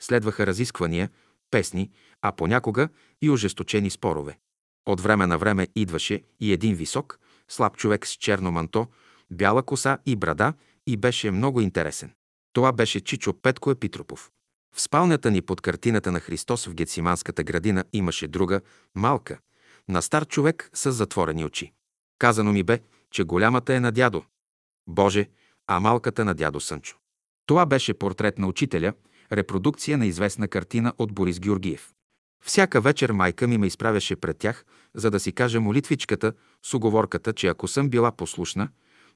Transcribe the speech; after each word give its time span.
следваха 0.00 0.46
разисквания, 0.46 1.10
песни, 1.50 1.90
а 2.22 2.32
понякога 2.32 2.88
и 3.22 3.30
ожесточени 3.30 3.90
спорове. 3.90 4.38
От 4.86 5.00
време 5.00 5.26
на 5.26 5.38
време 5.38 5.68
идваше 5.76 6.22
и 6.40 6.52
един 6.52 6.74
висок, 6.74 7.18
слаб 7.48 7.76
човек 7.76 8.06
с 8.06 8.12
черно 8.12 8.52
манто, 8.52 8.86
бяла 9.30 9.62
коса 9.62 9.98
и 10.06 10.16
брада 10.16 10.52
и 10.86 10.96
беше 10.96 11.30
много 11.30 11.60
интересен. 11.60 12.12
Това 12.52 12.72
беше 12.72 13.00
Чичо 13.00 13.32
Петко 13.32 13.70
Епитропов. 13.70 14.30
В 14.74 14.80
спалнята 14.80 15.30
ни 15.30 15.42
под 15.42 15.60
картината 15.60 16.12
на 16.12 16.20
Христос 16.20 16.66
в 16.66 16.74
Гециманската 16.74 17.44
градина 17.44 17.84
имаше 17.92 18.28
друга, 18.28 18.60
малка, 18.94 19.38
на 19.88 20.02
стар 20.02 20.26
човек 20.26 20.70
с 20.74 20.92
затворени 20.92 21.44
очи. 21.44 21.72
Казано 22.18 22.52
ми 22.52 22.62
бе, 22.62 22.80
че 23.10 23.24
голямата 23.24 23.74
е 23.74 23.80
на 23.80 23.92
дядо. 23.92 24.24
Боже, 24.86 25.28
а 25.76 25.80
малката 25.80 26.24
на 26.24 26.34
дядо 26.34 26.60
Сънчо. 26.60 26.96
Това 27.46 27.66
беше 27.66 27.94
портрет 27.94 28.38
на 28.38 28.46
учителя, 28.46 28.92
репродукция 29.32 29.98
на 29.98 30.06
известна 30.06 30.48
картина 30.48 30.92
от 30.98 31.12
Борис 31.12 31.40
Георгиев. 31.40 31.92
Всяка 32.44 32.80
вечер 32.80 33.10
майка 33.10 33.48
ми 33.48 33.58
ме 33.58 33.66
изправяше 33.66 34.16
пред 34.16 34.38
тях, 34.38 34.64
за 34.94 35.10
да 35.10 35.20
си 35.20 35.32
каже 35.32 35.58
молитвичката 35.58 36.32
с 36.62 36.74
оговорката, 36.74 37.32
че 37.32 37.46
ако 37.46 37.68
съм 37.68 37.88
била 37.88 38.12
послушна, 38.12 38.68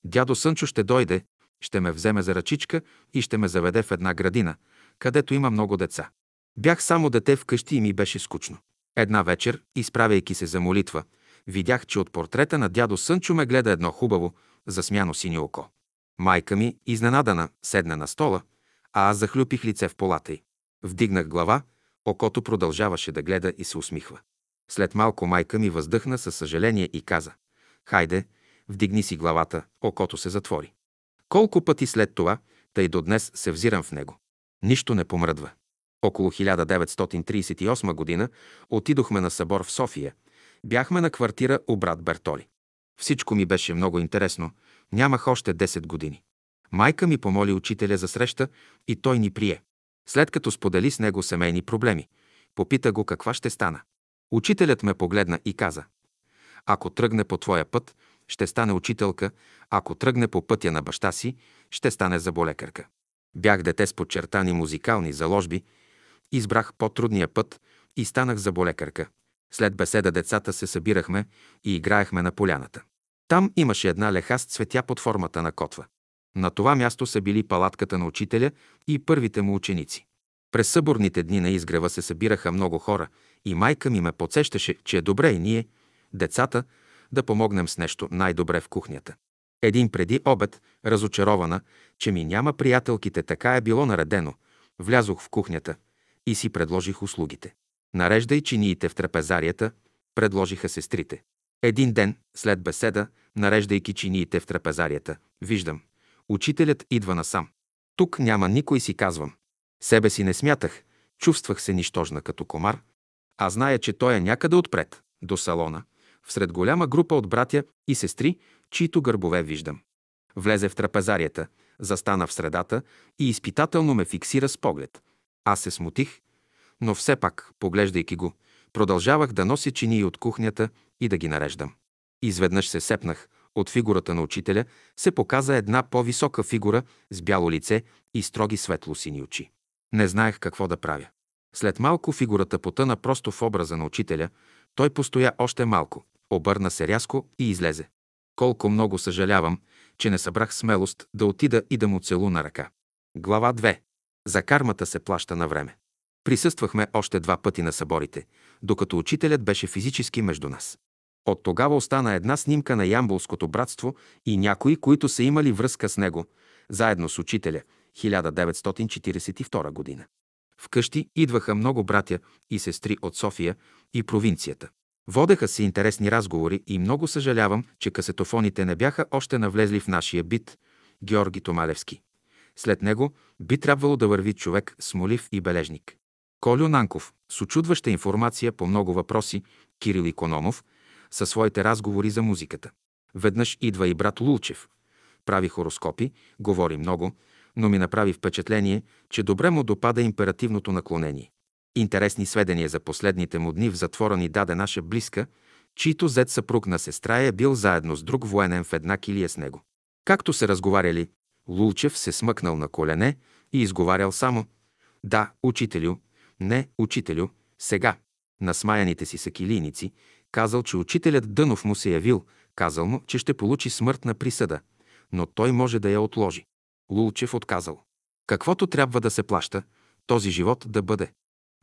дядо 0.05 0.35
Сънчо 0.35 0.67
ще 0.67 0.82
дойде, 0.82 1.25
ще 1.61 1.81
ме 1.81 1.93
вземе 1.93 2.23
за 2.23 2.35
ръчичка 2.35 2.81
и 3.14 3.23
ще 3.23 3.38
ме 3.38 3.49
заведе 3.49 3.82
в 3.82 3.93
една 3.93 4.14
градина, 4.14 4.55
където 4.99 5.35
има 5.35 5.50
много 5.50 5.76
деца. 5.76 6.11
Бях 6.59 6.82
само 6.82 7.11
дете 7.11 7.37
вкъщи 7.37 7.76
и 7.76 7.81
ми 7.81 7.93
беше 7.93 8.19
скучно. 8.19 8.59
Една 8.97 9.23
вечер, 9.23 9.62
изправяйки 9.76 10.35
се 10.35 10.47
за 10.47 10.61
молитва, 10.61 11.05
видях, 11.47 11.87
че 11.87 11.99
от 11.99 12.12
портрета 12.12 12.59
на 12.59 12.69
дядо 12.69 12.97
Сънчо 12.97 13.35
ме 13.35 13.47
гледа 13.47 13.70
едно 13.70 13.93
хубаво, 13.93 14.35
засмяно 14.67 15.14
синьо 15.14 15.43
око. 15.43 15.69
Майка 16.19 16.57
ми, 16.57 16.77
изненадана, 16.87 17.49
седна 17.63 17.97
на 17.97 18.07
стола, 18.07 18.43
а 18.93 19.11
аз 19.11 19.17
захлюпих 19.17 19.65
лице 19.65 19.89
в 19.89 19.97
полата 19.97 20.33
й. 20.33 20.43
Вдигнах 20.83 21.29
глава, 21.29 21.63
окото 22.05 22.43
продължаваше 22.43 23.13
да 23.13 23.23
гледа 23.23 23.53
и 23.59 23.65
се 23.65 23.79
усмихва. 23.79 24.21
След 24.71 24.95
малко 24.95 25.27
майка 25.27 25.59
ми 25.59 25.71
въздъхна 25.71 26.19
със 26.19 26.37
съжаление 26.37 26.89
и 26.93 27.03
каза 27.03 27.33
«Хайде, 27.89 28.25
вдигни 28.69 29.03
си 29.03 29.17
главата, 29.17 29.63
окото 29.81 30.17
се 30.17 30.29
затвори». 30.29 30.73
Колко 31.29 31.65
пъти 31.65 31.87
след 31.87 32.15
това, 32.15 32.39
тъй 32.75 32.89
до 32.89 33.03
днес 33.03 33.33
се 33.35 33.53
взирам 33.53 33.83
в 33.83 33.93
него. 33.93 34.19
Нищо 34.62 34.95
не 34.95 35.05
помръдва. 35.05 35.51
Около 36.03 36.31
1938 36.31 37.93
година 37.95 38.29
отидохме 38.71 39.21
на 39.21 39.31
събор 39.31 39.65
в 39.65 39.71
София. 39.71 40.15
Бяхме 40.65 41.01
на 41.01 41.11
квартира 41.11 41.59
у 41.69 41.77
брат 41.77 42.03
Бертоли. 42.03 42.47
Всичко 43.01 43.35
ми 43.35 43.47
беше 43.47 43.75
много 43.75 43.99
интересно. 43.99 44.51
Нямах 44.93 45.29
още 45.29 45.55
10 45.55 45.87
години. 45.87 46.23
Майка 46.73 47.06
ми 47.06 47.19
помоли 47.19 47.53
учителя 47.53 47.97
за 47.97 48.09
среща 48.09 48.49
и 48.88 48.97
той 48.97 49.19
ни 49.19 49.31
прие. 49.31 49.62
След 50.09 50.31
като 50.31 50.50
сподели 50.50 50.91
с 50.91 50.99
него 50.99 51.23
семейни 51.23 51.62
проблеми, 51.62 52.09
попита 52.55 52.93
го 52.93 53.05
каква 53.05 53.35
ще 53.35 53.50
стана. 53.50 53.81
Учителят 54.31 54.83
ме 54.83 54.94
погледна 54.94 55.41
и 55.44 55.55
каза 55.55 55.85
Ако 56.67 56.91
тръгне 56.91 57.25
по 57.25 57.37
твоя 57.37 57.65
път, 57.65 57.97
ще 58.29 58.47
стане 58.47 58.73
учителка, 58.73 59.31
ако 59.71 59.94
тръгне 59.94 60.29
по 60.29 60.47
пътя 60.47 60.73
на 60.73 60.83
баща 60.83 61.12
си, 61.12 61.37
ще 61.71 61.91
стане 61.91 62.19
заболекарка. 62.19 62.87
Бях 63.37 63.62
дете 63.62 63.87
с 63.87 63.94
подчертани 63.94 64.53
музикални 64.53 65.12
заложби, 65.12 65.62
избрах 66.33 66.73
по-трудния 66.78 67.28
път 67.28 67.61
и 67.97 68.05
станах 68.05 68.37
заболекарка. 68.37 69.09
След 69.52 69.76
беседа 69.76 70.12
децата 70.12 70.52
се 70.52 70.66
събирахме 70.66 71.26
и 71.64 71.76
играехме 71.76 72.23
на 72.23 72.33
поляната. 72.33 72.83
Там 73.28 73.52
имаше 73.56 73.88
една 73.88 74.12
леха 74.12 74.38
с 74.38 74.45
цветя 74.45 74.83
под 74.83 75.00
формата 75.00 75.42
на 75.42 75.52
котва. 75.52 75.87
На 76.37 76.50
това 76.50 76.75
място 76.75 77.06
са 77.06 77.21
били 77.21 77.42
палатката 77.42 77.99
на 77.99 78.06
учителя 78.06 78.50
и 78.88 78.99
първите 78.99 79.42
му 79.42 79.54
ученици. 79.54 80.06
През 80.52 80.68
съборните 80.68 81.23
дни 81.23 81.40
на 81.40 81.50
изгрева 81.50 81.90
се 81.90 82.02
събираха 82.02 82.52
много 82.52 82.78
хора 82.78 83.09
и 83.45 83.54
майка 83.54 83.90
ми 83.90 84.00
ме 84.00 84.12
подсещаше, 84.12 84.75
че 84.85 84.97
е 84.97 85.02
добре 85.02 85.30
и 85.30 85.38
ние, 85.38 85.66
децата, 86.12 86.64
да 87.12 87.23
помогнем 87.23 87.68
с 87.68 87.78
нещо 87.78 88.09
най-добре 88.11 88.61
в 88.61 88.68
кухнята. 88.68 89.14
Един 89.62 89.88
преди 89.88 90.21
обед, 90.25 90.62
разочарована, 90.87 91.61
че 91.99 92.12
ми 92.12 92.25
няма 92.25 92.52
приятелките, 92.52 93.23
така 93.23 93.56
е 93.56 93.61
било 93.61 93.87
наредено, 93.87 94.35
влязох 94.78 95.23
в 95.23 95.28
кухнята 95.28 95.76
и 96.26 96.35
си 96.35 96.49
предложих 96.49 97.02
услугите. 97.02 97.54
Нареждай 97.95 98.40
чиниите 98.40 98.88
в 98.88 98.95
трапезарията, 98.95 99.71
предложиха 100.14 100.68
сестрите. 100.68 101.23
Един 101.66 101.92
ден, 101.92 102.16
след 102.35 102.62
беседа, 102.62 103.06
нареждайки 103.37 103.94
чиниите 103.94 104.40
в 104.40 104.46
трапезарията, 104.46 105.16
виждам, 105.42 105.80
учителят 106.28 106.87
идва 106.90 107.14
насам. 107.14 107.49
Тук 107.96 108.18
няма 108.18 108.49
никой 108.49 108.80
си 108.80 108.94
казвам. 108.94 109.32
Себе 109.82 110.11
си 110.11 110.25
не 110.25 110.35
смятах, 110.35 110.82
чувствах 111.18 111.62
се 111.62 111.73
нищожна 111.73 112.20
като 112.20 112.44
комар, 112.44 112.82
а 113.38 113.50
зная, 113.50 113.78
че 113.78 113.92
той 113.92 114.14
е 114.14 114.20
някъде 114.20 114.56
отпред, 114.56 115.02
до 115.23 115.37
салона, 115.37 115.82
всред 116.23 116.52
голяма 116.52 116.87
група 116.87 117.14
от 117.14 117.28
братя 117.28 117.64
и 117.88 117.94
сестри, 117.94 118.38
чието 118.70 119.02
гърбове 119.02 119.42
виждам. 119.42 119.80
Влезе 120.37 120.68
в 120.68 120.75
трапезарията, 120.75 121.46
застана 121.78 122.26
в 122.26 122.32
средата 122.32 122.82
и 123.18 123.28
изпитателно 123.28 123.94
ме 123.94 124.04
фиксира 124.04 124.49
с 124.49 124.58
поглед. 124.58 125.02
Аз 125.44 125.61
се 125.61 125.70
смутих, 125.70 126.20
но 126.80 126.94
все 126.94 127.16
пак, 127.16 127.50
поглеждайки 127.61 128.16
го, 128.16 128.32
продължавах 128.73 129.32
да 129.32 129.44
нося 129.44 129.70
чинии 129.70 130.04
от 130.04 130.16
кухнята 130.16 130.68
и 131.00 131.09
да 131.09 131.19
ги 131.19 131.29
нареждам. 131.29 131.75
Изведнъж 132.23 132.69
се 132.69 132.81
сепнах, 132.81 133.29
от 133.55 133.71
фигурата 133.71 134.15
на 134.15 134.23
учителя 134.23 134.65
се 134.97 135.11
показа 135.11 135.57
една 135.57 135.83
по-висока 135.83 136.43
фигура 136.43 136.83
с 137.11 137.23
бяло 137.23 137.50
лице 137.50 137.83
и 138.15 138.23
строги 138.23 138.57
светло-сини 138.57 139.23
очи. 139.23 139.50
Не 139.93 140.09
знаех 140.09 140.38
какво 140.38 140.69
да 140.69 140.76
правя. 140.76 141.07
След 141.55 141.79
малко 141.79 142.12
фигурата 142.12 142.59
потъна 142.59 142.97
просто 142.97 143.31
в 143.31 143.43
образа 143.43 143.76
на 143.76 143.85
учителя, 143.85 144.29
той 144.75 144.91
постоя 144.91 145.33
още 145.38 145.65
малко, 145.65 146.05
обърна 146.31 146.71
се 146.71 146.88
рязко 146.88 147.29
и 147.38 147.50
излезе. 147.50 147.88
Колко 148.37 148.69
много 148.69 148.99
съжалявам, 148.99 149.61
че 149.99 150.11
не 150.11 150.19
събрах 150.19 150.55
смелост 150.55 151.09
да 151.15 151.26
отида 151.26 151.62
и 151.71 151.76
да 151.76 151.88
му 151.88 152.00
целуна 152.00 152.45
ръка. 152.45 152.71
Глава 153.17 153.55
2. 153.55 153.79
За 154.26 154.43
кармата 154.43 154.87
се 154.87 154.99
плаща 154.99 155.37
на 155.37 155.49
време. 155.49 155.76
Присъствахме 156.25 156.87
още 156.93 157.21
два 157.21 157.37
пъти 157.37 157.62
на 157.62 157.73
съборите, 157.73 158.26
докато 158.62 158.99
учителят 158.99 159.45
беше 159.45 159.67
физически 159.67 160.23
между 160.23 160.49
нас. 160.49 160.79
От 161.26 161.42
тогава 161.42 161.76
остана 161.76 162.14
една 162.14 162.37
снимка 162.37 162.76
на 162.76 162.87
Ямбулското 162.87 163.49
братство 163.49 163.95
и 164.26 164.37
някои, 164.37 164.76
които 164.76 165.09
са 165.09 165.23
имали 165.23 165.52
връзка 165.52 165.88
с 165.88 165.97
него, 165.97 166.26
заедно 166.71 167.09
с 167.09 167.18
учителя, 167.18 167.62
1942 167.97 169.71
година. 169.71 170.04
Вкъщи 170.59 171.09
идваха 171.16 171.54
много 171.54 171.85
братя 171.85 172.18
и 172.50 172.59
сестри 172.59 172.97
от 173.02 173.16
София 173.16 173.56
и 173.95 174.02
провинцията. 174.02 174.68
Водеха 175.09 175.49
се 175.49 175.62
интересни 175.62 176.11
разговори 176.11 176.62
и 176.66 176.78
много 176.78 177.06
съжалявам, 177.09 177.64
че 177.78 177.90
касетофоните 177.90 178.64
не 178.64 178.76
бяха 178.76 179.06
още 179.11 179.38
навлезли 179.38 179.80
в 179.80 179.88
нашия 179.88 180.25
бит, 180.25 180.59
Георги 181.04 181.40
Томалевски. 181.40 182.00
След 182.56 182.83
него 182.83 183.12
би 183.40 183.59
трябвало 183.59 183.97
да 183.97 184.09
върви 184.09 184.33
човек 184.33 184.76
с 184.78 184.95
молив 184.95 185.28
и 185.33 185.40
бележник. 185.40 185.97
Колю 186.40 186.68
Нанков, 186.68 187.12
с 187.28 187.40
очудваща 187.40 187.90
информация 187.90 188.52
по 188.52 188.66
много 188.66 188.92
въпроси, 188.92 189.42
Кирил 189.80 190.02
Икономов, 190.02 190.64
със 191.11 191.31
своите 191.31 191.65
разговори 191.65 192.11
за 192.11 192.23
музиката. 192.23 192.71
Веднъж 193.15 193.59
идва 193.61 193.89
и 193.89 193.95
брат 193.95 194.21
Лулчев. 194.21 194.69
Прави 195.27 195.49
хороскопи, 195.49 196.13
говори 196.41 196.77
много, 196.77 197.13
но 197.57 197.69
ми 197.69 197.79
направи 197.79 198.13
впечатление, 198.13 198.83
че 199.11 199.23
добре 199.23 199.51
му 199.51 199.63
допада 199.63 200.03
императивното 200.03 200.73
наклонение. 200.73 201.31
Интересни 201.77 202.27
сведения 202.27 202.69
за 202.69 202.81
последните 202.81 203.39
му 203.39 203.53
дни 203.53 203.71
в 203.71 203.77
затвора 203.77 204.17
ни 204.17 204.29
даде 204.29 204.55
наша 204.55 204.83
близка, 204.83 205.27
чийто 205.75 206.09
зет 206.09 206.31
съпруг 206.31 206.67
на 206.67 206.79
сестра 206.79 207.19
е 207.19 207.33
бил 207.33 207.55
заедно 207.55 207.97
с 207.97 208.03
друг 208.03 208.27
военен 208.27 208.65
в 208.65 208.73
една 208.73 208.97
килия 208.97 209.29
с 209.29 209.37
него. 209.37 209.63
Както 210.05 210.33
се 210.33 210.49
разговаряли, 210.49 211.09
Лулчев 211.49 211.99
се 211.99 212.13
смъкнал 212.13 212.57
на 212.57 212.69
колене 212.69 213.17
и 213.53 213.63
изговарял 213.63 214.13
само 214.13 214.47
«Да, 215.05 215.33
учителю, 215.43 215.97
не, 216.41 216.69
учителю, 216.79 217.29
сега». 217.59 217.97
На 218.41 218.55
смаяните 218.55 219.07
си 219.07 219.19
сакилийници 219.19 219.93
казал, 220.33 220.62
че 220.62 220.76
учителят 220.76 221.35
Дънов 221.35 221.64
му 221.64 221.75
се 221.75 221.90
явил, 221.90 222.25
казал 222.54 222.87
му, 222.87 223.00
че 223.06 223.18
ще 223.18 223.35
получи 223.35 223.71
смъртна 223.71 224.14
присъда, 224.14 224.61
но 225.12 225.26
той 225.26 225.52
може 225.52 225.78
да 225.78 225.90
я 225.90 226.00
отложи. 226.00 226.45
Лулчев 226.90 227.35
отказал. 227.35 227.83
Каквото 228.26 228.66
трябва 228.66 229.00
да 229.00 229.11
се 229.11 229.23
плаща, 229.23 229.62
този 230.06 230.30
живот 230.30 230.64
да 230.68 230.83
бъде. 230.83 231.12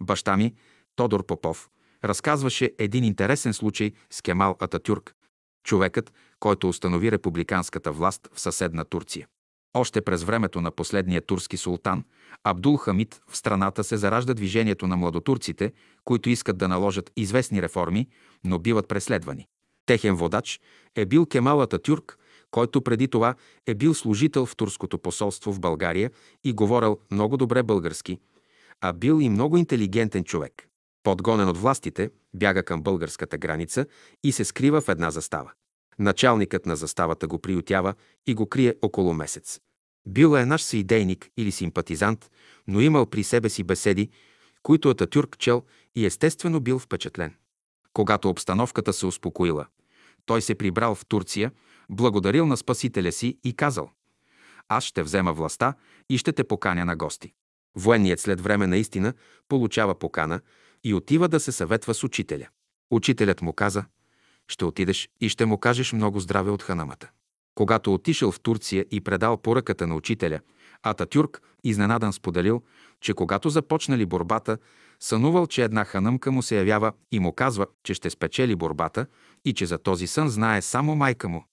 Баща 0.01 0.37
ми, 0.37 0.55
Тодор 0.95 1.25
Попов, 1.25 1.69
разказваше 2.03 2.71
един 2.79 3.03
интересен 3.03 3.53
случай 3.53 3.91
с 4.09 4.21
Кемал 4.21 4.57
Ататюрк, 4.59 5.15
човекът, 5.63 6.13
който 6.39 6.69
установи 6.69 7.11
републиканската 7.11 7.91
власт 7.91 8.27
в 8.33 8.39
съседна 8.39 8.85
Турция. 8.85 9.27
Още 9.73 10.01
през 10.01 10.23
времето 10.23 10.61
на 10.61 10.71
последния 10.71 11.21
турски 11.21 11.57
султан, 11.57 12.03
Абдул 12.43 12.77
Хамид, 12.77 13.21
в 13.29 13.37
страната 13.37 13.83
се 13.83 13.97
заражда 13.97 14.33
движението 14.33 14.87
на 14.87 14.97
младотурците, 14.97 15.71
които 16.03 16.29
искат 16.29 16.57
да 16.57 16.67
наложат 16.67 17.11
известни 17.15 17.61
реформи, 17.61 18.07
но 18.43 18.59
биват 18.59 18.87
преследвани. 18.87 19.47
Техен 19.85 20.15
водач 20.15 20.59
е 20.95 21.05
бил 21.05 21.25
Кемал 21.25 21.61
Ататюрк, 21.61 22.17
който 22.51 22.81
преди 22.81 23.07
това 23.07 23.35
е 23.67 23.75
бил 23.75 23.93
служител 23.93 24.45
в 24.45 24.55
турското 24.55 24.97
посолство 24.97 25.53
в 25.53 25.59
България 25.59 26.11
и 26.43 26.53
говорил 26.53 26.99
много 27.11 27.37
добре 27.37 27.63
български, 27.63 28.19
а 28.81 28.93
бил 28.93 29.19
и 29.21 29.29
много 29.29 29.57
интелигентен 29.57 30.23
човек. 30.23 30.67
Подгонен 31.03 31.49
от 31.49 31.57
властите, 31.57 32.09
бяга 32.33 32.63
към 32.63 32.81
българската 32.81 33.37
граница 33.37 33.85
и 34.23 34.31
се 34.31 34.45
скрива 34.45 34.81
в 34.81 34.89
една 34.89 35.11
застава. 35.11 35.51
Началникът 35.99 36.65
на 36.65 36.75
заставата 36.75 37.27
го 37.27 37.39
приютява 37.39 37.93
и 38.27 38.33
го 38.33 38.49
крие 38.49 38.75
около 38.81 39.13
месец. 39.13 39.59
Бил 40.07 40.37
е 40.37 40.45
наш 40.45 40.61
съидейник 40.61 41.29
или 41.37 41.51
симпатизант, 41.51 42.31
но 42.67 42.81
имал 42.81 43.05
при 43.05 43.23
себе 43.23 43.49
си 43.49 43.63
беседи, 43.63 44.09
които 44.63 44.89
Ататюрк 44.89 45.37
чел 45.37 45.63
и 45.95 46.05
естествено 46.05 46.59
бил 46.59 46.79
впечатлен. 46.79 47.35
Когато 47.93 48.29
обстановката 48.29 48.93
се 48.93 49.05
успокоила, 49.05 49.65
той 50.25 50.41
се 50.41 50.55
прибрал 50.55 50.95
в 50.95 51.05
Турция, 51.05 51.51
благодарил 51.89 52.45
на 52.45 52.57
Спасителя 52.57 53.11
си 53.11 53.37
и 53.43 53.53
казал 53.53 53.89
«Аз 54.67 54.83
ще 54.83 55.03
взема 55.03 55.33
властта 55.33 55.73
и 56.09 56.17
ще 56.17 56.33
те 56.33 56.43
поканя 56.43 56.85
на 56.85 56.95
гости». 56.95 57.33
Военният 57.75 58.19
след 58.19 58.41
време 58.41 58.67
наистина 58.67 59.13
получава 59.47 59.95
покана 59.95 60.41
и 60.83 60.93
отива 60.93 61.27
да 61.27 61.39
се 61.39 61.51
съветва 61.51 61.93
с 61.93 62.03
учителя. 62.03 62.47
Учителят 62.91 63.41
му 63.41 63.53
каза 63.53 63.85
«Ще 64.53 64.65
отидеш 64.65 65.09
и 65.21 65.29
ще 65.29 65.45
му 65.45 65.57
кажеш 65.57 65.93
много 65.93 66.19
здраве 66.19 66.51
от 66.51 66.63
ханамата». 66.63 67.09
Когато 67.55 67.93
отишъл 67.93 68.31
в 68.31 68.39
Турция 68.39 68.85
и 68.91 69.01
предал 69.01 69.37
поръката 69.37 69.87
на 69.87 69.95
учителя, 69.95 70.39
Ататюрк 70.83 71.41
изненадан 71.63 72.13
споделил, 72.13 72.61
че 73.01 73.13
когато 73.13 73.49
започнали 73.49 74.05
борбата, 74.05 74.57
сънувал, 74.99 75.47
че 75.47 75.63
една 75.63 75.85
ханъмка 75.85 76.31
му 76.31 76.41
се 76.41 76.57
явява 76.57 76.93
и 77.11 77.19
му 77.19 77.33
казва, 77.33 77.67
че 77.83 77.93
ще 77.93 78.09
спечели 78.09 78.55
борбата 78.55 79.05
и 79.45 79.53
че 79.53 79.65
за 79.65 79.77
този 79.77 80.07
сън 80.07 80.29
знае 80.29 80.61
само 80.61 80.95
майка 80.95 81.29
му. 81.29 81.45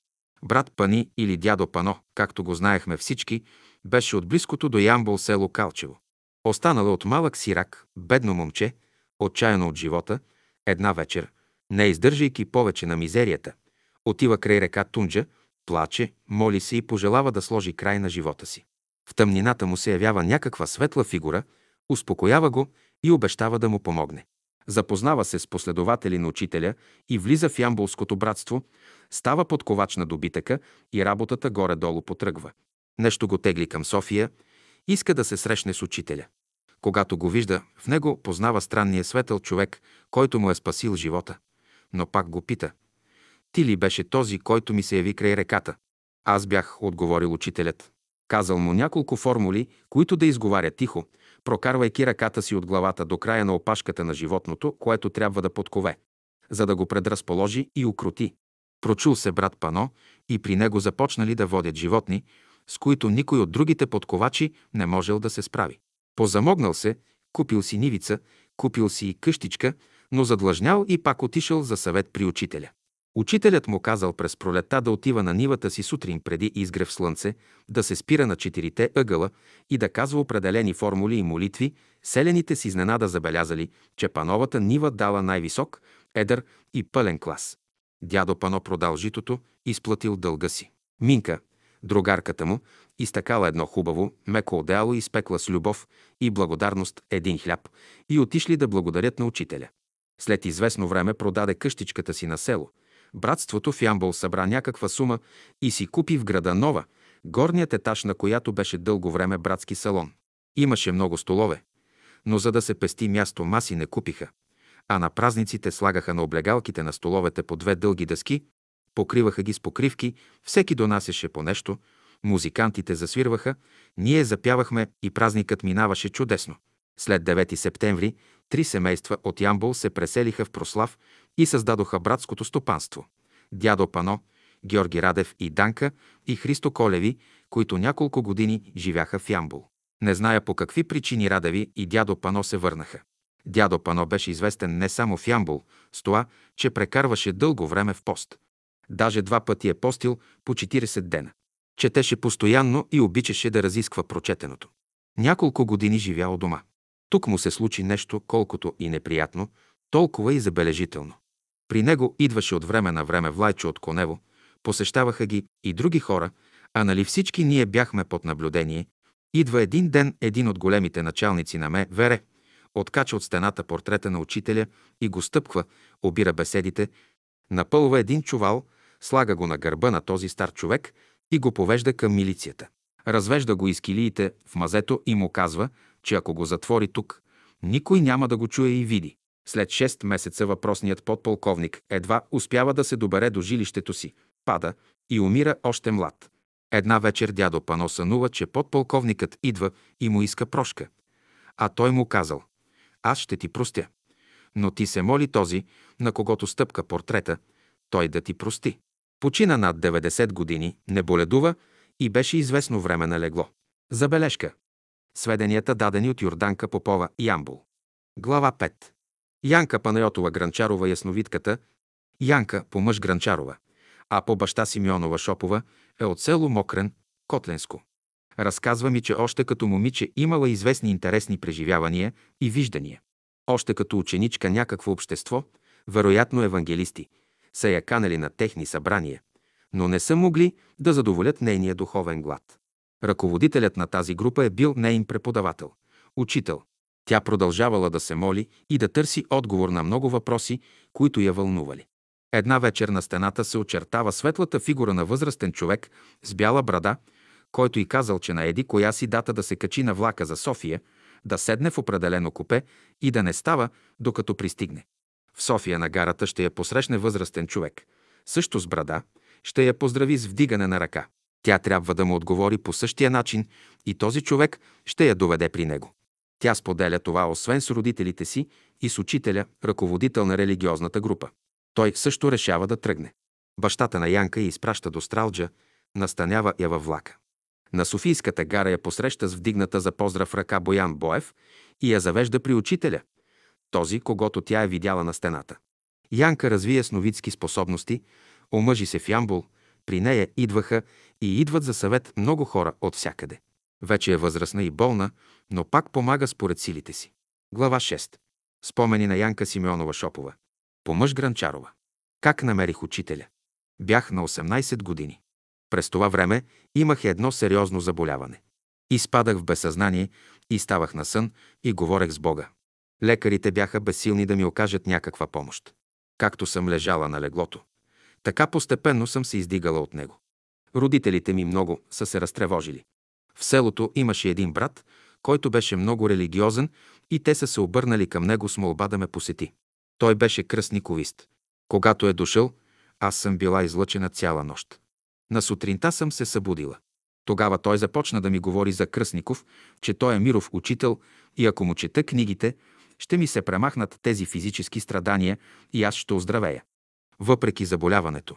Брат 0.45 0.73
Пани 0.77 1.11
или 1.17 1.37
дядо 1.37 1.67
Пано, 1.67 1.97
както 2.15 2.45
го 2.45 2.55
знаехме 2.55 2.97
всички, 2.97 3.43
беше 3.85 4.17
от 4.17 4.29
близкото 4.29 4.69
до 4.69 4.79
Ямбол 4.79 5.19
село 5.19 5.49
Калчево. 5.49 6.01
Останала 6.45 6.93
от 6.93 7.05
малък 7.05 7.37
сирак, 7.37 7.87
бедно 7.97 8.35
момче, 8.35 8.75
отчаяно 9.19 9.69
от 9.69 9.77
живота, 9.77 10.19
една 10.67 10.93
вечер, 10.93 11.33
не 11.71 11.87
издържайки 11.87 12.45
повече 12.45 12.87
на 12.87 12.97
мизерията, 12.97 13.53
отива 14.05 14.39
край 14.39 14.61
река 14.61 14.85
Тунджа, 14.85 15.27
плаче, 15.71 16.13
моли 16.29 16.61
се 16.61 16.77
и 16.77 16.83
пожелава 16.83 17.33
да 17.33 17.43
сложи 17.43 17.73
край 17.73 17.99
на 17.99 18.09
живота 18.09 18.47
си. 18.47 18.65
В 19.09 19.15
тъмнината 19.15 19.67
му 19.67 19.77
се 19.77 19.93
явява 19.93 20.25
някаква 20.25 20.67
светла 20.67 21.05
фигура, 21.05 21.43
успокоява 21.89 22.51
го 22.51 22.67
и 23.03 23.11
обещава 23.11 23.59
да 23.59 23.69
му 23.69 23.79
помогне. 23.79 24.27
Запознава 24.67 25.25
се 25.25 25.39
с 25.39 25.47
последователи 25.47 26.19
на 26.19 26.29
учителя 26.29 26.75
и 27.09 27.19
влиза 27.19 27.49
в 27.49 27.59
Ямболското 27.59 28.17
братство, 28.17 28.63
става 29.11 29.45
подковач 29.45 29.97
на 29.97 30.07
добитъка 30.07 30.59
и 30.93 31.05
работата 31.05 31.51
горе-долу 31.51 32.03
потръгва. 32.03 32.53
Нещо 32.99 33.29
го 33.29 33.39
тегли 33.39 33.67
към 33.67 33.85
София, 33.85 34.31
иска 34.89 35.15
да 35.15 35.25
се 35.25 35.37
срещне 35.37 35.75
с 35.75 35.83
учителя. 35.83 36.27
Когато 36.81 37.19
го 37.19 37.31
вижда, 37.31 37.63
в 37.77 37.87
него 37.87 38.23
познава 38.23 38.61
странния 38.61 39.05
светъл 39.05 39.41
човек, 39.41 39.81
който 40.11 40.41
му 40.41 40.51
е 40.51 40.55
спасил 40.55 40.97
живота. 40.97 41.39
Но 41.93 42.07
пак 42.07 42.29
го 42.29 42.43
пита. 42.43 42.73
Ти 43.53 43.65
ли 43.65 43.77
беше 43.77 44.05
този, 44.05 44.39
който 44.39 44.75
ми 44.75 44.83
се 44.83 44.97
яви 44.97 45.15
край 45.15 45.37
реката? 45.37 45.75
Аз 46.25 46.47
бях, 46.47 46.83
отговорил 46.83 47.33
учителят. 47.33 47.91
Казал 48.29 48.59
му 48.59 48.73
няколко 48.73 49.17
формули, 49.17 49.69
които 49.89 50.17
да 50.17 50.27
изговаря 50.27 50.71
тихо, 50.71 51.05
прокарвайки 51.45 52.07
ръката 52.07 52.43
си 52.43 52.55
от 52.55 52.67
главата 52.67 53.05
до 53.05 53.19
края 53.19 53.45
на 53.45 53.55
опашката 53.55 54.05
на 54.05 54.15
животното, 54.15 54.77
което 54.79 55.11
трябва 55.11 55.43
да 55.43 55.51
подкове, 55.51 55.97
за 56.51 56.67
да 56.67 56.77
го 56.77 56.87
предразположи 56.87 57.69
и 57.77 57.87
укрути. 57.87 58.35
Прочул 58.81 59.15
се 59.15 59.33
брат 59.33 59.57
Пано 59.61 59.89
и 60.29 60.39
при 60.39 60.57
него 60.57 60.81
започнали 60.81 61.35
да 61.35 61.47
водят 61.47 61.77
животни, 61.77 62.25
с 62.67 62.79
които 62.79 63.11
никой 63.11 63.41
от 63.41 63.53
другите 63.53 63.87
подковачи 63.87 64.53
не 64.75 64.87
можел 64.87 65.19
да 65.19 65.31
се 65.31 65.43
справи. 65.43 65.79
Позамогнал 66.17 66.75
се, 66.75 66.99
купил 67.33 67.63
си 67.63 67.79
нивица, 67.79 68.19
купил 68.57 68.89
си 68.89 69.09
и 69.09 69.15
къщичка, 69.15 69.75
но 70.13 70.25
задлъжнял 70.25 70.85
и 70.89 71.03
пак 71.03 71.23
отишъл 71.23 71.63
за 71.63 71.77
съвет 71.77 72.11
при 72.13 72.25
учителя. 72.25 72.69
Учителят 73.15 73.69
му 73.69 73.81
казал 73.81 74.13
през 74.13 74.37
пролета 74.37 74.81
да 74.81 74.91
отива 74.91 75.23
на 75.23 75.35
нивата 75.35 75.71
си 75.71 75.83
сутрин 75.83 76.21
преди 76.21 76.53
изгрев 76.55 76.93
слънце, 76.93 77.35
да 77.69 77.83
се 77.83 77.97
спира 77.97 78.27
на 78.27 78.37
четирите 78.37 78.91
ъгъла 78.97 79.31
и 79.71 79.79
да 79.79 79.89
казва 79.89 80.21
определени 80.21 80.75
формули 80.75 81.17
и 81.17 81.23
молитви, 81.23 81.75
селените 82.03 82.57
с 82.57 82.65
изненада 82.65 83.09
забелязали, 83.09 83.71
че 83.97 84.09
пановата 84.09 84.61
нива 84.61 84.91
дала 84.91 85.23
най-висок, 85.23 85.81
едър 86.15 86.43
и 86.75 86.83
пълен 86.83 87.19
клас. 87.19 87.59
Дядо 88.03 88.39
Пано 88.39 88.61
продал 88.61 88.97
житото, 88.97 89.39
изплатил 89.67 90.17
дълга 90.17 90.49
си. 90.49 90.71
Минка, 91.01 91.41
другарката 91.83 92.47
му, 92.47 92.61
изтакала 92.99 93.49
едно 93.49 93.67
хубаво, 93.67 94.13
меко 94.27 94.59
одеяло 94.59 94.95
и 94.95 95.01
спекла 95.01 95.39
с 95.39 95.51
любов 95.51 95.89
и 96.21 96.31
благодарност 96.31 97.01
един 97.11 97.39
хляб 97.39 97.69
и 98.09 98.19
отишли 98.19 98.57
да 98.57 98.69
благодарят 98.69 99.19
на 99.19 99.25
учителя. 99.25 99.69
След 100.21 100.45
известно 100.45 100.89
време 100.89 101.15
продаде 101.15 101.55
къщичката 101.55 102.15
си 102.15 102.27
на 102.27 102.39
село. 102.39 102.71
Братството 103.15 103.73
в 103.73 103.83
Ямбол 103.83 104.13
събра 104.13 104.47
някаква 104.47 104.89
сума 104.89 105.19
и 105.63 105.71
си 105.71 105.87
купи 105.87 106.19
в 106.19 106.25
града 106.25 106.55
нова, 106.55 106.85
горният 107.25 107.73
етаж 107.73 108.05
на 108.05 108.15
която 108.15 108.53
беше 108.53 108.79
дълго 108.79 109.11
време 109.11 109.39
братски 109.39 109.75
салон. 109.75 110.13
Имаше 110.57 110.93
много 110.93 111.19
столове, 111.19 111.63
но 112.27 112.39
за 112.39 112.53
да 112.53 112.63
се 112.63 112.75
пести 112.75 113.09
място 113.09 113.45
маси 113.45 113.77
не 113.77 113.87
купиха, 113.87 114.29
а 114.89 114.99
на 114.99 115.11
празниците 115.11 115.71
слагаха 115.71 116.15
на 116.15 116.23
облегалките 116.23 116.83
на 116.83 116.93
столовете 116.93 117.43
по 117.43 117.57
две 117.57 117.75
дълги 117.75 118.07
дъски, 118.07 118.43
покриваха 118.95 119.43
ги 119.43 119.53
с 119.53 119.61
покривки, 119.61 120.15
всеки 120.43 120.75
донасяше 120.75 121.29
по 121.29 121.43
нещо, 121.43 121.79
музикантите 122.25 122.95
засвирваха, 122.95 123.55
ние 123.97 124.25
запявахме 124.25 124.87
и 125.03 125.11
празникът 125.11 125.63
минаваше 125.63 126.09
чудесно. 126.09 126.57
След 126.99 127.23
9 127.23 127.55
септември 127.55 128.15
три 128.49 128.65
семейства 128.65 129.17
от 129.25 129.41
Ямбол 129.41 129.75
се 129.75 129.91
преселиха 129.91 130.45
в 130.45 130.51
Прослав 130.51 130.99
и 131.39 131.47
създадоха 131.47 132.01
братското 132.01 132.45
стопанство. 132.45 133.07
Дядо 133.53 133.87
Пано, 133.87 134.19
Георги 134.67 135.03
Радев 135.03 135.35
и 135.39 135.51
Данка 135.51 135.91
и 136.27 136.37
Христо 136.37 136.71
Колеви, 136.71 137.19
които 137.51 137.79
няколко 137.79 138.23
години 138.23 138.73
живяха 138.77 139.19
в 139.19 139.31
Ямбол. 139.31 139.67
Не 140.03 140.15
зная 140.15 140.41
по 140.41 140.55
какви 140.55 140.85
причини 140.85 141.31
Радеви 141.31 141.71
и 141.77 141.87
дядо 141.87 142.17
Пано 142.17 142.45
се 142.45 142.57
върнаха. 142.57 143.01
Дядо 143.47 143.79
Пано 143.79 144.07
беше 144.07 144.31
известен 144.31 144.79
не 144.79 144.89
само 144.89 145.17
в 145.17 145.29
Ямбол, 145.29 145.65
с 145.93 146.03
това, 146.03 146.27
че 146.57 146.71
прекарваше 146.71 147.33
дълго 147.33 147.67
време 147.67 147.95
в 147.95 148.03
пост. 148.03 148.39
Даже 148.91 149.23
два 149.23 149.41
пъти 149.41 149.69
е 149.69 149.75
постил 149.75 150.19
по 150.45 150.55
40 150.55 151.01
дена. 151.01 151.31
Четеше 151.77 152.17
постоянно 152.17 152.89
и 152.93 153.01
обичаше 153.01 153.51
да 153.51 153.63
разисква 153.63 154.03
прочетеното. 154.03 154.69
Няколко 155.19 155.67
години 155.67 155.99
живял 155.99 156.37
дома. 156.37 156.63
Тук 157.11 157.27
му 157.27 157.39
се 157.39 157.51
случи 157.51 157.83
нещо, 157.83 158.21
колкото 158.21 158.75
и 158.79 158.89
неприятно, 158.89 159.49
толкова 159.91 160.35
и 160.35 160.41
забележително. 160.41 161.15
При 161.69 161.83
него 161.83 162.17
идваше 162.19 162.55
от 162.55 162.65
време 162.65 162.93
на 162.93 163.05
време 163.05 163.31
Влайчо 163.31 163.69
от 163.69 163.79
Конево, 163.79 164.19
посещаваха 164.63 165.27
ги 165.27 165.45
и 165.65 165.73
други 165.73 165.99
хора, 165.99 166.31
а 166.75 166.85
нали 166.85 167.05
всички 167.05 167.45
ние 167.45 167.67
бяхме 167.67 168.05
под 168.05 168.25
наблюдение. 168.25 168.87
Идва 169.35 169.63
един 169.63 169.89
ден 169.89 170.15
един 170.21 170.49
от 170.49 170.59
големите 170.59 171.03
началници 171.03 171.59
на 171.59 171.71
ме, 171.71 171.87
Вере, 171.91 172.23
откача 172.75 173.17
от 173.17 173.23
стената 173.23 173.65
портрета 173.65 174.11
на 174.11 174.19
учителя 174.19 174.67
и 175.01 175.09
го 175.09 175.23
стъпква, 175.23 175.65
обира 176.03 176.33
беседите, 176.33 176.89
напълва 177.51 177.99
един 177.99 178.23
чувал, 178.23 178.65
слага 179.01 179.37
го 179.37 179.47
на 179.47 179.59
гърба 179.59 179.91
на 179.91 180.01
този 180.01 180.29
стар 180.29 180.53
човек 180.53 180.93
и 181.33 181.39
го 181.39 181.53
повежда 181.53 181.93
към 181.93 182.15
милицията. 182.15 182.69
Развежда 183.09 183.57
го 183.57 183.69
из 183.69 183.81
килиите 183.81 184.33
в 184.47 184.55
мазето 184.55 185.03
и 185.07 185.15
му 185.15 185.29
казва 185.29 185.69
че 186.03 186.15
ако 186.15 186.35
го 186.35 186.45
затвори 186.45 186.89
тук, 186.89 187.23
никой 187.63 188.01
няма 188.01 188.29
да 188.29 188.37
го 188.37 188.49
чуе 188.49 188.69
и 188.69 188.85
види. 188.85 189.17
След 189.49 189.69
6 189.69 190.07
месеца 190.07 190.47
въпросният 190.47 191.05
подполковник 191.05 191.81
едва 191.91 192.21
успява 192.31 192.75
да 192.75 192.85
се 192.85 192.97
добере 192.97 193.31
до 193.31 193.41
жилището 193.41 193.95
си, 193.95 194.15
пада 194.45 194.75
и 195.11 195.21
умира 195.21 195.55
още 195.63 195.91
млад. 195.91 196.31
Една 196.73 196.99
вечер 196.99 197.33
дядо 197.33 197.61
Пано 197.61 197.89
сънува, 197.89 198.29
че 198.29 198.47
подполковникът 198.47 199.39
идва 199.43 199.71
и 200.01 200.09
му 200.09 200.23
иска 200.23 200.47
прошка. 200.47 200.89
А 201.57 201.69
той 201.69 201.91
му 201.91 202.07
казал, 202.07 202.43
аз 203.03 203.19
ще 203.19 203.37
ти 203.37 203.49
простя. 203.49 203.87
Но 204.57 204.71
ти 204.71 204.87
се 204.87 205.03
моли 205.03 205.29
този, 205.29 205.65
на 206.01 206.13
когото 206.13 206.47
стъпка 206.47 206.83
портрета, 206.85 207.37
той 207.91 208.09
да 208.09 208.21
ти 208.21 208.35
прости. 208.35 208.79
Почина 209.21 209.57
над 209.57 209.77
90 209.77 210.33
години, 210.33 210.77
не 210.89 211.03
боледува 211.03 211.55
и 212.01 212.09
беше 212.09 212.37
известно 212.37 212.81
време 212.81 213.07
на 213.07 213.21
легло. 213.21 213.49
Забележка. 213.91 214.55
Сведенията 215.17 215.75
дадени 215.75 216.11
от 216.11 216.23
Йорданка 216.23 216.69
Попова 216.69 217.09
Ямбул. 217.19 217.65
Глава 218.19 218.53
5. 218.53 218.73
Янка 219.45 219.79
Панайотова 219.79 220.31
Гранчарова 220.31 220.89
ясновидката, 220.89 221.59
Янка 222.21 222.65
по 222.71 222.81
мъж 222.81 223.01
Гранчарова, 223.01 223.57
а 224.11 224.23
по 224.23 224.37
баща 224.37 224.67
Симеонова 224.67 225.19
Шопова 225.19 225.63
е 226.01 226.05
от 226.05 226.21
село 226.21 226.49
Мокрен, 226.49 226.93
Котленско. 227.29 227.83
Разказва 228.39 228.91
ми, 228.91 229.01
че 229.01 229.15
още 229.15 229.45
като 229.45 229.67
момиче 229.67 230.13
имала 230.17 230.49
известни 230.49 230.91
интересни 230.91 231.39
преживявания 231.39 232.13
и 232.41 232.51
виждания. 232.51 233.01
Още 233.47 233.75
като 233.75 233.99
ученичка 233.99 234.51
някакво 234.51 234.93
общество, 234.93 235.45
вероятно 235.89 236.43
евангелисти, 236.43 237.09
са 237.53 237.69
я 237.69 237.83
канали 237.83 238.19
на 238.19 238.31
техни 238.31 238.67
събрания, 238.67 239.23
но 239.73 239.89
не 239.89 240.01
са 240.01 240.17
могли 240.17 240.55
да 240.79 240.93
задоволят 240.93 241.41
нейния 241.41 241.75
духовен 241.75 242.23
глад. 242.23 242.59
Ръководителят 243.05 243.77
на 243.77 243.87
тази 243.87 244.15
група 244.15 244.45
е 244.45 244.51
бил 244.51 244.75
нейн 244.77 245.05
преподавател, 245.05 245.73
учител. 246.17 246.63
Тя 247.05 247.21
продължавала 247.21 247.91
да 247.91 248.01
се 248.01 248.15
моли 248.15 248.49
и 248.71 248.79
да 248.79 248.89
търси 248.89 249.25
отговор 249.31 249.69
на 249.69 249.83
много 249.83 250.11
въпроси, 250.11 250.61
които 250.93 251.21
я 251.21 251.33
вълнували. 251.33 251.87
Една 252.33 252.59
вечер 252.59 252.89
на 252.89 253.03
стената 253.03 253.45
се 253.45 253.59
очертава 253.59 254.13
светлата 254.13 254.61
фигура 254.61 254.95
на 254.95 255.05
възрастен 255.05 255.53
човек 255.53 255.91
с 256.23 256.35
бяла 256.35 256.63
брада, 256.63 256.97
който 257.53 257.79
и 257.79 257.89
казал, 257.89 258.19
че 258.19 258.33
на 258.33 258.45
еди 258.45 258.65
коя 258.65 258.93
си 258.93 259.07
дата 259.07 259.33
да 259.33 259.43
се 259.43 259.57
качи 259.57 259.83
на 259.83 259.95
влака 259.95 260.27
за 260.27 260.37
София, 260.37 260.81
да 261.25 261.39
седне 261.39 261.71
в 261.71 261.79
определено 261.79 262.31
купе 262.31 262.63
и 263.03 263.11
да 263.11 263.23
не 263.23 263.33
става, 263.33 263.69
докато 264.01 264.35
пристигне. 264.35 264.85
В 265.35 265.43
София 265.43 265.79
на 265.79 265.89
гарата 265.89 266.27
ще 266.27 266.45
я 266.45 266.51
посрещне 266.51 266.99
възрастен 266.99 267.47
човек, 267.47 267.83
също 268.27 268.59
с 268.59 268.67
брада, 268.67 269.03
ще 269.45 269.65
я 269.65 269.79
поздрави 269.79 270.17
с 270.17 270.27
вдигане 270.27 270.67
на 270.67 270.81
ръка. 270.81 271.07
Тя 271.43 271.59
трябва 271.59 271.95
да 271.95 272.05
му 272.05 272.15
отговори 272.15 272.59
по 272.59 272.73
същия 272.73 273.11
начин 273.11 273.49
и 273.87 273.95
този 273.95 274.21
човек 274.21 274.61
ще 274.87 275.09
я 275.09 275.15
доведе 275.15 275.49
при 275.49 275.65
него. 275.65 275.95
Тя 276.41 276.55
споделя 276.55 276.99
това 276.99 277.31
освен 277.31 277.61
с 277.61 277.71
родителите 277.71 278.25
си 278.25 278.49
и 278.81 278.89
с 278.89 278.99
учителя, 278.99 279.45
ръководител 279.65 280.27
на 280.27 280.39
религиозната 280.39 281.01
група. 281.01 281.29
Той 281.75 281.93
също 281.95 282.33
решава 282.33 282.67
да 282.67 282.77
тръгне. 282.77 283.13
Бащата 283.61 284.01
на 284.01 284.09
Янка 284.09 284.41
я 284.41 284.47
изпраща 284.47 284.91
до 284.91 285.01
Стралджа, 285.01 285.49
настанява 285.97 286.53
я 286.59 286.69
във 286.69 286.85
влака. 286.85 287.17
На 287.73 287.85
Софийската 287.85 288.45
гара 288.45 288.71
я 288.71 288.83
посреща 288.83 289.29
с 289.29 289.35
вдигната 289.35 289.81
за 289.81 289.93
поздрав 289.93 290.35
ръка 290.35 290.61
Боян 290.61 290.95
Боев 290.95 291.35
и 291.81 291.93
я 291.93 292.01
завежда 292.01 292.41
при 292.41 292.55
учителя, 292.55 293.01
този, 293.71 294.01
когато 294.01 294.41
тя 294.41 294.63
е 294.63 294.69
видяла 294.69 295.05
на 295.05 295.15
стената. 295.15 295.57
Янка 296.13 296.51
развие 296.51 296.83
сновидски 296.83 297.31
способности, 297.31 298.03
омъжи 298.55 298.87
се 298.87 298.99
в 298.99 299.09
Ямбул, 299.09 299.45
при 299.87 300.01
нея 300.01 300.29
идваха 300.37 300.83
и 301.21 301.41
идват 301.41 301.63
за 301.63 301.75
съвет 301.75 302.13
много 302.17 302.45
хора 302.45 302.73
от 302.81 302.97
всякъде. 302.97 303.41
Вече 303.83 304.13
е 304.13 304.17
възрастна 304.17 304.63
и 304.63 304.71
болна, 304.71 305.11
но 305.53 305.65
пак 305.65 305.91
помага 305.93 306.27
според 306.27 306.59
силите 306.59 306.93
си. 306.93 307.13
Глава 307.55 307.81
6. 307.81 308.17
Спомени 308.65 309.07
на 309.07 309.17
Янка 309.17 309.47
Симеонова 309.47 309.93
Шопова. 309.93 310.35
По 310.85 310.95
мъж 310.95 311.15
Гранчарова. 311.15 311.71
Как 312.21 312.43
намерих 312.43 312.83
учителя? 312.83 313.27
Бях 313.81 314.11
на 314.11 314.29
18 314.29 314.83
години. 314.83 315.21
През 315.71 315.91
това 315.91 316.09
време 316.09 316.43
имах 316.75 317.05
едно 317.05 317.33
сериозно 317.33 317.81
заболяване. 317.81 318.43
Изпадах 318.91 319.37
в 319.37 319.45
безсъзнание 319.45 320.09
и 320.51 320.59
ставах 320.59 320.95
на 320.95 321.05
сън 321.05 321.33
и 321.65 321.73
говорех 321.73 322.11
с 322.11 322.19
Бога. 322.19 322.49
Лекарите 323.03 323.53
бяха 323.53 323.81
безсилни 323.81 324.27
да 324.27 324.37
ми 324.37 324.45
окажат 324.45 324.87
някаква 324.87 325.27
помощ. 325.27 325.75
Както 326.19 326.47
съм 326.47 326.69
лежала 326.69 327.09
на 327.09 327.21
леглото, 327.21 327.61
така 328.23 328.47
постепенно 328.47 329.07
съм 329.07 329.25
се 329.25 329.37
издигала 329.39 329.81
от 329.81 329.95
него. 329.95 330.21
Родителите 330.77 331.33
ми 331.33 331.45
много 331.45 331.81
са 331.91 332.07
се 332.07 332.21
разтревожили. 332.21 332.85
В 333.35 333.45
селото 333.45 333.93
имаше 333.95 334.29
един 334.29 334.53
брат, 334.53 334.85
който 335.23 335.51
беше 335.51 335.77
много 335.77 336.09
религиозен 336.09 336.69
и 337.11 337.19
те 337.19 337.35
са 337.35 337.47
се 337.47 337.61
обърнали 337.61 338.07
към 338.07 338.25
него 338.25 338.49
с 338.49 338.59
молба 338.59 338.89
да 338.89 338.99
ме 338.99 339.07
посети. 339.07 339.53
Той 339.99 340.15
беше 340.15 340.43
кръстниковист. 340.43 341.29
Когато 341.69 342.07
е 342.07 342.13
дошъл, 342.13 342.53
аз 343.01 343.17
съм 343.17 343.39
била 343.39 343.63
излъчена 343.63 344.09
цяла 344.09 344.45
нощ. 344.45 344.81
На 345.31 345.43
сутринта 345.43 345.93
съм 345.93 346.13
се 346.13 346.25
събудила. 346.25 346.79
Тогава 347.25 347.59
той 347.59 347.79
започна 347.79 348.21
да 348.21 348.31
ми 348.31 348.39
говори 348.39 348.73
за 348.73 348.87
Кръстников, 348.87 349.45
че 349.81 349.95
той 349.95 350.15
е 350.15 350.19
миров 350.19 350.51
учител 350.53 351.01
и 351.37 351.47
ако 351.47 351.65
му 351.65 351.75
чета 351.75 352.03
книгите, 352.03 352.57
ще 352.99 353.17
ми 353.17 353.27
се 353.27 353.43
премахнат 353.43 353.99
тези 354.03 354.27
физически 354.27 354.81
страдания 354.81 355.39
и 355.73 355.85
аз 355.85 355.95
ще 355.95 356.15
оздравея. 356.15 356.65
Въпреки 357.19 357.65
заболяването, 357.65 358.37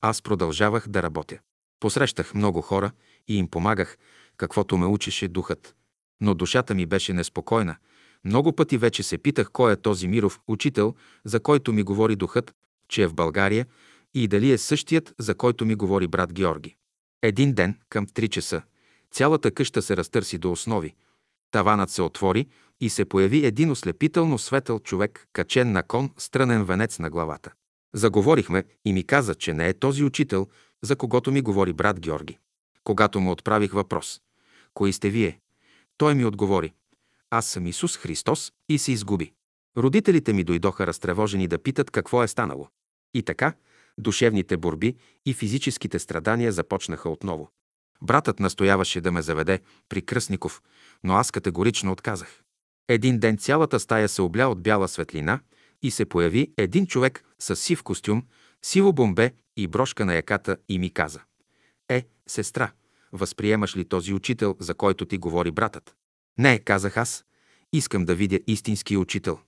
аз 0.00 0.22
продължавах 0.22 0.88
да 0.88 1.02
работя. 1.02 1.38
Посрещах 1.80 2.34
много 2.34 2.60
хора 2.60 2.90
и 3.28 3.38
им 3.38 3.48
помагах, 3.48 3.98
каквото 4.36 4.76
ме 4.76 4.86
учеше 4.86 5.28
духът. 5.28 5.74
Но 6.20 6.34
душата 6.34 6.74
ми 6.74 6.86
беше 6.86 7.12
неспокойна. 7.12 7.76
Много 8.24 8.52
пъти 8.52 8.78
вече 8.78 9.02
се 9.02 9.18
питах 9.18 9.50
кой 9.52 9.72
е 9.72 9.76
този 9.76 10.08
миров 10.08 10.40
учител, 10.48 10.94
за 11.24 11.40
който 11.40 11.72
ми 11.72 11.82
говори 11.82 12.16
духът, 12.16 12.52
че 12.88 13.02
е 13.02 13.06
в 13.06 13.14
България 13.14 13.66
и 14.14 14.28
дали 14.28 14.52
е 14.52 14.58
същият, 14.58 15.14
за 15.18 15.34
който 15.34 15.66
ми 15.66 15.74
говори 15.74 16.06
брат 16.06 16.32
Георги. 16.32 16.76
Един 17.22 17.52
ден, 17.52 17.78
към 17.88 18.06
3 18.06 18.28
часа, 18.28 18.62
цялата 19.10 19.50
къща 19.50 19.82
се 19.82 19.96
разтърси 19.96 20.38
до 20.38 20.52
основи. 20.52 20.94
Таванът 21.50 21.90
се 21.90 22.02
отвори 22.02 22.46
и 22.80 22.90
се 22.90 23.04
появи 23.04 23.46
един 23.46 23.70
ослепително 23.70 24.38
светъл 24.38 24.78
човек, 24.78 25.26
качен 25.32 25.72
на 25.72 25.82
кон, 25.82 26.10
стрънен 26.18 26.64
венец 26.64 26.98
на 26.98 27.10
главата. 27.10 27.52
Заговорихме 27.94 28.64
и 28.84 28.92
ми 28.92 29.04
каза, 29.04 29.34
че 29.34 29.54
не 29.54 29.68
е 29.68 29.78
този 29.78 30.04
учител, 30.04 30.46
за 30.82 30.96
когото 30.96 31.32
ми 31.32 31.40
говори 31.40 31.72
брат 31.72 32.00
Георги. 32.00 32.38
Когато 32.84 33.20
му 33.20 33.30
отправих 33.30 33.72
въпрос, 33.72 34.20
кои 34.74 34.92
сте 34.92 35.10
вие? 35.10 35.38
Той 35.98 36.14
ми 36.14 36.24
отговори, 36.24 36.72
аз 37.30 37.46
съм 37.46 37.66
Исус 37.66 37.96
Христос 37.96 38.52
и 38.68 38.78
се 38.78 38.92
изгуби. 38.92 39.32
Родителите 39.76 40.32
ми 40.32 40.44
дойдоха 40.44 40.86
разтревожени 40.86 41.48
да 41.48 41.58
питат 41.58 41.90
какво 41.90 42.22
е 42.22 42.28
станало. 42.28 42.68
И 43.14 43.22
така, 43.22 43.52
душевните 43.98 44.56
борби 44.56 44.96
и 45.26 45.34
физическите 45.34 45.98
страдания 45.98 46.52
започнаха 46.52 47.08
отново. 47.08 47.50
Братът 48.02 48.40
настояваше 48.40 49.00
да 49.00 49.12
ме 49.12 49.22
заведе 49.22 49.60
при 49.88 50.02
Кръстников, 50.02 50.62
но 51.04 51.14
аз 51.14 51.30
категорично 51.30 51.92
отказах. 51.92 52.42
Един 52.88 53.18
ден 53.18 53.38
цялата 53.38 53.80
стая 53.80 54.08
се 54.08 54.22
обля 54.22 54.48
от 54.48 54.62
бяла 54.62 54.88
светлина 54.88 55.40
и 55.82 55.90
се 55.90 56.04
появи 56.04 56.52
един 56.56 56.86
човек 56.86 57.24
с 57.38 57.56
сив 57.56 57.82
костюм, 57.82 58.22
сиво 58.62 58.92
бомбе 58.92 59.32
и 59.56 59.66
брошка 59.66 60.04
на 60.04 60.14
яката 60.14 60.56
и 60.68 60.78
ми 60.78 60.90
каза. 60.90 61.20
Е, 61.88 62.06
сестра, 62.26 62.72
възприемаш 63.12 63.76
ли 63.76 63.84
този 63.84 64.14
учител, 64.14 64.56
за 64.60 64.74
който 64.74 65.04
ти 65.04 65.18
говори 65.18 65.50
братът? 65.50 65.94
Не, 66.38 66.58
казах 66.58 66.96
аз. 66.96 67.24
Искам 67.72 68.04
да 68.04 68.14
видя 68.14 68.38
истински 68.46 68.96
учител. 68.96 69.38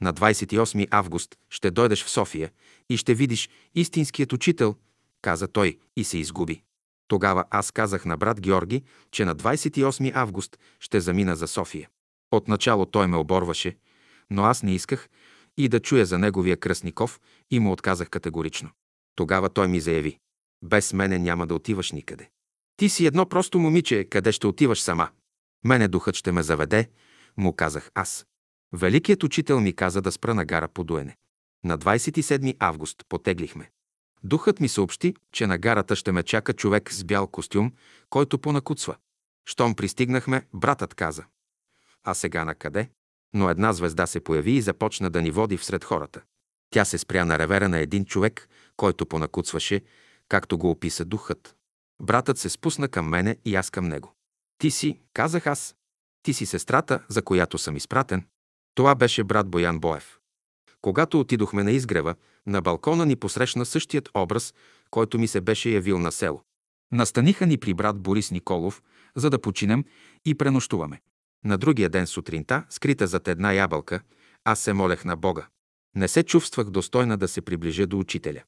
На 0.00 0.14
28 0.14 0.88
август 0.90 1.36
ще 1.50 1.70
дойдеш 1.70 2.04
в 2.04 2.10
София 2.10 2.50
и 2.88 2.96
ще 2.96 3.14
видиш 3.14 3.48
истинският 3.74 4.32
учител, 4.32 4.76
каза 5.22 5.48
той 5.48 5.78
и 5.96 6.04
се 6.04 6.18
изгуби. 6.18 6.62
Тогава 7.08 7.44
аз 7.50 7.70
казах 7.70 8.04
на 8.04 8.16
брат 8.16 8.40
Георги, 8.40 8.82
че 9.10 9.24
на 9.24 9.36
28 9.36 10.12
август 10.14 10.58
ще 10.80 11.00
замина 11.00 11.36
за 11.36 11.46
София. 11.46 11.88
Отначало 12.30 12.86
той 12.86 13.06
ме 13.06 13.16
оборваше, 13.16 13.76
но 14.30 14.44
аз 14.44 14.62
не 14.62 14.74
исках 14.74 15.08
и 15.56 15.68
да 15.68 15.80
чуя 15.80 16.06
за 16.06 16.18
неговия 16.18 16.56
кръстников 16.56 17.20
и 17.50 17.60
му 17.60 17.72
отказах 17.72 18.10
категорично. 18.10 18.70
Тогава 19.14 19.48
той 19.48 19.68
ми 19.68 19.80
заяви, 19.80 20.18
без 20.62 20.92
мене 20.92 21.18
няма 21.18 21.46
да 21.46 21.54
отиваш 21.54 21.92
никъде. 21.92 22.30
Ти 22.80 22.88
си 22.88 23.06
едно 23.06 23.26
просто 23.26 23.58
момиче, 23.58 24.04
къде 24.04 24.32
ще 24.32 24.46
отиваш 24.46 24.80
сама. 24.80 25.08
Мене 25.64 25.88
духът 25.88 26.14
ще 26.14 26.32
ме 26.32 26.42
заведе, 26.42 26.90
му 27.36 27.52
казах 27.52 27.90
аз. 27.94 28.26
Великият 28.72 29.22
учител 29.22 29.60
ми 29.60 29.72
каза 29.72 30.02
да 30.02 30.12
спра 30.12 30.34
на 30.34 30.44
гара 30.44 30.68
по 30.68 30.84
дуене. 30.84 31.16
На 31.64 31.78
27 31.78 32.56
август 32.58 33.02
потеглихме. 33.08 33.70
Духът 34.24 34.60
ми 34.60 34.68
съобщи, 34.68 35.14
че 35.32 35.46
на 35.46 35.58
гарата 35.58 35.96
ще 35.96 36.12
ме 36.12 36.22
чака 36.22 36.52
човек 36.52 36.92
с 36.92 37.04
бял 37.04 37.26
костюм, 37.26 37.72
който 38.10 38.38
понакуцва. 38.38 38.96
Щом 39.46 39.74
пристигнахме, 39.74 40.46
братът 40.54 40.94
каза. 40.94 41.24
А 42.04 42.14
сега 42.14 42.44
на 42.44 42.54
къде? 42.54 42.90
Но 43.34 43.50
една 43.50 43.72
звезда 43.72 44.06
се 44.06 44.20
появи 44.20 44.52
и 44.52 44.62
започна 44.62 45.10
да 45.10 45.22
ни 45.22 45.30
води 45.30 45.56
всред 45.56 45.84
хората. 45.84 46.22
Тя 46.70 46.84
се 46.84 46.98
спря 46.98 47.24
на 47.24 47.38
ревера 47.38 47.68
на 47.68 47.78
един 47.78 48.04
човек, 48.04 48.48
който 48.76 49.06
понакуцваше, 49.06 49.80
както 50.28 50.58
го 50.58 50.70
описа 50.70 51.04
духът. 51.04 51.56
Братът 52.00 52.38
се 52.38 52.48
спусна 52.48 52.88
към 52.88 53.08
мене 53.08 53.36
и 53.44 53.54
аз 53.54 53.70
към 53.70 53.88
него. 53.88 54.14
Ти 54.58 54.70
си, 54.70 55.00
казах 55.14 55.46
аз. 55.46 55.74
Ти 56.22 56.32
си 56.32 56.46
сестрата, 56.46 57.04
за 57.08 57.22
която 57.22 57.58
съм 57.58 57.76
изпратен. 57.76 58.26
Това 58.74 58.94
беше 58.94 59.24
брат 59.24 59.48
Боян 59.48 59.78
Боев. 59.78 60.18
Когато 60.80 61.20
отидохме 61.20 61.62
на 61.62 61.70
изгрева, 61.70 62.14
на 62.46 62.62
балкона 62.62 63.06
ни 63.06 63.16
посрещна 63.16 63.66
същият 63.66 64.08
образ, 64.14 64.54
който 64.90 65.18
ми 65.18 65.28
се 65.28 65.40
беше 65.40 65.70
явил 65.70 65.98
на 65.98 66.12
село. 66.12 66.42
Настаниха 66.92 67.46
ни 67.46 67.58
при 67.58 67.74
брат 67.74 68.00
Борис 68.00 68.30
Николов, 68.30 68.82
за 69.16 69.30
да 69.30 69.40
починем 69.40 69.84
и 70.24 70.34
пренощуваме. 70.34 71.00
На 71.44 71.58
другия 71.58 71.88
ден 71.90 72.06
сутринта, 72.06 72.64
скрита 72.70 73.06
зад 73.06 73.28
една 73.28 73.52
ябълка, 73.52 74.00
аз 74.44 74.60
се 74.60 74.72
молех 74.72 75.04
на 75.04 75.16
Бога. 75.16 75.48
Не 75.96 76.08
се 76.08 76.22
чувствах 76.22 76.70
достойна 76.70 77.16
да 77.16 77.28
се 77.28 77.40
приближа 77.40 77.86
до 77.86 77.98
учителя. 77.98 78.42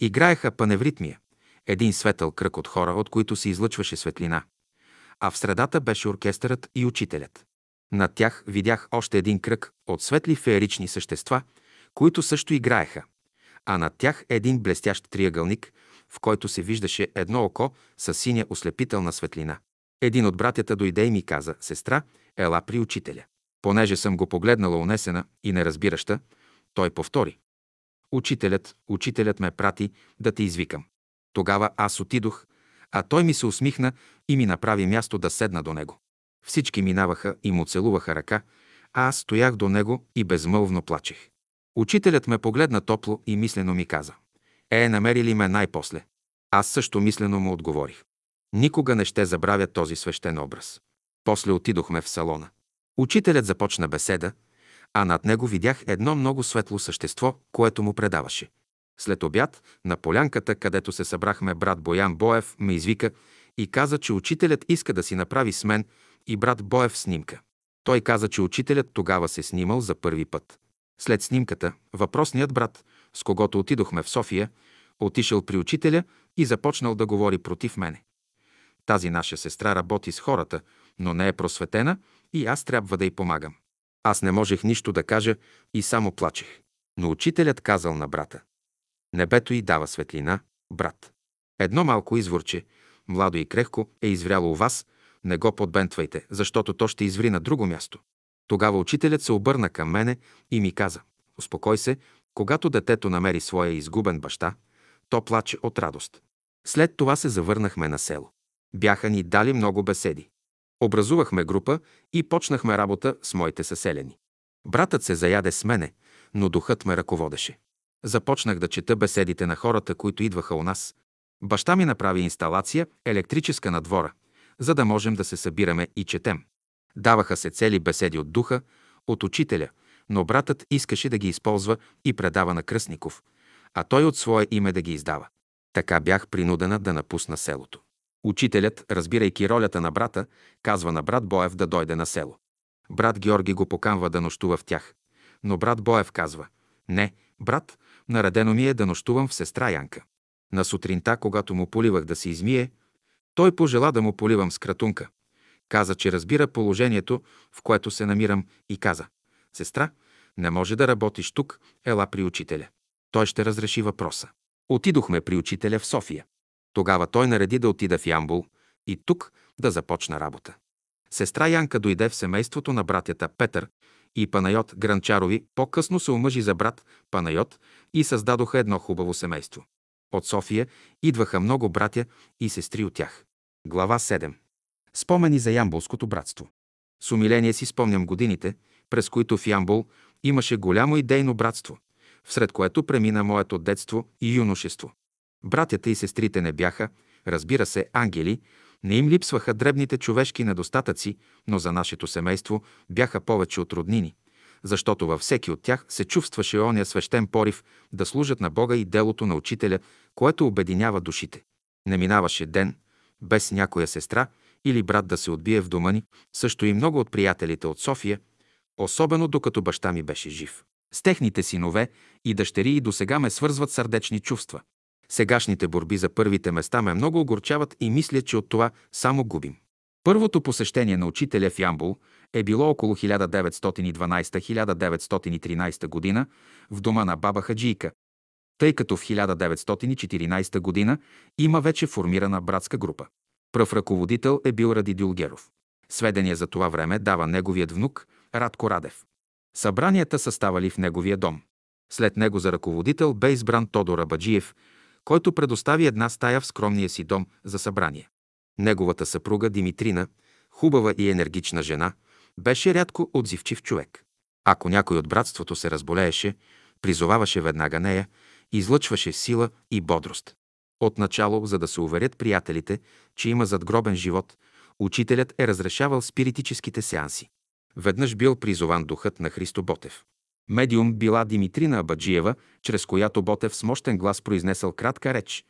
Играеха 0.00 0.50
паневритмия, 0.50 1.18
един 1.66 1.92
светъл 1.92 2.30
кръг 2.30 2.56
от 2.56 2.68
хора, 2.68 2.90
от 2.90 3.08
които 3.08 3.36
се 3.36 3.48
излъчваше 3.48 3.96
светлина. 3.96 4.42
А 5.20 5.30
в 5.30 5.38
средата 5.38 5.80
беше 5.80 6.08
оркестърът 6.08 6.70
и 6.74 6.86
учителят. 6.86 7.46
Над 7.92 8.14
тях 8.14 8.44
видях 8.46 8.88
още 8.92 9.18
един 9.18 9.38
кръг 9.38 9.72
от 9.86 10.02
светли 10.02 10.34
феерични 10.34 10.88
същества, 10.88 11.42
които 11.94 12.22
също 12.22 12.54
играеха, 12.54 13.02
а 13.66 13.78
над 13.78 13.94
тях 13.98 14.24
един 14.28 14.58
блестящ 14.58 15.10
триъгълник, 15.10 15.72
в 16.08 16.20
който 16.20 16.48
се 16.48 16.62
виждаше 16.62 17.08
едно 17.14 17.44
око 17.44 17.72
с 17.98 18.14
синя 18.14 18.46
ослепителна 18.50 19.12
светлина. 19.12 19.58
Един 20.00 20.26
от 20.26 20.36
братята 20.36 20.76
дойде 20.76 21.04
и 21.04 21.10
ми 21.10 21.22
каза, 21.22 21.54
сестра, 21.60 22.02
ела 22.36 22.60
при 22.60 22.78
учителя. 22.78 23.24
Понеже 23.62 23.96
съм 23.96 24.16
го 24.16 24.26
погледнала 24.26 24.76
унесена 24.76 25.24
и 25.44 25.52
неразбираща, 25.52 26.18
той 26.74 26.90
повтори. 26.90 27.38
Учителят, 28.12 28.76
учителят 28.88 29.40
ме 29.40 29.50
прати 29.50 29.90
да 30.20 30.32
те 30.32 30.42
извикам. 30.42 30.84
Тогава 31.34 31.70
аз 31.76 32.00
отидох, 32.00 32.46
а 32.92 33.02
той 33.02 33.24
ми 33.24 33.34
се 33.34 33.46
усмихна 33.46 33.92
и 34.28 34.36
ми 34.36 34.46
направи 34.46 34.86
място 34.86 35.18
да 35.18 35.30
седна 35.30 35.62
до 35.62 35.74
него. 35.74 35.98
Всички 36.46 36.82
минаваха 36.82 37.36
и 37.42 37.52
му 37.52 37.64
целуваха 37.64 38.14
ръка, 38.14 38.42
а 38.92 39.08
аз 39.08 39.16
стоях 39.16 39.56
до 39.56 39.68
него 39.68 40.06
и 40.16 40.24
безмълвно 40.24 40.82
плачех. 40.82 41.30
Учителят 41.76 42.26
ме 42.26 42.38
погледна 42.38 42.80
топло 42.80 43.22
и 43.26 43.36
мислено 43.36 43.74
ми 43.74 43.86
каза. 43.86 44.14
Е, 44.70 44.88
намери 44.88 45.24
ли 45.24 45.34
ме 45.34 45.48
най-после? 45.48 46.04
Аз 46.50 46.66
също 46.66 47.00
мислено 47.00 47.40
му 47.40 47.52
отговорих. 47.52 48.02
Никога 48.52 48.94
не 48.94 49.04
ще 49.04 49.24
забравя 49.24 49.66
този 49.66 49.96
свещен 49.96 50.38
образ. 50.38 50.80
После 51.24 51.52
отидохме 51.52 52.00
в 52.00 52.08
салона. 52.08 52.48
Учителят 52.96 53.46
започна 53.46 53.88
беседа, 53.88 54.32
а 54.92 55.04
над 55.04 55.24
него 55.24 55.46
видях 55.46 55.84
едно 55.86 56.14
много 56.14 56.42
светло 56.42 56.78
същество, 56.78 57.34
което 57.52 57.82
му 57.82 57.94
предаваше. 57.94 58.50
След 58.98 59.22
обяд, 59.22 59.62
на 59.84 59.96
полянката, 59.96 60.54
където 60.54 60.92
се 60.92 61.04
събрахме, 61.04 61.54
брат 61.54 61.80
Боян 61.80 62.16
Боев 62.16 62.56
ме 62.58 62.74
извика 62.74 63.10
и 63.58 63.66
каза, 63.66 63.98
че 63.98 64.12
учителят 64.12 64.64
иска 64.68 64.92
да 64.92 65.02
си 65.02 65.14
направи 65.14 65.52
с 65.52 65.64
мен 65.64 65.84
и 66.26 66.36
брат 66.36 66.64
Боев 66.64 66.98
снимка. 66.98 67.40
Той 67.84 68.00
каза, 68.00 68.28
че 68.28 68.42
учителят 68.42 68.90
тогава 68.92 69.28
се 69.28 69.42
снимал 69.42 69.80
за 69.80 69.94
първи 69.94 70.24
път. 70.24 70.58
След 70.98 71.22
снимката, 71.22 71.72
въпросният 71.92 72.54
брат, 72.54 72.84
с 73.14 73.22
когото 73.22 73.58
отидохме 73.58 74.02
в 74.02 74.08
София, 74.08 74.50
отишъл 75.00 75.42
при 75.42 75.56
учителя 75.56 76.04
и 76.36 76.44
започнал 76.44 76.94
да 76.94 77.06
говори 77.06 77.38
против 77.38 77.76
мене. 77.76 78.04
Тази 78.86 79.10
наша 79.10 79.36
сестра 79.36 79.74
работи 79.74 80.12
с 80.12 80.20
хората, 80.20 80.60
но 80.98 81.14
не 81.14 81.28
е 81.28 81.32
просветена 81.32 81.98
и 82.32 82.46
аз 82.46 82.64
трябва 82.64 82.96
да 82.96 83.04
й 83.04 83.10
помагам. 83.10 83.54
Аз 84.02 84.22
не 84.22 84.32
можех 84.32 84.64
нищо 84.64 84.92
да 84.92 85.02
кажа 85.02 85.36
и 85.74 85.82
само 85.82 86.12
плачех. 86.12 86.60
Но 86.96 87.10
учителят 87.10 87.60
казал 87.60 87.94
на 87.94 88.08
брата. 88.08 88.42
Небето 89.14 89.54
й 89.54 89.62
дава 89.62 89.86
светлина, 89.86 90.40
брат. 90.72 91.12
Едно 91.58 91.84
малко 91.84 92.16
изворче, 92.16 92.64
младо 93.08 93.38
и 93.38 93.46
крехко, 93.46 93.88
е 94.02 94.08
извряло 94.08 94.50
у 94.50 94.54
вас, 94.54 94.86
не 95.24 95.36
го 95.36 95.52
подбентвайте, 95.52 96.26
защото 96.30 96.74
то 96.74 96.88
ще 96.88 97.04
изври 97.04 97.30
на 97.30 97.40
друго 97.40 97.66
място. 97.66 97.98
Тогава 98.46 98.78
учителят 98.78 99.22
се 99.22 99.32
обърна 99.32 99.70
към 99.70 99.90
мене 99.90 100.16
и 100.50 100.60
ми 100.60 100.72
каза, 100.72 101.00
успокой 101.38 101.78
се, 101.78 101.96
когато 102.34 102.70
детето 102.70 103.10
намери 103.10 103.40
своя 103.40 103.72
изгубен 103.72 104.20
баща, 104.20 104.54
то 105.08 105.24
плаче 105.24 105.58
от 105.62 105.78
радост. 105.78 106.22
След 106.66 106.96
това 106.96 107.16
се 107.16 107.28
завърнахме 107.28 107.88
на 107.88 107.98
село. 107.98 108.30
Бяха 108.74 109.10
ни 109.10 109.22
дали 109.22 109.52
много 109.52 109.82
беседи. 109.82 110.28
Образувахме 110.80 111.44
група 111.44 111.80
и 112.12 112.22
почнахме 112.22 112.78
работа 112.78 113.16
с 113.22 113.34
моите 113.34 113.64
съселени. 113.64 114.18
Братът 114.66 115.02
се 115.02 115.14
заяде 115.14 115.52
с 115.52 115.64
мене, 115.64 115.92
но 116.34 116.48
духът 116.48 116.84
ме 116.84 116.96
ръководеше. 116.96 117.58
Започнах 118.04 118.58
да 118.58 118.68
чета 118.68 118.96
беседите 118.96 119.46
на 119.46 119.56
хората, 119.56 119.94
които 119.94 120.22
идваха 120.22 120.54
у 120.54 120.62
нас. 120.62 120.94
Баща 121.42 121.76
ми 121.76 121.84
направи 121.84 122.20
инсталация 122.20 122.86
електрическа 123.04 123.70
на 123.70 123.80
двора, 123.80 124.12
за 124.58 124.74
да 124.74 124.84
можем 124.84 125.14
да 125.14 125.24
се 125.24 125.36
събираме 125.36 125.88
и 125.96 126.04
четем. 126.04 126.44
Даваха 126.96 127.36
се 127.36 127.50
цели 127.50 127.78
беседи 127.78 128.18
от 128.18 128.32
духа, 128.32 128.60
от 129.06 129.22
учителя, 129.22 129.68
но 130.08 130.24
братът 130.24 130.66
искаше 130.70 131.08
да 131.08 131.18
ги 131.18 131.28
използва 131.28 131.76
и 132.04 132.12
предава 132.12 132.54
на 132.54 132.62
Кръстников, 132.62 133.22
а 133.74 133.84
той 133.84 134.04
от 134.04 134.16
свое 134.16 134.46
име 134.50 134.72
да 134.72 134.82
ги 134.82 134.92
издава. 134.92 135.28
Така 135.72 136.00
бях 136.00 136.28
принудена 136.28 136.78
да 136.78 136.92
напусна 136.92 137.36
селото. 137.36 137.80
Учителят, 138.24 138.84
разбирайки 138.90 139.48
ролята 139.48 139.80
на 139.80 139.90
брата, 139.90 140.26
казва 140.62 140.92
на 140.92 141.02
брат 141.02 141.26
Боев 141.26 141.54
да 141.54 141.66
дойде 141.66 141.96
на 141.96 142.06
село. 142.06 142.38
Брат 142.90 143.18
Георги 143.18 143.52
го 143.52 143.66
поканва 143.66 144.10
да 144.10 144.20
нощува 144.20 144.56
в 144.56 144.64
тях. 144.64 144.94
Но 145.44 145.56
брат 145.58 145.82
Боев 145.82 146.12
казва, 146.12 146.46
не, 146.88 147.12
брат, 147.40 147.78
наредено 148.08 148.54
ми 148.54 148.66
е 148.66 148.74
да 148.74 148.86
нощувам 148.86 149.28
в 149.28 149.34
сестра 149.34 149.70
Янка. 149.70 150.04
На 150.52 150.64
сутринта, 150.64 151.16
когато 151.16 151.54
му 151.54 151.70
поливах 151.70 152.04
да 152.04 152.16
се 152.16 152.30
измие, 152.30 152.70
той 153.34 153.56
пожела 153.56 153.92
да 153.92 154.02
му 154.02 154.16
поливам 154.16 154.50
с 154.50 154.58
кратунка. 154.58 155.08
Каза, 155.68 155.94
че 155.94 156.12
разбира 156.12 156.46
положението, 156.46 157.22
в 157.52 157.62
което 157.62 157.90
се 157.90 158.06
намирам 158.06 158.46
и 158.68 158.76
каза, 158.76 159.06
сестра, 159.52 159.90
не 160.36 160.50
може 160.50 160.76
да 160.76 160.88
работиш 160.88 161.32
тук, 161.32 161.60
ела 161.84 162.06
при 162.06 162.22
учителя. 162.22 162.68
Той 163.10 163.26
ще 163.26 163.44
разреши 163.44 163.82
въпроса. 163.82 164.28
Отидохме 164.68 165.20
при 165.20 165.36
учителя 165.36 165.78
в 165.78 165.86
София. 165.86 166.24
Тогава 166.72 167.06
той 167.06 167.26
нареди 167.26 167.58
да 167.58 167.68
отида 167.68 167.98
в 167.98 168.06
Ямбул 168.06 168.46
и 168.86 169.00
тук 169.06 169.32
да 169.60 169.70
започна 169.70 170.20
работа. 170.20 170.54
Сестра 171.10 171.46
Янка 171.46 171.80
дойде 171.80 172.08
в 172.08 172.14
семейството 172.14 172.72
на 172.72 172.84
братята 172.84 173.28
Петър 173.28 173.68
и 174.16 174.26
Панайот 174.26 174.74
Гранчарови, 174.76 175.44
по-късно 175.54 176.00
се 176.00 176.10
омъжи 176.10 176.42
за 176.42 176.54
брат 176.54 176.84
Панайот 177.10 177.58
и 177.94 178.04
създадоха 178.04 178.58
едно 178.58 178.78
хубаво 178.78 179.14
семейство. 179.14 179.64
От 180.12 180.26
София 180.26 180.66
идваха 181.02 181.40
много 181.40 181.68
братя 181.68 182.04
и 182.40 182.48
сестри 182.48 182.84
от 182.84 182.94
тях. 182.94 183.24
Глава 183.66 183.98
7. 183.98 184.34
Спомени 184.94 185.38
за 185.38 185.50
Ямбулското 185.50 186.06
братство. 186.06 186.48
С 187.02 187.12
умиление 187.12 187.52
си 187.52 187.66
спомням 187.66 188.06
годините, 188.06 188.54
през 188.90 189.08
които 189.08 189.36
в 189.36 189.46
Ямбул 189.46 189.86
имаше 190.22 190.56
голямо 190.56 190.96
идейно 190.96 191.34
братство, 191.34 191.78
всред 192.24 192.52
което 192.52 192.86
премина 192.86 193.24
моето 193.24 193.58
детство 193.58 194.08
и 194.20 194.34
юношество. 194.34 194.92
Братята 195.44 195.90
и 195.90 195.94
сестрите 195.94 196.40
не 196.40 196.52
бяха, 196.52 196.88
разбира 197.26 197.66
се, 197.66 197.88
ангели, 197.92 198.40
не 198.84 198.96
им 198.96 199.08
липсваха 199.08 199.54
дребните 199.54 199.98
човешки 199.98 200.44
недостатъци, 200.44 201.16
но 201.46 201.58
за 201.58 201.72
нашето 201.72 202.06
семейство 202.06 202.62
бяха 202.90 203.20
повече 203.20 203.60
от 203.60 203.72
роднини, 203.72 204.14
защото 204.62 205.06
във 205.06 205.20
всеки 205.20 205.50
от 205.50 205.62
тях 205.62 205.84
се 205.88 206.04
чувстваше 206.04 206.58
оня 206.58 206.84
свещен 206.84 207.26
порив 207.26 207.64
да 207.92 208.06
служат 208.06 208.40
на 208.40 208.50
Бога 208.50 208.76
и 208.76 208.84
делото 208.84 209.26
на 209.26 209.34
учителя, 209.34 209.78
което 210.14 210.46
обединява 210.46 211.00
душите. 211.00 211.42
Не 211.86 211.96
минаваше 211.96 212.46
ден, 212.46 212.76
без 213.22 213.52
някоя 213.52 213.86
сестра 213.86 214.26
или 214.64 214.82
брат 214.82 215.06
да 215.06 215.16
се 215.16 215.30
отбие 215.30 215.60
в 215.60 215.68
дома 215.68 215.92
ни, 215.92 216.04
също 216.32 216.66
и 216.66 216.72
много 216.72 217.00
от 217.00 217.10
приятелите 217.10 217.66
от 217.66 217.80
София, 217.80 218.20
особено 218.78 219.28
докато 219.28 219.62
баща 219.62 219.92
ми 219.92 220.02
беше 220.02 220.30
жив. 220.30 220.64
С 220.94 221.02
техните 221.02 221.42
синове 221.42 221.88
и 222.24 222.34
дъщери 222.34 222.76
и 222.76 222.80
досега 222.80 223.18
ме 223.18 223.30
свързват 223.30 223.70
сърдечни 223.70 224.20
чувства. 224.20 224.60
Сегашните 225.08 225.68
борби 225.68 225.96
за 225.96 226.08
първите 226.08 226.52
места 226.52 226.82
ме 226.82 226.94
много 226.94 227.20
огорчават 227.20 227.76
и 227.80 227.90
мисля, 227.90 228.22
че 228.22 228.36
от 228.36 228.48
това 228.48 228.70
само 228.92 229.24
губим. 229.24 229.56
Първото 230.04 230.40
посещение 230.40 230.96
на 230.96 231.06
учителя 231.06 231.50
в 231.50 231.58
Ямбул 231.58 231.98
е 232.32 232.42
било 232.42 232.70
около 232.70 232.94
1912-1913 232.94 235.86
година 235.86 236.26
в 236.70 236.80
дома 236.80 237.04
на 237.04 237.16
баба 237.16 237.42
Хаджийка, 237.42 237.90
тъй 238.58 238.72
като 238.72 238.96
в 238.96 239.02
1914 239.02 240.60
година 240.60 240.98
има 241.38 241.60
вече 241.60 241.86
формирана 241.86 242.40
братска 242.40 242.78
група. 242.78 243.06
Пръв 243.52 243.72
ръководител 243.72 244.40
е 244.44 244.52
бил 244.52 244.72
Ради 244.72 244.94
Дюлгеров. 244.94 245.50
Сведения 245.88 246.36
за 246.36 246.46
това 246.46 246.68
време 246.68 246.98
дава 246.98 247.26
неговият 247.26 247.72
внук 247.72 248.06
Радко 248.34 248.70
Радев. 248.70 249.04
Събранията 249.56 250.18
са 250.18 250.32
ставали 250.32 250.70
в 250.70 250.78
неговия 250.78 251.16
дом. 251.16 251.42
След 251.92 252.16
него 252.16 252.38
за 252.38 252.52
ръководител 252.52 253.14
бе 253.14 253.32
избран 253.32 253.66
Тодор 253.66 253.98
Абаджиев, 253.98 254.54
който 255.04 255.32
предостави 255.32 255.86
една 255.86 256.08
стая 256.08 256.40
в 256.40 256.46
скромния 256.46 256.88
си 256.88 257.04
дом 257.04 257.26
за 257.44 257.58
събрание. 257.58 258.08
Неговата 258.58 259.06
съпруга 259.06 259.50
Димитрина, 259.50 260.06
хубава 260.50 260.94
и 260.98 261.10
енергична 261.10 261.62
жена, 261.62 261.92
беше 262.38 262.74
рядко 262.74 263.10
отзивчив 263.12 263.62
човек. 263.62 264.04
Ако 264.44 264.68
някой 264.68 264.98
от 264.98 265.08
братството 265.08 265.56
се 265.56 265.70
разболееше, 265.70 266.34
призоваваше 266.82 267.40
веднага 267.40 267.80
нея, 267.80 268.08
излъчваше 268.52 269.12
сила 269.12 269.50
и 269.70 269.80
бодрост. 269.80 270.36
Отначало, 270.80 271.46
за 271.46 271.58
да 271.58 271.68
се 271.68 271.80
уверят 271.80 272.18
приятелите, 272.18 272.78
че 273.16 273.28
има 273.28 273.46
задгробен 273.46 273.96
живот, 273.96 274.36
учителят 274.78 275.34
е 275.38 275.46
разрешавал 275.46 276.02
спиритическите 276.02 276.82
сеанси. 276.82 277.28
Веднъж 277.76 278.16
бил 278.16 278.36
призован 278.36 278.84
духът 278.84 279.20
на 279.20 279.30
Христо 279.30 279.62
Ботев. 279.62 280.04
Медиум 280.48 280.94
била 280.94 281.24
Димитрина 281.24 281.78
Абаджиева, 281.78 282.34
чрез 282.62 282.86
която 282.86 283.22
Ботев 283.22 283.56
с 283.56 283.62
мощен 283.62 283.98
глас 283.98 284.22
произнесъл 284.22 284.72
кратка 284.72 285.14
реч. 285.14 285.44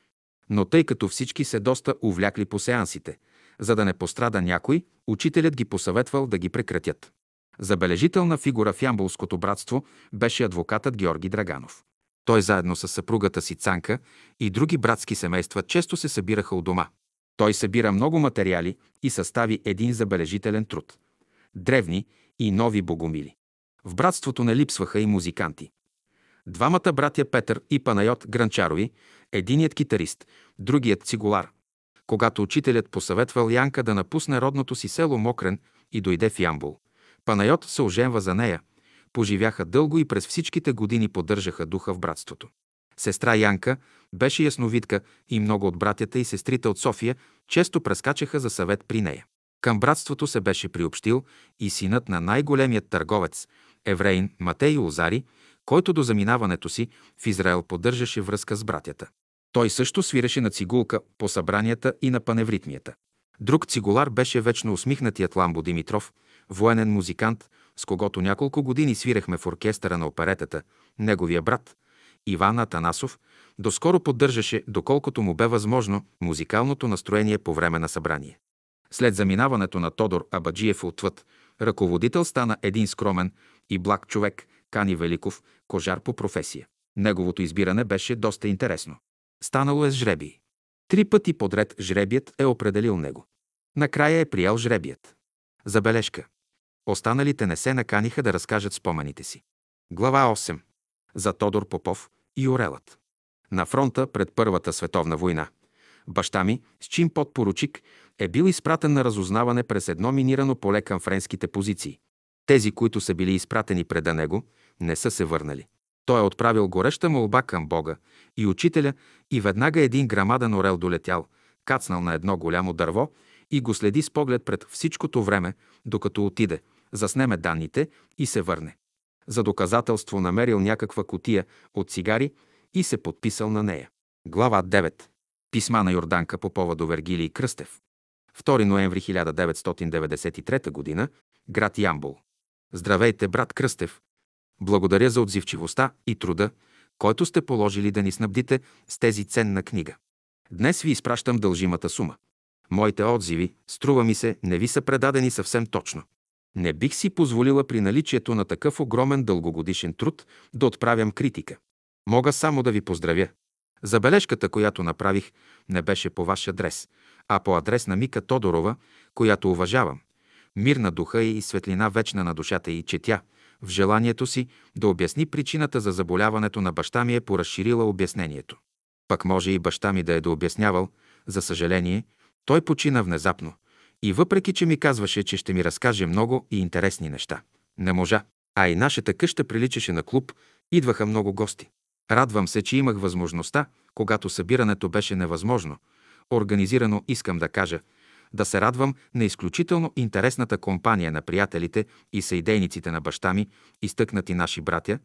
Но 0.50 0.64
тъй 0.64 0.84
като 0.84 1.08
всички 1.08 1.44
се 1.44 1.60
доста 1.60 1.94
увлякли 2.02 2.44
по 2.44 2.58
сеансите, 2.58 3.18
за 3.58 3.76
да 3.76 3.84
не 3.84 3.92
пострада 3.92 4.42
някой, 4.42 4.84
учителят 5.06 5.56
ги 5.56 5.64
посъветвал 5.64 6.26
да 6.26 6.38
ги 6.38 6.48
прекратят. 6.48 7.12
Забележителна 7.58 8.38
фигура 8.38 8.72
в 8.72 8.82
Ямбулското 8.82 9.38
братство 9.38 9.84
беше 10.12 10.44
адвокатът 10.44 10.96
Георги 10.96 11.28
Драганов. 11.28 11.84
Той 12.24 12.42
заедно 12.42 12.76
с 12.76 12.88
съпругата 12.88 13.42
си 13.42 13.54
Цанка 13.54 13.98
и 14.40 14.50
други 14.50 14.78
братски 14.78 15.14
семейства 15.14 15.62
често 15.62 15.96
се 15.96 16.08
събираха 16.08 16.56
у 16.56 16.62
дома. 16.62 16.86
Той 17.36 17.54
събира 17.54 17.92
много 17.92 18.18
материали 18.18 18.76
и 19.02 19.10
състави 19.10 19.60
един 19.64 19.92
забележителен 19.92 20.64
труд. 20.64 20.98
Древни 21.54 22.06
и 22.38 22.50
нови 22.50 22.82
богомили. 22.82 23.36
В 23.84 23.94
братството 23.94 24.44
не 24.44 24.56
липсваха 24.56 25.00
и 25.00 25.06
музиканти. 25.06 25.70
Двамата 26.46 26.92
братя 26.94 27.24
Петър 27.30 27.60
и 27.70 27.78
Панайот 27.78 28.26
Гранчарови, 28.28 28.90
единият 29.32 29.74
китарист, 29.74 30.26
другият 30.58 31.02
цигулар. 31.02 31.50
Когато 32.06 32.42
учителят 32.42 32.90
посъветвал 32.90 33.50
Янка 33.50 33.82
да 33.82 33.94
напусне 33.94 34.40
родното 34.40 34.74
си 34.74 34.88
село 34.88 35.18
Мокрен 35.18 35.58
и 35.92 36.00
дойде 36.00 36.30
в 36.30 36.38
Ямбул, 36.38 36.78
Панайот 37.24 37.64
се 37.64 37.82
оженва 37.82 38.20
за 38.20 38.34
нея, 38.34 38.60
поживяха 39.12 39.64
дълго 39.64 39.98
и 39.98 40.04
през 40.04 40.26
всичките 40.26 40.72
години 40.72 41.08
поддържаха 41.08 41.66
духа 41.66 41.94
в 41.94 41.98
братството. 41.98 42.48
Сестра 42.96 43.34
Янка 43.34 43.76
беше 44.12 44.42
ясновидка 44.42 45.00
и 45.28 45.40
много 45.40 45.66
от 45.66 45.78
братята 45.78 46.18
и 46.18 46.24
сестрите 46.24 46.68
от 46.68 46.78
София 46.78 47.16
често 47.48 47.80
прескачаха 47.80 48.40
за 48.40 48.50
съвет 48.50 48.84
при 48.88 49.02
нея. 49.02 49.26
Към 49.60 49.80
братството 49.80 50.26
се 50.26 50.40
беше 50.40 50.68
приобщил 50.68 51.24
и 51.60 51.70
синът 51.70 52.08
на 52.08 52.20
най-големият 52.20 52.88
търговец, 52.90 53.46
евреин 53.86 54.30
Матей 54.40 54.76
Лозари, 54.76 55.24
който 55.66 55.92
до 55.92 56.02
заминаването 56.02 56.68
си 56.68 56.88
в 57.18 57.26
Израел 57.26 57.62
поддържаше 57.62 58.20
връзка 58.20 58.56
с 58.56 58.64
братята. 58.64 59.08
Той 59.52 59.70
също 59.70 60.02
свиреше 60.02 60.40
на 60.40 60.50
цигулка 60.50 61.00
по 61.18 61.28
събранията 61.28 61.92
и 62.02 62.10
на 62.10 62.20
паневритмията. 62.20 62.94
Друг 63.40 63.66
цигулар 63.66 64.10
беше 64.10 64.40
вечно 64.40 64.72
усмихнатият 64.72 65.36
Ламбо 65.36 65.62
Димитров, 65.62 66.12
военен 66.50 66.92
музикант, 66.92 67.50
с 67.76 67.84
когото 67.84 68.20
няколко 68.20 68.62
години 68.62 68.94
свирехме 68.94 69.36
в 69.36 69.46
оркестъра 69.46 69.98
на 69.98 70.06
оперетата, 70.06 70.62
неговия 70.98 71.42
брат, 71.42 71.76
Иван 72.26 72.58
Атанасов, 72.58 73.18
доскоро 73.58 74.00
поддържаше, 74.00 74.62
доколкото 74.68 75.22
му 75.22 75.34
бе 75.34 75.46
възможно, 75.46 76.06
музикалното 76.20 76.88
настроение 76.88 77.38
по 77.38 77.54
време 77.54 77.78
на 77.78 77.88
събрание. 77.88 78.38
След 78.90 79.14
заминаването 79.14 79.80
на 79.80 79.90
Тодор 79.90 80.26
Абаджиев 80.30 80.84
отвъд, 80.84 81.26
ръководител 81.60 82.24
стана 82.24 82.56
един 82.62 82.86
скромен 82.86 83.32
и 83.70 83.78
благ 83.78 84.06
човек, 84.06 84.46
Кани 84.70 84.96
Великов, 84.96 85.42
кожар 85.68 86.00
по 86.00 86.16
професия. 86.16 86.66
Неговото 86.96 87.42
избиране 87.42 87.84
беше 87.84 88.16
доста 88.16 88.48
интересно. 88.48 88.96
Станало 89.42 89.84
е 89.84 89.90
с 89.90 89.94
жребий. 89.94 90.38
Три 90.88 91.04
пъти 91.04 91.32
подред 91.32 91.74
жребият 91.80 92.34
е 92.38 92.44
определил 92.44 92.96
него. 92.96 93.26
Накрая 93.76 94.20
е 94.20 94.30
приял 94.30 94.56
жребият. 94.56 95.16
Забележка. 95.64 96.26
Останалите 96.86 97.46
не 97.46 97.56
се 97.56 97.74
наканиха 97.74 98.22
да 98.22 98.32
разкажат 98.32 98.72
спомените 98.72 99.24
си. 99.24 99.42
Глава 99.92 100.34
8. 100.36 100.60
За 101.14 101.32
Тодор 101.32 101.68
Попов 101.68 102.10
и 102.36 102.48
Орелът. 102.48 102.98
На 103.52 103.66
фронта 103.66 104.12
пред 104.12 104.32
Първата 104.34 104.72
световна 104.72 105.16
война. 105.16 105.48
Баща 106.08 106.44
ми, 106.44 106.62
с 106.80 106.86
чин 106.86 107.10
подпоручик, 107.10 107.82
е 108.18 108.28
бил 108.28 108.44
изпратен 108.44 108.92
на 108.92 109.04
разузнаване 109.04 109.62
през 109.62 109.88
едно 109.88 110.12
минирано 110.12 110.54
поле 110.54 110.82
към 110.82 111.00
френските 111.00 111.48
позиции. 111.48 111.98
Тези, 112.46 112.72
които 112.72 113.00
са 113.00 113.14
били 113.14 113.32
изпратени 113.32 113.84
преда 113.84 114.14
него, 114.14 114.42
не 114.80 114.96
са 114.96 115.10
се 115.10 115.24
върнали. 115.24 115.66
Той 116.06 116.20
е 116.20 116.24
отправил 116.24 116.68
гореща 116.68 117.10
молба 117.10 117.42
към 117.42 117.68
Бога 117.68 117.96
и 118.36 118.46
учителя 118.46 118.92
и 119.30 119.40
веднага 119.40 119.80
един 119.80 120.08
грамаден 120.08 120.54
орел 120.54 120.76
долетял, 120.76 121.26
кацнал 121.64 122.00
на 122.00 122.14
едно 122.14 122.36
голямо 122.36 122.72
дърво 122.72 123.10
и 123.50 123.60
го 123.60 123.74
следи 123.74 124.02
с 124.02 124.10
поглед 124.10 124.44
пред 124.44 124.66
всичкото 124.68 125.22
време, 125.22 125.54
докато 125.86 126.26
отиде, 126.26 126.60
заснеме 126.92 127.36
данните 127.36 127.88
и 128.18 128.26
се 128.26 128.42
върне. 128.42 128.76
За 129.26 129.42
доказателство 129.42 130.20
намерил 130.20 130.60
някаква 130.60 131.04
котия 131.04 131.44
от 131.74 131.90
цигари 131.90 132.32
и 132.74 132.82
се 132.82 133.02
подписал 133.02 133.50
на 133.50 133.62
нея. 133.62 133.90
Глава 134.26 134.62
9. 134.62 135.02
Писма 135.50 135.84
на 135.84 135.92
Йорданка 135.92 136.38
Попова 136.38 136.76
до 136.76 136.86
Вергилий 136.86 137.28
Кръстев. 137.28 137.83
2 138.42 138.64
ноември 138.64 139.00
1993 139.00 140.96
г. 140.96 141.08
Град 141.48 141.78
Ямбол. 141.78 142.18
Здравейте, 142.72 143.28
брат 143.28 143.52
Кръстев! 143.52 144.00
Благодаря 144.60 145.10
за 145.10 145.20
отзивчивостта 145.20 145.92
и 146.06 146.14
труда, 146.14 146.50
който 146.98 147.26
сте 147.26 147.46
положили 147.46 147.90
да 147.90 148.02
ни 148.02 148.12
снабдите 148.12 148.60
с 148.88 148.98
тези 148.98 149.24
ценна 149.24 149.62
книга. 149.62 149.96
Днес 150.50 150.82
ви 150.82 150.90
изпращам 150.90 151.36
дължимата 151.36 151.88
сума. 151.88 152.16
Моите 152.70 153.04
отзиви, 153.04 153.54
струва 153.66 154.04
ми 154.04 154.14
се, 154.14 154.36
не 154.42 154.58
ви 154.58 154.68
са 154.68 154.82
предадени 154.82 155.30
съвсем 155.30 155.66
точно. 155.66 156.02
Не 156.56 156.72
бих 156.72 156.94
си 156.94 157.10
позволила 157.10 157.66
при 157.66 157.80
наличието 157.80 158.34
на 158.34 158.44
такъв 158.44 158.80
огромен 158.80 159.24
дългогодишен 159.24 159.94
труд 159.94 160.26
да 160.54 160.66
отправям 160.66 161.10
критика. 161.10 161.56
Мога 162.08 162.32
само 162.32 162.62
да 162.62 162.72
ви 162.72 162.80
поздравя. 162.80 163.28
Забележката, 163.82 164.48
която 164.48 164.82
направих, 164.82 165.32
не 165.68 165.82
беше 165.82 166.10
по 166.10 166.24
ваш 166.24 166.48
адрес, 166.48 166.88
а 167.28 167.40
по 167.40 167.56
адрес 167.56 167.86
на 167.86 167.96
Мика 167.96 168.20
Тодорова, 168.20 168.76
която 169.14 169.50
уважавам. 169.50 170.00
Мир 170.56 170.76
на 170.76 170.90
духа 170.90 171.22
и 171.22 171.42
светлина 171.42 171.88
вечна 171.88 172.24
на 172.24 172.34
душата 172.34 172.70
и 172.70 172.82
че 172.82 172.98
тя, 172.98 173.20
в 173.62 173.68
желанието 173.68 174.26
си 174.26 174.48
да 174.76 174.88
обясни 174.88 175.26
причината 175.26 175.80
за 175.80 175.92
заболяването 175.92 176.60
на 176.60 176.72
баща 176.72 177.04
ми 177.04 177.14
е 177.14 177.20
поразширила 177.20 177.84
обяснението. 177.84 178.56
Пък 179.08 179.24
може 179.24 179.50
и 179.50 179.58
баща 179.58 179.92
ми 179.92 180.02
да 180.02 180.12
е 180.12 180.20
да 180.20 180.30
обяснявал, 180.30 180.88
за 181.26 181.42
съжаление, 181.42 182.04
той 182.44 182.60
почина 182.60 183.02
внезапно. 183.02 183.52
И 184.02 184.12
въпреки, 184.12 184.52
че 184.52 184.66
ми 184.66 184.76
казваше, 184.76 185.22
че 185.22 185.36
ще 185.36 185.52
ми 185.52 185.64
разкаже 185.64 186.06
много 186.06 186.46
и 186.50 186.58
интересни 186.58 187.08
неща, 187.10 187.42
не 187.78 187.92
можа. 187.92 188.24
А 188.54 188.68
и 188.68 188.76
нашата 188.76 189.14
къща 189.14 189.44
приличаше 189.44 189.92
на 189.92 190.02
клуб, 190.02 190.32
идваха 190.72 191.06
много 191.06 191.32
гости. 191.32 191.70
Радвам 192.10 192.48
се, 192.48 192.62
че 192.62 192.76
имах 192.76 192.98
възможността, 192.98 193.66
когато 193.94 194.28
събирането 194.28 194.88
беше 194.88 195.16
невъзможно. 195.16 195.76
Организирано 196.32 197.04
искам 197.08 197.38
да 197.38 197.48
кажа, 197.48 197.80
да 198.32 198.44
се 198.44 198.60
радвам 198.60 198.94
на 199.14 199.24
изключително 199.24 199.92
интересната 199.96 200.58
компания 200.58 201.12
на 201.12 201.22
приятелите 201.22 201.84
и 202.12 202.22
съидейниците 202.22 202.90
на 202.90 203.00
баща 203.00 203.34
ми, 203.34 203.48
изтъкнати 203.82 204.34
наши 204.34 204.60
братя, 204.60 204.98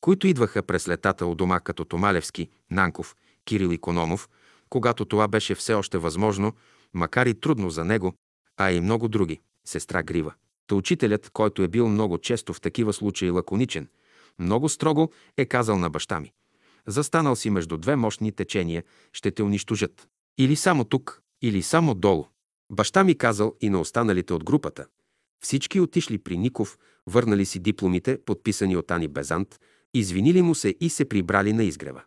които 0.00 0.26
идваха 0.26 0.62
през 0.62 0.88
летата 0.88 1.26
у 1.26 1.34
дома 1.34 1.60
като 1.60 1.84
Томалевски, 1.84 2.48
Нанков, 2.70 3.16
Кирил 3.44 3.72
Икономов, 3.72 4.28
когато 4.68 5.04
това 5.04 5.28
беше 5.28 5.54
все 5.54 5.74
още 5.74 5.98
възможно, 5.98 6.52
макар 6.94 7.26
и 7.26 7.40
трудно 7.40 7.70
за 7.70 7.84
него, 7.84 8.14
а 8.56 8.70
и 8.70 8.80
много 8.80 9.08
други, 9.08 9.40
сестра 9.64 10.02
Грива. 10.02 10.34
Та 10.66 10.74
учителят, 10.74 11.30
който 11.30 11.62
е 11.62 11.68
бил 11.68 11.88
много 11.88 12.18
често 12.18 12.52
в 12.54 12.60
такива 12.60 12.92
случаи 12.92 13.30
лаконичен, 13.30 13.88
много 14.38 14.68
строго 14.68 15.10
е 15.36 15.44
казал 15.44 15.78
на 15.78 15.90
баща 15.90 16.20
ми. 16.20 16.32
Застанал 16.86 17.36
си 17.36 17.50
между 17.50 17.76
две 17.76 17.96
мощни 17.96 18.32
течения, 18.32 18.84
ще 19.12 19.30
те 19.30 19.42
унищожат. 19.42 20.08
Или 20.38 20.56
само 20.56 20.84
тук, 20.84 21.22
или 21.42 21.62
само 21.62 21.94
долу. 21.94 22.26
Баща 22.72 23.04
ми 23.04 23.18
казал 23.18 23.56
и 23.60 23.70
на 23.70 23.80
останалите 23.80 24.32
от 24.32 24.44
групата. 24.44 24.86
Всички 25.44 25.80
отишли 25.80 26.18
при 26.18 26.38
Ников, 26.38 26.78
върнали 27.06 27.46
си 27.46 27.58
дипломите, 27.58 28.18
подписани 28.24 28.76
от 28.76 28.90
Ани 28.90 29.08
Безант, 29.08 29.60
извинили 29.94 30.42
му 30.42 30.54
се 30.54 30.74
и 30.80 30.90
се 30.90 31.08
прибрали 31.08 31.52
на 31.52 31.64
изгрева. 31.64 32.02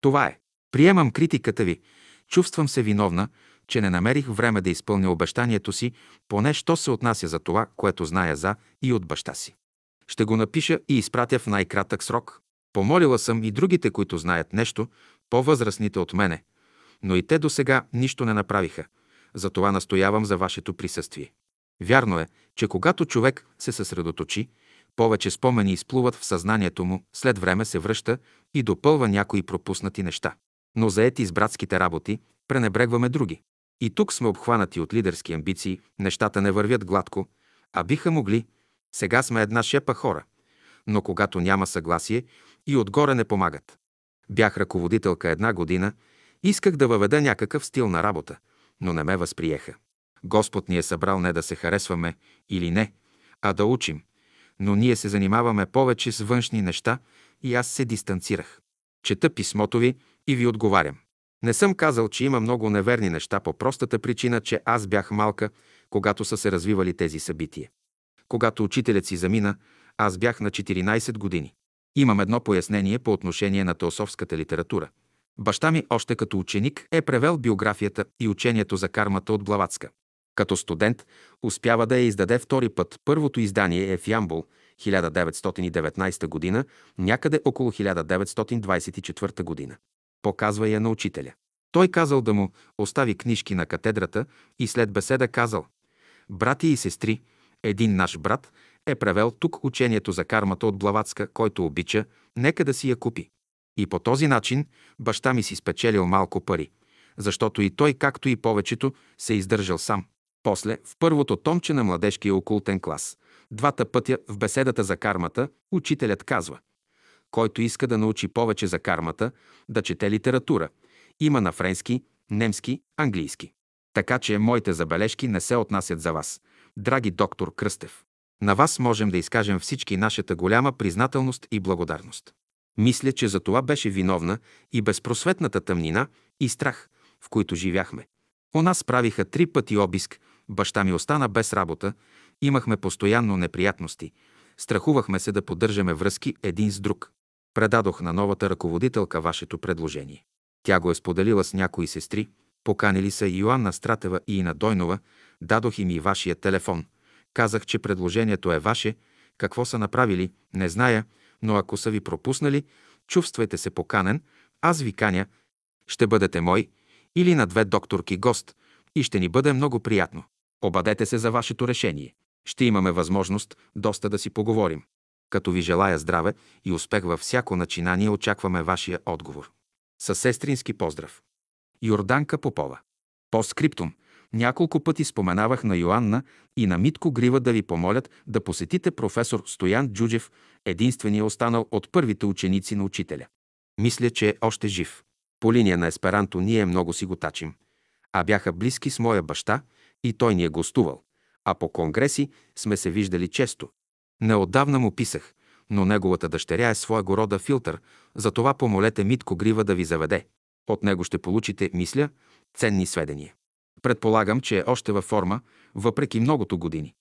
Това 0.00 0.26
е. 0.26 0.38
Приемам 0.70 1.10
критиката 1.10 1.64
ви. 1.64 1.80
Чувствам 2.28 2.68
се 2.68 2.82
виновна, 2.82 3.28
че 3.68 3.80
не 3.80 3.90
намерих 3.90 4.26
време 4.26 4.60
да 4.60 4.70
изпълня 4.70 5.10
обещанието 5.10 5.72
си, 5.72 5.92
поне 6.28 6.54
що 6.54 6.76
се 6.76 6.90
отнася 6.90 7.28
за 7.28 7.38
това, 7.38 7.66
което 7.76 8.04
зная 8.04 8.36
за 8.36 8.54
и 8.82 8.92
от 8.92 9.06
баща 9.06 9.34
си. 9.34 9.54
Ще 10.06 10.24
го 10.24 10.36
напиша 10.36 10.78
и 10.88 10.98
изпратя 10.98 11.38
в 11.38 11.46
най-кратък 11.46 12.02
срок. 12.02 12.40
Помолила 12.72 13.18
съм 13.18 13.44
и 13.44 13.50
другите, 13.50 13.90
които 13.90 14.18
знаят 14.18 14.52
нещо, 14.52 14.88
по-възрастните 15.30 15.98
от 15.98 16.12
мене, 16.12 16.42
но 17.02 17.16
и 17.16 17.26
те 17.26 17.38
до 17.38 17.50
сега 17.50 17.84
нищо 17.92 18.24
не 18.24 18.34
направиха. 18.34 18.84
Затова 19.34 19.72
настоявам 19.72 20.24
за 20.24 20.36
вашето 20.36 20.74
присъствие. 20.74 21.32
Вярно 21.82 22.18
е, 22.18 22.26
че 22.54 22.68
когато 22.68 23.04
човек 23.04 23.46
се 23.58 23.72
съсредоточи, 23.72 24.48
повече 24.96 25.30
спомени 25.30 25.72
изплуват 25.72 26.14
в 26.14 26.24
съзнанието 26.24 26.84
му, 26.84 27.04
след 27.12 27.38
време 27.38 27.64
се 27.64 27.78
връща 27.78 28.18
и 28.54 28.62
допълва 28.62 29.08
някои 29.08 29.42
пропуснати 29.42 30.02
неща. 30.02 30.34
Но 30.76 30.88
заети 30.88 31.26
с 31.26 31.32
братските 31.32 31.80
работи, 31.80 32.18
пренебрегваме 32.48 33.08
други. 33.08 33.42
И 33.80 33.90
тук 33.90 34.12
сме 34.12 34.28
обхванати 34.28 34.80
от 34.80 34.94
лидерски 34.94 35.32
амбиции, 35.32 35.80
нещата 35.98 36.40
не 36.40 36.50
вървят 36.50 36.84
гладко, 36.84 37.28
а 37.72 37.84
биха 37.84 38.10
могли. 38.10 38.46
Сега 38.94 39.22
сме 39.22 39.42
една 39.42 39.62
шепа 39.62 39.94
хора. 39.94 40.24
Но 40.86 41.02
когато 41.02 41.40
няма 41.40 41.66
съгласие 41.66 42.24
и 42.66 42.76
отгоре 42.76 43.14
не 43.14 43.24
помагат. 43.24 43.78
Бях 44.30 44.56
ръководителка 44.56 45.28
една 45.28 45.52
година, 45.52 45.92
исках 46.48 46.76
да 46.76 46.88
въведа 46.88 47.20
някакъв 47.20 47.66
стил 47.66 47.88
на 47.88 48.02
работа, 48.02 48.36
но 48.80 48.92
не 48.92 49.04
ме 49.04 49.16
възприеха. 49.16 49.74
Господ 50.24 50.68
ни 50.68 50.78
е 50.78 50.82
събрал 50.82 51.20
не 51.20 51.32
да 51.32 51.42
се 51.42 51.54
харесваме 51.54 52.14
или 52.48 52.70
не, 52.70 52.92
а 53.42 53.52
да 53.52 53.64
учим. 53.64 54.02
Но 54.60 54.76
ние 54.76 54.96
се 54.96 55.08
занимаваме 55.08 55.66
повече 55.66 56.12
с 56.12 56.24
външни 56.24 56.62
неща 56.62 56.98
и 57.42 57.54
аз 57.54 57.66
се 57.66 57.84
дистанцирах. 57.84 58.60
Чета 59.02 59.30
писмото 59.30 59.78
ви 59.78 59.94
и 60.26 60.36
ви 60.36 60.46
отговарям. 60.46 60.96
Не 61.42 61.52
съм 61.52 61.74
казал, 61.74 62.08
че 62.08 62.24
има 62.24 62.40
много 62.40 62.70
неверни 62.70 63.10
неща 63.10 63.40
по 63.40 63.52
простата 63.52 63.98
причина, 63.98 64.40
че 64.40 64.60
аз 64.64 64.86
бях 64.86 65.10
малка, 65.10 65.50
когато 65.90 66.24
са 66.24 66.36
се 66.36 66.52
развивали 66.52 66.96
тези 66.96 67.18
събития. 67.18 67.70
Когато 68.28 68.64
учителят 68.64 69.06
си 69.06 69.16
замина, 69.16 69.56
аз 69.98 70.18
бях 70.18 70.40
на 70.40 70.50
14 70.50 71.18
години. 71.18 71.54
Имам 71.96 72.20
едно 72.20 72.40
пояснение 72.40 72.98
по 72.98 73.12
отношение 73.12 73.64
на 73.64 73.74
теософската 73.74 74.38
литература. 74.38 74.90
Баща 75.38 75.70
ми 75.70 75.84
още 75.90 76.16
като 76.16 76.38
ученик 76.38 76.88
е 76.92 77.02
превел 77.02 77.38
биографията 77.38 78.04
и 78.20 78.28
учението 78.28 78.76
за 78.76 78.88
кармата 78.88 79.32
от 79.32 79.44
Блаватска. 79.44 79.88
Като 80.34 80.56
студент 80.56 81.06
успява 81.42 81.86
да 81.86 81.96
я 81.96 82.04
издаде 82.04 82.38
втори 82.38 82.68
път. 82.68 83.00
Първото 83.04 83.40
издание 83.40 83.92
е 83.92 83.96
в 83.96 84.08
Ямбул, 84.08 84.44
1919 84.80 86.26
година, 86.26 86.64
някъде 86.98 87.40
около 87.44 87.72
1924 87.72 89.42
година. 89.42 89.76
Показва 90.22 90.68
я 90.68 90.80
на 90.80 90.90
учителя. 90.90 91.32
Той 91.72 91.88
казал 91.88 92.20
да 92.20 92.34
му 92.34 92.52
остави 92.78 93.14
книжки 93.14 93.54
на 93.54 93.66
катедрата 93.66 94.26
и 94.58 94.66
след 94.66 94.92
беседа 94.92 95.28
казал 95.28 95.66
«Брати 96.30 96.68
и 96.68 96.76
сестри, 96.76 97.20
един 97.62 97.96
наш 97.96 98.18
брат 98.18 98.52
е 98.86 98.94
превел 98.94 99.30
тук 99.30 99.64
учението 99.64 100.12
за 100.12 100.24
кармата 100.24 100.66
от 100.66 100.78
Блаватска, 100.78 101.28
който 101.32 101.66
обича, 101.66 102.04
нека 102.36 102.64
да 102.64 102.74
си 102.74 102.90
я 102.90 102.96
купи. 102.96 103.30
И 103.76 103.86
по 103.86 103.98
този 103.98 104.26
начин 104.26 104.66
баща 104.98 105.34
ми 105.34 105.42
си 105.42 105.56
спечелил 105.56 106.06
малко 106.06 106.40
пари, 106.40 106.70
защото 107.16 107.62
и 107.62 107.70
той, 107.70 107.94
както 107.94 108.28
и 108.28 108.36
повечето, 108.36 108.92
се 109.18 109.34
издържал 109.34 109.78
сам. 109.78 110.04
После, 110.42 110.78
в 110.84 110.96
първото 110.98 111.36
томче 111.36 111.72
на 111.72 111.84
младежкия 111.84 112.34
окултен 112.34 112.80
клас, 112.80 113.18
двата 113.50 113.84
пътя 113.84 114.18
в 114.28 114.38
беседата 114.38 114.84
за 114.84 114.96
кармата, 114.96 115.48
учителят 115.72 116.24
казва 116.24 116.58
който 117.30 117.62
иска 117.62 117.86
да 117.86 117.98
научи 117.98 118.28
повече 118.28 118.66
за 118.66 118.78
кармата, 118.78 119.30
да 119.68 119.82
чете 119.82 120.10
литература. 120.10 120.68
Има 121.20 121.40
на 121.40 121.52
френски, 121.52 122.02
немски, 122.30 122.82
английски. 122.96 123.52
Така 123.92 124.18
че 124.18 124.38
моите 124.38 124.72
забележки 124.72 125.28
не 125.28 125.40
се 125.40 125.56
отнасят 125.56 126.00
за 126.00 126.12
вас, 126.12 126.40
драги 126.76 127.10
доктор 127.10 127.54
Кръстев. 127.54 128.04
На 128.42 128.54
вас 128.54 128.78
можем 128.78 129.08
да 129.08 129.18
изкажем 129.18 129.58
всички 129.58 129.96
нашата 129.96 130.34
голяма 130.34 130.72
признателност 130.72 131.46
и 131.50 131.60
благодарност. 131.60 132.34
Мисля, 132.78 133.12
че 133.12 133.28
за 133.28 133.40
това 133.40 133.62
беше 133.62 133.90
виновна 133.90 134.38
и 134.72 134.82
безпросветната 134.82 135.60
тъмнина 135.60 136.06
и 136.40 136.48
страх, 136.48 136.88
в 137.20 137.28
които 137.28 137.54
живяхме. 137.54 138.06
У 138.54 138.62
нас 138.62 138.84
правиха 138.84 139.24
три 139.24 139.46
пъти 139.46 139.76
обиск, 139.76 140.20
баща 140.48 140.84
ми 140.84 140.92
остана 140.92 141.28
без 141.28 141.52
работа, 141.52 141.92
имахме 142.42 142.76
постоянно 142.76 143.36
неприятности, 143.36 144.12
страхувахме 144.56 145.18
се 145.18 145.32
да 145.32 145.42
поддържаме 145.42 145.94
връзки 145.94 146.34
един 146.42 146.70
с 146.70 146.80
друг. 146.80 147.12
Предадох 147.54 148.00
на 148.00 148.12
новата 148.12 148.50
ръководителка 148.50 149.20
вашето 149.20 149.58
предложение. 149.58 150.24
Тя 150.62 150.80
го 150.80 150.90
е 150.90 150.94
споделила 150.94 151.44
с 151.44 151.54
някои 151.54 151.86
сестри, 151.86 152.28
поканили 152.64 153.10
са 153.10 153.26
Йоанна 153.26 153.72
Стратева 153.72 154.20
и 154.26 154.38
Ина 154.38 154.54
Дойнова, 154.54 154.98
дадох 155.40 155.78
им 155.78 155.90
и 155.90 156.00
вашия 156.00 156.34
телефон. 156.34 156.84
Казах, 157.34 157.66
че 157.66 157.78
предложението 157.78 158.52
е 158.52 158.58
ваше, 158.58 158.96
какво 159.38 159.64
са 159.64 159.78
направили, 159.78 160.30
не 160.54 160.68
зная, 160.68 161.04
но 161.42 161.56
ако 161.56 161.76
са 161.76 161.90
ви 161.90 162.00
пропуснали, 162.00 162.64
чувствайте 163.06 163.58
се 163.58 163.70
поканен, 163.70 164.22
аз 164.62 164.82
ви 164.82 164.92
каня, 164.92 165.26
ще 165.86 166.06
бъдете 166.06 166.40
мой 166.40 166.68
или 167.16 167.34
на 167.34 167.46
две 167.46 167.64
докторки 167.64 168.16
гост 168.16 168.56
и 168.94 169.02
ще 169.02 169.20
ни 169.20 169.28
бъде 169.28 169.52
много 169.52 169.80
приятно. 169.80 170.24
Обадете 170.62 171.06
се 171.06 171.18
за 171.18 171.30
вашето 171.30 171.68
решение. 171.68 172.14
Ще 172.44 172.64
имаме 172.64 172.90
възможност 172.90 173.56
доста 173.76 174.08
да 174.08 174.18
си 174.18 174.30
поговорим. 174.30 174.82
Като 175.30 175.50
ви 175.50 175.60
желая 175.60 175.98
здраве 175.98 176.34
и 176.64 176.72
успех 176.72 177.04
във 177.04 177.20
всяко 177.20 177.56
начинание, 177.56 178.08
очакваме 178.08 178.62
вашия 178.62 178.98
отговор. 179.06 179.50
Със 180.02 180.18
сестрински 180.18 180.72
поздрав. 180.72 181.22
Йорданка 181.82 182.38
Попова. 182.38 182.78
По 183.30 183.42
скриптум. 183.42 183.92
Няколко 184.36 184.80
пъти 184.80 185.04
споменавах 185.04 185.64
на 185.64 185.76
Йоанна 185.76 186.22
и 186.56 186.66
на 186.66 186.78
Митко 186.78 187.12
Грива 187.12 187.40
да 187.40 187.52
ви 187.52 187.62
помолят 187.62 188.10
да 188.26 188.44
посетите 188.44 188.90
професор 188.90 189.42
Стоян 189.46 189.92
Джуджев, 189.92 190.30
единствения 190.64 191.24
останал 191.24 191.66
от 191.70 191.92
първите 191.92 192.26
ученици 192.26 192.74
на 192.74 192.84
учителя. 192.84 193.26
Мисля, 193.80 194.10
че 194.10 194.28
е 194.28 194.34
още 194.40 194.68
жив. 194.68 195.04
По 195.40 195.52
линия 195.52 195.78
на 195.78 195.86
есперанто 195.86 196.40
ние 196.40 196.64
много 196.64 196.92
си 196.92 197.06
го 197.06 197.16
тачим. 197.16 197.54
А 198.12 198.24
бяха 198.24 198.52
близки 198.52 198.90
с 198.90 198.98
моя 198.98 199.22
баща 199.22 199.62
и 200.04 200.12
той 200.12 200.34
ни 200.34 200.44
е 200.44 200.48
гостувал. 200.48 201.02
А 201.44 201.54
по 201.54 201.72
конгреси 201.72 202.30
сме 202.58 202.76
се 202.76 202.90
виждали 202.90 203.28
често. 203.28 203.68
Неотдавна 204.20 204.78
му 204.78 204.90
писах, 204.90 205.34
но 205.70 205.84
неговата 205.84 206.28
дъщеря 206.28 206.68
е 206.68 206.74
своего 206.74 207.16
рода 207.16 207.38
филтър, 207.38 207.80
затова 208.14 208.54
помолете 208.54 209.04
Митко 209.04 209.36
Грива 209.36 209.64
да 209.64 209.74
ви 209.74 209.84
заведе. 209.84 210.26
От 210.68 210.82
него 210.82 211.04
ще 211.04 211.18
получите, 211.18 211.70
мисля, 211.74 212.08
ценни 212.54 212.86
сведения. 212.86 213.34
Предполагам, 213.82 214.40
че 214.40 214.58
е 214.58 214.64
още 214.66 214.92
във 214.92 215.04
форма, 215.04 215.40
въпреки 215.74 216.20
многото 216.20 216.58
години. 216.58 216.94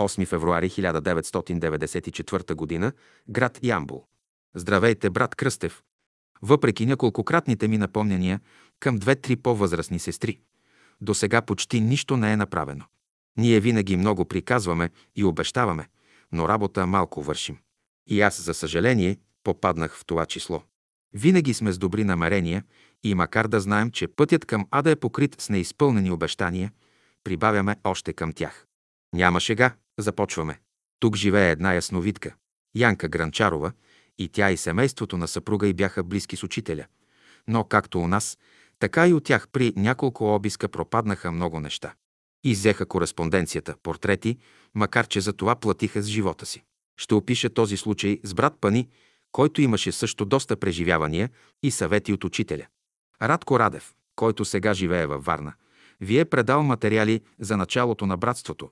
8 0.00 0.26
февруари 0.26 0.70
1994 0.70 2.80
г. 2.80 2.92
град 3.28 3.58
Ямбул. 3.62 4.04
Здравейте, 4.54 5.10
брат 5.10 5.34
Кръстев! 5.34 5.82
Въпреки 6.42 6.86
няколкократните 6.86 7.68
ми 7.68 7.78
напомняния 7.78 8.40
към 8.80 8.96
две-три 8.96 9.36
по-възрастни 9.36 9.98
сестри, 9.98 10.40
до 11.00 11.14
сега 11.14 11.42
почти 11.42 11.80
нищо 11.80 12.16
не 12.16 12.32
е 12.32 12.36
направено. 12.36 12.84
Ние 13.36 13.60
винаги 13.60 13.96
много 13.96 14.24
приказваме 14.24 14.90
и 15.16 15.24
обещаваме– 15.24 15.88
но 16.32 16.48
работа 16.48 16.86
малко 16.86 17.22
вършим. 17.22 17.58
И 18.06 18.20
аз, 18.20 18.42
за 18.42 18.54
съжаление, 18.54 19.16
попаднах 19.44 19.96
в 19.96 20.04
това 20.04 20.26
число. 20.26 20.62
Винаги 21.14 21.54
сме 21.54 21.72
с 21.72 21.78
добри 21.78 22.04
намерения 22.04 22.64
и 23.04 23.14
макар 23.14 23.48
да 23.48 23.60
знаем, 23.60 23.90
че 23.90 24.08
пътят 24.08 24.44
към 24.44 24.66
ада 24.70 24.90
е 24.90 24.96
покрит 24.96 25.40
с 25.40 25.48
неизпълнени 25.48 26.10
обещания, 26.10 26.72
прибавяме 27.24 27.76
още 27.84 28.12
към 28.12 28.32
тях. 28.32 28.66
Няма 29.14 29.40
шега, 29.40 29.74
започваме. 29.98 30.60
Тук 31.00 31.16
живее 31.16 31.50
една 31.50 31.74
ясновидка, 31.74 32.34
Янка 32.74 33.08
Гранчарова, 33.08 33.72
и 34.18 34.28
тя 34.28 34.50
и 34.50 34.56
семейството 34.56 35.16
на 35.16 35.28
съпруга 35.28 35.68
й 35.68 35.72
бяха 35.72 36.02
близки 36.02 36.36
с 36.36 36.42
учителя. 36.42 36.86
Но 37.48 37.64
както 37.64 38.00
у 38.00 38.08
нас, 38.08 38.38
така 38.78 39.08
и 39.08 39.12
от 39.12 39.24
тях 39.24 39.48
при 39.48 39.72
няколко 39.76 40.34
обиска 40.34 40.68
пропаднаха 40.68 41.32
много 41.32 41.60
неща. 41.60 41.94
Иззеха 42.44 42.86
кореспонденцията, 42.86 43.74
портрети, 43.82 44.38
макар 44.74 45.06
че 45.06 45.20
за 45.20 45.32
това 45.32 45.56
платиха 45.56 46.02
с 46.02 46.06
живота 46.06 46.46
си. 46.46 46.62
Ще 46.96 47.14
опиша 47.14 47.50
този 47.50 47.76
случай 47.76 48.20
с 48.24 48.34
брат 48.34 48.54
Пани, 48.60 48.88
който 49.32 49.60
имаше 49.62 49.92
също 49.92 50.24
доста 50.24 50.56
преживявания 50.56 51.30
и 51.62 51.70
съвети 51.70 52.12
от 52.12 52.24
учителя. 52.24 52.66
Радко 53.22 53.58
Радев, 53.58 53.94
който 54.16 54.44
сега 54.44 54.74
живее 54.74 55.06
във 55.06 55.24
Варна, 55.24 55.52
ви 56.00 56.18
е 56.18 56.24
предал 56.24 56.62
материали 56.62 57.20
за 57.38 57.56
началото 57.56 58.06
на 58.06 58.16
братството, 58.16 58.70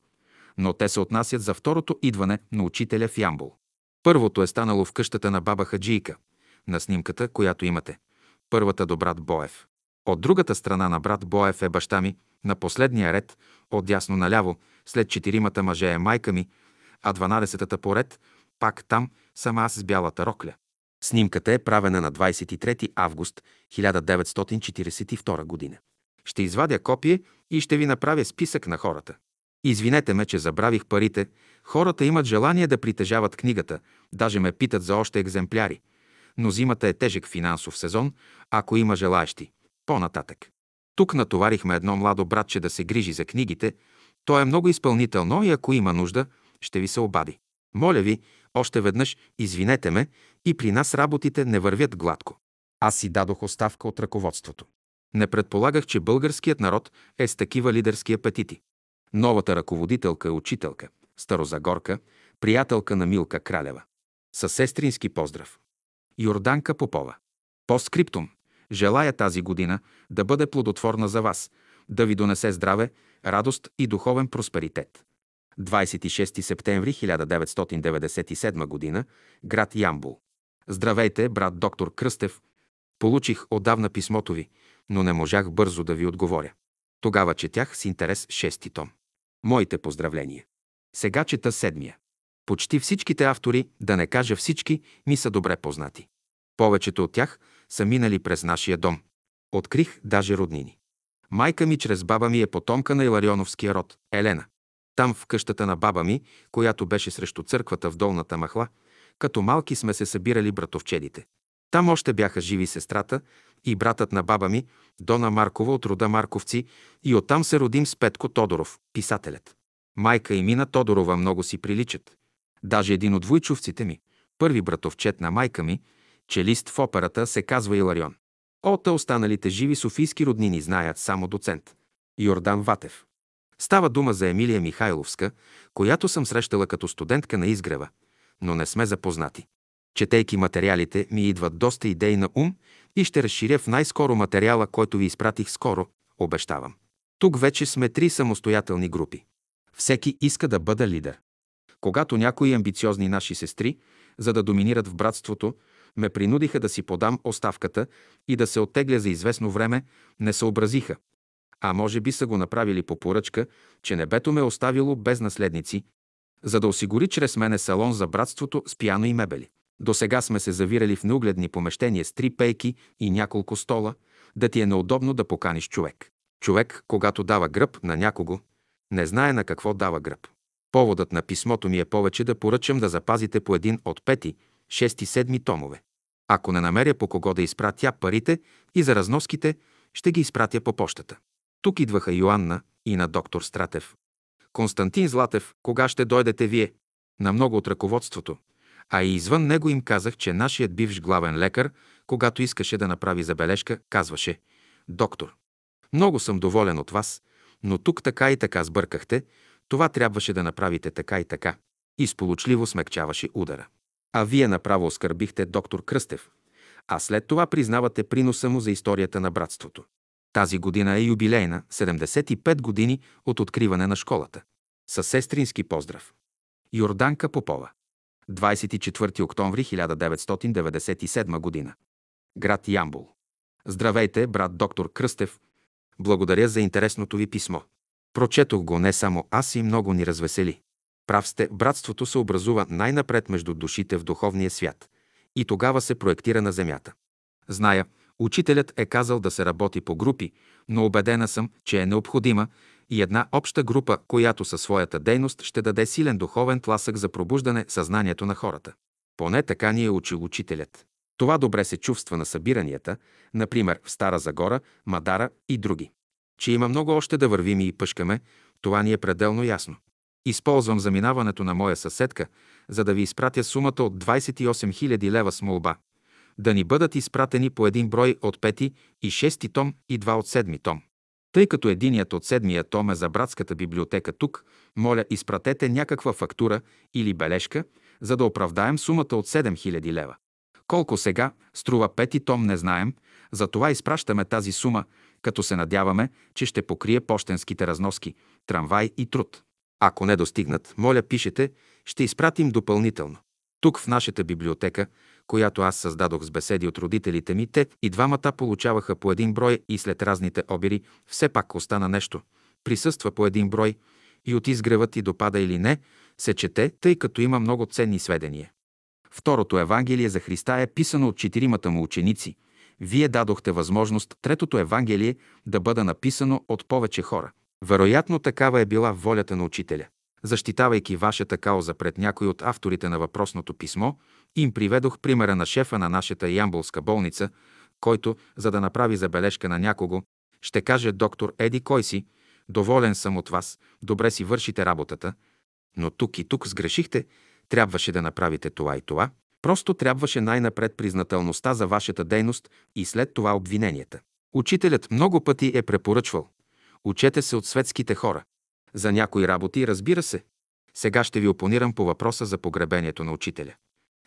но 0.59 0.72
те 0.72 0.88
се 0.88 1.01
отнасят 1.01 1.42
за 1.42 1.55
второто 1.55 1.98
идване 2.03 2.38
на 2.53 2.62
учителя 2.62 3.09
в 3.09 3.18
Ямбул. 3.18 3.55
Първото 4.03 4.42
е 4.42 4.46
станало 4.46 4.84
в 4.84 4.92
къщата 4.92 5.30
на 5.30 5.40
баба 5.40 5.64
Хаджийка, 5.64 6.16
на 6.68 6.80
снимката, 6.80 7.28
която 7.28 7.64
имате. 7.64 7.98
Първата 8.51 8.86
до 8.86 8.96
брат 8.96 9.20
Боев. 9.20 9.66
От 10.07 10.20
другата 10.20 10.55
страна 10.55 10.88
на 10.88 11.01
брат 11.01 11.26
Боев 11.26 11.62
е 11.62 11.68
баща 11.68 12.01
ми, 12.01 12.16
на 12.44 12.55
последния 12.55 13.12
ред, 13.12 13.38
от 13.70 13.84
дясно 13.84 14.16
наляво, 14.16 14.57
след 14.86 15.09
четиримата 15.09 15.62
мъже 15.62 15.92
е 15.92 15.98
майка 15.98 16.32
ми, 16.32 16.48
а 17.03 17.12
дванадесетата 17.12 17.78
поред, 17.78 18.20
пак 18.59 18.84
там, 18.84 19.11
съм 19.34 19.59
аз 19.59 19.72
с 19.72 19.84
бялата 19.84 20.26
рокля. 20.26 20.55
Снимката 21.05 21.53
е 21.53 21.59
правена 21.59 22.01
на 22.01 22.12
23 22.12 22.92
август 22.94 23.42
1942 23.72 25.44
година. 25.44 25.76
Ще 26.24 26.42
извадя 26.42 26.78
копие 26.78 27.20
и 27.51 27.61
ще 27.61 27.76
ви 27.76 27.86
направя 27.86 28.24
списък 28.24 28.66
на 28.66 28.76
хората. 28.76 29.16
Извинете 29.64 30.14
ме, 30.14 30.26
че 30.26 30.38
забравих 30.38 30.86
парите. 30.86 31.26
Хората 31.64 32.05
имат 32.05 32.26
желание 32.26 32.66
да 32.66 32.78
притежават 32.78 33.36
книгата, 33.36 33.78
даже 34.12 34.40
ме 34.40 34.53
питат 34.53 34.82
за 34.82 34.96
още 34.96 35.20
екземпляри. 35.20 35.80
Но 36.38 36.51
зимата 36.51 36.88
е 36.88 36.92
тежък 36.92 37.26
финансов 37.26 37.78
сезон, 37.78 38.12
ако 38.51 38.76
има 38.76 38.96
желаящи. 38.96 39.53
По-нататък. 39.86 40.51
Тук 40.96 41.14
натоварихме 41.14 41.74
едно 41.74 41.96
младо 41.96 42.24
братче 42.24 42.61
да 42.61 42.70
се 42.70 42.84
грижи 42.84 43.12
за 43.12 43.24
книгите. 43.24 43.72
То 44.24 44.40
е 44.40 44.44
много 44.44 44.68
изпълнително 44.68 45.42
и 45.42 45.51
ако 45.51 45.72
има 45.72 45.92
нужда, 45.92 46.26
ще 46.61 46.80
ви 46.80 46.88
се 46.88 47.01
обади. 47.01 47.38
Моля 47.74 48.01
ви, 48.01 48.20
още 48.55 48.80
веднъж 48.80 49.16
извинете 49.38 49.90
ме 49.90 50.07
и 50.45 50.57
при 50.57 50.72
нас 50.72 50.95
работите 50.95 51.45
не 51.45 51.59
вървят 51.59 51.97
гладко. 51.97 52.41
Аз 52.80 52.97
си 52.97 53.09
дадох 53.09 53.43
оставка 53.43 53.88
от 53.88 54.01
ръководството. 54.01 54.66
Не 55.14 55.26
предполагах, 55.26 55.86
че 55.86 56.01
българският 56.01 56.61
народ 56.61 56.93
е 57.18 57.28
с 57.28 57.36
такива 57.36 57.72
лидерски 57.72 58.12
апетити. 58.12 58.61
Новата 59.12 59.57
ръководителка 59.57 60.28
е 60.28 60.30
учителка, 60.30 60.88
старозагорка, 61.16 61.99
приятелка 62.41 62.97
на 62.97 63.07
Милка 63.07 63.41
Кралева. 63.41 63.82
Със 64.34 64.53
сестрински 64.53 65.09
поздрав. 65.09 65.59
Йорданка 66.18 66.74
Попова. 66.74 67.16
По 67.66 67.78
скриптум. 67.78 68.28
Желая 68.72 69.12
тази 69.12 69.43
година 69.43 69.78
да 70.11 70.24
бъде 70.24 70.47
плодотворна 70.47 71.09
за 71.09 71.22
вас, 71.22 71.51
да 71.88 72.07
ви 72.07 72.14
донесе 72.14 72.53
здраве, 72.53 72.91
радост 73.26 73.68
и 73.78 73.86
духовен 73.86 74.28
просперитет. 74.28 75.05
26 75.61 76.41
септември 76.41 76.93
1997 76.93 78.93
г. 78.93 79.05
град 79.45 79.76
Ямбул. 79.76 80.20
Здравейте, 80.72 81.28
брат 81.28 81.58
доктор 81.58 81.94
Кръстев. 81.94 82.40
Получих 82.98 83.44
отдавна 83.50 83.90
писмото 83.90 84.32
ви, 84.32 84.48
но 84.88 85.02
не 85.02 85.12
можах 85.12 85.50
бързо 85.50 85.84
да 85.84 85.94
ви 85.94 86.06
отговоря. 86.06 86.52
Тогава 87.00 87.34
четях 87.34 87.76
с 87.76 87.84
интерес 87.84 88.26
шести 88.28 88.70
том. 88.70 88.90
Моите 89.44 89.78
поздравления. 89.78 90.44
Сега 90.96 91.24
чета 91.24 91.52
седмия. 91.52 91.96
Почти 92.46 92.78
всичките 92.78 93.24
автори, 93.24 93.68
да 93.80 93.96
не 93.96 94.06
кажа 94.06 94.36
всички, 94.36 94.82
ми 95.06 95.16
са 95.16 95.30
добре 95.30 95.56
познати. 95.56 96.08
Повечето 96.56 97.04
от 97.04 97.12
тях 97.12 97.38
са 97.68 97.84
минали 97.84 98.18
през 98.18 98.44
нашия 98.44 98.78
дом. 98.78 99.02
Открих 99.52 100.00
даже 100.04 100.36
роднини. 100.36 100.78
Майка 101.30 101.66
ми 101.66 101.78
чрез 101.78 102.04
баба 102.04 102.30
ми 102.30 102.40
е 102.40 102.46
потомка 102.46 102.94
на 102.94 103.04
Иларионовския 103.04 103.74
род, 103.74 103.98
Елена. 104.12 104.44
Там 104.96 105.14
в 105.14 105.26
къщата 105.26 105.66
на 105.66 105.76
баба 105.76 106.04
ми, 106.04 106.22
която 106.52 106.86
беше 106.86 107.10
срещу 107.10 107.42
църквата 107.42 107.90
в 107.90 107.96
долната 107.96 108.36
махла, 108.36 108.68
като 109.20 109.42
малки 109.42 109.76
сме 109.76 109.94
се 109.94 110.06
събирали 110.06 110.52
братовчедите. 110.52 111.26
Там 111.70 111.88
още 111.88 112.12
бяха 112.12 112.40
живи 112.40 112.66
сестрата 112.66 113.20
и 113.64 113.76
братът 113.76 114.12
на 114.12 114.22
баба 114.22 114.48
ми, 114.48 114.66
Дона 115.00 115.30
Маркова 115.30 115.74
от 115.74 115.86
рода 115.86 116.08
Марковци, 116.08 116.64
и 117.04 117.14
оттам 117.14 117.44
се 117.44 117.60
родим 117.60 117.86
с 117.86 117.96
Петко 117.96 118.28
Тодоров, 118.28 118.78
писателят. 118.92 119.56
Майка 119.96 120.34
и 120.34 120.42
Мина 120.42 120.66
Тодорова 120.66 121.16
много 121.16 121.42
си 121.42 121.58
приличат. 121.58 122.16
Даже 122.62 122.94
един 122.94 123.14
от 123.14 123.24
войчовците 123.24 123.84
ми, 123.84 124.00
първи 124.38 124.62
братовчет 124.62 125.20
на 125.20 125.30
майка 125.30 125.62
ми, 125.62 125.80
челист 126.28 126.68
в 126.68 126.78
операта, 126.78 127.26
се 127.26 127.42
казва 127.42 127.76
Иларион. 127.76 128.14
Ота 128.62 128.92
останалите 128.92 129.48
живи 129.48 129.74
софийски 129.74 130.26
роднини 130.26 130.60
знаят 130.60 130.98
само 130.98 131.28
доцент. 131.28 131.76
Йордан 132.18 132.62
Ватев. 132.62 133.04
Става 133.58 133.88
дума 133.88 134.12
за 134.12 134.28
Емилия 134.28 134.60
Михайловска, 134.60 135.30
която 135.74 136.08
съм 136.08 136.26
срещала 136.26 136.66
като 136.66 136.88
студентка 136.88 137.38
на 137.38 137.46
изгрева, 137.46 137.88
но 138.43 138.55
не 138.55 138.66
сме 138.66 138.86
запознати. 138.86 139.47
Четейки 139.95 140.36
материалите, 140.36 141.07
ми 141.11 141.28
идват 141.28 141.59
доста 141.59 141.88
идеи 141.88 142.16
на 142.16 142.28
ум 142.34 142.55
и 142.97 143.05
ще 143.05 143.22
разширя 143.22 143.59
в 143.59 143.66
най-скоро 143.66 144.14
материала, 144.14 144.66
който 144.66 144.99
ви 144.99 145.05
изпратих 145.05 145.51
скоро, 145.51 145.86
обещавам. 146.18 146.74
Тук 147.18 147.38
вече 147.38 147.66
сме 147.66 147.88
три 147.88 148.11
самостоятелни 148.11 148.88
групи. 148.88 149.24
Всеки 149.76 150.16
иска 150.20 150.49
да 150.49 150.59
бъде 150.59 150.88
лидер. 150.88 151.18
Когато 151.80 152.16
някои 152.16 152.55
амбициозни 152.55 153.09
наши 153.09 153.34
сестри, 153.34 153.78
за 154.18 154.32
да 154.32 154.43
доминират 154.43 154.88
в 154.88 154.95
братството, 154.95 155.55
ме 155.97 156.09
принудиха 156.09 156.61
да 156.61 156.68
си 156.68 156.82
подам 156.82 157.18
оставката 157.24 157.86
и 158.28 158.36
да 158.36 158.47
се 158.47 158.61
оттегля 158.61 158.99
за 158.99 159.11
известно 159.11 159.51
време, 159.51 159.84
не 160.20 160.32
съобразиха. 160.32 160.97
А 161.61 161.72
може 161.72 162.01
би 162.01 162.12
са 162.12 162.26
го 162.26 162.36
направили 162.36 162.82
по 162.82 162.99
поръчка, 163.01 163.47
че 163.82 163.97
небето 163.97 164.32
ме 164.32 164.43
оставило 164.43 164.97
без 164.97 165.20
наследници, 165.20 165.84
за 166.45 166.61
да 166.61 166.68
осигури 166.68 167.09
чрез 167.09 167.36
мене 167.36 167.59
салон 167.59 167.93
за 167.93 168.07
братството 168.07 168.62
с 168.66 168.76
пиано 168.76 169.05
и 169.05 169.14
мебели. 169.14 169.49
До 169.80 169.95
сега 169.95 170.20
сме 170.20 170.41
се 170.41 170.53
завирали 170.53 170.97
в 170.97 171.05
неугледни 171.05 171.49
помещения 171.49 172.05
с 172.05 172.12
три 172.12 172.30
пейки 172.30 172.74
и 173.01 173.11
няколко 173.11 173.57
стола, 173.57 173.95
да 174.36 174.49
ти 174.49 174.61
е 174.61 174.66
неудобно 174.66 175.14
да 175.14 175.24
поканиш 175.24 175.68
човек. 175.68 176.11
Човек, 176.41 176.84
когато 176.88 177.24
дава 177.24 177.49
гръб 177.49 177.82
на 177.82 177.97
някого, 177.97 178.41
не 178.91 179.07
знае 179.07 179.32
на 179.32 179.45
какво 179.45 179.74
дава 179.74 180.01
гръб. 180.01 180.28
Поводът 180.72 181.12
на 181.12 181.22
писмото 181.22 181.68
ми 181.68 181.78
е 181.78 181.84
повече 181.84 182.24
да 182.24 182.34
поръчам 182.34 182.78
да 182.78 182.88
запазите 182.88 183.41
по 183.41 183.55
един 183.55 183.78
от 183.84 184.05
пети, 184.05 184.36
шести, 184.68 185.07
седми 185.07 185.45
томове. 185.45 185.82
Ако 186.28 186.53
не 186.53 186.61
намеря 186.61 186.95
по 186.95 187.09
кого 187.09 187.34
да 187.34 187.43
изпратя 187.43 187.93
парите 187.93 188.38
и 188.74 188.82
за 188.82 188.95
разноските, 188.95 189.55
ще 189.95 190.12
ги 190.12 190.20
изпратя 190.20 190.61
по 190.61 190.72
почтата. 190.72 191.18
Тук 191.62 191.80
идваха 191.80 192.12
Йоанна 192.12 192.61
и 192.86 192.97
на 192.97 193.09
доктор 193.09 193.43
Стратев. 193.43 193.95
Константин 194.53 195.09
Златев, 195.09 195.55
кога 195.62 195.88
ще 195.88 196.05
дойдете 196.05 196.46
вие? 196.46 196.72
На 197.20 197.32
много 197.32 197.57
от 197.57 197.68
ръководството. 197.68 198.36
А 198.90 199.03
и 199.03 199.14
извън 199.14 199.46
него 199.46 199.68
им 199.68 199.80
казах, 199.80 200.16
че 200.16 200.32
нашият 200.32 200.74
бивш 200.74 201.01
главен 201.01 201.38
лекар, 201.38 201.70
когато 202.07 202.42
искаше 202.42 202.78
да 202.78 202.88
направи 202.88 203.22
забележка, 203.22 203.78
казваше 203.90 204.40
«Доктор, 204.88 205.34
много 205.92 206.18
съм 206.18 206.40
доволен 206.40 206.78
от 206.78 206.90
вас, 206.90 207.22
но 207.62 207.78
тук 207.78 208.03
така 208.03 208.30
и 208.30 208.36
така 208.36 208.64
сбъркахте, 208.64 209.22
това 209.68 209.88
трябваше 209.88 210.32
да 210.32 210.42
направите 210.42 210.90
така 210.90 211.20
и 211.20 211.24
така». 211.24 211.57
И 211.98 212.07
сполучливо 212.07 212.66
смекчаваше 212.66 213.28
удара. 213.34 213.68
А 214.12 214.24
вие 214.24 214.48
направо 214.48 214.86
оскърбихте 214.86 215.46
доктор 215.46 215.84
Кръстев, 215.84 216.30
а 216.88 216.98
след 216.98 217.26
това 217.26 217.46
признавате 217.46 218.05
приноса 218.05 218.48
му 218.48 218.61
за 218.61 218.70
историята 218.70 219.20
на 219.20 219.30
братството. 219.30 219.84
Тази 220.32 220.58
година 220.58 220.96
е 220.96 221.02
юбилейна, 221.02 221.62
75 221.72 222.60
години 222.60 223.00
от 223.26 223.40
откриване 223.40 223.86
на 223.86 223.96
школата. 223.96 224.42
Със 224.90 225.06
сестрински 225.06 225.64
поздрав. 225.64 226.14
Йорданка 226.72 227.28
Попова. 227.28 227.70
24 228.30 229.20
октомври 229.20 229.64
1997 229.64 231.38
година. 231.38 231.74
Град 232.38 232.68
Ямбул. 232.68 233.08
Здравейте, 233.66 234.26
брат 234.26 234.56
доктор 234.56 234.92
Кръстев. 234.92 235.40
Благодаря 235.98 236.48
за 236.48 236.60
интересното 236.60 237.16
ви 237.16 237.26
писмо. 237.26 237.60
Прочетох 238.12 238.62
го 238.62 238.78
не 238.78 238.92
само 238.92 239.28
аз 239.30 239.54
и 239.54 239.62
много 239.62 239.92
ни 239.92 240.06
развесели. 240.06 240.60
Прав 241.06 241.28
сте, 241.28 241.48
братството 241.52 242.06
се 242.06 242.18
образува 242.18 242.66
най-напред 242.68 243.28
между 243.28 243.54
душите 243.54 243.96
в 243.96 244.04
духовния 244.04 244.50
свят 244.50 244.88
и 245.36 245.44
тогава 245.44 245.80
се 245.80 245.94
проектира 245.94 246.42
на 246.42 246.52
земята. 246.52 246.92
Зная, 247.48 247.84
учителят 248.20 248.72
е 248.76 248.86
казал 248.86 249.20
да 249.20 249.30
се 249.30 249.44
работи 249.44 249.80
по 249.80 249.96
групи, 249.96 250.32
но 250.68 250.86
убедена 250.86 251.28
съм, 251.28 251.50
че 251.64 251.80
е 251.80 251.86
необходима 251.86 252.46
и 252.90 253.02
една 253.02 253.26
обща 253.32 253.62
група, 253.62 253.98
която 254.08 254.44
със 254.44 254.62
своята 254.62 255.00
дейност 255.00 255.42
ще 255.42 255.62
даде 255.62 255.86
силен 255.86 256.18
духовен 256.18 256.60
тласък 256.60 256.96
за 256.96 257.08
пробуждане 257.08 257.64
съзнанието 257.68 258.26
на 258.26 258.34
хората. 258.34 258.72
Поне 259.16 259.42
така 259.42 259.72
ни 259.72 259.84
е 259.84 259.90
учил 259.90 260.24
учителят. 260.24 260.86
Това 261.16 261.38
добре 261.38 261.64
се 261.64 261.76
чувства 261.76 262.16
на 262.16 262.26
събиранията, 262.26 262.96
например 263.34 263.80
в 263.84 263.90
Стара 263.90 264.18
Загора, 264.18 264.60
Мадара 264.86 265.30
и 265.48 265.58
други. 265.58 265.90
Че 266.40 266.52
има 266.52 266.68
много 266.68 266.90
още 266.90 267.16
да 267.16 267.28
вървим 267.28 267.60
и 267.60 267.72
пъшкаме, 267.72 268.20
това 268.60 268.82
ни 268.82 268.92
е 268.92 268.98
пределно 268.98 269.44
ясно. 269.44 269.76
Използвам 270.26 270.80
заминаването 270.80 271.44
на 271.44 271.54
моя 271.54 271.76
съседка, 271.76 272.26
за 272.68 272.84
да 272.84 272.94
ви 272.94 273.02
изпратя 273.02 273.44
сумата 273.44 273.82
от 273.82 274.04
28 274.04 274.44
000 274.52 275.10
лева 275.10 275.32
с 275.32 275.42
молба. 275.42 275.76
Да 276.38 276.54
ни 276.54 276.64
бъдат 276.64 276.94
изпратени 276.94 277.50
по 277.50 277.66
един 277.66 277.88
брой 277.88 278.16
от 278.22 278.40
пети 278.40 278.72
и 279.02 279.10
шести 279.10 279.48
том 279.48 279.74
и 279.88 279.98
два 279.98 280.18
от 280.18 280.26
седми 280.26 280.58
том. 280.58 280.82
Тъй 281.32 281.46
като 281.46 281.68
единият 281.68 282.12
от 282.12 282.24
седмия 282.24 282.64
том 282.64 282.90
е 282.90 282.94
за 282.94 283.08
братската 283.08 283.54
библиотека 283.54 284.12
тук, 284.12 284.44
моля, 284.76 285.04
изпратете 285.10 285.68
някаква 285.68 286.12
фактура 286.12 286.60
или 286.94 287.14
бележка, 287.14 287.64
за 288.00 288.16
да 288.16 288.24
оправдаем 288.24 288.78
сумата 288.78 289.12
от 289.12 289.26
7000 289.26 289.92
лева. 289.92 290.16
Колко 290.66 290.96
сега 290.96 291.32
струва 291.54 291.94
пети 291.94 292.20
том 292.20 292.46
не 292.46 292.56
знаем, 292.56 292.94
затова 293.32 293.70
изпращаме 293.70 294.24
тази 294.24 294.52
сума, 294.52 294.84
като 295.22 295.42
се 295.42 295.56
надяваме, 295.56 296.08
че 296.34 296.46
ще 296.46 296.62
покрие 296.62 297.00
почтенските 297.00 297.66
разноски, 297.66 298.14
трамвай 298.46 298.90
и 298.96 299.06
труд. 299.06 299.42
Ако 299.80 300.06
не 300.06 300.16
достигнат, 300.16 300.74
моля 300.76 301.02
пишете, 301.02 301.50
ще 301.84 302.04
изпратим 302.04 302.50
допълнително. 302.50 303.16
Тук 303.60 303.78
в 303.78 303.86
нашата 303.86 304.24
библиотека, 304.24 304.86
която 305.30 305.62
аз 305.62 305.76
създадох 305.76 306.22
с 306.22 306.30
беседи 306.30 306.66
от 306.68 306.78
родителите 306.78 307.34
ми, 307.34 307.46
те 307.46 307.66
и 307.82 307.90
двамата 307.90 308.32
получаваха 308.36 308.96
по 308.96 309.12
един 309.12 309.34
брой 309.34 309.58
и 309.68 309.78
след 309.78 310.02
разните 310.02 310.42
обири 310.48 310.80
все 311.06 311.28
пак 311.28 311.54
остана 311.54 311.88
нещо. 311.88 312.20
Присъства 312.64 313.10
по 313.10 313.26
един 313.26 313.50
брой 313.50 313.74
и 314.26 314.34
от 314.34 314.48
изгревът 314.48 314.96
и 314.96 315.02
допада 315.02 315.40
или 315.40 315.58
не, 315.58 315.78
се 316.18 316.34
чете, 316.34 316.72
тъй 316.80 316.96
като 316.96 317.20
има 317.20 317.40
много 317.40 317.66
ценни 317.66 317.98
сведения. 317.98 318.50
Второто 319.10 319.58
Евангелие 319.58 320.08
за 320.08 320.20
Христа 320.20 320.54
е 320.54 320.66
писано 320.66 321.08
от 321.08 321.16
четиримата 321.16 321.70
му 321.70 321.82
ученици. 321.82 322.36
Вие 322.80 323.08
дадохте 323.08 323.52
възможност 323.52 324.14
третото 324.22 324.58
Евангелие 324.58 325.16
да 325.46 325.60
бъде 325.60 325.84
написано 325.84 326.44
от 326.48 326.68
повече 326.68 327.02
хора. 327.02 327.32
Вероятно 327.64 328.18
такава 328.18 328.60
е 328.60 328.66
била 328.66 328.92
волята 328.92 329.36
на 329.36 329.44
учителя. 329.44 329.86
Защитавайки 330.22 330.96
вашата 330.96 331.38
кауза 331.38 331.74
пред 331.74 331.98
някой 331.98 332.26
от 332.26 332.42
авторите 332.42 332.88
на 332.88 332.98
въпросното 332.98 333.54
писмо, 333.54 333.92
им 334.36 334.52
приведох 334.52 334.98
примера 334.98 335.36
на 335.36 335.46
шефа 335.46 335.78
на 335.78 335.88
нашата 335.88 336.28
ямбулска 336.28 336.82
болница, 336.82 337.28
който, 337.80 338.16
за 338.36 338.50
да 338.50 338.60
направи 338.60 338.96
забележка 338.96 339.48
на 339.48 339.58
някого, 339.58 340.02
ще 340.42 340.60
каже 340.60 340.92
доктор 340.92 341.34
Еди 341.38 341.60
кой 341.60 341.82
си, 341.82 342.06
доволен 342.48 342.94
съм 342.94 343.16
от 343.16 343.28
вас, 343.28 343.58
добре 343.82 344.10
си 344.10 344.24
вършите 344.24 344.66
работата, 344.66 345.12
но 345.76 345.90
тук 345.90 346.18
и 346.18 346.24
тук 346.24 346.48
сгрешихте, 346.48 347.04
трябваше 347.48 347.92
да 347.92 348.02
направите 348.02 348.50
това 348.50 348.76
и 348.76 348.80
това. 348.80 349.10
Просто 349.42 349.74
трябваше 349.74 350.20
най-напред 350.20 350.76
признателността 350.76 351.54
за 351.54 351.66
вашата 351.66 352.04
дейност 352.04 352.50
и 352.76 352.84
след 352.84 353.14
това 353.14 353.36
обвиненията. 353.36 354.00
Учителят 354.32 354.90
много 354.90 355.24
пъти 355.24 355.52
е 355.54 355.62
препоръчвал. 355.62 356.28
Учете 356.84 357.22
се 357.22 357.36
от 357.36 357.46
светските 357.46 357.94
хора. 357.94 358.24
За 358.74 358.92
някои 358.92 359.28
работи, 359.28 359.66
разбира 359.66 360.02
се. 360.02 360.24
Сега 360.74 361.04
ще 361.04 361.20
ви 361.20 361.28
опонирам 361.28 361.72
по 361.72 361.84
въпроса 361.84 362.26
за 362.26 362.38
погребението 362.38 363.04
на 363.04 363.12
учителя. 363.12 363.54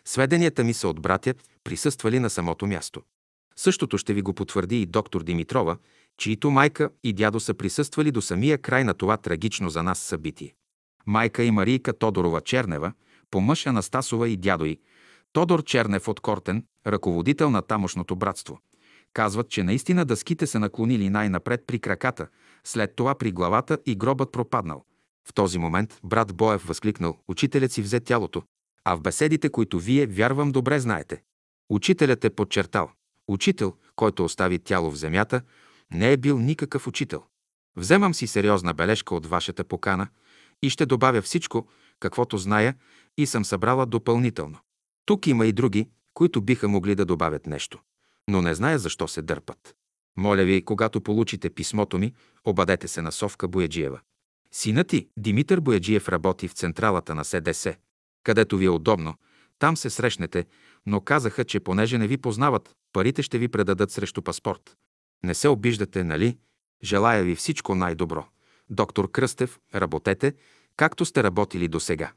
Сведенията 0.04 0.64
ми 0.64 0.74
са 0.74 0.88
от 0.88 1.00
братя, 1.00 1.34
присъствали 1.64 2.20
на 2.20 2.30
самото 2.30 2.66
място. 2.66 3.02
Същото 3.56 3.98
ще 3.98 4.14
ви 4.14 4.22
го 4.22 4.34
потвърди 4.34 4.82
и 4.82 4.86
доктор 4.86 5.22
Димитрова, 5.22 5.76
чието 6.16 6.50
майка 6.50 6.90
и 7.04 7.12
дядо 7.12 7.40
са 7.40 7.54
присъствали 7.54 8.10
до 8.10 8.22
самия 8.22 8.58
край 8.58 8.84
на 8.84 8.94
това 8.94 9.16
трагично 9.16 9.70
за 9.70 9.82
нас 9.82 9.98
събитие. 9.98 10.54
Майка 11.06 11.44
и 11.44 11.50
Марийка 11.50 11.98
Тодорова 11.98 12.40
Чернева, 12.40 12.92
по 13.30 13.40
мъж 13.40 13.66
Анастасова 13.66 14.28
и 14.28 14.36
дядо 14.36 14.64
й, 14.64 14.78
Тодор 15.32 15.62
Чернев 15.62 16.08
от 16.08 16.20
Кортен, 16.20 16.64
ръководител 16.86 17.50
на 17.50 17.62
тамошното 17.62 18.16
братство. 18.16 18.60
Казват, 19.12 19.48
че 19.48 19.62
наистина 19.62 20.04
дъските 20.04 20.46
са 20.46 20.58
наклонили 20.58 21.10
най-напред 21.10 21.64
при 21.66 21.78
краката, 21.78 22.28
след 22.66 22.96
това 22.96 23.14
при 23.14 23.32
главата 23.32 23.78
и 23.86 23.96
гробът 23.96 24.32
пропаднал. 24.32 24.84
В 25.28 25.34
този 25.34 25.58
момент 25.58 26.00
брат 26.04 26.34
Боев 26.36 26.66
възкликнал, 26.66 27.18
учителят 27.28 27.72
си 27.72 27.82
взе 27.82 28.00
тялото, 28.00 28.42
а 28.84 28.94
в 28.94 29.00
беседите, 29.00 29.48
които 29.48 29.78
вие, 29.78 30.06
вярвам, 30.06 30.52
добре 30.52 30.80
знаете. 30.80 31.22
Учителят 31.70 32.24
е 32.24 32.30
подчертал. 32.30 32.90
Учител, 33.28 33.74
който 33.96 34.24
остави 34.24 34.58
тяло 34.58 34.90
в 34.90 34.96
земята, 34.96 35.42
не 35.90 36.12
е 36.12 36.16
бил 36.16 36.38
никакъв 36.38 36.86
учител. 36.86 37.22
Вземам 37.76 38.14
си 38.14 38.26
сериозна 38.26 38.74
бележка 38.74 39.14
от 39.14 39.26
вашата 39.26 39.64
покана 39.64 40.08
и 40.62 40.70
ще 40.70 40.86
добавя 40.86 41.22
всичко, 41.22 41.68
каквото 42.00 42.38
зная 42.38 42.74
и 43.18 43.26
съм 43.26 43.44
събрала 43.44 43.86
допълнително. 43.86 44.58
Тук 45.06 45.26
има 45.26 45.46
и 45.46 45.52
други, 45.52 45.88
които 46.14 46.42
биха 46.42 46.68
могли 46.68 46.94
да 46.94 47.04
добавят 47.04 47.46
нещо, 47.46 47.80
но 48.28 48.42
не 48.42 48.54
зная 48.54 48.78
защо 48.78 49.08
се 49.08 49.22
дърпат. 49.22 49.74
Моля 50.16 50.44
ви, 50.44 50.64
когато 50.64 51.00
получите 51.00 51.50
писмото 51.50 51.98
ми, 51.98 52.14
обадете 52.44 52.88
се 52.88 53.02
на 53.02 53.12
Совка 53.12 53.48
Бояджиева. 53.48 54.00
Синът 54.52 54.88
ти, 54.88 55.08
Димитър 55.16 55.60
Бояджиев, 55.60 56.08
работи 56.08 56.48
в 56.48 56.52
централата 56.52 57.14
на 57.14 57.24
СДС. 57.24 57.76
Където 58.22 58.56
ви 58.56 58.64
е 58.64 58.70
удобно, 58.70 59.14
там 59.58 59.76
се 59.76 59.90
срещнете, 59.90 60.46
но 60.86 61.00
казаха, 61.00 61.44
че 61.44 61.60
понеже 61.60 61.98
не 61.98 62.06
ви 62.06 62.16
познават, 62.16 62.72
парите 62.92 63.22
ще 63.22 63.38
ви 63.38 63.48
предадат 63.48 63.90
срещу 63.90 64.22
паспорт. 64.22 64.76
Не 65.22 65.34
се 65.34 65.48
обиждате, 65.48 66.04
нали? 66.04 66.38
Желая 66.82 67.24
ви 67.24 67.34
всичко 67.34 67.74
най-добро. 67.74 68.26
Доктор 68.70 69.10
Кръстев, 69.10 69.58
работете, 69.74 70.34
както 70.76 71.04
сте 71.04 71.22
работили 71.22 71.68
до 71.68 71.80
сега. 71.80 72.12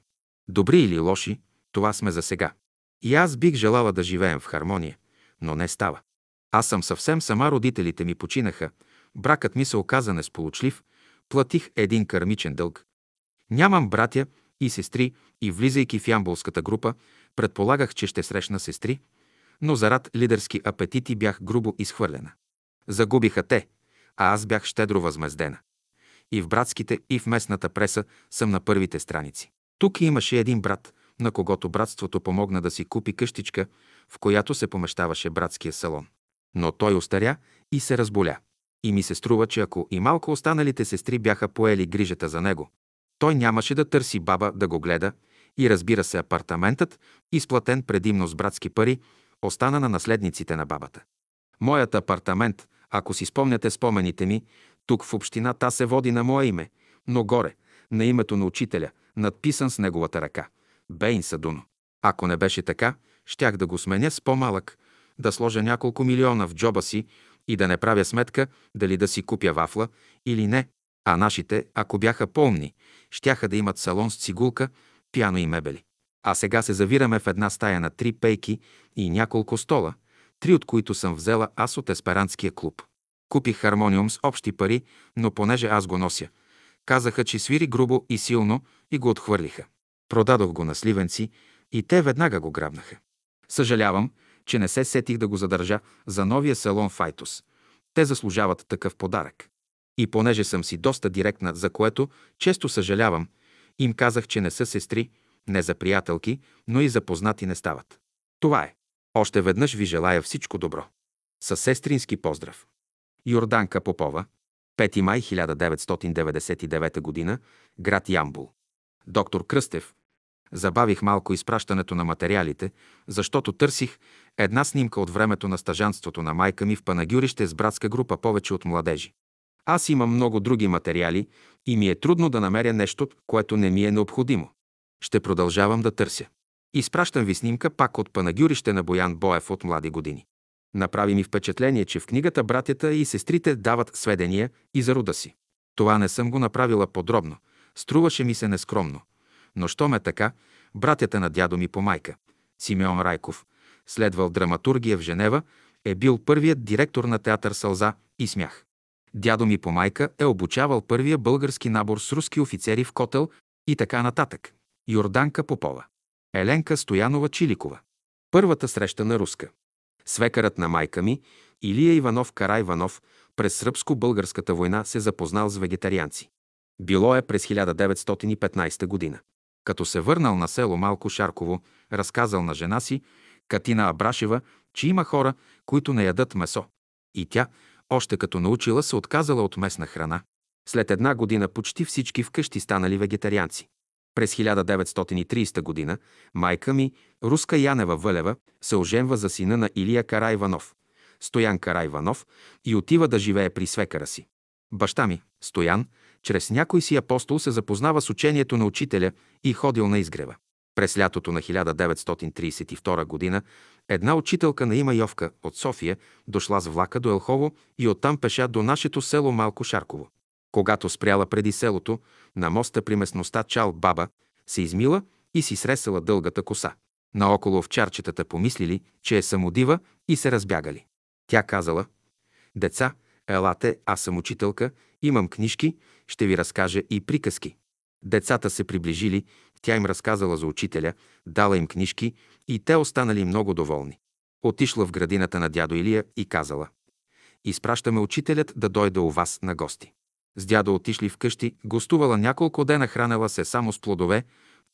Добри 0.49 0.81
или 0.81 0.99
лоши, 0.99 1.39
това 1.71 1.93
сме 1.93 2.11
за 2.11 2.21
сега. 2.21 2.53
И 3.01 3.15
аз 3.15 3.37
бих 3.37 3.55
желала 3.55 3.93
да 3.93 4.03
живеем 4.03 4.39
в 4.39 4.45
хармония, 4.45 4.97
но 5.41 5.55
не 5.55 5.67
става. 5.67 5.99
Аз 6.51 6.67
съм 6.67 6.83
съвсем 6.83 7.21
сама, 7.21 7.51
родителите 7.51 8.05
ми 8.05 8.15
починаха, 8.15 8.69
бракът 9.15 9.55
ми 9.55 9.65
се 9.65 9.77
оказа 9.77 10.13
несполучлив, 10.13 10.83
платих 11.29 11.69
един 11.75 12.05
кармичен 12.05 12.55
дълг. 12.55 12.85
Нямам 13.51 13.89
братя 13.89 14.25
и 14.61 14.69
сестри 14.69 15.13
и 15.41 15.51
влизайки 15.51 15.99
в 15.99 16.07
ямбулската 16.07 16.61
група, 16.61 16.93
предполагах, 17.35 17.95
че 17.95 18.07
ще 18.07 18.23
срещна 18.23 18.59
сестри, 18.59 18.99
но 19.61 19.75
зарад 19.75 20.09
лидерски 20.15 20.61
апетити 20.63 21.15
бях 21.15 21.39
грубо 21.43 21.75
изхвърлена. 21.77 22.31
Загубиха 22.87 23.43
те, 23.43 23.67
а 24.17 24.33
аз 24.33 24.45
бях 24.45 24.63
щедро 24.63 25.01
възмездена. 25.01 25.57
И 26.31 26.41
в 26.41 26.47
братските, 26.47 26.99
и 27.09 27.19
в 27.19 27.25
местната 27.25 27.69
преса 27.69 28.03
съм 28.31 28.49
на 28.49 28.59
първите 28.59 28.99
страници. 28.99 29.51
Тук 29.79 30.01
имаше 30.01 30.39
един 30.39 30.61
брат, 30.61 30.93
на 31.19 31.31
когото 31.31 31.69
братството 31.69 32.21
помогна 32.21 32.61
да 32.61 32.71
си 32.71 32.85
купи 32.85 33.13
къщичка, 33.13 33.65
в 34.09 34.19
която 34.19 34.53
се 34.53 34.67
помещаваше 34.67 35.29
братския 35.29 35.73
салон. 35.73 36.07
Но 36.57 36.71
той 36.71 36.95
остаря 36.95 37.35
и 37.71 37.79
се 37.79 37.97
разболя. 37.97 38.37
И 38.83 38.91
ми 38.91 39.03
се 39.03 39.15
струва, 39.15 39.47
че 39.47 39.61
ако 39.61 39.87
и 39.91 39.99
малко 39.99 40.31
останалите 40.31 40.85
сестри 40.85 41.19
бяха 41.19 41.47
поели 41.47 41.85
грижата 41.85 42.29
за 42.29 42.41
него, 42.41 42.71
той 43.19 43.35
нямаше 43.35 43.75
да 43.75 43.89
търси 43.89 44.19
баба 44.19 44.51
да 44.55 44.67
го 44.67 44.79
гледа 44.79 45.11
и 45.57 45.69
разбира 45.69 46.03
се 46.03 46.17
апартаментът, 46.17 46.99
изплатен 47.31 47.81
предимно 47.81 48.27
с 48.27 48.35
братски 48.35 48.69
пари, 48.69 48.99
остана 49.41 49.79
на 49.79 49.89
наследниците 49.89 50.55
на 50.55 50.65
бабата. 50.65 51.03
Моят 51.61 51.95
апартамент, 51.95 52.67
ако 52.89 53.13
си 53.13 53.25
спомняте 53.25 53.69
спомените 53.69 54.25
ми, 54.25 54.43
тук 54.85 55.03
в 55.03 55.13
общината 55.13 55.71
се 55.71 55.85
води 55.85 56.11
на 56.11 56.23
мое 56.23 56.45
име, 56.45 56.69
но 57.07 57.23
горе, 57.23 57.55
на 57.91 58.05
името 58.05 58.37
на 58.37 58.45
учителя, 58.45 58.91
надписан 59.17 59.69
с 59.69 59.79
неговата 59.79 60.21
ръка. 60.21 60.47
Бейн 60.89 61.23
Садуно. 61.23 61.63
Ако 62.01 62.27
не 62.27 62.37
беше 62.37 62.61
така, 62.61 62.95
щях 63.25 63.57
да 63.57 63.67
го 63.67 63.77
сменя 63.77 64.11
с 64.11 64.21
по-малък, 64.21 64.77
да 65.19 65.31
сложа 65.31 65.63
няколко 65.63 66.03
милиона 66.03 66.47
в 66.47 66.53
джоба 66.53 66.81
си 66.81 67.05
и 67.47 67.55
да 67.55 67.67
не 67.67 67.77
правя 67.77 68.05
сметка 68.05 68.47
дали 68.75 68.97
да 68.97 69.07
си 69.07 69.23
купя 69.23 69.53
вафла 69.53 69.87
или 70.25 70.47
не. 70.47 70.67
А 71.05 71.17
нашите, 71.17 71.65
ако 71.73 71.97
бяха 71.97 72.27
по-умни, 72.27 72.73
щяха 73.11 73.47
да 73.47 73.55
имат 73.55 73.77
салон 73.77 74.11
с 74.11 74.17
цигулка, 74.17 74.69
пиано 75.11 75.37
и 75.37 75.47
мебели. 75.47 75.83
А 76.23 76.35
сега 76.35 76.61
се 76.61 76.73
завираме 76.73 77.19
в 77.19 77.27
една 77.27 77.49
стая 77.49 77.79
на 77.79 77.89
три 77.89 78.13
пейки 78.13 78.59
и 78.95 79.09
няколко 79.09 79.57
стола, 79.57 79.93
три 80.39 80.53
от 80.53 80.65
които 80.65 80.93
съм 80.93 81.15
взела 81.15 81.47
аз 81.55 81.77
от 81.77 81.89
есперантския 81.89 82.51
клуб. 82.51 82.81
Купих 83.29 83.57
хармониум 83.57 84.09
с 84.09 84.19
общи 84.23 84.51
пари, 84.51 84.83
но 85.17 85.31
понеже 85.31 85.67
аз 85.67 85.87
го 85.87 85.97
нося, 85.97 86.29
казаха, 86.85 87.23
че 87.23 87.39
свири 87.39 87.67
грубо 87.67 88.05
и 88.09 88.17
силно 88.17 88.61
и 88.91 88.97
го 88.97 89.09
отхвърлиха. 89.09 89.65
Продадох 90.09 90.51
го 90.51 90.63
на 90.63 90.75
сливенци 90.75 91.29
и 91.71 91.83
те 91.83 92.01
веднага 92.01 92.39
го 92.39 92.51
грабнаха. 92.51 92.97
Съжалявам, 93.49 94.11
че 94.47 94.59
не 94.59 94.67
се 94.67 94.85
сетих 94.85 95.17
да 95.17 95.27
го 95.27 95.37
задържа 95.37 95.79
за 96.07 96.25
новия 96.25 96.55
салон 96.55 96.89
Файтус. 96.89 97.43
Те 97.93 98.05
заслужават 98.05 98.65
такъв 98.67 98.95
подарък. 98.95 99.49
И 99.97 100.07
понеже 100.07 100.43
съм 100.43 100.63
си 100.63 100.77
доста 100.77 101.09
директна, 101.09 101.55
за 101.55 101.69
което 101.69 102.09
често 102.39 102.69
съжалявам, 102.69 103.27
им 103.79 103.93
казах, 103.93 104.27
че 104.27 104.41
не 104.41 104.51
са 104.51 104.65
сестри, 104.65 105.09
не 105.47 105.61
за 105.61 105.75
приятелки, 105.75 106.39
но 106.67 106.81
и 106.81 106.89
за 106.89 107.01
познати 107.01 107.45
не 107.45 107.55
стават. 107.55 107.99
Това 108.39 108.63
е. 108.63 108.73
Още 109.13 109.41
веднъж 109.41 109.75
ви 109.75 109.85
желая 109.85 110.21
всичко 110.21 110.57
добро. 110.57 110.85
Със 111.43 111.59
сестрински 111.59 112.17
поздрав. 112.17 112.67
Йорданка 113.25 113.81
Попова, 113.81 114.25
5 114.77 115.01
май 115.01 115.21
1999 115.21 117.25
г., 117.25 117.39
град 117.79 118.09
Ямбул. 118.09 118.51
Доктор 119.07 119.47
Кръстев, 119.47 119.93
забавих 120.51 121.01
малко 121.01 121.33
изпращането 121.33 121.95
на 121.95 122.03
материалите, 122.03 122.71
защото 123.07 123.51
търсих 123.51 123.97
една 124.37 124.63
снимка 124.63 125.01
от 125.01 125.09
времето 125.09 125.47
на 125.47 125.57
стажанството 125.57 126.23
на 126.23 126.33
майка 126.33 126.65
ми 126.65 126.75
в 126.75 126.83
Панагюрище 126.83 127.47
с 127.47 127.55
братска 127.55 127.89
група 127.89 128.17
повече 128.17 128.53
от 128.53 128.65
младежи. 128.65 129.13
Аз 129.65 129.89
имам 129.89 130.15
много 130.15 130.39
други 130.39 130.67
материали 130.67 131.27
и 131.65 131.77
ми 131.77 131.89
е 131.89 131.99
трудно 131.99 132.29
да 132.29 132.41
намеря 132.41 132.73
нещо, 132.73 133.07
което 133.27 133.57
не 133.57 133.69
ми 133.69 133.85
е 133.85 133.91
необходимо. 133.91 134.49
Ще 135.01 135.19
продължавам 135.19 135.81
да 135.81 135.91
търся. 135.91 136.25
Изпращам 136.73 137.25
ви 137.25 137.35
снимка 137.35 137.69
пак 137.69 137.97
от 137.97 138.13
Панагюрище 138.13 138.73
на 138.73 138.83
Боян 138.83 139.15
Боев 139.15 139.51
от 139.51 139.63
млади 139.63 139.89
години. 139.89 140.25
Направи 140.73 141.15
ми 141.15 141.23
впечатление, 141.23 141.85
че 141.85 141.99
в 141.99 142.07
книгата 142.07 142.43
братята 142.43 142.93
и 142.93 143.05
сестрите 143.05 143.55
дават 143.55 143.95
сведения 143.95 144.49
и 144.73 144.81
за 144.81 144.95
рода 144.95 145.13
си. 145.13 145.35
Това 145.75 145.97
не 145.97 146.09
съм 146.09 146.31
го 146.31 146.39
направила 146.39 146.87
подробно. 146.87 147.37
Струваше 147.75 148.23
ми 148.23 148.33
се 148.33 148.47
нескромно. 148.47 149.01
Но 149.55 149.67
що 149.67 149.87
ме 149.87 149.99
така, 149.99 150.31
братята 150.75 151.19
на 151.19 151.29
дядо 151.29 151.57
ми 151.57 151.67
по 151.67 151.81
майка, 151.81 152.15
Симеон 152.59 153.01
Райков, 153.01 153.45
следвал 153.87 154.29
драматургия 154.29 154.97
в 154.97 155.01
Женева, 155.01 155.41
е 155.85 155.95
бил 155.95 156.17
първият 156.17 156.65
директор 156.65 157.03
на 157.03 157.19
театър 157.19 157.51
Сълза 157.51 157.93
и 158.19 158.27
смях. 158.27 158.65
Дядо 159.13 159.45
ми 159.45 159.57
по 159.57 159.71
майка 159.71 160.09
е 160.19 160.25
обучавал 160.25 160.81
първия 160.81 161.17
български 161.17 161.69
набор 161.69 161.97
с 161.97 162.13
руски 162.13 162.39
офицери 162.39 162.83
в 162.83 162.91
Котел 162.91 163.29
и 163.67 163.75
така 163.75 164.03
нататък. 164.03 164.53
Йорданка 164.87 165.43
Попова. 165.43 165.85
Еленка 166.33 166.77
Стоянова 166.77 167.29
Чиликова. 167.29 167.79
Първата 168.31 168.67
среща 168.67 169.05
на 169.05 169.19
руска. 169.19 169.49
Свекарът 170.05 170.57
на 170.57 170.69
майка 170.69 171.01
ми, 171.01 171.21
Илия 171.61 171.93
Иванов 171.93 172.31
Карайванов, 172.31 173.01
през 173.35 173.63
сръбско-българската 173.63 174.53
война 174.53 174.83
се 174.83 174.99
запознал 174.99 175.49
с 175.49 175.57
вегетарианци. 175.57 176.29
Било 176.81 177.15
е 177.15 177.21
през 177.21 177.47
1915 177.47 178.85
година. 178.85 179.19
Като 179.63 179.85
се 179.85 179.99
върнал 179.99 180.35
на 180.35 180.47
село 180.47 180.77
Малко 180.77 181.09
Шарково, 181.09 181.61
разказал 181.93 182.43
на 182.43 182.53
жена 182.53 182.79
си, 182.79 183.01
Катина 183.47 183.89
Абрашева, 183.89 184.41
че 184.73 184.87
има 184.87 185.03
хора, 185.03 185.33
които 185.65 185.93
не 185.93 186.03
ядат 186.03 186.35
месо. 186.35 186.65
И 187.15 187.25
тя, 187.25 187.47
още 187.89 188.17
като 188.17 188.39
научила, 188.39 188.83
се 188.83 188.95
отказала 188.95 189.43
от 189.43 189.57
местна 189.57 189.85
храна. 189.85 190.21
След 190.69 190.91
една 190.91 191.15
година 191.15 191.47
почти 191.47 191.85
всички 191.85 192.23
вкъщи 192.23 192.59
станали 192.59 192.97
вегетарианци. 192.97 193.67
През 194.15 194.35
1930 194.35 195.61
година 195.61 195.97
майка 196.33 196.73
ми, 196.73 196.93
Руска 197.23 197.57
Янева 197.57 197.97
Вълева, 197.97 198.35
се 198.61 198.75
оженва 198.75 199.17
за 199.17 199.29
сина 199.29 199.57
на 199.57 199.69
Илия 199.75 200.03
Карайванов, 200.03 200.75
Стоян 201.19 201.59
Карайванов, 201.59 202.25
и 202.65 202.75
отива 202.75 203.07
да 203.07 203.19
живее 203.19 203.49
при 203.49 203.67
свекара 203.67 204.07
си. 204.07 204.27
Баща 204.71 205.07
ми, 205.07 205.21
Стоян, 205.43 205.85
чрез 206.23 206.49
някой 206.49 206.81
си 206.81 206.95
апостол 206.95 207.39
се 207.39 207.51
запознава 207.51 208.01
с 208.01 208.09
учението 208.09 208.57
на 208.57 208.65
учителя 208.65 209.11
и 209.43 209.53
ходил 209.53 209.87
на 209.87 209.99
изгрева. 209.99 210.35
През 210.77 210.97
лятото 210.97 211.31
на 211.31 211.41
1932 211.41 213.05
година 213.05 213.41
една 213.89 214.15
учителка 214.15 214.65
на 214.65 214.75
има 214.75 214.93
Йовка 214.93 215.31
от 215.43 215.55
София 215.55 215.97
дошла 216.27 216.61
с 216.61 216.67
влака 216.67 216.99
до 216.99 217.09
Елхово 217.09 217.51
и 217.77 217.87
оттам 217.87 218.17
пеша 218.17 218.47
до 218.47 218.63
нашето 218.63 219.01
село 219.01 219.31
Малко 219.31 219.63
Шарково. 219.63 220.09
Когато 220.51 220.89
спряла 220.89 221.25
преди 221.25 221.51
селото, 221.51 221.99
на 222.35 222.49
моста 222.49 222.81
при 222.81 222.95
местността 222.95 223.43
Чал 223.43 223.73
Баба, 223.73 224.07
се 224.47 224.61
измила 224.61 225.01
и 225.33 225.41
си 225.41 225.55
сресала 225.55 226.01
дългата 226.01 226.43
коса. 226.43 226.73
Наоколо 227.15 227.57
овчарчетата 227.57 228.25
помислили, 228.25 228.81
че 229.01 229.17
е 229.17 229.21
самодива 229.21 229.79
и 230.07 230.15
се 230.15 230.31
разбягали. 230.31 230.85
Тя 231.27 231.43
казала, 231.43 231.85
«Деца, 232.55 232.93
Елате, 233.27 233.77
аз 233.85 234.01
съм 234.01 234.17
учителка, 234.17 234.71
имам 235.01 235.27
книжки, 235.27 235.75
ще 236.07 236.27
ви 236.27 236.37
разкажа 236.37 236.81
и 236.89 237.01
приказки. 237.01 237.55
Децата 238.03 238.49
се 238.49 238.63
приближили, 238.63 239.23
тя 239.61 239.75
им 239.75 239.85
разказала 239.85 240.37
за 240.37 240.47
учителя, 240.47 240.93
дала 241.25 241.57
им 241.57 241.67
книжки 241.67 242.13
и 242.47 242.59
те 242.59 242.75
останали 242.75 243.25
много 243.25 243.53
доволни. 243.53 243.99
Отишла 244.43 244.85
в 244.85 244.91
градината 244.91 245.39
на 245.39 245.49
дядо 245.49 245.75
Илия 245.75 246.03
и 246.17 246.25
казала 246.25 246.67
«Изпращаме 247.45 247.99
учителят 247.99 248.53
да 248.55 248.69
дойде 248.69 248.99
у 248.99 249.09
вас 249.09 249.39
на 249.41 249.55
гости». 249.55 249.93
С 250.35 250.45
дядо 250.45 250.75
отишли 250.75 251.09
вкъщи, 251.09 251.55
гостувала 251.65 252.17
няколко 252.17 252.65
дена, 252.65 252.87
хранела 252.87 253.29
се 253.29 253.45
само 253.45 253.73
с 253.73 253.81
плодове 253.81 254.23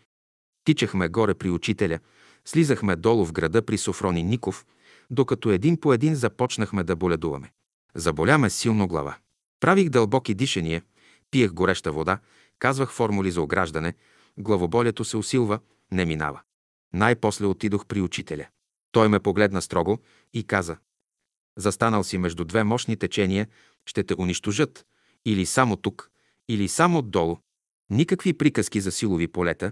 тичахме 0.63 1.07
горе 1.07 1.33
при 1.33 1.49
учителя, 1.49 1.99
слизахме 2.45 2.95
долу 2.95 3.25
в 3.25 3.33
града 3.33 3.61
при 3.61 3.77
Софрони 3.77 4.23
Ников, 4.23 4.65
докато 5.09 5.51
един 5.51 5.77
по 5.77 5.93
един 5.93 6.15
започнахме 6.15 6.83
да 6.83 6.95
боледуваме. 6.95 7.51
Заболяме 7.95 8.49
силно 8.49 8.87
глава. 8.87 9.17
Правих 9.59 9.89
дълбоки 9.89 10.33
дишания, 10.33 10.83
пиех 11.31 11.51
гореща 11.51 11.91
вода, 11.91 12.19
казвах 12.61 12.91
формули 12.91 13.31
за 13.31 13.41
ограждане, 13.41 13.93
главоболието 14.37 15.05
се 15.05 15.17
усилва, 15.17 15.59
не 15.91 16.05
минава. 16.05 16.41
Най-после 16.93 17.45
отидох 17.45 17.85
при 17.85 18.01
учителя. 18.01 18.47
Той 18.91 19.07
ме 19.07 19.19
погледна 19.19 19.61
строго 19.61 19.99
и 20.33 20.43
каза 20.43 20.77
Застанал 21.57 22.03
си 22.03 22.17
между 22.17 22.45
две 22.45 22.63
мощни 22.63 22.97
течения, 22.97 23.47
ще 23.85 24.03
те 24.03 24.15
унищожат, 24.17 24.85
или 25.25 25.45
само 25.45 25.75
тук, 25.77 26.11
или 26.49 26.67
само 26.67 26.97
отдолу. 26.97 27.37
Никакви 27.89 28.33
приказки 28.33 28.81
за 28.81 28.91
силови 28.91 29.27
полета, 29.27 29.71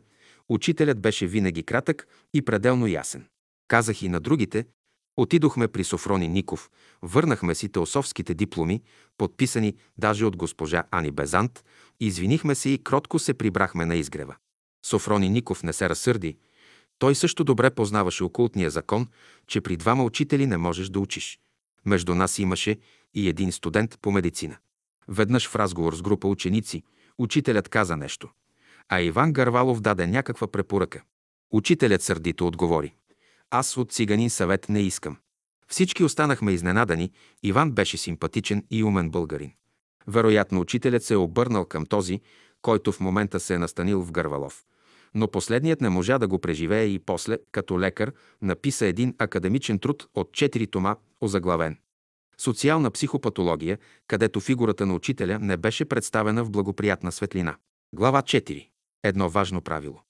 учителят 0.50 1.00
беше 1.00 1.28
винаги 1.28 1.64
кратък 1.64 2.08
и 2.34 2.42
пределно 2.42 2.88
ясен. 2.88 3.28
Казах 3.68 4.02
и 4.02 4.10
на 4.10 4.20
другите, 4.20 4.66
отидохме 5.22 5.68
при 5.68 5.84
Софрони 5.84 6.28
Ников, 6.28 6.70
върнахме 7.02 7.56
си 7.56 7.70
теософските 7.70 8.34
дипломи, 8.34 8.82
подписани 9.18 9.76
даже 9.98 10.26
от 10.26 10.38
госпожа 10.38 10.84
Ани 10.92 11.12
Безант, 11.12 11.64
извинихме 12.00 12.56
се 12.56 12.70
и 12.70 12.84
кротко 12.84 13.20
се 13.20 13.34
прибрахме 13.34 13.86
на 13.86 13.96
изгрева. 13.96 14.36
Софрони 14.86 15.30
Ников 15.30 15.64
не 15.64 15.74
се 15.74 15.90
разсърди. 15.90 16.38
Той 17.00 17.16
също 17.16 17.44
добре 17.44 17.70
познаваше 17.70 18.24
окултния 18.24 18.70
закон, 18.70 19.08
че 19.48 19.62
при 19.62 19.78
двама 19.78 20.04
учители 20.04 20.48
не 20.48 20.58
можеш 20.58 20.90
да 20.90 21.00
учиш. 21.00 21.40
Между 21.86 22.16
нас 22.16 22.40
имаше 22.40 22.78
и 23.14 23.30
един 23.30 23.52
студент 23.52 23.98
по 24.02 24.12
медицина. 24.12 24.58
Веднъж 25.08 25.50
в 25.50 25.56
разговор 25.56 25.96
с 25.96 26.02
група 26.02 26.28
ученици, 26.28 26.84
учителят 27.18 27.70
каза 27.70 27.98
нещо, 27.98 28.30
а 28.90 29.02
Иван 29.02 29.34
Гарвалов 29.34 29.82
даде 29.82 30.08
някаква 30.08 30.48
препоръка. 30.48 31.02
Учителят 31.52 32.02
сърдито 32.02 32.48
отговори. 32.48 32.94
Аз 33.52 33.78
от 33.78 33.92
циганин 33.92 34.30
съвет 34.30 34.70
не 34.70 34.82
искам. 34.82 35.18
Всички 35.68 36.04
останахме 36.04 36.52
изненадани. 36.52 37.12
Иван 37.44 37.72
беше 37.72 37.98
симпатичен 37.98 38.66
и 38.72 38.84
умен 38.84 39.10
българин. 39.10 39.52
Вероятно, 40.08 40.60
учителят 40.60 41.04
се 41.04 41.14
е 41.14 41.18
обърнал 41.18 41.66
към 41.66 41.86
този, 41.86 42.22
който 42.62 42.92
в 42.92 43.00
момента 43.00 43.40
се 43.40 43.54
е 43.54 43.58
настанил 43.58 44.02
в 44.02 44.12
Гървалов. 44.12 44.64
Но 45.16 45.28
последният 45.28 45.82
не 45.82 45.90
можа 45.90 46.18
да 46.18 46.28
го 46.28 46.40
преживее 46.40 46.86
и 46.86 47.00
после, 47.00 47.38
като 47.52 47.80
лекар, 47.80 48.14
написа 48.42 48.86
един 48.86 49.16
академичен 49.20 49.80
труд 49.80 50.08
от 50.14 50.32
четири 50.32 50.68
тома, 50.68 50.96
озаглавен 51.22 51.78
социална 52.38 52.92
психопатология, 52.92 53.78
където 54.08 54.40
фигурата 54.40 54.86
на 54.86 54.94
учителя 54.94 55.40
не 55.40 55.58
беше 55.58 55.86
представена 55.86 56.44
в 56.44 56.52
благоприятна 56.52 57.12
светлина. 57.12 57.56
Глава 57.94 58.22
4. 58.22 58.70
Едно 59.04 59.30
важно 59.30 59.62
правило. 59.62 60.02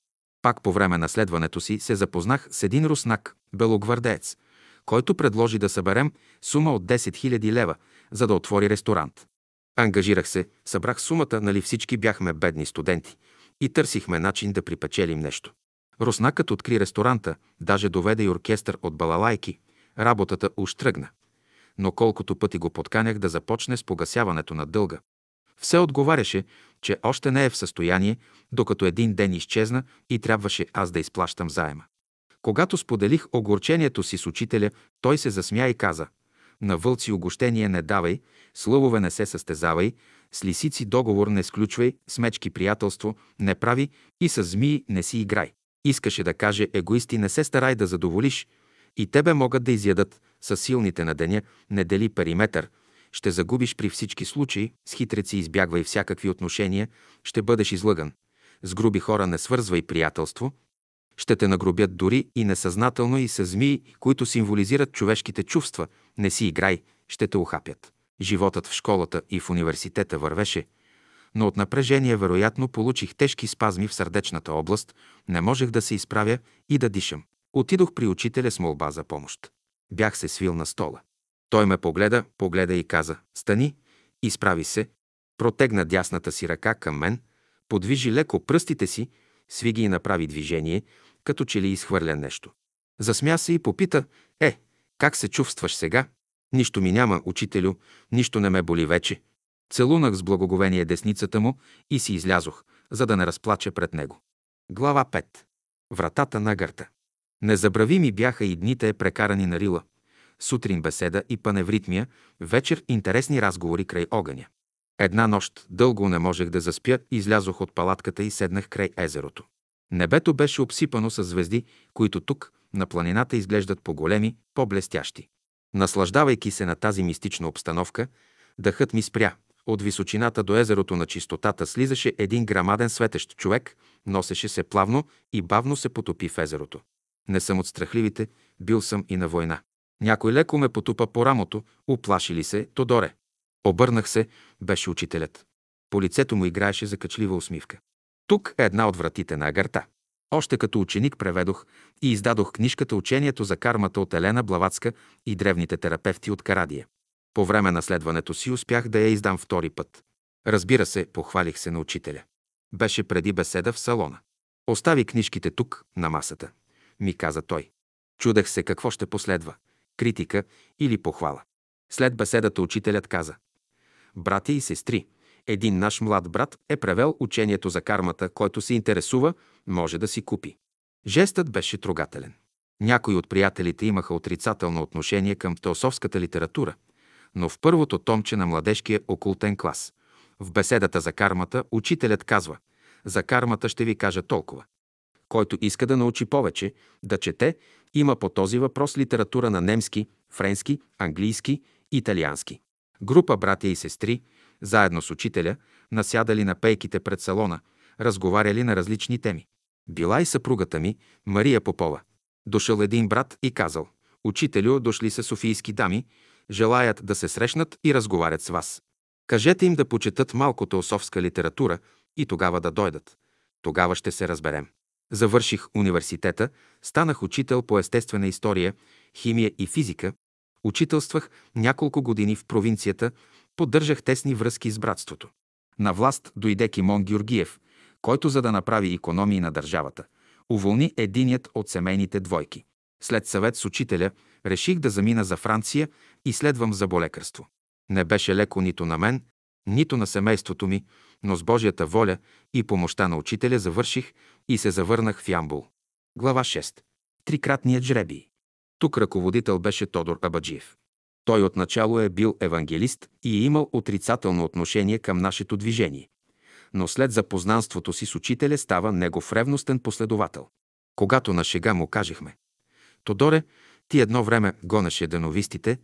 Пак 0.42 0.64
по 0.64 0.72
време 0.72 0.98
на 0.98 1.10
следването 1.10 1.62
си 1.62 1.80
се 1.80 1.96
запознах 1.96 2.48
с 2.52 2.64
един 2.64 2.86
руснак, 2.86 3.36
белогвардеец, 3.54 4.38
който 4.86 5.16
предложи 5.16 5.60
да 5.60 5.70
съберем 5.70 6.12
сума 6.42 6.74
от 6.74 6.86
10 6.86 6.96
000 6.96 7.52
лева, 7.52 7.76
за 8.12 8.28
да 8.28 8.34
отвори 8.34 8.70
ресторант. 8.70 9.28
Ангажирах 9.76 10.28
се, 10.28 10.48
събрах 10.66 11.02
сумата, 11.02 11.40
нали 11.42 11.62
всички 11.62 11.98
бяхме 11.98 12.34
бедни 12.34 12.66
студенти 12.66 13.18
и 13.62 13.70
търсихме 13.70 14.20
начин 14.20 14.54
да 14.54 14.62
припечелим 14.62 15.20
нещо. 15.20 15.54
Руснакът 16.02 16.52
откри 16.52 16.80
ресторанта, 16.80 17.36
даже 17.62 17.90
доведе 17.90 18.24
и 18.24 18.30
оркестър 18.30 18.78
от 18.82 18.98
балалайки. 18.98 19.60
Работата 20.00 20.50
уж 20.58 20.76
тръгна 20.76 21.10
но 21.80 21.92
колкото 21.92 22.36
пъти 22.36 22.58
го 22.58 22.70
подканях 22.70 23.20
да 23.20 23.30
започне 23.30 23.78
с 23.78 23.84
погасяването 23.84 24.54
на 24.54 24.66
дълга. 24.66 25.00
Все 25.60 25.78
отговаряше, 25.78 26.44
че 26.82 26.98
още 27.04 27.32
не 27.32 27.46
е 27.46 27.50
в 27.50 27.58
състояние, 27.58 28.18
докато 28.52 28.86
един 28.86 29.14
ден 29.14 29.34
изчезна 29.34 29.84
и 30.10 30.20
трябваше 30.20 30.66
аз 30.74 30.92
да 30.92 31.00
изплащам 31.00 31.50
заема. 31.50 31.84
Когато 32.42 32.78
споделих 32.78 33.26
огорчението 33.34 34.04
си 34.04 34.18
с 34.18 34.28
учителя, 34.28 34.70
той 35.02 35.18
се 35.18 35.30
засмя 35.30 35.68
и 35.68 35.74
каза 35.74 36.08
«На 36.62 36.78
вълци 36.78 37.12
огощение 37.12 37.70
не 37.70 37.82
давай, 37.82 38.22
с 38.54 38.68
лъвове 38.68 39.00
не 39.00 39.12
се 39.12 39.26
състезавай, 39.26 39.94
с 40.32 40.46
лисици 40.46 40.86
договор 40.86 41.28
не 41.28 41.44
сключвай, 41.44 41.94
с 42.08 42.20
мечки 42.20 42.50
приятелство 42.50 43.16
не 43.40 43.56
прави 43.56 43.90
и 44.22 44.30
с 44.30 44.44
змии 44.44 44.84
не 44.90 45.04
си 45.04 45.20
играй». 45.20 45.52
Искаше 45.86 46.24
да 46.24 46.34
каже 46.34 46.68
егоисти 46.74 47.18
не 47.18 47.30
се 47.30 47.44
старай 47.44 47.76
да 47.76 47.88
задоволиш, 47.88 48.48
и 48.98 49.08
тебе 49.08 49.34
могат 49.34 49.64
да 49.64 49.72
изядат, 49.72 50.22
с 50.42 50.58
силните 50.58 51.04
на 51.04 51.16
деня, 51.16 51.42
не 51.70 51.84
дели 51.84 52.10
периметър, 52.10 52.70
ще 53.12 53.32
загубиш 53.32 53.76
при 53.76 53.90
всички 53.90 54.26
случаи, 54.26 54.74
с 54.86 54.94
хитреци 54.94 55.38
избягвай 55.38 55.84
всякакви 55.84 56.30
отношения, 56.30 56.88
ще 57.24 57.42
бъдеш 57.42 57.72
излъган. 57.72 58.12
С 58.64 58.74
груби 58.76 59.00
хора 59.00 59.28
не 59.28 59.38
свързвай 59.38 59.82
приятелство, 59.82 60.52
ще 61.18 61.36
те 61.36 61.48
нагробят 61.48 61.98
дори 61.98 62.28
и 62.36 62.44
несъзнателно 62.44 63.18
и 63.18 63.28
с 63.28 63.46
змии, 63.46 63.82
които 64.00 64.26
символизират 64.26 64.92
човешките 64.92 65.44
чувства, 65.44 65.88
не 66.18 66.30
си 66.30 66.46
играй, 66.46 66.82
ще 67.08 67.28
те 67.28 67.38
ухапят. 67.38 67.94
Животът 68.22 68.68
в 68.68 68.74
школата 68.74 69.22
и 69.30 69.40
в 69.40 69.50
университета 69.50 70.20
вървеше, 70.20 70.66
но 71.36 71.48
от 71.48 71.58
напрежение 71.58 72.16
вероятно 72.16 72.68
получих 72.68 73.16
тежки 73.16 73.48
спазми 73.48 73.88
в 73.88 73.94
сърдечната 73.94 74.54
област, 74.54 74.96
не 75.28 75.42
можех 75.42 75.70
да 75.70 75.82
се 75.82 75.96
изправя 75.96 76.38
и 76.70 76.78
да 76.78 76.90
дишам. 76.90 77.24
Отидох 77.54 77.94
при 77.94 78.08
учителя 78.08 78.52
с 78.52 78.60
молба 78.60 78.92
за 78.92 79.04
помощ. 79.04 79.52
Бях 79.92 80.18
се 80.18 80.28
свил 80.28 80.56
на 80.56 80.66
стола. 80.66 81.02
Той 81.50 81.66
ме 81.66 81.78
погледа, 81.78 82.24
погледа 82.38 82.74
и 82.74 82.84
каза 82.84 83.18
«Стани», 83.34 83.76
изправи 84.24 84.64
се, 84.64 84.90
протегна 85.38 85.86
дясната 85.86 86.32
си 86.32 86.50
ръка 86.50 86.76
към 86.76 86.98
мен, 86.98 87.22
подвижи 87.70 88.14
леко 88.14 88.46
пръстите 88.46 88.88
си, 88.88 89.10
свиги 89.50 89.82
и 89.82 89.88
направи 89.88 90.28
движение, 90.28 90.84
като 91.24 91.46
че 91.46 91.62
ли 91.62 91.68
изхвърля 91.68 92.16
нещо. 92.16 92.52
Засмя 93.00 93.38
се 93.38 93.54
и 93.54 93.60
попита 93.60 94.04
«Е, 94.40 94.60
как 94.98 95.16
се 95.16 95.28
чувстваш 95.28 95.76
сега?» 95.76 96.08
Нищо 96.54 96.82
ми 96.82 96.92
няма, 96.92 97.22
учителю, 97.26 97.74
нищо 98.12 98.40
не 98.40 98.50
ме 98.50 98.62
боли 98.62 98.86
вече. 98.86 99.22
Целунах 99.70 100.14
с 100.14 100.24
благоговение 100.24 100.86
десницата 100.86 101.40
му 101.40 101.58
и 101.92 102.00
си 102.00 102.14
излязох, 102.14 102.64
за 102.92 103.06
да 103.06 103.18
не 103.18 103.26
разплача 103.26 103.72
пред 103.72 103.94
него. 103.94 104.22
Глава 104.72 105.06
5. 105.06 105.26
Вратата 105.92 106.40
на 106.40 106.56
гърта. 106.56 106.90
Незабравими 107.42 108.12
бяха 108.12 108.46
и 108.46 108.56
дните 108.56 108.94
прекарани 108.94 109.46
на 109.46 109.60
Рила. 109.60 109.84
Сутрин 110.42 110.82
беседа 110.82 111.24
и 111.30 111.38
паневритмия, 111.38 112.08
вечер 112.40 112.84
интересни 112.88 113.42
разговори 113.42 113.86
край 113.86 114.06
огъня. 114.12 114.46
Една 115.00 115.28
нощ 115.28 115.66
дълго 115.70 116.10
не 116.10 116.20
можех 116.20 116.50
да 116.50 116.62
заспя, 116.62 117.00
излязох 117.12 117.62
от 117.62 117.76
палатката 117.76 118.24
и 118.24 118.32
седнах 118.32 118.70
край 118.70 118.90
езерото. 118.98 119.44
Небето 119.92 120.34
беше 120.34 120.62
обсипано 120.62 121.10
с 121.10 121.24
звезди, 121.24 121.64
които 121.94 122.22
тук, 122.22 122.52
на 122.74 122.86
планината, 122.86 123.38
изглеждат 123.38 123.82
по-големи, 123.82 124.36
по-блестящи. 124.54 125.28
Наслаждавайки 125.74 126.52
се 126.52 126.66
на 126.66 126.76
тази 126.76 127.04
мистична 127.04 127.48
обстановка, 127.48 128.08
дъхът 128.60 128.94
ми 128.94 129.02
спря. 129.02 129.36
От 129.66 129.82
височината 129.82 130.44
до 130.44 130.56
езерото 130.56 130.96
на 130.96 131.06
чистотата 131.06 131.68
слизаше 131.68 132.14
един 132.18 132.46
грамаден 132.46 132.90
светещ 132.90 133.38
човек, 133.38 133.76
носеше 134.06 134.48
се 134.48 134.64
плавно 134.64 135.04
и 135.34 135.42
бавно 135.42 135.76
се 135.76 135.90
потопи 135.90 136.30
в 136.30 136.38
езерото. 136.38 136.80
Не 137.28 137.40
съм 137.40 137.60
от 137.60 137.68
страхливите, 137.68 138.28
бил 138.60 138.82
съм 138.82 139.06
и 139.10 139.18
на 139.18 139.28
война. 139.28 139.62
Някой 140.02 140.34
леко 140.34 140.58
ме 140.58 140.70
потупа 140.70 141.08
по 141.08 141.26
рамото, 141.26 141.64
уплаши 141.88 142.36
ли 142.36 142.44
се, 142.44 142.66
Тодоре. 142.66 143.14
Обърнах 143.66 144.10
се, 144.10 144.28
беше 144.62 144.90
учителят. 144.90 145.46
По 145.90 146.02
лицето 146.02 146.36
му 146.36 146.46
играеше 146.46 146.86
закачлива 146.86 147.36
усмивка. 147.36 147.80
Тук 148.28 148.54
е 148.58 148.66
една 148.66 148.88
от 148.88 148.96
вратите 148.96 149.38
на 149.38 149.48
Агарта. 149.48 149.86
Още 150.32 150.58
като 150.58 150.82
ученик 150.82 151.18
преведох 151.18 151.66
и 152.02 152.12
издадох 152.12 152.52
книжката 152.52 152.96
Учението 152.96 153.44
за 153.44 153.58
кармата 153.58 154.02
от 154.02 154.14
Елена 154.14 154.44
Блаватска 154.44 154.94
и 155.26 155.36
древните 155.36 155.78
терапевти 155.78 156.32
от 156.32 156.42
Карадия. 156.42 156.88
По 157.34 157.46
време 157.46 157.72
на 157.72 157.82
следването 157.82 158.34
си 158.34 158.52
успях 158.52 158.88
да 158.88 159.00
я 159.00 159.08
издам 159.08 159.38
втори 159.38 159.70
път. 159.70 160.04
Разбира 160.48 160.86
се, 160.86 161.06
похвалих 161.06 161.58
се 161.58 161.72
на 161.72 161.80
учителя. 161.80 162.24
Беше 162.74 163.04
преди 163.04 163.34
беседа 163.34 163.74
в 163.74 163.80
салона. 163.80 164.20
Остави 164.68 165.06
книжките 165.06 165.52
тук, 165.52 165.86
на 165.98 166.10
масата 166.10 166.52
ми 167.00 167.14
каза 167.14 167.42
той. 167.42 167.70
Чудех 168.20 168.50
се 168.50 168.64
какво 168.64 168.92
ще 168.92 169.06
последва– 169.06 169.56
критика 170.00 170.44
или 170.80 170.98
похвала. 170.98 171.42
След 171.92 172.18
беседата 172.18 172.62
учителят 172.62 173.08
каза 173.08 173.36
Брати 174.16 174.54
и 174.54 174.62
сестри, 174.62 175.08
един 175.48 175.80
наш 175.80 176.02
млад 176.02 176.32
брат 176.32 176.60
е 176.70 176.78
превел 176.78 177.16
учението 177.20 177.70
за 177.70 177.82
кармата, 177.82 178.30
който 178.30 178.62
се 178.62 178.74
интересува, 178.74 179.34
може 179.68 179.98
да 179.98 180.08
си 180.08 180.22
купи. 180.22 180.58
Жестът 181.08 181.52
беше 181.52 181.78
трогателен. 181.78 182.34
Някои 182.82 183.16
от 183.16 183.30
приятелите 183.30 183.86
имаха 183.86 184.14
отрицателно 184.14 184.82
отношение 184.82 185.36
към 185.36 185.56
теософската 185.56 186.20
литература, 186.20 186.76
но 187.36 187.50
в 187.50 187.60
първото 187.60 187.98
томче 187.98 188.36
на 188.36 188.46
младежкия 188.46 189.00
окултен 189.08 189.58
клас, 189.58 189.94
в 190.40 190.52
беседата 190.52 191.02
за 191.02 191.14
кармата, 191.14 191.64
учителят 191.72 192.24
казва 192.24 192.58
«За 193.06 193.24
кармата 193.24 193.70
ще 193.70 193.86
ви 193.86 193.96
кажа 193.96 194.22
толкова. 194.22 194.64
Който 195.30 195.58
иска 195.62 195.86
да 195.86 195.98
научи 195.98 196.26
повече, 196.26 196.74
да 197.04 197.18
чете, 197.18 197.58
има 197.94 198.16
по 198.16 198.30
този 198.30 198.60
въпрос 198.60 198.98
литература 198.98 199.50
на 199.50 199.62
немски, 199.62 200.08
френски, 200.32 200.80
английски, 200.98 201.62
италиански. 201.92 202.60
Група 203.02 203.38
братя 203.38 203.68
и 203.68 203.76
сестри, 203.76 204.22
заедно 204.62 205.02
с 205.02 205.12
учителя, 205.12 205.56
насядали 205.92 206.44
на 206.44 206.56
пейките 206.56 207.00
пред 207.00 207.22
салона, 207.22 207.60
разговаряли 208.00 208.64
на 208.64 208.76
различни 208.76 209.20
теми. 209.20 209.48
Била 209.90 210.22
и 210.22 210.26
съпругата 210.26 210.80
ми, 210.80 210.98
Мария 211.26 211.62
Попова. 211.62 212.02
Дошъл 212.46 212.82
един 212.82 213.08
брат 213.08 213.38
и 213.44 213.52
казал, 213.52 213.88
Учителю, 214.24 214.80
дошли 214.80 215.10
са 215.10 215.24
софийски 215.24 215.74
дами, 215.74 216.06
желаят 216.52 217.06
да 217.06 217.16
се 217.16 217.28
срещнат 217.28 217.78
и 217.86 217.94
разговарят 217.94 218.42
с 218.42 218.50
вас. 218.50 218.82
Кажете 219.28 219.66
им 219.66 219.76
да 219.76 219.86
почетат 219.86 220.34
малко 220.34 220.66
теософска 220.66 221.22
литература 221.22 221.80
и 222.18 222.26
тогава 222.26 222.62
да 222.62 222.72
дойдат. 222.72 223.18
Тогава 223.62 223.96
ще 223.96 224.12
се 224.12 224.28
разберем. 224.28 224.68
Завърших 225.12 225.68
университета, 225.76 226.50
станах 226.82 227.24
учител 227.24 227.62
по 227.62 227.80
естествена 227.80 228.28
история, 228.28 228.74
химия 229.16 229.52
и 229.58 229.68
физика, 229.68 230.14
учителствах 230.64 231.30
няколко 231.56 232.02
години 232.02 232.36
в 232.36 232.46
провинцията, 232.46 233.12
поддържах 233.56 234.04
тесни 234.04 234.36
връзки 234.36 234.72
с 234.72 234.80
братството. 234.80 235.30
На 235.80 235.94
власт 235.94 236.32
дойде 236.36 236.68
Кимон 236.68 237.04
Георгиев, 237.04 237.60
който 238.02 238.30
за 238.30 238.42
да 238.42 238.52
направи 238.52 238.94
економии 238.94 239.40
на 239.40 239.52
държавата, 239.52 240.04
уволни 240.50 240.94
единият 240.98 241.50
от 241.56 241.70
семейните 241.70 242.20
двойки. 242.20 242.64
След 243.04 243.28
съвет 243.28 243.56
с 243.56 243.66
учителя, 243.66 244.12
реших 244.46 244.80
да 244.80 244.90
замина 244.90 245.24
за 245.24 245.38
Франция 245.38 245.90
и 246.26 246.34
следвам 246.34 246.74
за 246.74 246.88
болекарство. 246.88 247.48
Не 247.90 248.04
беше 248.04 248.36
леко 248.36 248.62
нито 248.62 248.86
на 248.86 248.98
мен, 248.98 249.24
нито 249.68 249.98
на 249.98 250.08
семейството 250.08 250.68
ми, 250.68 250.86
но 251.24 251.36
с 251.36 251.44
Божията 251.44 251.86
воля 251.86 252.18
и 252.54 252.64
помощта 252.64 253.08
на 253.08 253.18
учителя 253.18 253.60
завърших 253.60 254.14
и 254.50 254.58
се 254.58 254.72
завърнах 254.72 255.22
в 255.22 255.30
Ямбул. 255.30 255.68
Глава 256.18 256.44
6. 256.44 256.80
Трикратният 257.26 257.84
жребий. 257.84 258.28
Тук 258.80 258.98
ръководител 258.98 259.60
беше 259.60 259.86
Тодор 259.86 260.20
Абаджиев. 260.22 260.78
Той 261.26 261.44
отначало 261.44 262.00
е 262.00 262.10
бил 262.10 262.38
евангелист 262.40 263.10
и 263.24 263.38
е 263.38 263.42
имал 263.42 263.70
отрицателно 263.72 264.44
отношение 264.44 265.00
към 265.00 265.18
нашето 265.18 265.58
движение. 265.58 266.10
Но 266.74 266.88
след 266.88 267.12
запознанството 267.12 267.94
си 267.94 268.06
с 268.06 268.16
учителя 268.16 268.58
става 268.58 268.92
негов 268.92 269.34
ревностен 269.34 269.80
последовател. 269.80 270.48
Когато 270.96 271.34
на 271.34 271.44
шега 271.44 271.74
му 271.74 271.88
кажехме 271.88 272.36
«Тодоре, 273.04 273.44
ти 273.88 274.00
едно 274.00 274.24
време 274.24 274.54
гонеше 274.64 275.08
дановистите», 275.08 275.78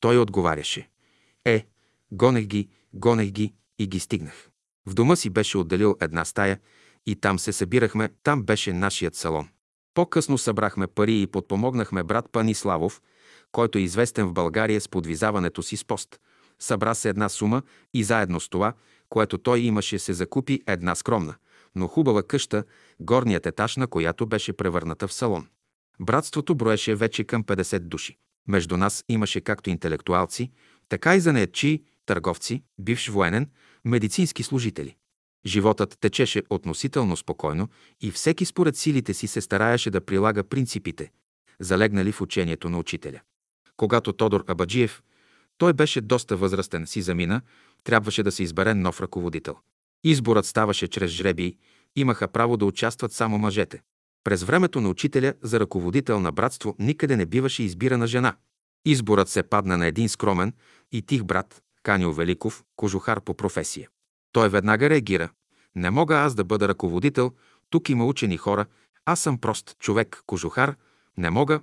той 0.00 0.18
отговаряше 0.18 0.88
«Е, 1.44 1.66
гонех 2.12 2.46
ги, 2.46 2.68
гонех 2.94 3.30
ги 3.30 3.54
и 3.78 3.86
ги 3.86 4.00
стигнах». 4.00 4.50
В 4.86 4.94
дома 4.94 5.16
си 5.16 5.30
беше 5.30 5.58
отделил 5.58 5.96
една 6.00 6.24
стая 6.24 6.60
и 7.06 7.16
там 7.16 7.38
се 7.38 7.52
събирахме, 7.52 8.08
там 8.22 8.42
беше 8.42 8.72
нашият 8.72 9.14
салон. 9.14 9.48
По-късно 9.94 10.38
събрахме 10.38 10.86
пари 10.86 11.22
и 11.22 11.26
подпомогнахме 11.26 12.02
брат 12.02 12.32
Паниславов, 12.32 13.02
който 13.52 13.78
е 13.78 13.82
известен 13.82 14.26
в 14.26 14.32
България 14.32 14.80
с 14.80 14.88
подвизаването 14.88 15.62
си 15.62 15.76
с 15.76 15.84
пост. 15.84 16.20
Събра 16.58 16.94
се 16.94 17.08
една 17.08 17.28
сума 17.28 17.62
и 17.94 18.04
заедно 18.04 18.40
с 18.40 18.48
това, 18.48 18.72
което 19.08 19.38
той 19.38 19.60
имаше, 19.60 19.98
се 19.98 20.12
закупи 20.12 20.60
една 20.66 20.94
скромна, 20.94 21.34
но 21.74 21.88
хубава 21.88 22.22
къща, 22.22 22.64
горният 23.00 23.46
етаж 23.46 23.76
на 23.76 23.86
която 23.86 24.26
беше 24.26 24.52
превърната 24.52 25.08
в 25.08 25.12
салон. 25.12 25.46
Братството 26.00 26.54
броеше 26.54 26.94
вече 26.94 27.24
към 27.24 27.44
50 27.44 27.78
души. 27.78 28.18
Между 28.48 28.76
нас 28.76 29.04
имаше 29.08 29.40
както 29.40 29.70
интелектуалци, 29.70 30.50
така 30.88 31.16
и 31.16 31.20
занаятчии, 31.20 31.82
търговци, 32.06 32.62
бивш 32.78 33.08
военен, 33.08 33.50
медицински 33.84 34.42
служители. 34.42 34.96
Животът 35.46 35.96
течеше 36.00 36.42
относително 36.50 37.16
спокойно 37.16 37.68
и 38.00 38.10
всеки 38.10 38.44
според 38.44 38.76
силите 38.76 39.14
си 39.14 39.26
се 39.26 39.40
стараеше 39.40 39.90
да 39.90 40.00
прилага 40.00 40.42
принципите, 40.42 41.10
залегнали 41.60 42.12
в 42.12 42.20
учението 42.20 42.70
на 42.70 42.78
учителя. 42.78 43.20
Когато 43.76 44.12
Тодор 44.12 44.44
Абаджиев, 44.48 45.02
той 45.58 45.72
беше 45.72 46.00
доста 46.00 46.36
възрастен, 46.36 46.86
си 46.86 47.02
замина, 47.02 47.40
трябваше 47.84 48.22
да 48.22 48.32
се 48.32 48.42
избере 48.42 48.74
нов 48.74 49.00
ръководител. 49.00 49.56
Изборът 50.04 50.46
ставаше 50.46 50.88
чрез 50.88 51.10
жребий, 51.10 51.56
имаха 51.96 52.28
право 52.28 52.56
да 52.56 52.64
участват 52.64 53.12
само 53.12 53.38
мъжете. 53.38 53.82
През 54.24 54.42
времето 54.42 54.80
на 54.80 54.88
учителя 54.88 55.34
за 55.42 55.60
ръководител 55.60 56.20
на 56.20 56.32
братство 56.32 56.76
никъде 56.78 57.16
не 57.16 57.26
биваше 57.26 57.62
избирана 57.62 58.06
жена. 58.06 58.36
Изборът 58.84 59.28
се 59.28 59.42
падна 59.42 59.78
на 59.78 59.86
един 59.86 60.08
скромен 60.08 60.52
и 60.92 61.02
тих 61.02 61.24
брат, 61.24 61.62
Канил 61.82 62.12
Великов, 62.12 62.64
кожухар 62.76 63.20
по 63.20 63.34
професия. 63.34 63.88
Той 64.32 64.48
веднага 64.48 64.90
реагира. 64.90 65.30
Не 65.74 65.90
мога 65.90 66.16
аз 66.16 66.34
да 66.34 66.44
бъда 66.44 66.68
ръководител, 66.68 67.32
тук 67.70 67.88
има 67.88 68.06
учени 68.06 68.36
хора, 68.36 68.66
аз 69.04 69.20
съм 69.20 69.38
прост 69.38 69.76
човек, 69.78 70.22
кожухар, 70.26 70.76
не 71.16 71.30
мога. 71.30 71.60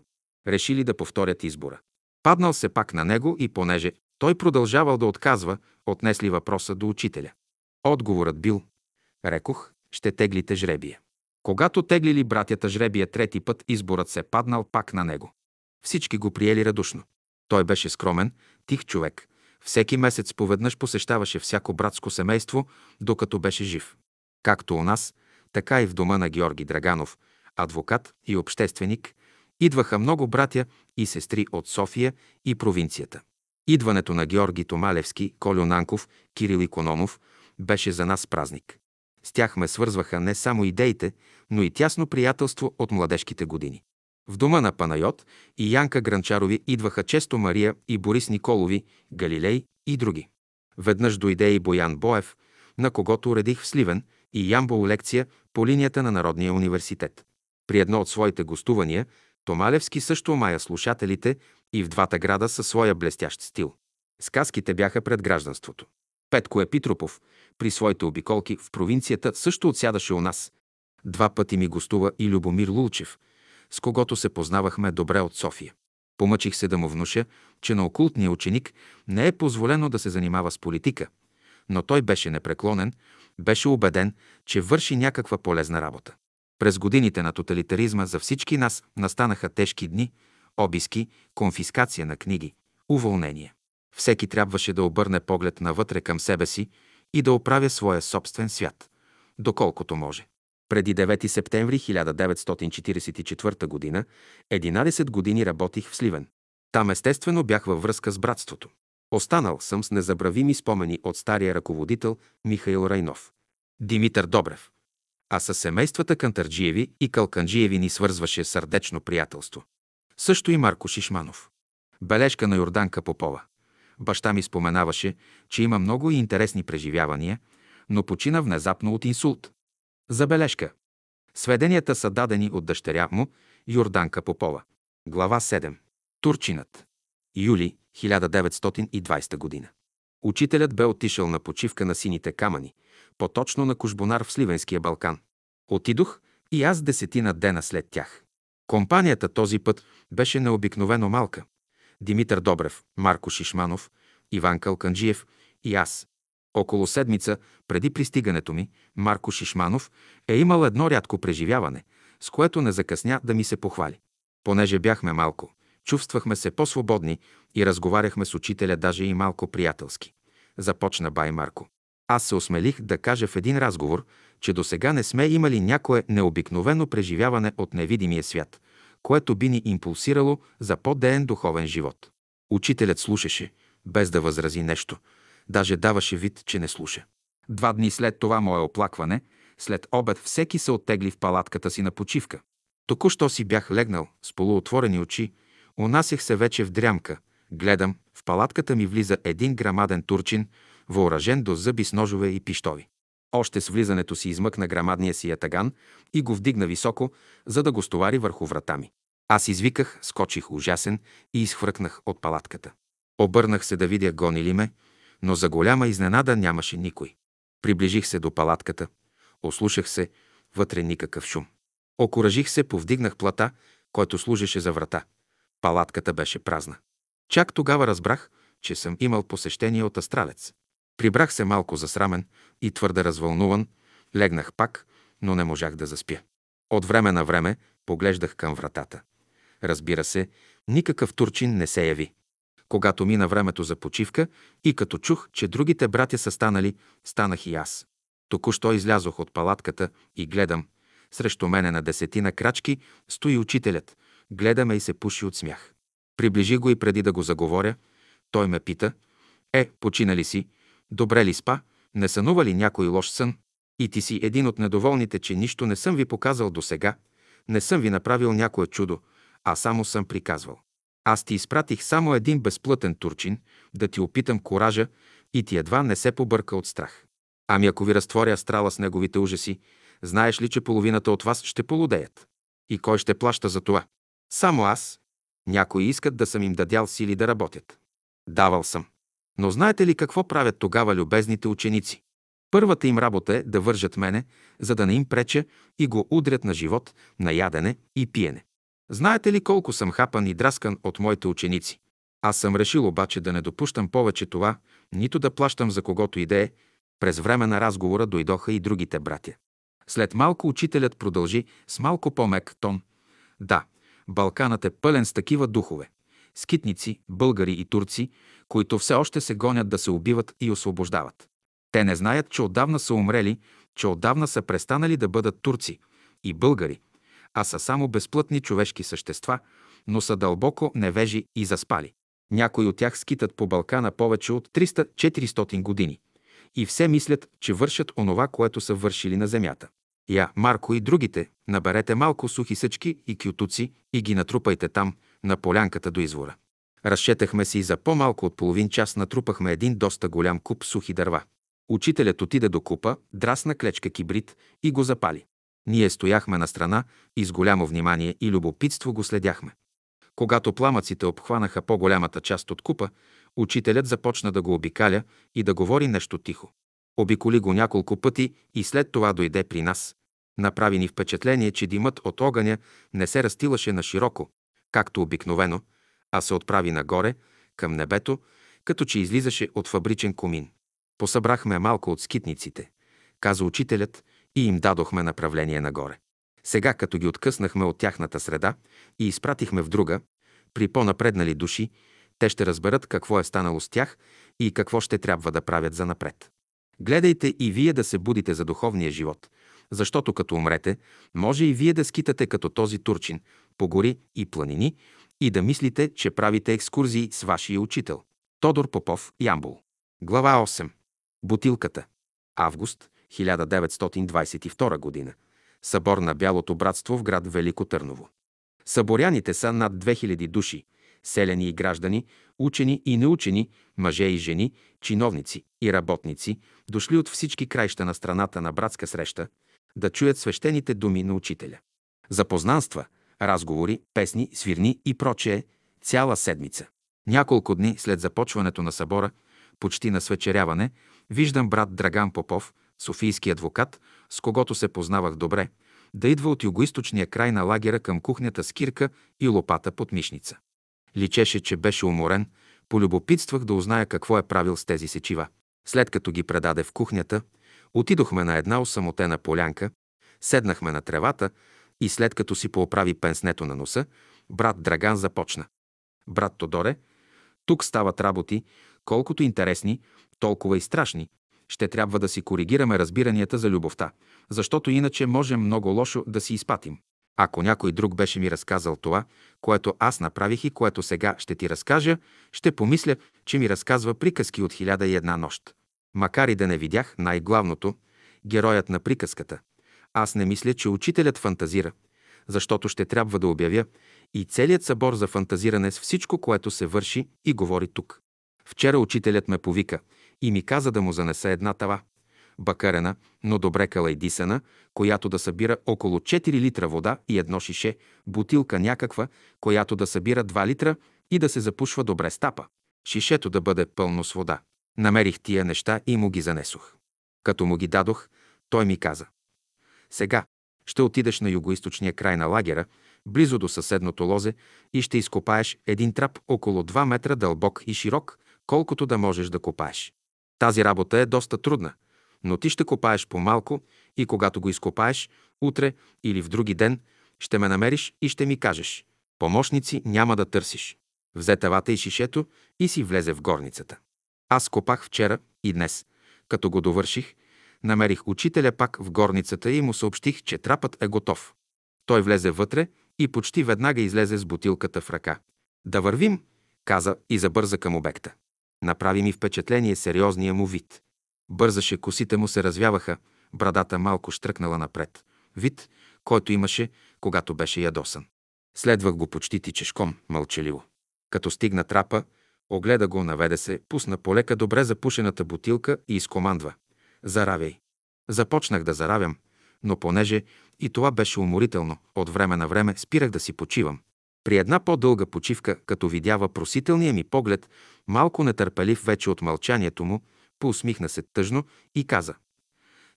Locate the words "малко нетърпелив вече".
587.88-589.10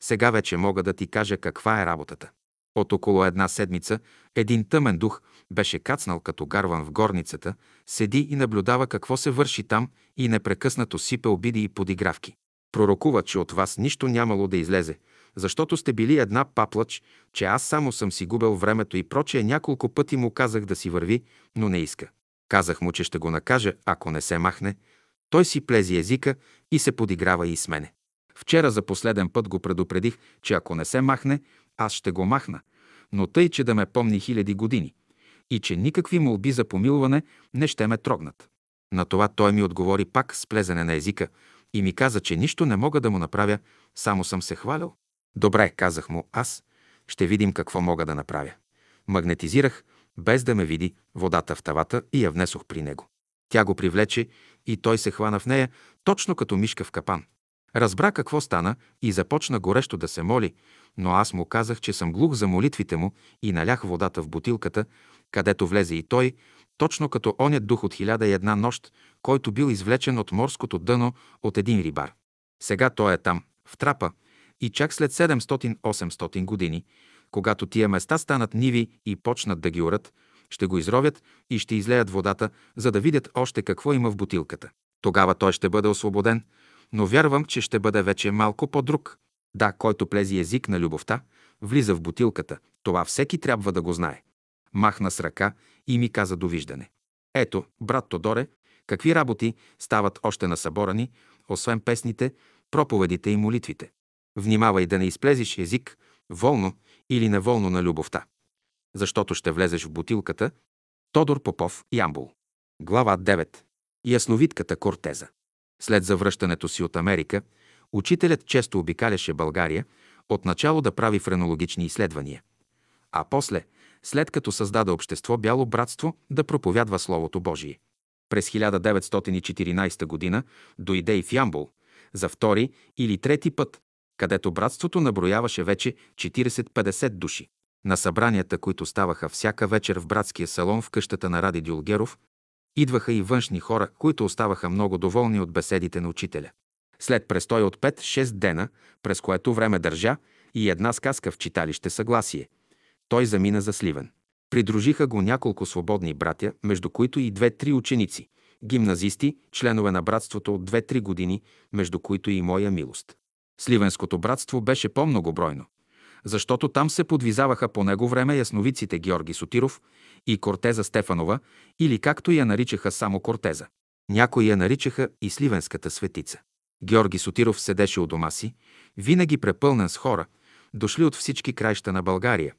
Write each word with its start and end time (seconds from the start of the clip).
«Сега 0.00 0.30
вече 0.30 0.56
мога 0.56 0.82
да 0.82 0.92
ти 0.92 1.06
кажа 1.06 1.36
каква 1.36 1.82
е 1.82 1.86
работата». 1.86 2.30
От 2.74 2.92
около 2.92 3.24
една 3.24 3.48
седмица 3.48 3.98
един 4.36 4.68
тъмен 4.68 4.98
дух 4.98 5.20
беше 5.50 5.78
кацнал 5.78 6.20
като 6.20 6.46
гарван 6.46 6.84
в 6.84 6.90
горницата, 6.90 7.54
седи 7.86 8.28
и 8.30 8.36
наблюдава 8.36 8.86
какво 8.86 9.16
се 9.16 9.30
върши 9.30 9.62
там 9.62 9.88
и 10.16 10.28
непрекъснато 10.28 10.98
сипе 10.98 11.28
обиди 11.28 11.62
и 11.62 11.68
подигравки. 11.68 12.34
Пророкува, 12.72 13.22
че 13.22 13.38
от 13.38 13.52
вас 13.52 13.78
нищо 13.78 14.08
нямало 14.08 14.48
да 14.48 14.56
излезе, 14.56 14.98
защото 15.36 15.76
сте 15.76 15.92
били 15.92 16.18
една 16.18 16.44
паплач, 16.44 17.02
че 17.32 17.44
аз 17.44 17.62
само 17.62 17.92
съм 17.92 18.12
си 18.12 18.26
губил 18.26 18.54
времето 18.54 18.96
и 18.96 19.02
прочее 19.02 19.42
няколко 19.42 19.88
пъти 19.88 20.16
му 20.16 20.30
казах 20.30 20.64
да 20.64 20.76
си 20.76 20.90
върви, 20.90 21.22
но 21.56 21.68
не 21.68 21.78
иска. 21.78 22.08
Казах 22.48 22.80
му, 22.80 22.92
че 22.92 23.04
ще 23.04 23.18
го 23.18 23.30
накажа, 23.30 23.72
ако 23.86 24.10
не 24.10 24.20
се 24.20 24.38
махне. 24.38 24.76
Той 25.30 25.44
си 25.44 25.60
плези 25.60 25.96
езика 25.96 26.34
и 26.72 26.78
се 26.78 26.92
подиграва 26.92 27.48
и 27.48 27.56
с 27.56 27.68
мене. 27.68 27.92
Вчера 28.34 28.70
за 28.70 28.82
последен 28.82 29.28
път 29.28 29.48
го 29.48 29.60
предупредих, 29.60 30.18
че 30.42 30.54
ако 30.54 30.74
не 30.74 30.84
се 30.84 31.00
махне, 31.00 31.40
аз 31.76 31.92
ще 31.92 32.10
го 32.10 32.24
махна, 32.24 32.60
но 33.12 33.26
тъй, 33.26 33.48
че 33.48 33.64
да 33.64 33.74
ме 33.74 33.86
помни 33.86 34.20
хиляди 34.20 34.54
години 34.54 34.94
и 35.50 35.60
че 35.60 35.76
никакви 35.76 36.18
молби 36.18 36.52
за 36.52 36.64
помилване 36.64 37.22
не 37.54 37.66
ще 37.66 37.86
ме 37.86 37.96
трогнат. 37.96 38.48
На 38.92 39.04
това 39.04 39.28
той 39.28 39.52
ми 39.52 39.62
отговори 39.62 40.04
пак 40.04 40.36
с 40.36 40.46
плезене 40.46 40.84
на 40.84 40.94
езика 40.94 41.28
и 41.74 41.82
ми 41.82 41.92
каза, 41.92 42.20
че 42.20 42.36
нищо 42.36 42.66
не 42.66 42.76
мога 42.76 43.00
да 43.00 43.10
му 43.10 43.18
направя, 43.18 43.58
само 43.94 44.24
съм 44.24 44.42
се 44.42 44.56
хвалял. 44.56 44.96
Добре, 45.36 45.70
казах 45.70 46.08
му 46.08 46.28
аз, 46.32 46.62
ще 47.08 47.26
видим 47.26 47.52
какво 47.52 47.80
мога 47.80 48.06
да 48.06 48.14
направя. 48.14 48.52
Магнетизирах, 49.08 49.84
без 50.18 50.44
да 50.44 50.54
ме 50.54 50.64
види, 50.64 50.94
водата 51.14 51.54
в 51.54 51.62
тавата 51.62 52.02
и 52.12 52.24
я 52.24 52.30
внесох 52.30 52.64
при 52.64 52.82
него. 52.82 53.08
Тя 53.48 53.64
го 53.64 53.74
привлече 53.74 54.28
и 54.66 54.76
той 54.76 54.98
се 54.98 55.10
хвана 55.10 55.38
в 55.38 55.46
нея, 55.46 55.68
точно 56.04 56.34
като 56.34 56.56
мишка 56.56 56.84
в 56.84 56.90
капан. 56.90 57.24
Разбра 57.76 58.12
какво 58.12 58.40
стана 58.40 58.76
и 59.02 59.12
започна 59.12 59.60
горещо 59.60 59.96
да 59.96 60.08
се 60.08 60.22
моли, 60.22 60.54
но 60.96 61.10
аз 61.10 61.32
му 61.32 61.46
казах, 61.46 61.80
че 61.80 61.92
съм 61.92 62.12
глух 62.12 62.34
за 62.34 62.48
молитвите 62.48 62.96
му 62.96 63.12
и 63.42 63.52
налях 63.52 63.82
водата 63.82 64.22
в 64.22 64.28
бутилката, 64.28 64.84
където 65.30 65.66
влезе 65.66 65.94
и 65.94 66.02
той, 66.02 66.32
точно 66.78 67.08
като 67.08 67.36
оня 67.38 67.60
дух 67.60 67.84
от 67.84 67.94
хиляда 67.94 68.26
и 68.26 68.32
една 68.32 68.56
нощ, 68.56 68.92
който 69.22 69.52
бил 69.52 69.70
извлечен 69.70 70.18
от 70.18 70.32
морското 70.32 70.78
дъно 70.78 71.12
от 71.42 71.58
един 71.58 71.80
рибар. 71.80 72.12
Сега 72.62 72.90
той 72.90 73.14
е 73.14 73.18
там, 73.18 73.42
в 73.68 73.78
трапа, 73.78 74.10
и 74.62 74.70
чак 74.70 74.92
след 74.92 75.12
700-800 75.12 76.44
години, 76.44 76.84
когато 77.30 77.66
тия 77.66 77.88
места 77.88 78.18
станат 78.18 78.54
ниви 78.54 78.88
и 79.06 79.16
почнат 79.16 79.60
да 79.60 79.70
ги 79.70 79.82
орат, 79.82 80.12
ще 80.50 80.66
го 80.66 80.78
изровят 80.78 81.22
и 81.50 81.58
ще 81.58 81.74
излеят 81.74 82.10
водата, 82.10 82.50
за 82.76 82.92
да 82.92 83.00
видят 83.00 83.28
още 83.34 83.62
какво 83.62 83.92
има 83.92 84.10
в 84.10 84.16
бутилката. 84.16 84.70
Тогава 85.00 85.34
той 85.34 85.52
ще 85.52 85.68
бъде 85.68 85.88
освободен, 85.88 86.44
но 86.92 87.06
вярвам, 87.06 87.44
че 87.44 87.60
ще 87.60 87.78
бъде 87.78 88.02
вече 88.02 88.30
малко 88.30 88.66
по-друг. 88.66 89.18
Да, 89.54 89.72
който 89.72 90.06
плези 90.06 90.38
език 90.38 90.68
на 90.68 90.80
любовта, 90.80 91.20
влиза 91.62 91.94
в 91.94 92.00
бутилката. 92.00 92.58
Това 92.82 93.04
всеки 93.04 93.38
трябва 93.38 93.72
да 93.72 93.82
го 93.82 93.92
знае. 93.92 94.22
Махна 94.74 95.10
с 95.10 95.20
ръка 95.20 95.52
и 95.86 95.98
ми 95.98 96.08
каза 96.08 96.36
довиждане. 96.36 96.90
Ето, 97.34 97.64
брат 97.80 98.08
Тодоре, 98.08 98.46
какви 98.86 99.14
работи 99.14 99.54
стават 99.78 100.18
още 100.22 100.48
на 100.48 100.56
събора 100.56 100.94
ни, 100.94 101.10
освен 101.48 101.80
песните, 101.80 102.32
проповедите 102.70 103.30
и 103.30 103.36
молитвите. 103.36 103.90
Внимавай 104.36 104.86
да 104.86 104.98
не 104.98 105.06
изплезиш 105.06 105.58
език, 105.58 105.98
волно 106.30 106.72
или 107.10 107.28
неволно 107.28 107.70
на 107.70 107.82
любовта. 107.82 108.24
Защото 108.94 109.34
ще 109.34 109.50
влезеш 109.50 109.84
в 109.84 109.90
бутилката. 109.90 110.50
Тодор 111.12 111.42
Попов, 111.42 111.84
Ямбул. 111.92 112.32
Глава 112.82 113.18
9. 113.18 113.56
Ясновидката 114.06 114.76
Кортеза. 114.76 115.28
След 115.82 116.04
завръщането 116.04 116.68
си 116.68 116.82
от 116.82 116.96
Америка, 116.96 117.42
учителят 117.92 118.46
често 118.46 118.78
обикаляше 118.78 119.34
България, 119.34 119.84
отначало 120.28 120.80
да 120.80 120.92
прави 120.92 121.18
френологични 121.18 121.84
изследвания. 121.84 122.42
А 123.12 123.24
после, 123.24 123.64
след 124.02 124.30
като 124.30 124.52
създаде 124.52 124.90
общество 124.90 125.38
Бяло 125.38 125.66
братство, 125.66 126.16
да 126.30 126.44
проповядва 126.44 126.98
Словото 126.98 127.40
Божие. 127.40 127.78
През 128.28 128.50
1914 128.50 130.30
г. 130.32 130.42
дойде 130.78 131.16
и 131.16 131.22
в 131.22 131.32
Ямбул, 131.32 131.70
за 132.12 132.28
втори 132.28 132.70
или 132.98 133.18
трети 133.18 133.50
път, 133.50 133.82
където 134.16 134.52
братството 134.52 135.00
наброяваше 135.00 135.64
вече 135.64 135.94
40-50 136.14 137.08
души. 137.08 137.48
На 137.84 137.96
събранията, 137.96 138.58
които 138.58 138.86
ставаха 138.86 139.28
всяка 139.28 139.66
вечер 139.66 139.98
в 139.98 140.06
братския 140.06 140.48
салон 140.48 140.82
в 140.82 140.90
къщата 140.90 141.30
на 141.30 141.42
Ради 141.42 141.60
Дюлгеров, 141.60 142.18
идваха 142.76 143.12
и 143.12 143.22
външни 143.22 143.60
хора, 143.60 143.88
които 143.98 144.24
оставаха 144.24 144.70
много 144.70 144.98
доволни 144.98 145.40
от 145.40 145.52
беседите 145.52 146.00
на 146.00 146.08
учителя. 146.08 146.50
След 146.98 147.28
престой 147.28 147.62
от 147.62 147.76
5-6 147.76 148.32
дена, 148.32 148.68
през 149.02 149.20
което 149.20 149.54
време 149.54 149.78
държа 149.78 150.16
и 150.54 150.70
една 150.70 150.92
сказка 150.92 151.30
в 151.30 151.38
читалище 151.38 151.90
Съгласие, 151.90 152.48
той 153.08 153.26
замина 153.26 153.60
за 153.60 153.72
Сливен. 153.72 154.10
Придружиха 154.50 155.06
го 155.06 155.22
няколко 155.22 155.66
свободни 155.66 156.14
братя, 156.14 156.52
между 156.64 156.90
които 156.90 157.20
и 157.20 157.30
две-три 157.30 157.72
ученици, 157.72 158.28
гимназисти, 158.64 159.36
членове 159.52 159.90
на 159.90 160.02
братството 160.02 160.54
от 160.54 160.70
2-3 160.70 161.00
години, 161.00 161.42
между 161.72 161.98
които 161.98 162.30
и 162.30 162.42
моя 162.42 162.70
милост. 162.70 163.16
Сливенското 163.62 164.18
братство 164.18 164.60
беше 164.60 164.88
по-многобройно, 164.88 165.64
защото 166.24 166.68
там 166.68 166.90
се 166.90 167.04
подвизаваха 167.04 167.68
по 167.68 167.84
него 167.84 168.08
време 168.08 168.36
ясновиците 168.36 168.98
Георги 168.98 169.34
Сотиров 169.34 169.80
и 170.26 170.38
Кортеза 170.38 170.84
Стефанова, 170.84 171.38
или 171.80 171.98
както 171.98 172.30
я 172.30 172.46
наричаха 172.46 172.90
само 172.90 173.20
Кортеза. 173.20 173.66
Някои 174.10 174.48
я 174.48 174.56
наричаха 174.56 175.08
и 175.20 175.30
Сливенската 175.30 175.90
светица. 175.90 176.38
Георги 176.84 177.18
Сотиров 177.18 177.60
седеше 177.60 178.00
у 178.00 178.06
дома 178.06 178.30
си, 178.30 178.54
винаги 178.96 179.38
препълнен 179.38 179.88
с 179.88 179.96
хора, 179.96 180.26
дошли 180.74 181.04
от 181.04 181.16
всички 181.16 181.52
краища 181.52 181.92
на 181.92 182.02
България, 182.02 182.54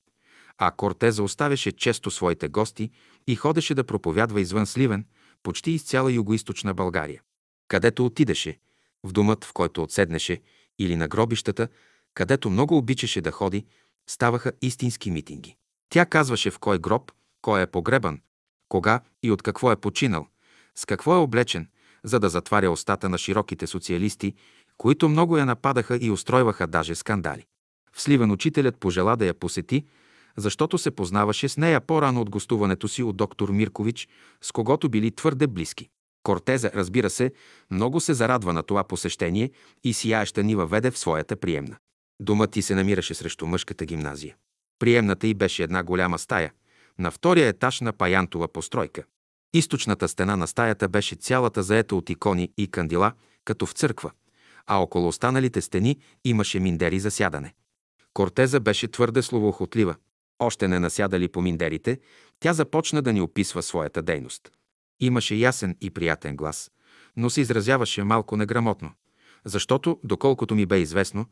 а 0.57 0.71
Кортеза 0.71 1.23
оставяше 1.23 1.71
често 1.71 2.11
своите 2.11 2.47
гости 2.47 2.91
и 3.27 3.35
ходеше 3.35 3.75
да 3.75 3.84
проповядва 3.84 4.41
извън 4.41 4.65
Сливен, 4.65 5.05
почти 5.43 5.71
из 5.71 5.84
цяла 5.84 6.11
югоизточна 6.11 6.73
България. 6.73 7.21
Където 7.67 8.05
отидеше, 8.05 8.57
в 9.03 9.11
домът, 9.11 9.45
в 9.45 9.53
който 9.53 9.84
отседнеше, 9.84 10.41
или 10.80 10.95
на 10.95 11.08
гробищата, 11.08 11.68
където 12.14 12.50
много 12.50 12.78
обичаше 12.78 13.22
да 13.22 13.32
ходи, 13.32 13.66
ставаха 14.08 14.52
истински 14.62 15.12
митинги. 15.12 15.56
Тя 15.90 16.06
казваше 16.06 16.52
в 16.52 16.60
кой 16.60 16.80
гроб, 16.80 17.12
кой 17.41 17.62
е 17.62 17.68
погребан, 17.68 18.22
кога 18.70 19.02
и 19.24 19.32
от 19.32 19.41
какво 19.41 19.72
е 19.72 19.76
починал, 19.76 20.28
с 20.76 20.86
какво 20.86 21.14
е 21.14 21.18
облечен, 21.18 21.68
за 22.04 22.20
да 22.20 22.30
затваря 22.30 22.72
устата 22.72 23.10
на 23.10 23.18
широките 23.18 23.68
социалисти, 23.68 24.34
които 24.78 25.10
много 25.10 25.38
я 25.38 25.45
нападаха 25.45 25.98
и 26.02 26.12
устройваха 26.12 26.68
даже 26.68 26.95
скандали. 26.95 27.45
В 27.94 28.02
Сливен 28.02 28.32
учителят 28.32 28.78
пожела 28.78 29.18
да 29.18 29.26
я 29.26 29.34
посети, 29.34 29.86
защото 30.38 30.78
се 30.78 30.91
познаваше 30.91 31.50
с 31.50 31.58
нея 31.58 31.82
по-рано 31.82 32.22
от 32.22 32.30
гостуването 32.30 32.88
си 32.88 33.04
от 33.04 33.18
доктор 33.18 33.50
Миркович, 33.50 34.10
с 34.41 34.52
когото 34.52 34.90
били 34.90 35.12
твърде 35.12 35.48
близки. 35.48 35.90
Кортеза, 36.24 36.72
разбира 36.76 37.10
се, 37.10 37.32
много 37.72 38.00
се 38.00 38.14
зарадва 38.14 38.54
на 38.54 38.64
това 38.64 38.84
посещение 38.84 39.52
и 39.84 39.94
сияеща 39.94 40.44
ни 40.44 40.56
въведе 40.56 40.91
в 40.91 40.98
своята 40.98 41.36
приемна. 41.36 41.78
Домът 42.20 42.52
ти 42.52 42.62
се 42.62 42.76
намираше 42.76 43.14
срещу 43.14 43.45
мъжката 43.45 43.86
гимназия. 43.86 44.36
Приемната 44.80 45.28
й 45.28 45.34
беше 45.34 45.64
една 45.64 45.84
голяма 45.84 46.20
стая, 46.20 46.52
на 47.00 47.12
втория 47.12 47.48
етаж 47.48 47.82
на 47.82 47.94
паянтова 47.94 48.48
постройка. 48.48 49.04
Източната 49.54 50.08
стена 50.08 50.38
на 50.38 50.48
стаята 50.48 50.90
беше 50.90 51.16
цялата 51.16 51.64
заета 51.64 51.95
от 51.95 52.10
икони 52.10 52.52
и 52.58 52.68
кандила, 52.68 53.12
като 53.45 53.66
в 53.66 53.72
църква, 53.72 54.12
а 54.68 54.78
около 54.78 55.08
останалите 55.08 55.62
стени 55.62 56.00
имаше 56.26 56.60
миндери 56.60 57.00
за 57.00 57.12
сядане. 57.12 57.54
Кортеза 58.14 58.60
беше 58.60 58.88
твърде 58.88 59.22
словоохотлива. 59.22 59.95
Още 60.40 60.68
не 60.68 60.80
насядали 60.80 61.28
по 61.28 61.41
миндерите, 61.41 62.00
тя 62.40 62.54
започна 62.54 63.02
да 63.02 63.14
ни 63.14 63.22
описва 63.22 63.62
своята 63.62 64.02
дейност. 64.02 64.52
Имаше 65.03 65.35
ясен 65.35 65.77
и 65.81 65.89
приятен 65.89 66.35
глас, 66.35 66.71
но 67.17 67.30
се 67.30 67.41
изразяваше 67.41 68.03
малко 68.03 68.38
неграмотно, 68.38 68.91
защото, 69.45 69.99
доколкото 70.03 70.55
ми 70.55 70.65
бе 70.65 70.80
известно, 70.80 71.25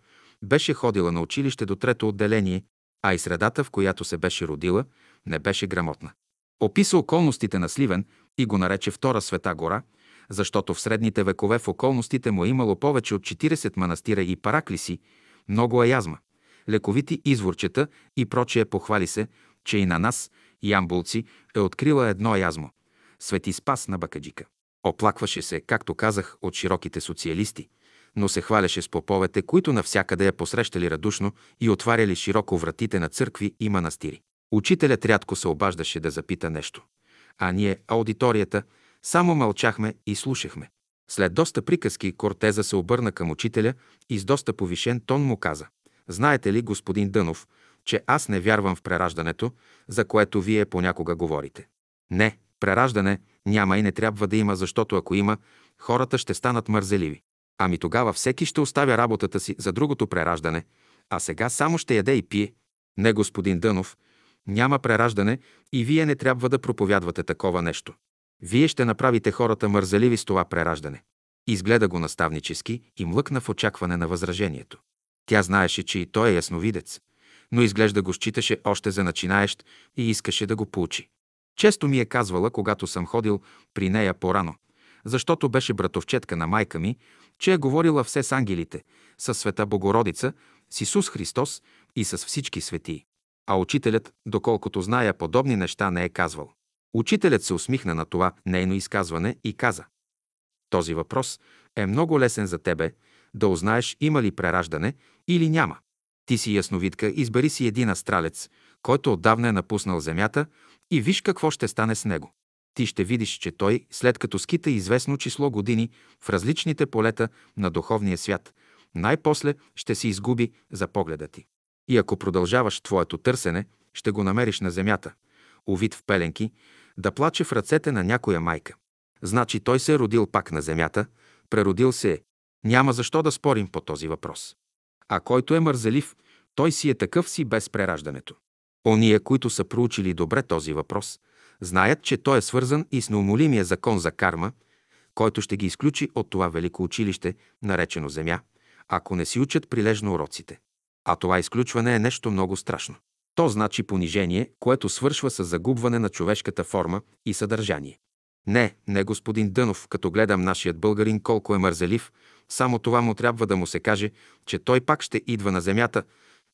беше 0.43 0.73
ходила 0.73 1.11
на 1.11 1.21
училище 1.21 1.65
до 1.65 1.75
трето 1.75 2.07
отделение, 2.07 2.63
а 3.01 3.13
и 3.13 3.17
средата, 3.17 3.63
в 3.63 3.69
която 3.69 4.03
се 4.03 4.17
беше 4.17 4.47
родила, 4.47 4.85
не 5.25 5.39
беше 5.39 5.67
грамотна. 5.67 6.11
Описа 6.59 6.97
околностите 6.97 7.59
на 7.59 7.69
Сливен 7.69 8.05
и 8.37 8.45
го 8.45 8.57
нарече 8.57 8.91
Втора 8.91 9.21
света 9.21 9.55
гора, 9.55 9.81
защото 10.29 10.73
в 10.73 10.81
средните 10.81 11.23
векове 11.23 11.59
в 11.59 11.67
околностите 11.67 12.31
му 12.31 12.45
е 12.45 12.47
имало 12.47 12.79
повече 12.79 13.15
от 13.15 13.21
40 13.21 13.77
манастира 13.77 14.21
и 14.21 14.35
параклиси, 14.35 14.99
много 15.47 15.81
аязма, 15.81 16.17
лековити 16.69 17.21
изворчета 17.25 17.87
и 18.17 18.25
прочие 18.25 18.65
похвали 18.65 19.07
се, 19.07 19.27
че 19.65 19.77
и 19.77 19.85
на 19.85 19.99
нас, 19.99 20.31
ямбулци, 20.63 21.25
е 21.55 21.59
открила 21.59 22.07
едно 22.07 22.35
язмо– 22.35 22.69
Свети 23.21 23.53
Спас 23.53 23.87
на 23.87 23.97
Бакаджика. 23.97 24.45
Оплакваше 24.83 25.41
се, 25.41 25.61
както 25.61 25.95
казах, 25.95 26.35
от 26.41 26.53
широките 26.53 27.01
социалисти, 27.01 27.69
но 28.15 28.29
се 28.29 28.41
хваляше 28.41 28.81
с 28.81 28.89
поповете, 28.89 29.41
които 29.41 29.73
навсякъде 29.73 30.25
я 30.25 30.33
посрещали 30.33 30.91
радушно 30.91 31.31
и 31.59 31.69
отваряли 31.69 32.15
широко 32.15 32.57
вратите 32.57 32.99
на 32.99 33.09
църкви 33.09 33.55
и 33.59 33.69
манастири. 33.69 34.21
Учителят 34.51 35.05
рядко 35.05 35.35
се 35.35 35.47
обаждаше 35.47 35.99
да 35.99 36.11
запита 36.11 36.49
нещо, 36.49 36.83
а 37.37 37.51
ние, 37.51 37.77
аудиторията, 37.87 38.63
само 39.03 39.35
мълчахме 39.35 39.93
и 40.05 40.15
слушахме. 40.15 40.69
След 41.11 41.33
доста 41.33 41.61
приказки 41.61 42.11
Кортеза 42.11 42.63
се 42.63 42.75
обърна 42.75 43.11
към 43.11 43.31
учителя 43.31 43.73
и 44.09 44.19
с 44.19 44.25
доста 44.25 44.53
повишен 44.53 45.01
тон 45.05 45.23
му 45.23 45.37
каза– 45.37 45.67
Знаете 46.07 46.53
ли, 46.53 46.61
господин 46.61 47.11
Дънов, 47.11 47.47
че 47.85 48.03
аз 48.07 48.29
не 48.29 48.39
вярвам 48.39 48.75
в 48.75 48.81
прераждането, 48.81 49.51
за 49.87 50.05
което 50.05 50.41
вие 50.41 50.65
понякога 50.65 51.15
говорите? 51.15 51.67
Не, 52.11 52.37
прераждане 52.61 53.19
няма 53.45 53.77
и 53.77 53.81
не 53.81 53.91
трябва 53.91 54.27
да 54.27 54.37
има, 54.37 54.55
защото 54.55 54.95
ако 54.95 55.15
има, 55.15 55.37
хората 55.77 56.17
ще 56.17 56.33
станат 56.33 56.69
мързеливи. 56.69 57.21
Ами 57.57 57.77
тогава 57.77 58.13
всеки 58.13 58.45
ще 58.45 58.61
оставя 58.61 58.97
работата 58.97 59.39
си 59.39 59.55
за 59.59 59.71
другото 59.71 60.07
прераждане, 60.07 60.65
а 61.09 61.19
сега 61.19 61.49
само 61.49 61.77
ще 61.77 61.95
яде 61.95 62.13
и 62.13 62.21
пие. 62.21 62.53
Не, 62.97 63.13
господин 63.13 63.59
Дънов, 63.59 63.97
няма 64.47 64.79
прераждане 64.79 65.39
и 65.73 65.85
вие 65.85 66.05
не 66.05 66.15
трябва 66.15 66.49
да 66.49 66.59
проповядвате 66.59 67.23
такова 67.23 67.61
нещо. 67.61 67.93
Вие 68.41 68.67
ще 68.67 68.85
направите 68.85 69.31
хората 69.31 69.69
мързеливи 69.69 70.17
с 70.17 70.25
това 70.25 70.45
прераждане. 70.45 71.03
Изгледа 71.47 71.87
го 71.87 71.99
наставнически 71.99 72.81
и 72.97 73.05
млъкна 73.05 73.41
в 73.41 73.49
очакване 73.49 73.97
на 73.97 74.07
възражението. 74.07 74.77
Тя 75.25 75.43
знаеше, 75.43 75.83
че 75.83 75.99
и 75.99 76.05
той 76.05 76.29
е 76.29 76.33
ясновидец, 76.33 76.99
но 77.51 77.61
изглежда 77.61 78.01
го 78.01 78.13
считаше 78.13 78.57
още 78.63 78.91
за 78.91 79.03
начинаещ 79.03 79.65
и 79.97 80.09
искаше 80.09 80.45
да 80.45 80.55
го 80.55 80.65
поучи. 80.65 81.09
Често 81.55 81.87
ми 81.87 81.99
е 81.99 82.05
казвала, 82.05 82.51
когато 82.51 82.87
съм 82.87 83.05
ходил 83.05 83.41
при 83.73 83.89
нея 83.89 84.13
по-рано, 84.13 84.55
защото 85.05 85.49
беше 85.49 85.73
братовчетка 85.73 86.35
на 86.35 86.47
майка 86.47 86.79
ми, 86.79 86.97
че 87.39 87.53
е 87.53 87.57
говорила 87.57 88.03
все 88.03 88.23
с 88.23 88.31
ангелите, 88.31 88.83
с 89.17 89.33
света 89.33 89.65
Богородица, 89.65 90.33
с 90.69 90.81
Исус 90.81 91.09
Христос 91.09 91.61
и 91.95 92.03
с 92.03 92.17
всички 92.17 92.61
светии. 92.61 93.05
А 93.47 93.55
учителят, 93.55 94.13
доколкото 94.25 94.81
зная, 94.81 95.13
подобни 95.13 95.55
неща 95.55 95.91
не 95.91 96.03
е 96.03 96.09
казвал. 96.09 96.53
Учителят 96.93 97.43
се 97.43 97.53
усмихна 97.53 97.95
на 97.95 98.05
това 98.05 98.31
нейно 98.45 98.73
изказване 98.73 99.35
и 99.43 99.53
каза 99.53 99.85
Този 100.69 100.93
въпрос 100.93 101.39
е 101.75 101.85
много 101.85 102.19
лесен 102.19 102.47
за 102.47 102.59
тебе, 102.59 102.93
да 103.33 103.47
узнаеш 103.47 103.97
има 103.99 104.21
ли 104.21 104.31
прераждане 104.31 104.93
или 105.27 105.49
няма. 105.49 105.77
Ти 106.25 106.37
си 106.37 106.55
ясновидка, 106.55 107.07
избери 107.07 107.49
си 107.49 107.67
един 107.67 107.89
астралец, 107.89 108.49
който 108.81 109.13
отдавна 109.13 109.47
е 109.47 109.51
напуснал 109.51 109.99
Земята 109.99 110.45
и 110.91 111.01
виж 111.01 111.21
какво 111.21 111.51
ще 111.51 111.67
стане 111.67 111.95
с 111.95 112.05
него. 112.05 112.33
Ти 112.73 112.85
ще 112.85 113.03
видиш, 113.03 113.29
че 113.29 113.51
той, 113.51 113.85
след 113.91 114.17
като 114.17 114.39
скита 114.39 114.69
известно 114.69 115.17
число 115.17 115.51
години 115.51 115.89
в 116.21 116.29
различните 116.29 116.85
полета 116.85 117.29
на 117.57 117.69
духовния 117.69 118.17
свят, 118.17 118.53
най-после 118.95 119.53
ще 119.75 119.95
се 119.95 120.07
изгуби 120.07 120.51
за 120.71 120.87
погледа 120.87 121.27
ти. 121.27 121.45
И 121.87 121.97
ако 121.97 122.17
продължаваш 122.17 122.81
твоето 122.81 123.17
търсене, 123.17 123.65
ще 123.93 124.11
го 124.11 124.23
намериш 124.23 124.59
на 124.59 124.71
земята, 124.71 125.13
увид 125.67 125.95
в 125.95 126.03
пеленки, 126.07 126.51
да 126.97 127.11
плаче 127.11 127.43
в 127.43 127.51
ръцете 127.51 127.91
на 127.91 128.03
някоя 128.03 128.39
майка. 128.39 128.75
Значи 129.21 129.59
той 129.59 129.79
се 129.79 129.93
е 129.93 129.99
родил 129.99 130.27
пак 130.27 130.51
на 130.51 130.61
земята, 130.61 131.05
преродил 131.49 131.91
се 131.91 132.11
е 132.11 132.19
няма 132.63 132.93
защо 132.93 133.23
да 133.23 133.31
спорим 133.31 133.67
по 133.67 133.81
този 133.81 134.07
въпрос. 134.07 134.55
А 135.09 135.19
който 135.19 135.55
е 135.55 135.59
мързелив, 135.59 136.15
той 136.55 136.71
си 136.71 136.89
е 136.89 136.95
такъв 136.95 137.29
си 137.29 137.45
без 137.45 137.69
прераждането. 137.69 138.35
Ония, 138.85 139.19
които 139.19 139.49
са 139.49 139.63
проучили 139.63 140.13
добре 140.13 140.43
този 140.43 140.73
въпрос, 140.73 141.19
знаят, 141.61 142.01
че 142.01 142.17
той 142.17 142.37
е 142.37 142.41
свързан 142.41 142.85
и 142.91 143.01
с 143.01 143.09
неумолимия 143.09 143.65
закон 143.65 143.99
за 143.99 144.11
карма, 144.11 144.51
който 145.15 145.41
ще 145.41 145.57
ги 145.57 145.65
изключи 145.65 146.09
от 146.15 146.29
това 146.29 146.47
велико 146.47 146.83
училище, 146.83 147.35
наречено 147.63 148.09
Земя, 148.09 148.39
ако 148.87 149.15
не 149.15 149.25
си 149.25 149.39
учат 149.39 149.69
прилежно 149.69 150.13
уроците. 150.13 150.59
А 151.05 151.15
това 151.15 151.39
изключване 151.39 151.95
е 151.95 151.99
нещо 151.99 152.31
много 152.31 152.57
страшно. 152.57 152.95
То 153.35 153.49
значи 153.49 153.83
понижение, 153.83 154.49
което 154.59 154.89
свършва 154.89 155.29
с 155.29 155.43
загубване 155.43 155.99
на 155.99 156.09
човешката 156.09 156.63
форма 156.63 157.01
и 157.25 157.33
съдържание. 157.33 157.99
Не, 158.47 158.75
не 158.87 159.03
господин 159.03 159.51
Дънов, 159.51 159.87
като 159.87 160.11
гледам 160.11 160.41
нашият 160.41 160.79
българин 160.79 161.19
колко 161.19 161.55
е 161.55 161.57
мързелив, 161.57 162.11
само 162.49 162.79
това 162.79 163.01
му 163.01 163.13
трябва 163.13 163.47
да 163.47 163.55
му 163.55 163.67
се 163.67 163.79
каже, 163.79 164.11
че 164.45 164.59
той 164.59 164.81
пак 164.81 165.01
ще 165.01 165.21
идва 165.27 165.51
на 165.51 165.61
земята, 165.61 166.03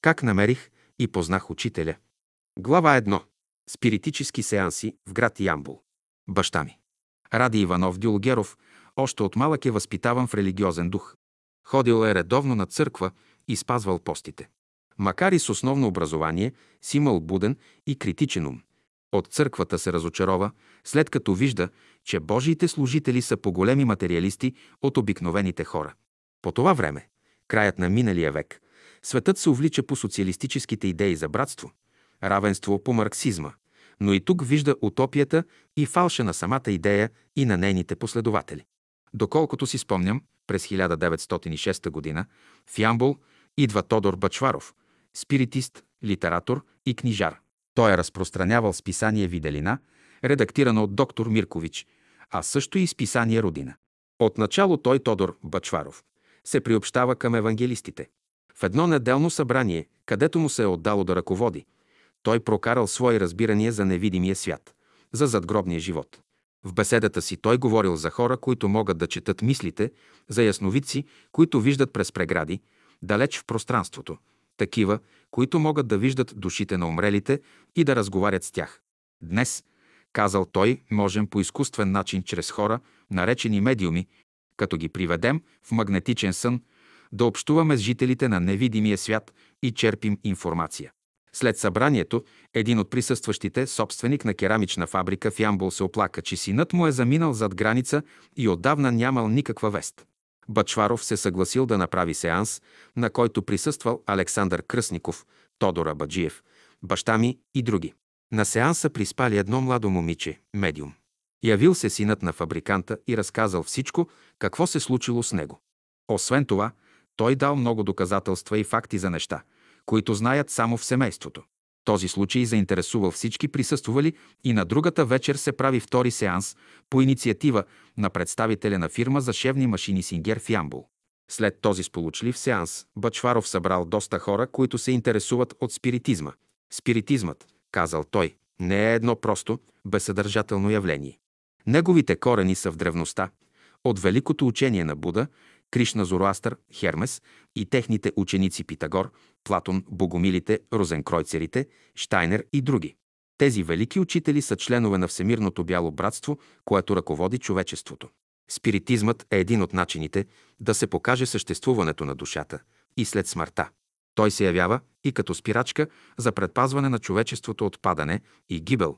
Как 0.00 0.22
намерих 0.22 0.70
и 0.98 1.08
познах 1.08 1.50
учителя? 1.50 1.96
Глава 2.58 3.00
1. 3.00 3.22
Спиритически 3.70 4.42
сеанси 4.42 4.96
в 5.08 5.12
град 5.12 5.40
Ямбул. 5.40 5.82
Баща 6.28 6.64
ми. 6.64 6.78
Ради 7.34 7.60
Иванов 7.60 7.98
Дюлгеров 7.98 8.58
още 8.96 9.22
от 9.22 9.36
малък 9.36 9.64
е 9.64 9.70
възпитаван 9.70 10.26
в 10.26 10.34
религиозен 10.34 10.90
дух. 10.90 11.16
Ходил 11.66 12.06
е 12.06 12.14
редовно 12.14 12.54
на 12.54 12.66
църква 12.66 13.10
и 13.48 13.56
спазвал 13.56 13.98
постите. 13.98 14.48
Макар 14.98 15.32
и 15.32 15.38
с 15.38 15.50
основно 15.50 15.86
образование, 15.86 16.52
си 16.82 16.96
имал 16.96 17.20
буден 17.20 17.56
и 17.86 17.98
критичен 17.98 18.46
ум. 18.46 18.62
От 19.12 19.26
църквата 19.26 19.78
се 19.78 19.92
разочарова, 19.92 20.50
след 20.84 21.10
като 21.10 21.34
вижда, 21.34 21.68
че 22.04 22.20
Божиите 22.20 22.68
служители 22.68 23.22
са 23.22 23.36
по-големи 23.36 23.84
материалисти 23.84 24.52
от 24.82 24.96
обикновените 24.96 25.64
хора. 25.64 25.94
По 26.42 26.52
това 26.52 26.72
време, 26.72 27.08
краят 27.48 27.78
на 27.78 27.88
миналия 27.88 28.32
век, 28.32 28.60
светът 29.02 29.38
се 29.38 29.50
увлича 29.50 29.82
по 29.82 29.96
социалистическите 29.96 30.88
идеи 30.88 31.16
за 31.16 31.28
братство, 31.28 31.72
равенство 32.22 32.84
по 32.84 32.92
марксизма, 32.92 33.52
но 34.00 34.12
и 34.12 34.20
тук 34.20 34.46
вижда 34.46 34.76
утопията 34.80 35.44
и 35.76 35.86
фалша 35.86 36.24
на 36.24 36.34
самата 36.34 36.70
идея 36.70 37.10
и 37.36 37.44
на 37.44 37.58
нейните 37.58 37.96
последователи. 37.96 38.64
Доколкото 39.14 39.66
си 39.66 39.78
спомням, 39.78 40.22
през 40.46 40.66
1906 40.66 42.14
г. 42.14 42.26
в 42.66 42.78
Ямбол 42.78 43.16
идва 43.56 43.82
Тодор 43.82 44.16
Бачваров, 44.16 44.74
спиритист, 45.16 45.84
литератор 46.04 46.64
и 46.86 46.94
книжар. 46.94 47.40
Той 47.74 47.92
е 47.92 47.96
разпространявал 47.96 48.72
списание 48.72 49.26
Виделина, 49.26 49.78
редактирано 50.24 50.82
от 50.82 50.94
доктор 50.94 51.26
Миркович, 51.26 51.86
а 52.30 52.42
също 52.42 52.78
и 52.78 52.86
списание 52.86 53.42
Родина. 53.42 53.74
Отначало 54.18 54.76
той, 54.76 54.98
Тодор 54.98 55.38
Бачваров, 55.44 56.04
се 56.44 56.60
приобщава 56.60 57.16
към 57.16 57.34
евангелистите. 57.34 58.08
В 58.54 58.62
едно 58.62 58.86
неделно 58.86 59.30
събрание, 59.30 59.86
където 60.06 60.38
му 60.38 60.48
се 60.48 60.62
е 60.62 60.66
отдало 60.66 61.04
да 61.04 61.16
ръководи, 61.16 61.66
той 62.22 62.40
прокарал 62.40 62.86
свои 62.86 63.20
разбирания 63.20 63.72
за 63.72 63.84
невидимия 63.84 64.36
свят, 64.36 64.74
за 65.12 65.26
задгробния 65.26 65.80
живот. 65.80 66.20
В 66.64 66.74
беседата 66.74 67.22
си 67.22 67.36
той 67.36 67.58
говорил 67.58 67.96
за 67.96 68.10
хора, 68.10 68.36
които 68.36 68.68
могат 68.68 68.98
да 68.98 69.06
четат 69.06 69.42
мислите, 69.42 69.90
за 70.28 70.42
ясновидци, 70.42 71.04
които 71.32 71.60
виждат 71.60 71.92
през 71.92 72.12
прегради, 72.12 72.60
далеч 73.02 73.38
в 73.38 73.44
пространството, 73.44 74.18
такива, 74.56 74.98
които 75.30 75.58
могат 75.58 75.86
да 75.88 75.98
виждат 75.98 76.32
душите 76.36 76.78
на 76.78 76.88
умрелите 76.88 77.40
и 77.76 77.84
да 77.84 77.96
разговарят 77.96 78.44
с 78.44 78.52
тях. 78.52 78.80
Днес, 79.22 79.64
казал 80.12 80.44
той, 80.44 80.82
можем 80.90 81.26
по 81.26 81.40
изкуствен 81.40 81.90
начин 81.90 82.22
чрез 82.22 82.50
хора, 82.50 82.80
наречени 83.10 83.60
медиуми, 83.60 84.06
като 84.56 84.76
ги 84.76 84.88
приведем 84.88 85.40
в 85.62 85.72
магнетичен 85.72 86.32
сън, 86.32 86.60
да 87.12 87.24
общуваме 87.24 87.76
с 87.76 87.80
жителите 87.80 88.28
на 88.28 88.40
невидимия 88.40 88.98
свят 88.98 89.34
и 89.62 89.72
черпим 89.72 90.18
информация. 90.24 90.92
След 91.32 91.58
събранието, 91.58 92.24
един 92.54 92.78
от 92.78 92.90
присъстващите, 92.90 93.66
собственик 93.66 94.24
на 94.24 94.34
керамична 94.34 94.86
фабрика 94.86 95.30
в 95.30 95.40
Ямбол, 95.40 95.70
се 95.70 95.84
оплака, 95.84 96.22
че 96.22 96.36
синът 96.36 96.72
му 96.72 96.86
е 96.86 96.92
заминал 96.92 97.32
зад 97.32 97.54
граница 97.54 98.02
и 98.36 98.48
отдавна 98.48 98.92
нямал 98.92 99.28
никаква 99.28 99.70
вест. 99.70 100.06
Бачваров 100.48 101.04
се 101.04 101.16
съгласил 101.16 101.66
да 101.66 101.78
направи 101.78 102.14
сеанс, 102.14 102.62
на 102.96 103.10
който 103.10 103.42
присъствал 103.42 104.02
Александър 104.06 104.62
Кръсников, 104.62 105.26
Тодора 105.58 105.94
Баджиев, 105.94 106.42
баща 106.82 107.18
ми 107.18 107.38
и 107.54 107.62
други. 107.62 107.94
На 108.32 108.44
сеанса 108.44 108.90
приспали 108.90 109.38
едно 109.38 109.60
младо 109.60 109.90
момиче, 109.90 110.40
медиум. 110.54 110.92
Явил 111.44 111.74
се 111.74 111.90
синът 111.90 112.22
на 112.22 112.32
фабриканта 112.32 112.98
и 113.06 113.16
разказал 113.16 113.62
всичко, 113.62 114.08
какво 114.38 114.66
се 114.66 114.80
случило 114.80 115.22
с 115.22 115.32
него. 115.32 115.60
Освен 116.08 116.44
това, 116.44 116.72
той 117.16 117.36
дал 117.36 117.56
много 117.56 117.82
доказателства 117.82 118.58
и 118.58 118.64
факти 118.64 118.98
за 118.98 119.10
неща, 119.10 119.42
които 119.86 120.14
знаят 120.14 120.50
само 120.50 120.76
в 120.76 120.84
семейството. 120.84 121.42
Този 121.84 122.08
случай 122.08 122.44
заинтересувал 122.44 123.10
всички 123.10 123.48
присъствали 123.48 124.12
и 124.44 124.52
на 124.52 124.64
другата 124.64 125.04
вечер 125.04 125.34
се 125.34 125.52
прави 125.52 125.80
втори 125.80 126.10
сеанс 126.10 126.56
по 126.90 127.02
инициатива 127.02 127.64
на 127.96 128.10
представителя 128.10 128.78
на 128.78 128.88
фирма 128.88 129.20
за 129.20 129.32
шевни 129.32 129.66
машини 129.66 130.02
Сингер 130.02 130.38
в 130.38 130.50
Ямбул. 130.50 130.88
След 131.30 131.60
този 131.60 131.82
сполучлив 131.82 132.38
сеанс 132.38 132.86
Бачваров 132.96 133.48
събрал 133.48 133.84
доста 133.84 134.18
хора, 134.18 134.46
които 134.46 134.78
се 134.78 134.92
интересуват 134.92 135.54
от 135.60 135.72
спиритизма. 135.72 136.32
Спиритизмът, 136.72 137.46
казал 137.72 138.04
той, 138.10 138.34
не 138.60 138.90
е 138.90 138.94
едно 138.94 139.16
просто, 139.16 139.58
безсъдържателно 139.84 140.70
явление. 140.70 141.18
Неговите 141.66 142.16
корени 142.16 142.54
са 142.54 142.70
в 142.70 142.76
древността, 142.76 143.30
от 143.84 143.98
великото 143.98 144.46
учение 144.46 144.84
на 144.84 144.96
Буда, 144.96 145.26
Кришна 145.74 146.04
Зороастър, 146.04 146.56
Хермес 146.72 147.22
и 147.56 147.66
техните 147.66 148.12
ученици 148.16 148.64
Питагор, 148.64 149.12
Платон, 149.44 149.84
Богомилите, 149.90 150.60
Розенкройцерите, 150.72 151.66
Штайнер 151.94 152.44
и 152.52 152.62
други. 152.62 152.94
Тези 153.38 153.62
велики 153.62 154.00
учители 154.00 154.42
са 154.42 154.56
членове 154.56 154.98
на 154.98 155.08
Всемирното 155.08 155.64
бяло 155.64 155.90
братство, 155.90 156.38
което 156.64 156.96
ръководи 156.96 157.38
човечеството. 157.38 158.08
Спиритизмът 158.50 159.26
е 159.30 159.38
един 159.38 159.62
от 159.62 159.72
начините 159.72 160.26
да 160.60 160.74
се 160.74 160.86
покаже 160.86 161.26
съществуването 161.26 162.04
на 162.04 162.14
душата 162.14 162.58
и 162.96 163.04
след 163.04 163.26
смъртта. 163.26 163.68
Той 164.14 164.30
се 164.30 164.44
явява 164.44 164.80
и 165.04 165.12
като 165.12 165.34
спирачка 165.34 165.86
за 166.18 166.32
предпазване 166.32 166.88
на 166.88 166.98
човечеството 166.98 167.66
от 167.66 167.82
падане 167.82 168.20
и 168.48 168.60
гибел 168.60 168.96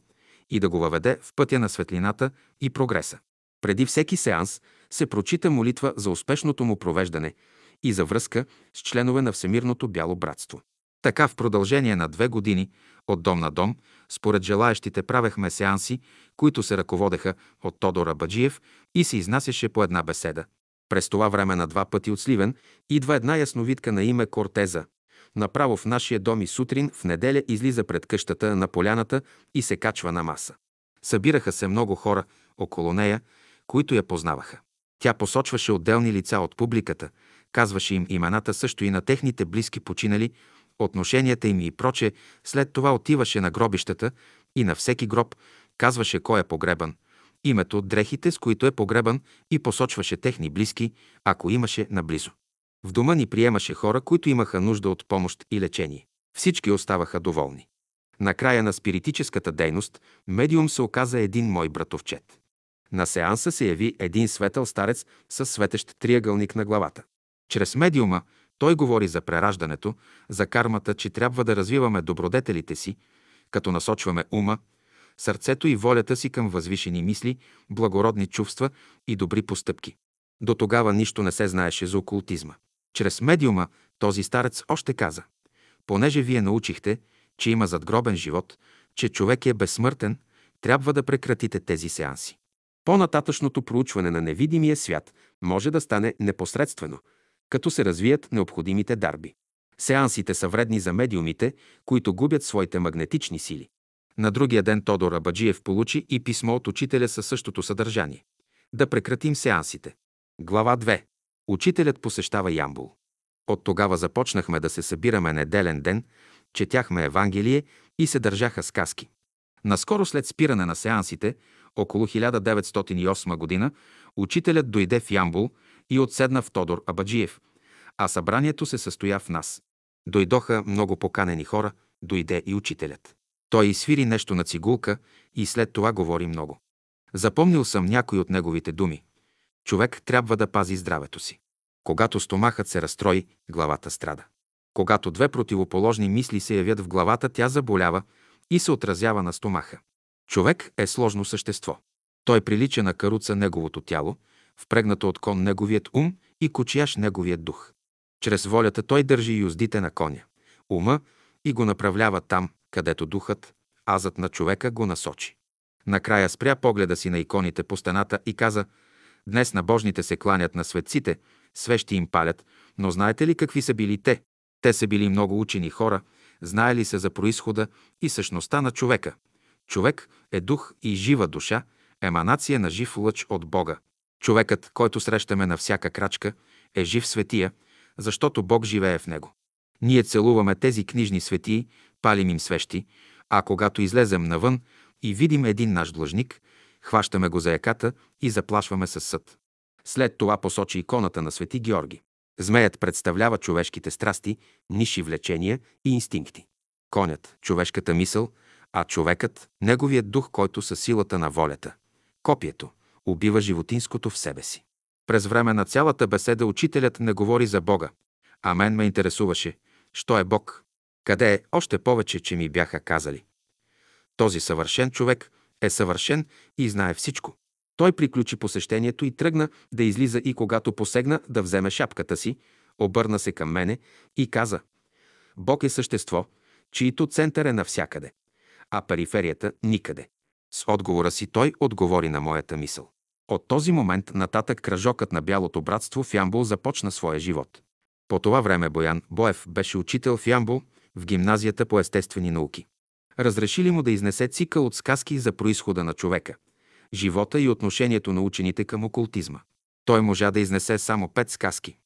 и 0.51 0.61
да 0.61 0.69
го 0.69 0.78
въведе 0.78 1.19
в 1.23 1.32
пътя 1.36 1.59
на 1.59 1.69
светлината 1.69 2.31
и 2.61 2.70
прогреса. 2.70 3.19
Преди 3.61 3.87
всеки 3.87 4.16
сеанс 4.16 4.61
се 4.91 5.07
прочита 5.07 5.51
молитва 5.51 5.95
за 5.97 6.11
успешното 6.11 6.65
му 6.65 6.78
провеждане 6.78 7.35
и 7.83 7.93
за 7.93 8.05
връзка 8.05 8.45
с 8.74 8.81
членове 8.81 9.23
на 9.23 9.33
Всемирното 9.33 9.89
бяло 9.89 10.16
братство. 10.16 10.61
Така 11.03 11.28
в 11.28 11.37
продължение 11.37 11.97
на 11.97 12.09
две 12.09 12.28
години, 12.28 12.70
от 13.09 13.23
дом 13.23 13.41
на 13.41 13.51
дом, 13.51 13.77
според 14.09 14.43
желаящите 14.43 15.03
правехме 15.03 15.51
сеанси, 15.51 16.01
които 16.37 16.62
се 16.62 16.77
ръководеха 16.77 17.35
от 17.62 17.81
Тодора 17.81 18.15
Баджиев 18.15 18.61
и 18.95 19.05
се 19.05 19.16
изнасяше 19.16 19.69
по 19.69 19.85
една 19.85 20.03
беседа. 20.03 20.45
През 20.89 21.09
това 21.09 21.28
време 21.28 21.57
на 21.57 21.66
два 21.66 21.85
пъти 21.85 22.11
от 22.11 22.20
Сливен 22.20 22.55
идва 22.91 23.15
една 23.15 23.37
ясновидка 23.37 23.93
на 23.93 24.05
име 24.05 24.27
Кортеза. 24.27 24.85
Направо 25.37 25.77
в 25.77 25.85
нашия 25.85 26.20
дом 26.20 26.43
и 26.43 26.47
сутрин 26.47 26.91
в 26.91 27.05
неделя 27.05 27.43
излиза 27.49 27.85
пред 27.85 28.07
къщата 28.07 28.57
на 28.57 28.69
поляната 28.69 29.23
и 29.55 29.62
се 29.62 29.77
качва 29.77 30.12
на 30.12 30.23
маса. 30.23 30.55
Събираха 31.03 31.53
се 31.53 31.69
много 31.69 31.95
хора 31.95 32.24
около 32.59 32.93
нея, 32.93 33.20
които 33.67 33.95
я 33.95 34.03
познаваха. 34.03 34.61
Тя 34.99 35.15
посочваше 35.15 35.73
отделни 35.73 36.13
лица 36.13 36.39
от 36.39 36.57
публиката, 36.57 37.11
казваше 37.53 37.95
им 37.95 38.07
имената 38.09 38.55
също 38.55 38.85
и 38.85 38.91
на 38.91 39.01
техните 39.01 39.45
близки 39.45 39.81
починали, 39.81 40.31
отношенията 40.79 41.49
им 41.49 41.61
и 41.61 41.71
проче, 41.71 42.13
след 42.45 42.73
това 42.73 42.95
отиваше 42.95 43.41
на 43.41 43.51
гробищата 43.51 44.11
и 44.57 44.65
на 44.65 44.75
всеки 44.75 45.07
гроб 45.07 45.35
казваше 45.79 46.21
кой 46.21 46.41
е 46.41 46.45
погребан, 46.45 46.95
името, 47.45 47.83
дрехите, 47.83 48.31
с 48.31 48.39
които 48.39 48.67
е 48.67 48.71
погребан 48.71 49.21
и 49.51 49.59
посочваше 49.59 50.17
техни 50.17 50.51
близки, 50.51 50.93
ако 51.25 51.51
имаше 51.51 51.87
наблизо. 51.91 52.31
В 52.85 52.93
дома 52.93 53.15
ни 53.15 53.27
приемаше 53.27 53.75
хора, 53.75 54.01
които 54.01 54.29
имаха 54.29 54.61
нужда 54.61 54.91
от 54.91 55.09
помощ 55.09 55.45
и 55.51 55.61
лечение. 55.61 56.07
Всички 56.37 56.71
оставаха 56.71 57.21
доволни. 57.21 57.67
На 58.21 58.35
края 58.35 58.63
на 58.63 58.73
спиритическата 58.73 59.53
дейност 59.53 60.01
медиум 60.27 60.69
се 60.69 60.83
оказа 60.83 61.19
един 61.21 61.47
мой 61.47 61.69
братовчет. 61.69 62.41
На 62.93 63.07
сеанса 63.07 63.53
се 63.53 63.67
яви 63.67 63.95
един 63.99 64.29
светъл 64.29 64.67
старец 64.67 65.05
с 65.29 65.47
светещ 65.47 65.99
триъгълник 65.99 66.57
на 66.57 66.65
главата. 66.65 67.03
Чрез 67.49 67.77
медиума 67.77 68.23
той 68.59 68.75
говори 68.75 69.09
за 69.09 69.21
прераждането, 69.21 69.95
за 70.29 70.47
кармата, 70.47 70.95
че 70.95 71.11
трябва 71.11 71.45
да 71.45 71.57
развиваме 71.57 72.03
добродетелите 72.03 72.77
си, 72.77 72.97
като 73.51 73.73
насочваме 73.73 74.25
ума, 74.31 74.59
сърцето 75.19 75.69
и 75.69 75.77
волята 75.77 76.17
си 76.17 76.31
към 76.31 76.49
възвишени 76.49 77.03
мисли, 77.03 77.39
благородни 77.71 78.27
чувства 78.27 78.71
и 79.07 79.17
добри 79.17 79.43
постъпки. 79.43 79.97
До 80.41 80.55
тогава 80.55 80.93
нищо 80.93 81.23
не 81.23 81.33
се 81.33 81.49
знаеше 81.49 81.87
за 81.87 81.99
окултизма. 81.99 82.55
Чрез 82.95 83.21
медиума 83.21 83.69
този 83.99 84.23
старец 84.23 84.63
още 84.69 84.95
каза, 84.95 85.23
понеже 85.87 86.23
вие 86.23 86.43
научихте, 86.43 86.99
че 87.39 87.51
има 87.51 87.67
задгробен 87.67 88.17
живот, 88.17 88.59
че 88.95 89.09
човек 89.09 89.47
е 89.47 89.55
безсмъртен, 89.55 90.19
трябва 90.61 90.93
да 90.93 91.03
прекратите 91.03 91.61
тези 91.61 91.89
сеанси. 91.89 92.39
По-нататъчното 92.87 93.63
проучване 93.63 94.11
на 94.11 94.21
невидимия 94.21 94.77
свят 94.77 95.15
може 95.43 95.71
да 95.71 95.81
стане 95.81 96.15
непосредствено, 96.21 96.99
като 97.51 97.71
се 97.71 97.85
развият 97.85 98.33
необходимите 98.33 98.97
дарби. 98.97 99.35
Сеансите 99.79 100.35
са 100.35 100.49
вредни 100.49 100.81
за 100.81 100.93
медиумите, 100.93 101.55
които 101.85 102.15
губят 102.15 102.43
своите 102.43 102.79
магнетични 102.79 103.39
сили. 103.39 103.69
На 104.19 104.31
другия 104.31 104.63
ден 104.63 104.83
Тодор 104.83 105.13
Абаджиев 105.13 105.63
получи 105.63 106.07
и 106.09 106.25
писмо 106.25 106.55
от 106.55 106.69
учителя 106.69 107.09
със 107.09 107.27
същото 107.27 107.63
съдържание. 107.63 108.25
Да 108.73 108.87
прекратим 108.87 109.37
сеансите. 109.37 109.95
Глава 110.41 110.77
2. 110.77 111.03
Учителят 111.49 112.01
посещава 112.01 112.53
Ямбул. 112.53 112.95
От 113.47 113.65
тогава 113.65 113.97
започнахме 113.97 114.61
да 114.61 114.71
се 114.71 114.83
събираме 114.83 115.33
неделен 115.33 115.81
ден, 115.81 116.05
четяхме 116.53 117.05
Евангелие 117.05 117.63
и 117.99 118.07
се 118.07 118.19
държаха 118.19 118.63
сказки. 118.63 119.09
Наскоро 119.65 120.07
след 120.07 120.27
спиране 120.27 120.67
на 120.67 120.77
сеансите, 120.77 121.35
около 121.77 122.07
1908 122.07 123.36
година, 123.36 123.70
учителят 124.16 124.70
дойде 124.70 125.01
в 125.01 125.11
Ямбул 125.11 125.51
и 125.90 125.98
отседна 125.98 126.43
в 126.43 126.51
Тодор 126.51 126.82
Абаджиев, 126.86 127.40
а 127.97 128.09
събранието 128.09 128.66
се 128.66 128.78
състоя 128.78 129.19
в 129.19 129.28
нас. 129.28 129.62
Дойдоха 130.07 130.62
много 130.66 130.97
поканени 130.97 131.44
хора, 131.44 131.73
дойде 132.03 132.43
и 132.47 132.55
учителят. 132.55 133.16
Той 133.51 133.66
изсвири 133.66 134.05
нещо 134.05 134.35
на 134.35 134.44
цигулка 134.44 134.98
и 135.35 135.47
след 135.47 135.73
това 135.73 135.93
говори 135.93 136.27
много. 136.27 136.59
Запомнил 137.15 137.65
съм 137.65 137.86
някои 137.86 138.19
от 138.19 138.31
неговите 138.31 138.73
думи. 138.73 139.03
Човек 139.65 140.03
трябва 140.05 140.36
да 140.36 140.47
пази 140.47 140.77
здравето 140.77 141.20
си. 141.20 141.39
Когато 141.85 142.20
стомахът 142.20 142.69
се 142.69 142.82
разстрои, 142.82 143.27
главата 143.51 143.90
страда. 143.90 144.24
Когато 144.74 145.11
две 145.11 145.28
противоположни 145.28 146.09
мисли 146.09 146.40
се 146.40 146.55
явят 146.55 146.81
в 146.81 146.89
главата, 146.89 147.28
тя 147.28 147.48
заболява 147.48 148.03
и 148.51 148.59
се 148.59 148.73
отразява 148.73 149.23
на 149.23 149.32
стомаха. 149.32 149.78
Човек 150.27 150.73
е 150.78 150.86
сложно 150.86 151.24
същество. 151.24 151.78
Той 152.24 152.40
прилича 152.40 152.82
на 152.82 152.94
каруца 152.94 153.36
неговото 153.36 153.81
тяло, 153.81 154.16
впрегнато 154.57 155.09
от 155.09 155.19
кон 155.19 155.43
неговият 155.43 155.89
ум 155.93 156.16
и 156.40 156.48
кочияш 156.48 156.97
неговият 156.97 157.44
дух. 157.44 157.73
Чрез 158.20 158.47
волята 158.47 158.82
той 158.82 159.03
държи 159.03 159.32
юздите 159.32 159.81
на 159.81 159.90
коня, 159.90 160.23
ума 160.70 161.01
и 161.44 161.53
го 161.53 161.65
направлява 161.65 162.20
там, 162.20 162.51
където 162.70 163.07
духът, 163.07 163.55
азът 163.86 164.19
на 164.19 164.28
човека 164.28 164.70
го 164.70 164.86
насочи. 164.86 165.36
Накрая 165.86 166.28
спря 166.28 166.57
погледа 166.57 166.97
си 166.97 167.11
на 167.11 167.19
иконите 167.19 167.62
по 167.62 167.77
стената 167.77 168.19
и 168.27 168.35
каза 168.35 168.65
«Днес 169.27 169.55
набожните 169.55 170.03
се 170.03 170.16
кланят 170.16 170.55
на 170.55 170.65
светците, 170.65 171.19
свещи 171.55 171.97
им 171.97 172.07
палят, 172.07 172.44
но 172.78 172.90
знаете 172.90 173.27
ли 173.27 173.35
какви 173.35 173.62
са 173.62 173.74
били 173.74 173.98
те? 173.98 174.23
Те 174.61 174.73
са 174.73 174.86
били 174.86 175.09
много 175.09 175.40
учени 175.40 175.70
хора, 175.70 176.01
знаели 176.43 176.85
са 176.85 176.98
за 176.98 177.11
происхода 177.11 177.66
и 178.03 178.09
същността 178.09 178.61
на 178.61 178.70
човека. 178.70 179.15
Човек 179.67 180.09
е 180.33 180.41
дух 180.41 180.73
и 180.83 180.95
жива 180.95 181.29
душа, 181.29 181.63
еманация 182.01 182.61
на 182.61 182.71
жив 182.71 182.97
лъч 182.97 183.27
от 183.29 183.47
Бога. 183.47 183.79
Човекът, 184.21 184.71
който 184.75 185.01
срещаме 185.01 185.47
на 185.47 185.57
всяка 185.57 185.91
крачка, 185.91 186.33
е 186.75 186.85
жив 186.85 187.07
светия, 187.07 187.53
защото 187.99 188.43
Бог 188.43 188.65
живее 188.65 188.99
в 188.99 189.07
него. 189.07 189.35
Ние 189.83 190.03
целуваме 190.03 190.55
тези 190.55 190.85
книжни 190.85 191.21
светии, 191.21 191.67
палим 192.03 192.31
им 192.31 192.41
свещи, 192.41 192.87
а 193.31 193.43
когато 193.43 193.83
излезем 193.83 194.25
навън 194.25 194.61
и 195.03 195.15
видим 195.15 195.45
един 195.45 195.73
наш 195.73 195.93
длъжник, 195.93 196.41
хващаме 196.81 197.29
го 197.29 197.41
за 197.41 197.53
яката 197.53 197.93
и 198.23 198.31
заплашваме 198.31 198.87
със 198.87 199.05
съд. 199.05 199.39
След 199.85 200.19
това 200.19 200.37
посочи 200.37 200.79
иконата 200.79 201.23
на 201.23 201.33
свети 201.33 201.61
Георги. 201.61 202.03
Змеят 202.39 202.81
представлява 202.81 203.39
човешките 203.39 203.91
страсти, 203.91 204.37
ниши 204.71 205.03
влечения 205.03 205.61
и 205.85 205.91
инстинкти. 205.95 206.47
Конят– 206.91 207.37
човешката 207.43 207.95
мисъл, 207.95 208.33
а 208.78 208.85
човекът– 208.85 209.48
неговият 209.61 210.11
дух, 210.11 210.31
който 210.31 210.62
със 210.62 210.81
силата 210.81 211.19
на 211.19 211.31
волята. 211.31 211.74
Копието– 212.23 212.70
убива 213.07 213.40
животинското 213.40 214.11
в 214.11 214.19
себе 214.19 214.43
си. 214.43 214.65
През 215.07 215.27
време 215.27 215.53
на 215.53 215.65
цялата 215.65 216.07
беседа 216.07 216.47
учителят 216.47 217.01
не 217.01 217.12
говори 217.12 217.47
за 217.47 217.61
Бога, 217.61 217.90
а 218.43 218.55
мен 218.55 218.74
ме 218.74 218.85
интересуваше, 218.85 219.57
що 219.93 220.19
е 220.19 220.24
Бог, 220.24 220.65
къде 221.05 221.35
е 221.35 221.40
още 221.53 221.78
повече, 221.78 222.20
че 222.20 222.36
ми 222.36 222.48
бяха 222.48 222.81
казали. 222.81 223.24
Този 224.16 224.40
съвършен 224.40 224.90
човек 224.90 225.31
е 225.62 225.70
съвършен 225.70 226.27
и 226.59 226.69
знае 226.69 226.94
всичко. 226.94 227.36
Той 227.77 227.93
приключи 227.93 228.36
посещението 228.36 229.05
и 229.05 229.16
тръгна 229.16 229.48
да 229.73 229.85
излиза 229.85 230.19
и 230.24 230.35
когато 230.35 230.73
посегна 230.73 231.20
да 231.28 231.43
вземе 231.43 231.70
шапката 231.70 232.16
си, 232.16 232.36
обърна 232.78 233.19
се 233.19 233.32
към 233.32 233.51
мене 233.51 233.78
и 234.16 234.31
каза 234.31 234.61
Бог 235.36 235.62
е 235.62 235.69
същество, 235.69 236.27
чието 236.73 237.07
център 237.07 237.44
е 237.44 237.53
навсякъде, 237.53 238.12
а 238.71 238.83
периферията 238.83 239.53
никъде. 239.63 240.09
С 240.55 240.65
отговора 240.69 241.11
си 241.11 241.27
той 241.27 241.53
отговори 241.61 242.09
на 242.09 242.21
моята 242.21 242.57
мисъл. 242.57 242.91
От 243.29 243.49
този 243.49 243.73
момент 243.73 244.15
нататък 244.15 244.61
кръжокът 244.61 245.13
на 245.13 245.23
Бялото 245.23 245.63
братство 245.63 246.03
в 246.03 246.15
Ямбул 246.15 246.45
започна 246.45 246.91
своя 246.91 247.19
живот. 247.19 247.63
По 248.09 248.19
това 248.19 248.41
време 248.41 248.69
Боян 248.69 249.03
Боев 249.11 249.45
беше 249.49 249.79
учител 249.79 250.17
в 250.17 250.27
Ямбул 250.27 250.63
в 250.97 251.07
гимназията 251.07 251.67
по 251.67 251.81
естествени 251.81 252.31
науки. 252.31 252.67
Разрешили 253.19 253.71
му 253.71 253.83
да 253.83 253.91
изнесе 253.91 254.29
цикъл 254.29 254.67
от 254.67 254.75
сказки 254.75 255.19
за 255.19 255.33
происхода 255.33 255.85
на 255.85 255.93
човека, 255.93 256.35
живота 256.95 257.41
и 257.41 257.49
отношението 257.49 258.13
на 258.13 258.21
учените 258.21 258.65
към 258.65 258.85
окултизма. 258.85 259.41
Той 259.85 260.01
можа 260.01 260.31
да 260.31 260.41
изнесе 260.41 260.79
само 260.79 261.09
пет 261.09 261.31
сказки. 261.31 261.77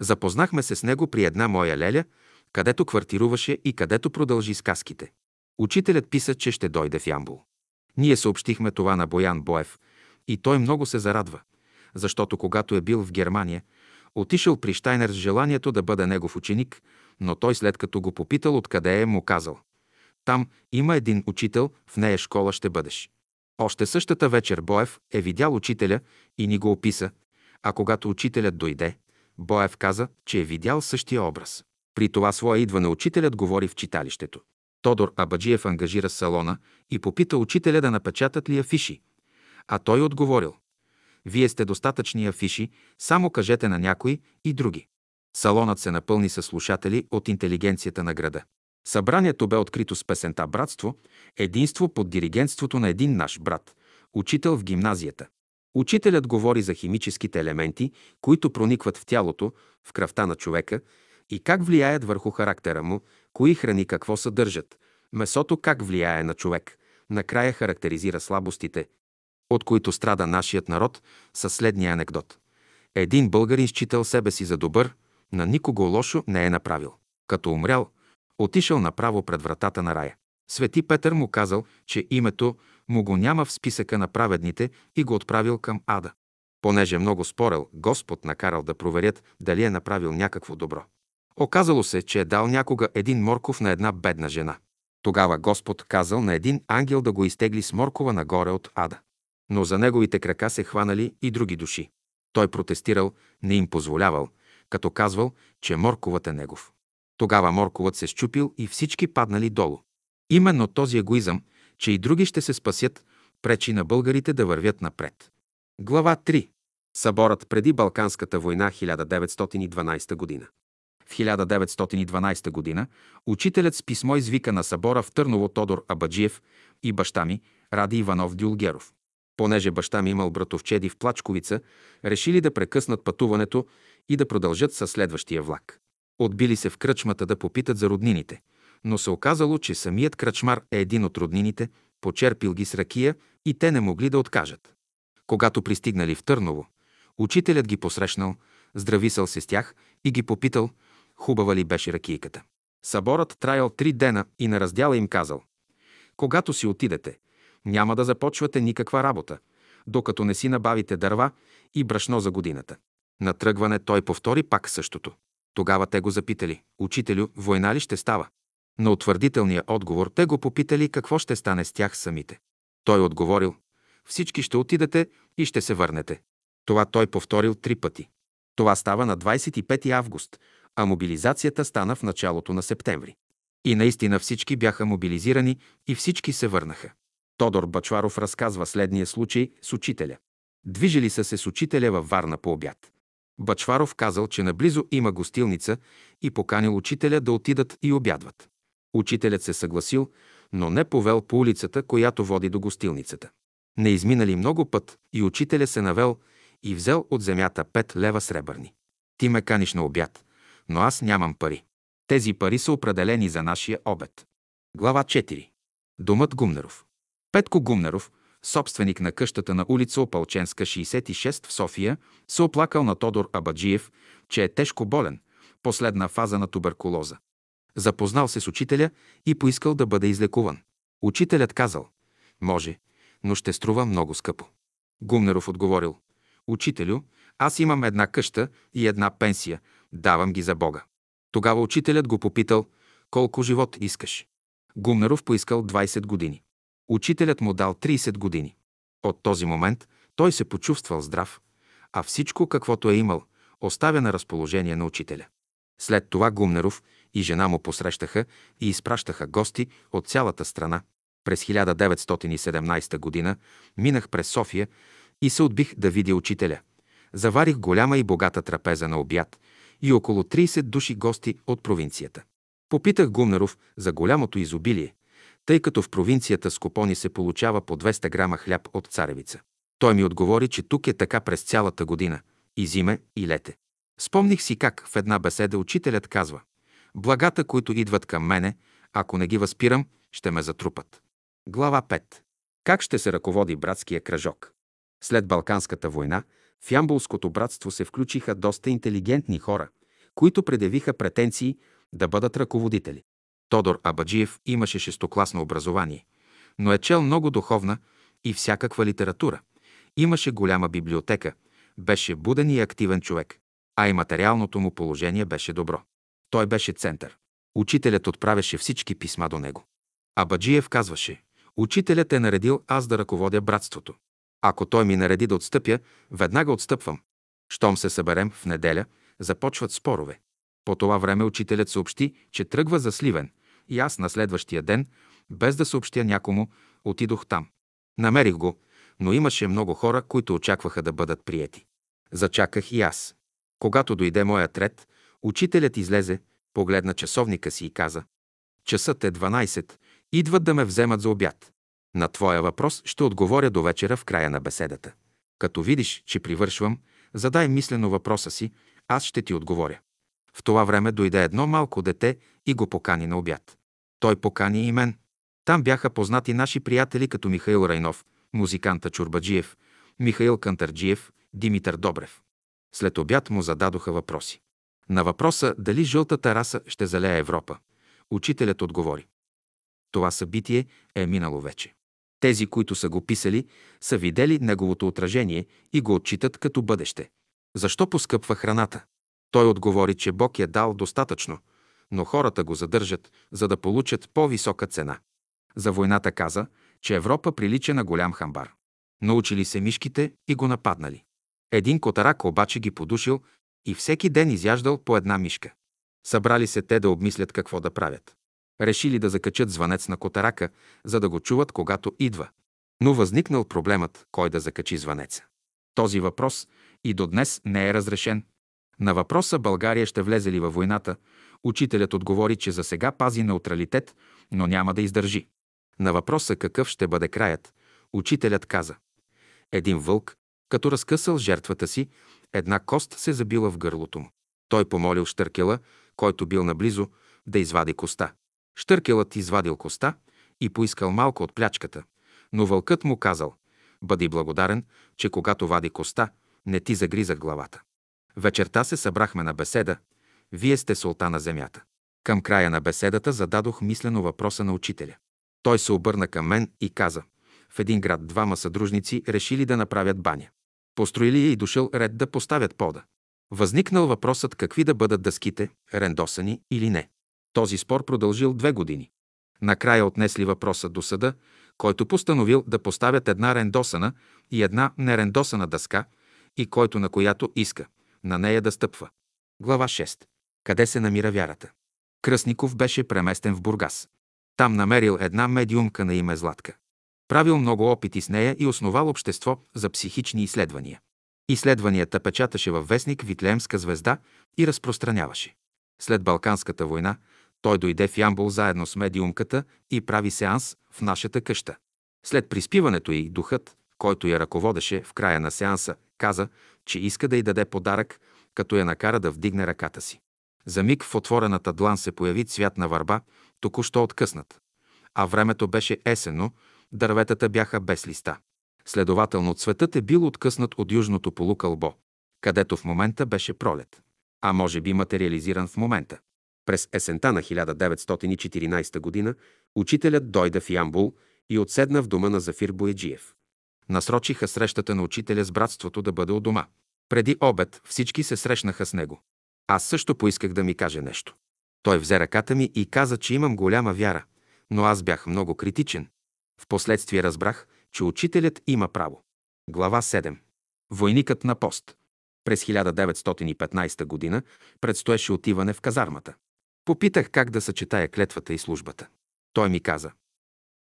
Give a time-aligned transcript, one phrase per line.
[0.00, 2.04] Запознахме се с него при една моя леля,
[2.52, 5.12] където квартируваше и където продължи сказките.
[5.60, 7.42] Учителят писа, че ще дойде в Ямбул.
[7.96, 9.78] Ние съобщихме това на Боян Боев
[10.28, 11.40] и той много се зарадва,
[11.94, 13.62] защото когато е бил в Германия,
[14.14, 16.82] отишъл при Штайнер с желанието да бъде негов ученик,
[17.20, 19.58] но той след като го попитал откъде е, му казал
[20.24, 23.10] «Там има един учител, в нея школа ще бъдеш».
[23.58, 26.00] Още същата вечер Боев е видял учителя
[26.38, 27.10] и ни го описа,
[27.62, 28.96] а когато учителят дойде,
[29.38, 31.64] Боев каза, че е видял същия образ.
[31.94, 34.40] При това свое идване учителят говори в читалището.
[34.82, 36.58] Тодор Абаджиев ангажира салона
[36.90, 39.00] и попита учителя да напечатат ли афиши.
[39.68, 40.54] А той отговорил.
[41.24, 44.86] Вие сте достатъчни афиши, само кажете на някои и други.
[45.36, 48.42] Салонът се напълни с слушатели от интелигенцията на града.
[48.86, 50.96] Събранието бе открито с песента «Братство»,
[51.36, 53.74] единство под диригентството на един наш брат,
[54.12, 55.26] учител в гимназията.
[55.74, 59.52] Учителят говори за химическите елементи, които проникват в тялото,
[59.84, 60.80] в кръвта на човека
[61.30, 63.00] и как влияят върху характера му,
[63.32, 64.78] кои храни какво съдържат,
[65.12, 66.76] месото как влияе на човек.
[67.10, 68.88] Накрая характеризира слабостите,
[69.50, 71.02] от които страда нашият народ,
[71.34, 72.38] със следния анекдот.
[72.94, 74.94] Един българин считал себе си за добър,
[75.32, 76.94] на никого лошо не е направил.
[77.26, 77.90] Като умрял,
[78.42, 80.16] Отишъл направо пред вратата на рая.
[80.50, 82.56] Свети Петър му казал, че името
[82.88, 86.12] му го няма в списъка на праведните и го отправил към ада.
[86.62, 90.84] Понеже много спорел, Господ накарал да проверят дали е направил някакво добро.
[91.40, 94.58] Оказало се, че е дал някога един морков на една бедна жена.
[95.02, 98.98] Тогава Господ казал на един ангел да го изтегли с моркова нагоре от ада.
[99.50, 101.90] Но за неговите крака се хванали и други души.
[102.32, 103.12] Той протестирал,
[103.42, 104.28] не им позволявал,
[104.70, 106.72] като казвал, че морковът е негов.
[107.16, 109.78] Тогава морковът се щупил и всички паднали долу.
[110.30, 111.42] Именно този егоизъм,
[111.78, 113.04] че и други ще се спасят,
[113.42, 115.30] пречи на българите да вървят напред.
[115.80, 116.50] Глава 3.
[116.96, 120.46] Съборът преди Балканската война 1912 година.
[121.10, 122.86] В 1912 година
[123.26, 126.42] учителят с писмо извика на събора в Търново Тодор Абаджиев
[126.82, 127.40] и баща ми
[127.72, 128.92] Ради Иванов Дюлгеров.
[129.36, 131.60] Понеже баща ми имал братовчеди в Плачковица,
[132.04, 133.66] решили да прекъснат пътуването
[134.08, 135.80] и да продължат със следващия влак.
[136.18, 138.42] Отбили се в кръчмата да попитат за роднините,
[138.84, 141.68] но се оказало, че самият кръчмар е един от роднините,
[142.00, 143.14] почерпил ги с ракия
[143.44, 144.74] и те не могли да откажат.
[145.26, 146.66] Когато пристигнали в Търново,
[147.18, 148.34] учителят ги посрещнал,
[148.74, 149.74] здрависал се с тях
[150.04, 150.70] и ги попитал,
[151.20, 152.42] хубава ли беше ракийката.
[152.84, 155.42] Съборът траял три дена и на раздяла им казал,
[156.16, 157.18] когато си отидете,
[157.64, 159.38] няма да започвате никаква работа,
[159.86, 161.30] докато не си набавите дърва
[161.74, 162.76] и брашно за годината.
[163.20, 165.12] На тръгване той повтори пак същото.
[165.54, 168.28] Тогава те го запитали, учителю, война ли ще става?
[168.78, 172.38] На утвърдителния отговор те го попитали какво ще стане с тях самите.
[172.84, 173.54] Той отговорил,
[174.04, 175.06] всички ще отидете
[175.38, 176.20] и ще се върнете.
[176.64, 178.08] Това той повторил три пъти.
[178.56, 180.40] Това става на 25 август,
[180.76, 183.14] а мобилизацията стана в началото на септември.
[183.64, 185.56] И наистина всички бяха мобилизирани
[185.86, 186.92] и всички се върнаха.
[187.36, 190.16] Тодор Бачваров разказва следния случай с учителя.
[190.66, 192.92] Движили са се с учителя във Варна по обяд.
[193.38, 195.76] Бачваров казал, че наблизо има гостилница
[196.22, 198.48] и поканил учителя да отидат и обядват.
[198.94, 200.10] Учителят се съгласил,
[200.52, 203.30] но не повел по улицата, която води до гостилницата.
[203.78, 206.16] Не изминали много път и учителя се навел
[206.62, 208.72] и взел от земята пет лева сребърни.
[209.18, 210.24] Ти ме каниш на обяд,
[210.70, 211.64] но аз нямам пари.
[212.06, 214.26] Тези пари са определени за нашия обед.
[214.76, 215.50] Глава 4.
[215.98, 216.84] Домът Гумнеров.
[217.32, 218.10] Петко Гумнеров,
[218.42, 221.96] собственик на къщата на улица Опалченска 66 в София,
[222.28, 223.92] се оплакал на Тодор Абаджиев,
[224.28, 225.20] че е тежко болен,
[225.62, 227.18] последна фаза на туберкулоза.
[227.76, 228.90] Запознал се с учителя
[229.26, 230.58] и поискал да бъде излекуван.
[231.02, 231.88] Учителят казал,
[232.40, 232.78] може,
[233.24, 234.46] но ще струва много скъпо.
[235.02, 235.96] Гумнеров отговорил,
[236.46, 237.00] учителю,
[237.38, 239.60] аз имам една къща и една пенсия,
[239.92, 240.84] давам ги за Бога.
[241.32, 242.66] Тогава учителят го попитал,
[243.10, 244.26] колко живот искаш.
[244.76, 246.42] Гумнеров поискал 20 години.
[246.88, 248.56] Учителят му дал 30 години.
[249.02, 251.40] От този момент той се почувствал здрав,
[251.92, 253.24] а всичко, каквото е имал,
[253.60, 255.26] оставя на разположение на учителя.
[255.80, 256.82] След това Гумнеров
[257.14, 258.24] и жена му посрещаха
[258.60, 260.82] и изпращаха гости от цялата страна.
[261.24, 263.36] През 1917 година
[263.76, 264.68] минах през София
[265.22, 266.60] и се отбих да видя учителя.
[267.12, 269.40] Заварих голяма и богата трапеза на обяд
[269.82, 272.22] и около 30 души гости от провинцията.
[272.68, 274.94] Попитах Гумнеров за голямото изобилие,
[275.46, 279.40] тъй като в провинцията с купони се получава по 200 грама хляб от царевица.
[279.78, 282.20] Той ми отговори, че тук е така през цялата година,
[282.56, 283.56] и зиме, и лете.
[284.00, 286.40] Спомних си как в една беседа учителят казва
[286.94, 288.56] «Благата, които идват към мене,
[288.92, 291.02] ако не ги възпирам, ще ме затрупат».
[291.48, 292.02] Глава 5.
[292.64, 294.52] Как ще се ръководи братския кръжок?
[295.04, 296.22] След Балканската война
[296.64, 299.68] в Ямбулското братство се включиха доста интелигентни хора,
[300.14, 301.56] които предявиха претенции
[301.92, 303.02] да бъдат ръководители.
[303.48, 306.04] Тодор Абаджиев имаше шестокласно образование,
[306.58, 307.78] но е чел много духовна
[308.24, 309.40] и всякаква литература.
[309.96, 311.32] Имаше голяма библиотека,
[311.78, 313.38] беше буден и активен човек,
[313.76, 315.82] а и материалното му положение беше добро.
[316.30, 317.16] Той беше център.
[317.54, 319.64] Учителят отправяше всички писма до него.
[320.16, 321.22] Абаджиев казваше,
[321.56, 323.94] учителят е наредил аз да ръководя братството.
[324.42, 325.78] Ако той ми нареди да отстъпя,
[326.10, 327.00] веднага отстъпвам.
[327.48, 328.84] Щом се съберем в неделя,
[329.18, 330.20] започват спорове.
[330.64, 333.30] По това време учителят съобщи, че тръгва за Сливен
[333.68, 334.86] и аз на следващия ден,
[335.30, 336.48] без да съобщя някому,
[336.84, 337.48] отидох там.
[337.98, 338.58] Намерих го,
[339.00, 341.66] но имаше много хора, които очакваха да бъдат приети.
[342.12, 343.14] Зачаках и аз.
[343.58, 344.88] Когато дойде моят ред,
[345.22, 346.20] учителят излезе,
[346.54, 348.04] погледна часовника си и каза
[348.64, 349.72] «Часът е 12,
[350.12, 351.52] идват да ме вземат за обяд.
[351.94, 354.92] На твоя въпрос ще отговоря до вечера в края на беседата.
[355.38, 356.78] Като видиш, че привършвам,
[357.14, 358.52] задай мислено въпроса си,
[358.88, 359.80] аз ще ти отговоря.
[360.34, 363.58] В това време дойде едно малко дете и го покани на обяд.
[364.00, 364.98] Той покани и мен.
[365.44, 369.56] Там бяха познати наши приятели като Михаил Райнов, музиканта Чурбаджиев,
[369.98, 372.20] Михаил Кантарджиев, Димитър Добрев.
[372.74, 374.40] След обяд му зададоха въпроси.
[374.88, 377.58] На въпроса дали жълтата раса ще залее Европа,
[378.10, 379.06] Учителят отговори.
[379.92, 381.74] Това събитие е минало вече.
[382.20, 383.46] Тези, които са го писали,
[383.80, 387.10] са видели неговото отражение и го отчитат като бъдеще.
[387.56, 388.84] Защо поскъпва храната?
[389.30, 391.38] Той отговори, че Бог е дал достатъчно,
[391.90, 394.98] но хората го задържат, за да получат по-висока цена.
[395.56, 396.46] За войната каза,
[396.82, 398.52] че Европа прилича на голям хамбар.
[399.02, 401.04] Научили се мишките и го нападнали.
[401.52, 403.20] Един котарак обаче ги подушил
[403.66, 405.52] и всеки ден изяждал по една мишка.
[406.06, 408.16] Събрали се те да обмислят какво да правят.
[408.60, 410.48] Решили да закачат звънец на котарака,
[410.84, 412.28] за да го чуват, когато идва.
[412.82, 415.24] Но възникнал проблемът, кой да закачи звънеца.
[415.74, 416.48] Този въпрос
[416.84, 418.24] и до днес не е разрешен.
[418.80, 420.96] На въпроса България ще влезе ли във войната,
[421.44, 423.96] учителят отговори, че за сега пази неутралитет,
[424.32, 425.28] но няма да издържи.
[425.78, 427.54] На въпроса какъв ще бъде краят,
[427.92, 428.76] учителят каза.
[429.52, 430.16] Един вълк,
[430.48, 431.88] като разкъсал жертвата си,
[432.32, 434.10] една кост се забила в гърлото му.
[434.48, 435.58] Той помолил Штъркела,
[435.96, 436.88] който бил наблизо,
[437.26, 438.12] да извади коста.
[438.60, 439.94] Штъркелът извадил коста
[440.40, 441.82] и поискал малко от плячката,
[442.32, 443.34] но вълкът му казал
[443.82, 444.64] «Бъди благодарен,
[444.96, 446.08] че когато вади коста,
[446.46, 447.62] не ти загризах главата».
[448.16, 449.76] Вечерта се събрахме на беседа.
[450.32, 451.62] Вие сте султа на земята.
[452.04, 454.96] Към края на беседата зададох мислено въпроса на учителя.
[455.42, 457.02] Той се обърна към мен и каза
[457.50, 460.28] в един град двама съдружници решили да направят баня.
[460.74, 462.84] Построили я и дошъл ред да поставят пода.
[463.30, 466.88] Възникнал въпросът какви да бъдат дъските, рендосани или не.
[467.32, 468.90] Този спор продължил две години.
[469.42, 471.14] Накрая отнесли въпроса до съда,
[471.58, 473.92] който постановил да поставят една рендосана
[474.30, 475.84] и една нерендосана дъска
[476.36, 477.66] и който на която иска,
[478.04, 478.88] на нея да стъпва.
[479.42, 480.04] Глава 6.
[480.44, 481.50] Къде се намира вярата?
[482.02, 483.88] Кръсников беше преместен в Бургас.
[484.36, 486.56] Там намерил една медиумка на име Златка.
[487.08, 490.80] Правил много опити с нея и основал общество за психични изследвания.
[491.28, 493.98] Изследванията печаташе във вестник Витлеемска звезда
[494.38, 495.36] и разпространяваше.
[495.82, 496.96] След Балканската война
[497.42, 501.56] той дойде в Ямбол заедно с медиумката и прави сеанс в нашата къща.
[502.06, 506.28] След приспиването й, духът, който я ръководеше в края на сеанса, каза,
[506.64, 508.00] че иска да й даде подарък,
[508.34, 510.00] като я накара да вдигне ръката си.
[510.46, 513.00] За миг в отворената длан се появи цвят на върба,
[513.40, 514.40] току-що откъснат.
[514.94, 516.30] А времето беше есенно,
[516.72, 518.18] дърветата бяха без листа.
[518.64, 521.74] Следователно цветът е бил откъснат от южното полукълбо,
[522.20, 523.82] където в момента беше пролет.
[524.22, 525.98] А може би материализиран в момента.
[526.50, 529.14] През есента на 1914 г.
[529.54, 530.94] учителят дойде в Ямбул
[531.28, 533.14] и отседна в дома на Зафир Боеджиев.
[533.68, 536.46] Насрочиха срещата на учителя с братството да бъде у дома.
[536.88, 539.02] Преди обед всички се срещнаха с него.
[539.46, 541.14] Аз също поисках да ми каже нещо.
[541.62, 544.04] Той взе ръката ми и каза, че имам голяма вяра,
[544.50, 545.88] но аз бях много критичен.
[546.40, 549.02] Впоследствие разбрах, че учителят има право.
[549.50, 550.16] Глава 7.
[550.70, 551.76] Войникът на пост.
[552.24, 554.22] През 1915 г.
[554.60, 556.14] предстоеше отиване в казармата.
[556.64, 558.88] Попитах как да съчетая клетвата и службата.
[559.32, 559.92] Той ми каза,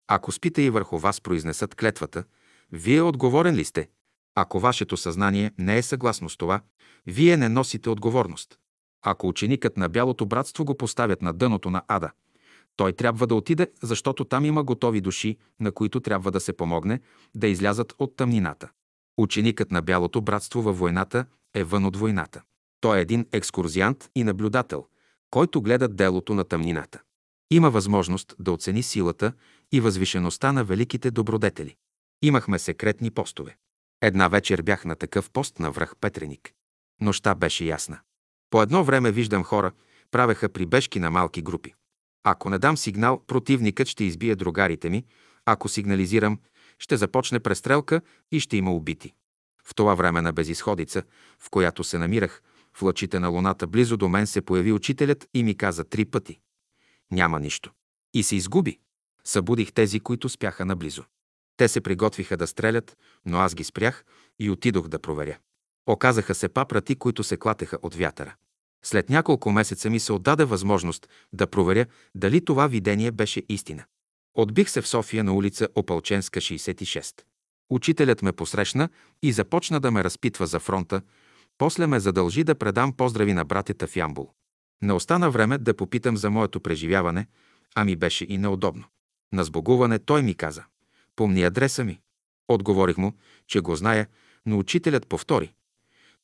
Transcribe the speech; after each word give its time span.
ако 0.09 0.33
спите 0.33 0.63
и 0.63 0.71
върху 0.71 0.99
вас 0.99 1.21
произнесат 1.21 1.75
клетвата, 1.75 2.25
вие 2.73 3.03
отговорен 3.03 3.55
ли 3.55 3.65
сте? 3.65 3.89
Ако 4.35 4.61
вашето 4.61 4.97
съзнание 4.97 5.53
не 5.59 5.79
е 5.79 5.83
съгласно 5.83 6.29
с 6.29 6.37
това, 6.37 6.61
вие 7.07 7.37
не 7.37 7.49
носите 7.49 7.91
отговорност. 7.91 8.59
Ако 9.03 9.29
ученикът 9.29 9.77
на 9.77 9.89
Бялото 9.89 10.27
братство 10.27 10.65
го 10.65 10.77
поставят 10.77 11.23
на 11.23 11.33
дъното 11.33 11.71
на 11.71 11.83
ада, 11.89 12.11
той 12.77 12.93
трябва 12.93 13.27
да 13.27 13.35
отиде, 13.35 13.71
защото 13.83 14.25
там 14.25 14.45
има 14.45 14.65
готови 14.65 15.01
души, 15.01 15.39
на 15.61 15.73
които 15.73 16.01
трябва 16.01 16.31
да 16.31 16.41
се 16.41 16.53
помогне 16.53 17.01
да 17.35 17.49
излязат 17.49 17.95
от 17.99 18.17
тъмнината. 18.17 18.69
Ученикът 19.19 19.71
на 19.71 19.83
Бялото 19.83 20.21
братство 20.21 20.63
във 20.63 20.79
войната 20.79 21.27
е 21.55 21.65
вън 21.65 21.85
от 21.85 21.97
войната. 21.97 22.43
Той 22.81 22.99
е 22.99 23.01
един 23.01 23.27
екскурзиант 23.33 24.11
и 24.15 24.25
наблюдател, 24.25 24.87
който 25.31 25.63
гледа 25.63 25.89
делото 25.89 26.35
на 26.35 26.45
тъмнината. 26.45 27.01
Има 27.51 27.71
възможност 27.71 28.35
да 28.39 28.53
оцени 28.53 28.83
силата 28.83 29.33
и 29.73 29.81
възвишеността 29.81 30.53
на 30.53 30.65
великите 30.65 31.11
добродетели. 31.11 31.77
Имахме 32.23 32.59
секретни 32.59 33.11
постове. 33.11 33.57
Една 34.03 34.29
вечер 34.29 34.63
бях 34.63 34.85
на 34.85 34.97
такъв 34.97 35.31
пост 35.31 35.59
на 35.59 35.71
връх 35.71 35.97
Петреник. 36.01 36.53
Нощта 37.01 37.35
беше 37.35 37.65
ясна. 37.65 37.99
По 38.51 38.63
едно 38.63 38.85
време 38.85 39.13
виждам 39.13 39.45
хора, 39.45 39.73
правеха 40.11 40.49
прибежки 40.49 41.01
на 41.01 41.11
малки 41.11 41.43
групи. 41.43 41.75
Ако 42.25 42.51
не 42.51 42.59
дам 42.59 42.77
сигнал, 42.77 43.23
противникът 43.27 43.89
ще 43.89 44.05
избие 44.05 44.37
другарите 44.37 44.91
ми. 44.91 45.05
Ако 45.47 45.69
сигнализирам, 45.69 46.39
ще 46.79 46.97
започне 46.97 47.41
престрелка 47.41 48.01
и 48.33 48.41
ще 48.41 48.57
има 48.57 48.73
убити. 48.73 49.15
В 49.65 49.75
това 49.75 49.95
време 49.95 50.21
на 50.21 50.33
безисходица, 50.33 51.03
в 51.39 51.51
която 51.51 51.85
се 51.85 51.99
намирах, 51.99 52.43
в 52.79 52.83
лъчите 52.83 53.19
на 53.19 53.29
луната 53.29 53.67
близо 53.67 53.97
до 53.97 54.09
мен 54.09 54.27
се 54.27 54.41
появи 54.41 54.73
учителят 54.73 55.29
и 55.35 55.43
ми 55.43 55.57
каза 55.57 55.85
три 55.85 56.05
пъти. 56.05 56.41
Няма 57.11 57.41
нищо. 57.41 57.73
И 58.15 58.23
се 58.23 58.37
изгуби. 58.37 58.79
Събудих 59.25 59.73
тези, 59.73 60.01
които 60.01 60.29
спяха 60.29 60.65
наблизо. 60.65 61.05
Те 61.57 61.69
се 61.69 61.81
приготвиха 61.81 62.37
да 62.37 62.47
стрелят, 62.47 62.97
но 63.27 63.39
аз 63.39 63.55
ги 63.55 63.65
спрях 63.65 64.05
и 64.39 64.51
отидох 64.51 64.89
да 64.89 64.99
проверя. 64.99 65.39
Оказаха 65.87 66.35
се 66.35 66.49
папрати, 66.49 66.95
които 66.97 67.25
се 67.25 67.37
клатеха 67.37 67.79
от 67.83 67.95
вятъра. 67.95 68.35
След 68.85 69.09
няколко 69.09 69.53
месеца 69.53 69.91
ми 69.91 70.01
се 70.01 70.13
отдаде 70.13 70.45
възможност 70.45 71.09
да 71.33 71.47
проверя 71.47 71.87
дали 72.15 72.45
това 72.45 72.67
видение 72.67 73.11
беше 73.11 73.43
истина. 73.49 73.85
Отбих 74.35 74.71
се 74.71 74.81
в 74.81 74.89
София 74.89 75.25
на 75.25 75.33
улица 75.33 75.69
Опалченска, 75.75 76.41
66. 76.41 77.23
Учителят 77.71 78.23
ме 78.23 78.33
посрещна 78.33 78.89
и 79.23 79.33
започна 79.33 79.81
да 79.81 79.91
ме 79.91 80.05
разпитва 80.05 80.47
за 80.47 80.61
фронта, 80.61 81.03
после 81.59 81.87
ме 81.87 82.01
задължи 82.01 82.45
да 82.45 82.55
предам 82.55 82.93
поздрави 82.93 83.33
на 83.33 83.45
братята 83.45 83.87
в 83.87 83.97
Ямбул. 83.97 84.31
Не 84.83 84.93
остана 84.93 85.31
време 85.31 85.59
да 85.59 85.77
попитам 85.77 86.17
за 86.17 86.31
моето 86.31 86.61
преживяване, 86.61 87.27
а 87.75 87.85
ми 87.85 87.97
беше 87.97 88.27
и 88.29 88.39
неудобно. 88.39 88.85
На 89.33 89.45
сбогуване 89.45 89.99
той 89.99 90.23
ми 90.23 90.35
каза. 90.35 90.65
Помни 91.17 91.43
адреса 91.43 91.85
ми. 91.85 92.01
Отговорих 92.49 92.97
му, 92.97 93.13
че 93.47 93.61
го 93.61 93.77
зная, 93.77 94.07
но 94.47 94.59
учителят 94.59 95.07
повтори. 95.07 95.53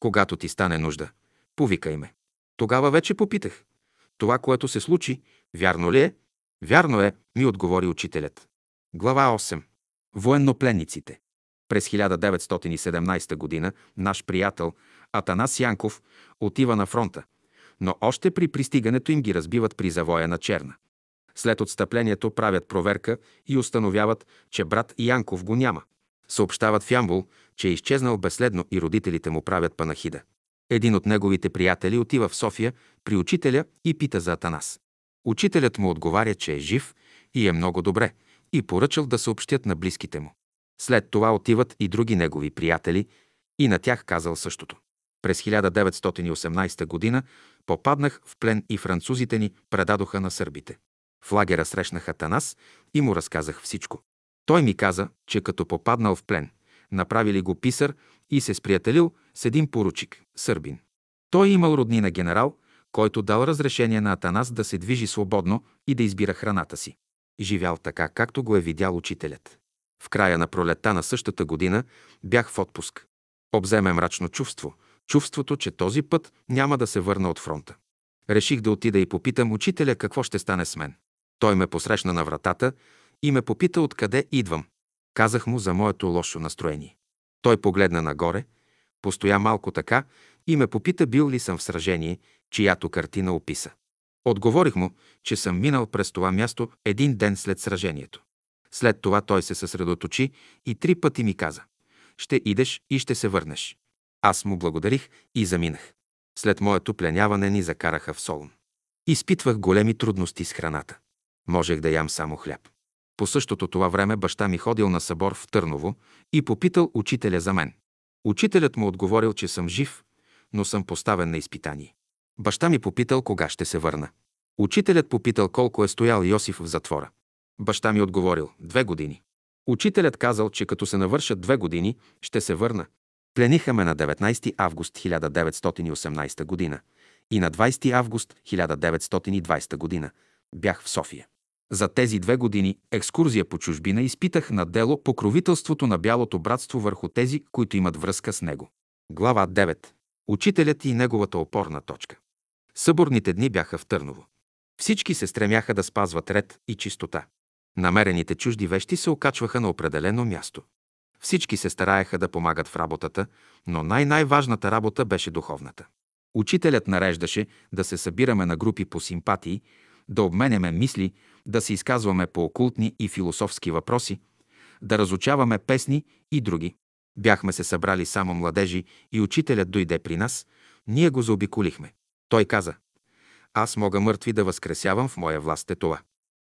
Когато 0.01 0.37
ти 0.37 0.49
стане 0.49 0.79
нужда, 0.79 1.11
повикай 1.57 1.97
ме. 1.97 2.15
Тогава 2.57 2.91
вече 2.91 3.15
попитах. 3.15 3.65
Това, 4.19 4.39
което 4.39 4.69
се 4.69 4.81
случи, 4.81 5.23
вярно 5.55 5.93
ли 5.93 6.01
е? 6.01 6.15
Вярно 6.65 7.01
е, 7.01 7.13
ми 7.37 7.47
отговори 7.47 7.87
учителят. 7.87 8.49
Глава 8.95 9.39
8. 9.39 9.63
Военнопленниците. 10.15 11.21
През 11.69 11.89
1917 11.89 13.63
г. 13.63 13.73
наш 13.97 14.25
приятел 14.25 14.73
Атанас 15.19 15.61
Янков 15.61 16.03
отива 16.41 16.77
на 16.77 16.87
фронта, 16.87 17.23
но 17.81 17.95
още 18.01 18.31
при 18.31 18.49
пристигането 18.49 19.13
им 19.13 19.23
ги 19.23 19.35
разбиват 19.35 19.77
при 19.77 19.91
завоя 19.91 20.29
на 20.29 20.39
Черна. 20.39 20.75
След 21.35 21.61
отстъплението 21.61 22.31
правят 22.31 22.69
проверка 22.69 23.19
и 23.47 23.59
установяват, 23.59 24.27
че 24.51 24.65
брат 24.65 24.95
Янков 24.99 25.45
го 25.45 25.57
няма. 25.57 25.83
Съобщават 26.29 26.83
в 26.83 26.91
Ямбул, 26.91 27.27
че 27.57 27.69
е 27.69 27.73
изчезнал 27.73 28.19
безследно 28.19 28.65
и 28.71 28.81
родителите 28.81 29.31
му 29.31 29.43
правят 29.43 29.77
панахида. 29.77 30.23
Един 30.71 30.95
от 30.95 31.07
неговите 31.07 31.49
приятели 31.49 31.99
отива 31.99 32.29
в 32.29 32.37
София 32.37 32.73
при 33.05 33.17
учителя 33.17 33.65
и 33.85 33.99
пита 33.99 34.21
за 34.21 34.33
Атанас. 34.33 34.81
Учителят 35.25 35.79
му 35.79 35.91
отговаря, 35.91 36.35
че 36.35 36.55
е 36.55 36.59
жив 36.59 36.95
и 37.35 37.49
е 37.49 37.53
много 37.53 37.83
добре, 37.83 38.13
и 38.53 38.63
поръчал 38.63 39.07
да 39.07 39.19
съобщят 39.19 39.67
на 39.67 39.77
близките 39.77 40.21
му. 40.21 40.35
След 40.81 41.11
това 41.11 41.35
отиват 41.35 41.77
и 41.81 41.89
други 41.89 42.17
негови 42.17 42.51
приятели 42.51 43.07
и 43.59 43.69
на 43.69 43.79
тях 43.79 44.05
казал 44.05 44.37
същото. 44.37 44.77
През 45.25 45.43
1918 45.43 47.13
г. 47.13 47.23
попаднах 47.67 48.21
в 48.25 48.37
плен 48.41 48.65
и 48.69 48.79
французите 48.79 49.39
ни 49.39 49.51
предадоха 49.71 50.21
на 50.21 50.31
сърбите. 50.31 50.79
В 51.25 51.33
лагера 51.33 51.65
срещнах 51.65 52.09
Атанас 52.09 52.57
и 52.95 53.01
му 53.01 53.17
разказах 53.17 53.63
всичко. 53.63 54.03
Той 54.47 54.63
ми 54.63 54.75
каза, 54.75 55.09
че 55.27 55.41
като 55.41 55.67
попаднал 55.67 56.15
в 56.15 56.25
плен, 56.25 56.51
направили 56.93 57.41
го 57.41 57.55
писар 57.55 57.95
и 58.31 58.41
се 58.41 58.55
сприятелил 58.55 59.13
с 59.35 59.45
един 59.45 59.71
поручик, 59.71 60.23
сърбин. 60.37 60.79
Той 61.31 61.49
имал 61.49 61.75
роднина 61.75 62.11
генерал, 62.11 62.57
който 62.93 63.23
дал 63.23 63.45
разрешение 63.45 64.01
на 64.01 64.13
Атанас 64.13 64.53
да 64.53 64.65
се 64.65 64.79
движи 64.79 65.07
свободно 65.07 65.65
и 65.87 65.95
да 65.95 66.03
избира 66.03 66.35
храната 66.35 66.77
си. 66.77 66.97
Живял 67.41 67.77
така, 67.77 68.09
както 68.09 68.43
го 68.43 68.57
е 68.57 68.61
видял 68.61 68.97
учителят. 68.97 69.59
В 70.03 70.09
края 70.09 70.39
на 70.39 70.47
пролета 70.47 70.95
на 70.95 71.03
същата 71.03 71.45
година 71.45 71.85
бях 72.25 72.51
в 72.51 72.59
отпуск. 72.59 73.07
Обземе 73.53 73.93
мрачно 73.93 74.29
чувство, 74.29 74.75
чувството, 75.07 75.57
че 75.57 75.71
този 75.71 76.03
път 76.03 76.33
няма 76.49 76.79
да 76.79 76.87
се 76.87 77.01
върна 77.01 77.31
от 77.31 77.39
фронта. 77.39 77.77
Реших 78.31 78.61
да 78.61 78.71
отида 78.71 78.99
и 78.99 79.07
попитам 79.07 79.53
учителя 79.53 79.95
какво 79.95 80.23
ще 80.23 80.39
стане 80.39 80.65
с 80.65 80.77
мен. 80.77 80.95
Той 81.39 81.55
ме 81.55 81.67
посрещна 81.67 82.13
на 82.13 82.25
вратата 82.25 82.73
и 83.23 83.31
ме 83.31 83.43
попита 83.43 83.81
откъде 83.81 84.25
идвам. 84.33 84.65
Казах 85.15 85.47
му 85.47 85.59
за 85.59 85.75
моето 85.75 86.07
лошо 86.07 86.41
настроение. 86.41 86.97
Той 87.43 87.57
погледна 87.57 88.03
нагоре, 88.03 88.45
постоя 89.03 89.39
малко 89.39 89.71
така 89.71 90.05
и 90.47 90.57
ме 90.57 90.67
попита 90.67 91.07
бил 91.07 91.31
ли 91.31 91.39
съм 91.39 91.59
в 91.59 91.63
сражение, 91.63 92.19
чиято 92.51 92.91
картина 92.91 93.35
описа. 93.35 93.71
Отговорих 94.25 94.77
му, 94.77 94.91
че 95.23 95.37
съм 95.37 95.61
минал 95.61 95.87
през 95.87 96.13
това 96.13 96.33
място 96.33 96.71
един 96.85 97.17
ден 97.17 97.37
след 97.37 97.61
сражението. 97.61 98.23
След 98.71 99.01
това 99.01 99.21
той 99.21 99.43
се 99.43 99.55
съсредоточи 99.55 100.31
и 100.67 100.75
три 100.75 100.95
пъти 100.95 101.25
ми 101.25 101.35
каза 101.35 101.63
«Ще 102.19 102.41
идеш 102.45 102.81
и 102.91 102.99
ще 102.99 103.15
се 103.15 103.29
върнеш». 103.29 103.77
Аз 104.27 104.45
му 104.45 104.57
благодарих 104.57 105.09
и 105.35 105.47
заминах. 105.47 105.93
След 106.39 106.61
моето 106.61 106.95
пленяване 106.95 107.51
ни 107.51 107.63
закараха 107.63 108.15
в 108.15 108.21
Солун. 108.21 108.51
Изпитвах 109.07 109.59
големи 109.59 109.95
трудности 109.95 110.45
с 110.45 110.53
храната. 110.53 110.99
Можех 111.49 111.81
да 111.81 111.91
ям 111.91 112.11
само 112.11 112.37
хляб. 112.37 112.69
По 113.17 113.27
същото 113.27 113.69
това 113.69 113.89
време 113.89 114.17
баща 114.17 114.49
ми 114.49 114.59
ходил 114.59 114.89
на 114.89 115.01
събор 115.01 115.35
в 115.35 115.47
Търново 115.51 115.95
и 116.33 116.43
попитал 116.43 116.91
учителя 116.95 117.41
за 117.41 117.53
мен. 117.53 117.73
Учителят 118.25 118.77
му 118.77 118.87
отговорил, 118.87 119.33
че 119.33 119.49
съм 119.49 119.69
жив, 119.69 120.05
но 120.53 120.65
съм 120.65 120.87
поставен 120.87 121.31
на 121.31 121.37
изпитание. 121.37 121.95
Баща 122.39 122.69
ми 122.69 122.79
попитал 122.79 123.23
кога 123.23 123.49
ще 123.49 123.65
се 123.65 123.79
върна. 123.79 124.09
Учителят 124.59 125.09
попитал 125.09 125.49
колко 125.49 125.85
е 125.85 125.89
стоял 125.89 126.23
Йосиф 126.23 126.57
в 126.59 126.67
затвора. 126.67 127.11
Баща 127.61 127.93
ми 127.93 128.03
отговорил– 128.03 128.51
две 128.61 128.85
години. 128.85 129.23
Учителят 129.67 130.17
казал, 130.17 130.51
че 130.51 130.67
като 130.67 130.87
се 130.87 130.97
навършат 130.97 131.41
две 131.41 131.57
години, 131.57 131.97
ще 132.21 132.41
се 132.41 132.55
върна. 132.55 132.87
Плениха 133.35 133.73
ме 133.73 133.85
на 133.85 133.97
19 133.97 134.55
август 134.57 134.95
1918 134.95 136.45
година 136.45 136.81
и 137.31 137.41
на 137.41 137.51
20 137.51 137.93
август 137.93 138.35
1920 138.47 139.77
година 139.77 140.11
бях 140.55 140.83
в 140.83 140.89
София. 140.89 141.27
За 141.73 141.89
тези 141.89 142.19
две 142.19 142.37
години 142.37 142.79
екскурзия 142.91 143.45
по 143.45 143.59
чужбина 143.59 144.03
изпитах 144.03 144.51
на 144.51 144.67
дело 144.67 145.03
покровителството 145.03 145.87
на 145.87 145.99
Бялото 145.99 146.39
братство 146.39 146.81
върху 146.81 147.09
тези, 147.09 147.45
които 147.53 147.77
имат 147.77 147.97
връзка 147.97 148.33
с 148.33 148.43
него. 148.43 148.71
Глава 149.13 149.47
9. 149.47 149.87
Учителят 150.29 150.85
и 150.85 150.95
неговата 150.95 151.39
опорна 151.39 151.81
точка. 151.81 152.17
Съборните 152.75 153.33
дни 153.33 153.51
бяха 153.51 153.79
в 153.79 153.87
Търново. 153.87 154.27
Всички 154.81 155.15
се 155.15 155.27
стремяха 155.27 155.75
да 155.75 155.83
спазват 155.83 156.31
ред 156.31 156.59
и 156.69 156.75
чистота. 156.75 157.27
Намерените 157.77 158.35
чужди 158.35 158.67
вещи 158.67 158.97
се 158.97 159.11
окачваха 159.11 159.61
на 159.61 159.69
определено 159.69 160.25
място. 160.25 160.63
Всички 161.25 161.57
се 161.57 161.71
стараеха 161.71 162.19
да 162.19 162.29
помагат 162.29 162.69
в 162.69 162.77
работата, 162.77 163.27
но 163.67 163.83
най-най-важната 163.83 164.71
работа 164.71 165.05
беше 165.05 165.31
духовната. 165.31 165.87
Учителят 166.35 166.89
нареждаше 166.89 167.47
да 167.73 167.85
се 167.85 167.97
събираме 167.97 168.47
на 168.47 168.57
групи 168.57 168.85
по 168.85 169.01
симпатии, 169.01 169.63
да 170.09 170.23
обменяме 170.23 170.71
мисли, 170.73 171.13
да 171.47 171.61
се 171.61 171.73
изказваме 171.73 172.27
по 172.27 172.45
окултни 172.45 172.95
и 172.99 173.09
философски 173.09 173.71
въпроси, 173.71 174.21
да 174.83 174.99
разучаваме 174.99 175.59
песни 175.59 176.05
и 176.33 176.41
други. 176.41 176.75
Бяхме 177.19 177.53
се 177.53 177.65
събрали 177.65 178.07
само 178.07 178.35
младежи 178.35 178.85
и 179.13 179.21
учителят 179.21 179.71
дойде 179.71 179.99
при 179.99 180.17
нас, 180.17 180.47
ние 180.87 181.11
го 181.11 181.23
заобиколихме. 181.23 181.93
Той 182.29 182.45
каза, 182.45 182.75
аз 183.55 183.77
мога 183.77 184.01
мъртви 184.01 184.33
да 184.33 184.45
възкресявам, 184.45 185.09
в 185.09 185.17
моя 185.17 185.41
власт 185.41 185.71
е 185.71 185.75
това. 185.75 186.01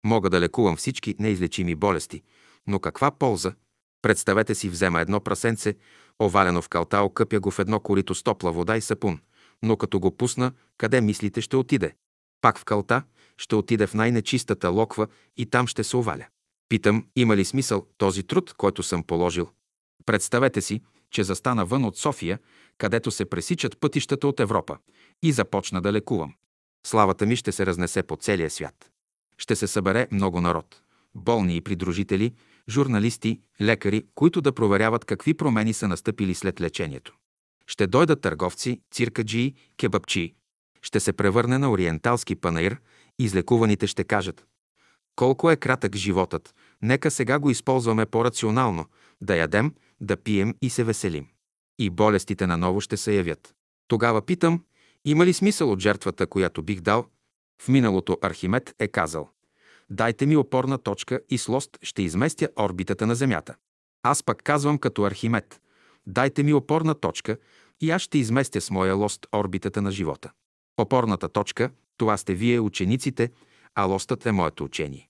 Мога 0.05 0.29
да 0.29 0.39
лекувам 0.39 0.75
всички 0.75 1.15
неизлечими 1.19 1.75
болести, 1.75 2.21
но 2.67 2.79
каква 2.79 3.11
полза? 3.11 3.53
Представете 4.01 4.55
си, 4.55 4.69
взема 4.69 5.01
едно 5.01 5.19
прасенце, 5.19 5.75
овалено 6.21 6.61
в 6.61 6.69
калта, 6.69 7.01
окъпя 7.01 7.39
го 7.39 7.51
в 7.51 7.59
едно 7.59 7.79
корито 7.79 8.15
с 8.15 8.23
топла 8.23 8.51
вода 8.51 8.77
и 8.77 8.81
сапун. 8.81 9.19
Но 9.63 9.77
като 9.77 9.99
го 9.99 10.17
пусна, 10.17 10.51
къде 10.77 11.01
мислите 11.01 11.41
ще 11.41 11.55
отиде? 11.55 11.95
Пак 12.41 12.59
в 12.59 12.65
калта, 12.65 13.03
ще 13.37 13.55
отиде 13.55 13.87
в 13.87 13.93
най-нечистата 13.93 14.69
локва 14.69 15.07
и 15.37 15.45
там 15.45 15.67
ще 15.67 15.83
се 15.83 15.97
оваля. 15.97 16.25
Питам, 16.69 17.05
има 17.15 17.37
ли 17.37 17.45
смисъл 17.45 17.85
този 17.97 18.23
труд, 18.23 18.53
който 18.57 18.83
съм 18.83 19.03
положил? 19.03 19.49
Представете 20.05 20.61
си, 20.61 20.81
че 21.11 21.23
застана 21.23 21.65
вън 21.65 21.85
от 21.85 21.97
София, 21.97 22.39
където 22.77 23.11
се 23.11 23.25
пресичат 23.25 23.79
пътищата 23.79 24.27
от 24.27 24.39
Европа, 24.39 24.77
и 25.23 25.31
започна 25.31 25.81
да 25.81 25.93
лекувам. 25.93 26.33
Славата 26.87 27.25
ми 27.25 27.35
ще 27.35 27.51
се 27.51 27.65
разнесе 27.65 28.03
по 28.03 28.15
целия 28.15 28.49
свят. 28.49 28.91
Ще 29.37 29.55
се 29.55 29.67
събере 29.67 30.07
много 30.11 30.41
народ. 30.41 30.81
Болни 31.15 31.55
и 31.55 31.61
придружители, 31.61 32.33
журналисти, 32.69 33.41
лекари, 33.61 34.05
които 34.15 34.41
да 34.41 34.51
проверяват 34.51 35.05
какви 35.05 35.33
промени 35.33 35.73
са 35.73 35.87
настъпили 35.87 36.35
след 36.35 36.61
лечението. 36.61 37.15
Ще 37.67 37.87
дойдат 37.87 38.21
търговци, 38.21 38.81
циркаджии, 38.91 39.55
кебапчии. 39.77 40.33
Ще 40.81 40.99
се 40.99 41.13
превърне 41.13 41.57
на 41.57 41.71
ориенталски 41.71 42.35
панаир 42.35 42.77
излекуваните 43.19 43.87
ще 43.87 44.03
кажат 44.03 44.45
колко 45.19 45.51
е 45.51 45.55
кратък 45.55 45.95
животът, 45.95 46.55
нека 46.81 47.11
сега 47.11 47.39
го 47.39 47.49
използваме 47.49 48.05
по-рационално, 48.05 48.85
да 49.21 49.35
ядем, 49.35 49.73
да 50.01 50.17
пием 50.17 50.55
и 50.61 50.69
се 50.69 50.83
веселим. 50.83 51.27
И 51.79 51.89
болестите 51.89 52.47
наново 52.47 52.81
ще 52.81 52.97
се 52.97 53.15
явят. 53.15 53.53
Тогава 53.87 54.21
питам, 54.21 54.63
има 55.05 55.25
ли 55.25 55.33
смисъл 55.33 55.71
от 55.71 55.79
жертвата, 55.79 56.27
която 56.27 56.63
бих 56.63 56.79
дал? 56.79 57.05
В 57.61 57.67
миналото 57.67 58.17
Архимед 58.21 58.75
е 58.79 58.87
казал 58.87 59.29
Дайте 59.89 60.25
ми 60.25 60.37
опорна 60.37 60.77
точка 60.77 61.21
и 61.29 61.37
с 61.37 61.47
лост 61.47 61.77
ще 61.81 62.01
изместя 62.01 62.49
орбитата 62.59 63.07
на 63.07 63.15
Земята. 63.15 63.55
Аз 64.03 64.23
пък 64.23 64.43
казвам 64.43 64.77
като 64.77 65.03
Архимед 65.03 65.61
Дайте 66.07 66.43
ми 66.43 66.53
опорна 66.53 66.95
точка 66.95 67.37
и 67.81 67.91
аз 67.91 68.01
ще 68.01 68.17
изместя 68.17 68.61
с 68.61 68.71
моя 68.71 68.95
лост 68.95 69.27
орбитата 69.35 69.81
на 69.81 69.91
живота. 69.91 70.31
Опорната 70.77 71.29
точка– 71.29 71.71
това 71.97 72.17
сте 72.17 72.33
вие, 72.33 72.59
учениците, 72.59 73.31
а 73.75 73.83
лостът 73.83 74.25
е 74.25 74.31
моето 74.31 74.63
учение. 74.63 75.09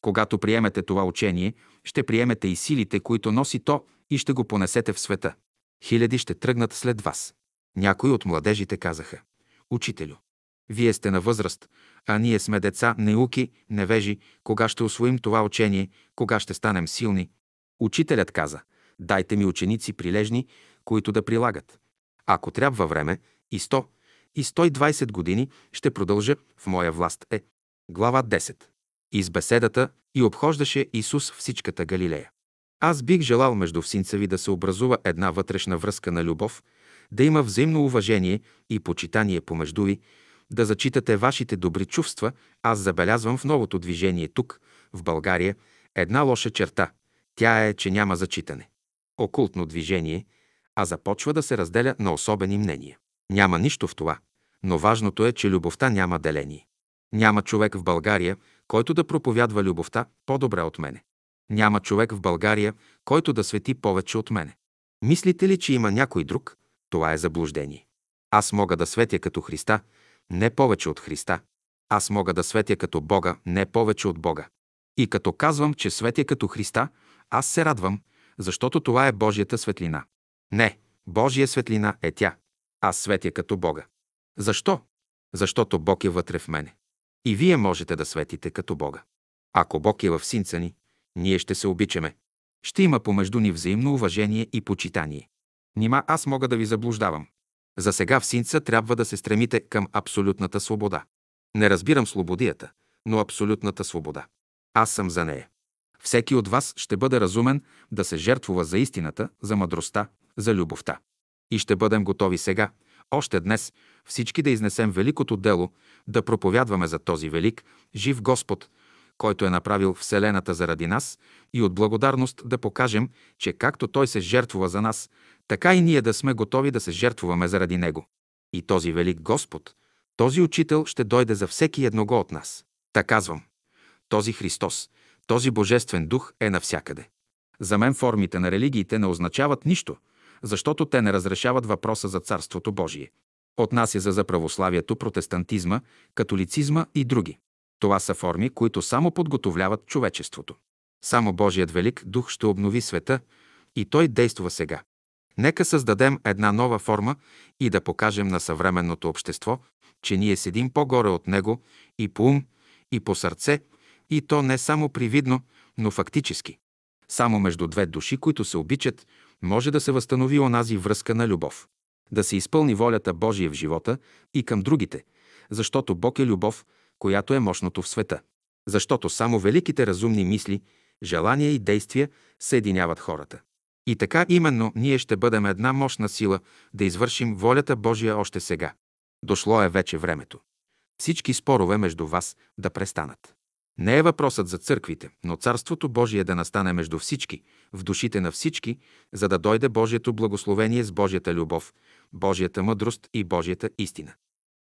Когато 0.00 0.38
приемете 0.38 0.82
това 0.82 1.04
учение, 1.04 1.54
ще 1.84 2.02
приемете 2.02 2.48
и 2.48 2.56
силите, 2.56 3.00
които 3.00 3.32
носи 3.32 3.60
то 3.60 3.84
и 4.10 4.18
ще 4.18 4.32
го 4.32 4.44
понесете 4.44 4.92
в 4.92 5.00
света. 5.00 5.34
Хиляди 5.84 6.18
ще 6.18 6.34
тръгнат 6.34 6.72
след 6.72 7.00
вас. 7.00 7.34
Някои 7.76 8.10
от 8.10 8.24
младежите 8.24 8.76
казаха, 8.76 9.20
Учителю, 9.70 10.14
вие 10.70 10.92
сте 10.92 11.10
на 11.10 11.20
възраст, 11.20 11.68
а 12.06 12.18
ние 12.18 12.38
сме 12.38 12.60
деца, 12.60 12.94
неуки, 12.98 13.50
невежи, 13.70 14.18
кога 14.44 14.68
ще 14.68 14.82
освоим 14.82 15.18
това 15.18 15.42
учение, 15.42 15.88
кога 16.14 16.40
ще 16.40 16.54
станем 16.54 16.88
силни. 16.88 17.30
Учителят 17.80 18.30
каза, 18.30 18.60
дайте 18.98 19.36
ми 19.36 19.44
ученици 19.44 19.92
прилежни, 19.92 20.46
които 20.84 21.12
да 21.12 21.24
прилагат. 21.24 21.78
Ако 22.26 22.50
трябва 22.50 22.86
време, 22.86 23.18
и 23.52 23.60
100, 23.60 23.86
и 24.34 24.44
120 24.44 25.12
години 25.12 25.48
ще 25.72 25.90
продължа 25.90 26.36
в 26.56 26.66
моя 26.66 26.92
власт 26.92 27.26
е. 27.30 27.40
Глава 27.90 28.22
10. 28.22 28.64
Из 29.12 29.30
беседата 29.30 29.88
и 30.14 30.22
обхождаше 30.22 30.86
Исус 30.92 31.32
всичката 31.32 31.84
Галилея. 31.84 32.30
Аз 32.80 33.02
бих 33.02 33.20
желал 33.20 33.54
между 33.54 33.82
всинца 33.82 34.16
ви 34.16 34.26
да 34.26 34.38
се 34.38 34.50
образува 34.50 34.98
една 35.04 35.30
вътрешна 35.30 35.78
връзка 35.78 36.12
на 36.12 36.24
любов, 36.24 36.62
да 37.12 37.24
има 37.24 37.42
взаимно 37.42 37.84
уважение 37.84 38.40
и 38.70 38.80
почитание 38.80 39.40
помежду 39.40 39.84
ви, 39.84 40.00
да 40.52 40.64
зачитате 40.64 41.16
вашите 41.16 41.56
добри 41.56 41.86
чувства, 41.86 42.32
аз 42.62 42.78
забелязвам 42.78 43.38
в 43.38 43.44
новото 43.44 43.78
движение 43.78 44.28
тук, 44.28 44.60
в 44.92 45.02
България, 45.02 45.56
една 45.94 46.20
лоша 46.20 46.50
черта. 46.50 46.90
Тя 47.34 47.66
е, 47.66 47.74
че 47.74 47.90
няма 47.90 48.16
зачитане. 48.16 48.68
Окултно 49.18 49.66
движение, 49.66 50.26
а 50.76 50.84
започва 50.84 51.32
да 51.32 51.42
се 51.42 51.58
разделя 51.58 51.94
на 51.98 52.12
особени 52.12 52.58
мнения. 52.58 52.98
Няма 53.30 53.58
нищо 53.58 53.86
в 53.86 53.94
това, 53.94 54.18
но 54.62 54.78
важното 54.78 55.26
е, 55.26 55.32
че 55.32 55.50
любовта 55.50 55.90
няма 55.90 56.18
деление. 56.18 56.66
Няма 57.12 57.42
човек 57.42 57.74
в 57.74 57.82
България, 57.82 58.36
който 58.68 58.94
да 58.94 59.06
проповядва 59.06 59.62
любовта 59.62 60.06
по-добре 60.26 60.62
от 60.62 60.78
мене. 60.78 61.02
Няма 61.50 61.80
човек 61.80 62.12
в 62.12 62.20
България, 62.20 62.74
който 63.04 63.32
да 63.32 63.44
свети 63.44 63.74
повече 63.74 64.18
от 64.18 64.30
мене. 64.30 64.56
Мислите 65.02 65.48
ли, 65.48 65.58
че 65.58 65.72
има 65.72 65.90
някой 65.90 66.24
друг? 66.24 66.56
Това 66.90 67.12
е 67.12 67.18
заблуждение. 67.18 67.86
Аз 68.30 68.52
мога 68.52 68.76
да 68.76 68.86
светя 68.86 69.18
като 69.18 69.40
Христа, 69.40 69.80
не 70.30 70.50
повече 70.50 70.88
от 70.88 71.00
Христа. 71.00 71.40
Аз 71.88 72.10
мога 72.10 72.34
да 72.34 72.44
светя 72.44 72.76
като 72.76 73.00
Бога, 73.00 73.36
не 73.46 73.66
повече 73.66 74.08
от 74.08 74.18
Бога. 74.18 74.48
И 74.96 75.06
като 75.06 75.32
казвам, 75.32 75.74
че 75.74 75.90
светя 75.90 76.24
като 76.24 76.48
Христа, 76.48 76.88
аз 77.30 77.46
се 77.46 77.64
радвам, 77.64 78.00
защото 78.38 78.80
това 78.80 79.06
е 79.06 79.12
Божията 79.12 79.58
светлина. 79.58 80.04
Не, 80.52 80.78
Божия 81.06 81.48
светлина 81.48 81.96
е 82.02 82.12
тя. 82.12 82.36
Аз 82.80 82.96
светя 82.96 83.32
като 83.32 83.56
Бога. 83.56 83.86
Защо? 84.38 84.80
Защото 85.34 85.78
Бог 85.78 86.04
е 86.04 86.08
вътре 86.08 86.38
в 86.38 86.48
мене. 86.48 86.74
И 87.24 87.36
вие 87.36 87.56
можете 87.56 87.96
да 87.96 88.04
светите 88.04 88.50
като 88.50 88.76
Бога. 88.76 89.02
Ако 89.52 89.80
Бог 89.80 90.02
е 90.02 90.10
в 90.10 90.24
синца 90.24 90.58
ни, 90.58 90.74
ние 91.16 91.38
ще 91.38 91.54
се 91.54 91.66
обичаме. 91.68 92.16
Ще 92.62 92.82
има 92.82 93.00
помежду 93.00 93.40
ни 93.40 93.52
взаимно 93.52 93.94
уважение 93.94 94.46
и 94.52 94.60
почитание. 94.60 95.28
Нима 95.76 96.02
аз 96.06 96.26
мога 96.26 96.48
да 96.48 96.56
ви 96.56 96.66
заблуждавам. 96.66 97.26
За 97.78 97.92
сега 97.92 98.20
в 98.20 98.26
синца 98.26 98.60
трябва 98.60 98.96
да 98.96 99.04
се 99.04 99.16
стремите 99.16 99.60
към 99.60 99.86
абсолютната 99.92 100.60
свобода. 100.60 101.04
Не 101.56 101.70
разбирам 101.70 102.06
свободията, 102.06 102.70
но 103.06 103.18
абсолютната 103.18 103.84
свобода. 103.84 104.26
Аз 104.74 104.90
съм 104.90 105.10
за 105.10 105.24
нея. 105.24 105.48
Всеки 106.02 106.34
от 106.34 106.48
вас 106.48 106.74
ще 106.76 106.96
бъде 106.96 107.20
разумен 107.20 107.62
да 107.92 108.04
се 108.04 108.16
жертвува 108.16 108.64
за 108.64 108.78
истината, 108.78 109.28
за 109.42 109.56
мъдростта, 109.56 110.08
за 110.36 110.54
любовта. 110.54 110.98
И 111.50 111.58
ще 111.58 111.76
бъдем 111.76 112.04
готови 112.04 112.38
сега, 112.38 112.70
още 113.10 113.40
днес, 113.40 113.72
всички 114.04 114.42
да 114.42 114.50
изнесем 114.50 114.90
великото 114.90 115.36
дело, 115.36 115.72
да 116.08 116.22
проповядваме 116.22 116.86
за 116.86 116.98
този 116.98 117.28
велик, 117.28 117.64
жив 117.94 118.22
Господ, 118.22 118.68
който 119.20 119.44
е 119.44 119.50
направил 119.50 119.94
Вселената 119.94 120.54
заради 120.54 120.86
нас 120.86 121.18
и 121.52 121.62
от 121.62 121.74
благодарност 121.74 122.42
да 122.44 122.58
покажем, 122.58 123.08
че 123.38 123.52
както 123.52 123.88
Той 123.88 124.06
се 124.06 124.20
жертвува 124.20 124.68
за 124.68 124.82
нас, 124.82 125.10
така 125.48 125.74
и 125.74 125.80
ние 125.80 126.02
да 126.02 126.14
сме 126.14 126.32
готови 126.32 126.70
да 126.70 126.80
се 126.80 126.90
жертвуваме 126.90 127.48
заради 127.48 127.76
Него. 127.76 128.06
И 128.52 128.62
този 128.62 128.92
велик 128.92 129.20
Господ, 129.20 129.74
този 130.16 130.40
учител 130.40 130.84
ще 130.84 131.04
дойде 131.04 131.34
за 131.34 131.46
всеки 131.46 131.84
едного 131.84 132.20
от 132.20 132.32
нас. 132.32 132.64
Та 132.92 133.02
казвам, 133.02 133.42
този 134.08 134.32
Христос, 134.32 134.90
този 135.26 135.50
Божествен 135.50 136.06
дух 136.06 136.32
е 136.40 136.50
навсякъде. 136.50 137.08
За 137.60 137.78
мен 137.78 137.94
формите 137.94 138.38
на 138.38 138.50
религиите 138.50 138.98
не 138.98 139.06
означават 139.06 139.66
нищо, 139.66 139.96
защото 140.42 140.86
те 140.86 141.02
не 141.02 141.12
разрешават 141.12 141.66
въпроса 141.66 142.08
за 142.08 142.20
Царството 142.20 142.72
Божие. 142.72 143.10
Отнася 143.56 144.00
за, 144.00 144.12
за 144.12 144.24
православието, 144.24 144.96
протестантизма, 144.96 145.80
католицизма 146.14 146.86
и 146.94 147.04
други. 147.04 147.38
Това 147.80 148.00
са 148.00 148.14
форми, 148.14 148.50
които 148.50 148.82
само 148.82 149.10
подготовляват 149.10 149.86
човечеството. 149.86 150.54
Само 151.04 151.32
Божият 151.32 151.70
велик 151.70 152.02
дух 152.06 152.30
ще 152.30 152.46
обнови 152.46 152.80
света 152.80 153.20
и 153.76 153.84
той 153.84 154.08
действа 154.08 154.50
сега. 154.50 154.82
Нека 155.38 155.64
създадем 155.64 156.18
една 156.24 156.52
нова 156.52 156.78
форма 156.78 157.16
и 157.60 157.70
да 157.70 157.80
покажем 157.80 158.28
на 158.28 158.40
съвременното 158.40 159.08
общество, 159.08 159.58
че 160.02 160.16
ние 160.16 160.36
седим 160.36 160.70
по-горе 160.70 161.08
от 161.08 161.26
него 161.26 161.62
и 161.98 162.08
по 162.08 162.24
ум, 162.24 162.44
и 162.92 163.00
по 163.00 163.14
сърце, 163.14 163.60
и 164.10 164.20
то 164.22 164.42
не 164.42 164.58
само 164.58 164.88
привидно, 164.88 165.40
но 165.78 165.90
фактически. 165.90 166.58
Само 167.08 167.40
между 167.40 167.66
две 167.66 167.86
души, 167.86 168.16
които 168.16 168.44
се 168.44 168.58
обичат, 168.58 169.06
може 169.42 169.70
да 169.70 169.80
се 169.80 169.92
възстанови 169.92 170.38
онази 170.38 170.76
връзка 170.76 171.14
на 171.14 171.28
любов. 171.28 171.68
Да 172.12 172.24
се 172.24 172.36
изпълни 172.36 172.74
волята 172.74 173.14
Божия 173.14 173.50
в 173.50 173.54
живота 173.54 173.98
и 174.34 174.42
към 174.42 174.60
другите, 174.60 175.04
защото 175.50 175.94
Бог 175.94 176.18
е 176.18 176.26
любов, 176.26 176.64
която 177.00 177.34
е 177.34 177.40
мощното 177.40 177.82
в 177.82 177.88
света. 177.88 178.20
Защото 178.68 179.08
само 179.08 179.38
великите 179.38 179.86
разумни 179.86 180.24
мисли, 180.24 180.62
желания 181.02 181.50
и 181.50 181.58
действия 181.58 182.08
съединяват 182.40 183.00
хората. 183.00 183.40
И 183.86 183.96
така 183.96 184.26
именно 184.28 184.72
ние 184.76 184.98
ще 184.98 185.16
бъдем 185.16 185.46
една 185.46 185.72
мощна 185.72 186.08
сила 186.08 186.40
да 186.74 186.84
извършим 186.84 187.34
волята 187.34 187.76
Божия 187.76 188.16
още 188.16 188.40
сега. 188.40 188.72
Дошло 189.24 189.62
е 189.62 189.68
вече 189.68 189.98
времето. 189.98 190.40
Всички 191.00 191.34
спорове 191.34 191.76
между 191.76 192.06
вас 192.06 192.36
да 192.58 192.70
престанат. 192.70 193.34
Не 193.78 193.98
е 193.98 194.02
въпросът 194.02 194.48
за 194.48 194.58
църквите, 194.58 195.10
но 195.24 195.36
Царството 195.36 195.88
Божие 195.88 196.24
да 196.24 196.34
настане 196.34 196.72
между 196.72 196.98
всички, 196.98 197.42
в 197.72 197.82
душите 197.82 198.20
на 198.20 198.30
всички, 198.30 198.78
за 199.12 199.28
да 199.28 199.38
дойде 199.38 199.68
Божието 199.68 200.12
благословение 200.12 200.84
с 200.84 200.92
Божията 200.92 201.34
любов, 201.34 201.74
Божията 202.12 202.62
мъдрост 202.62 203.08
и 203.14 203.24
Божията 203.24 203.70
истина. 203.78 204.12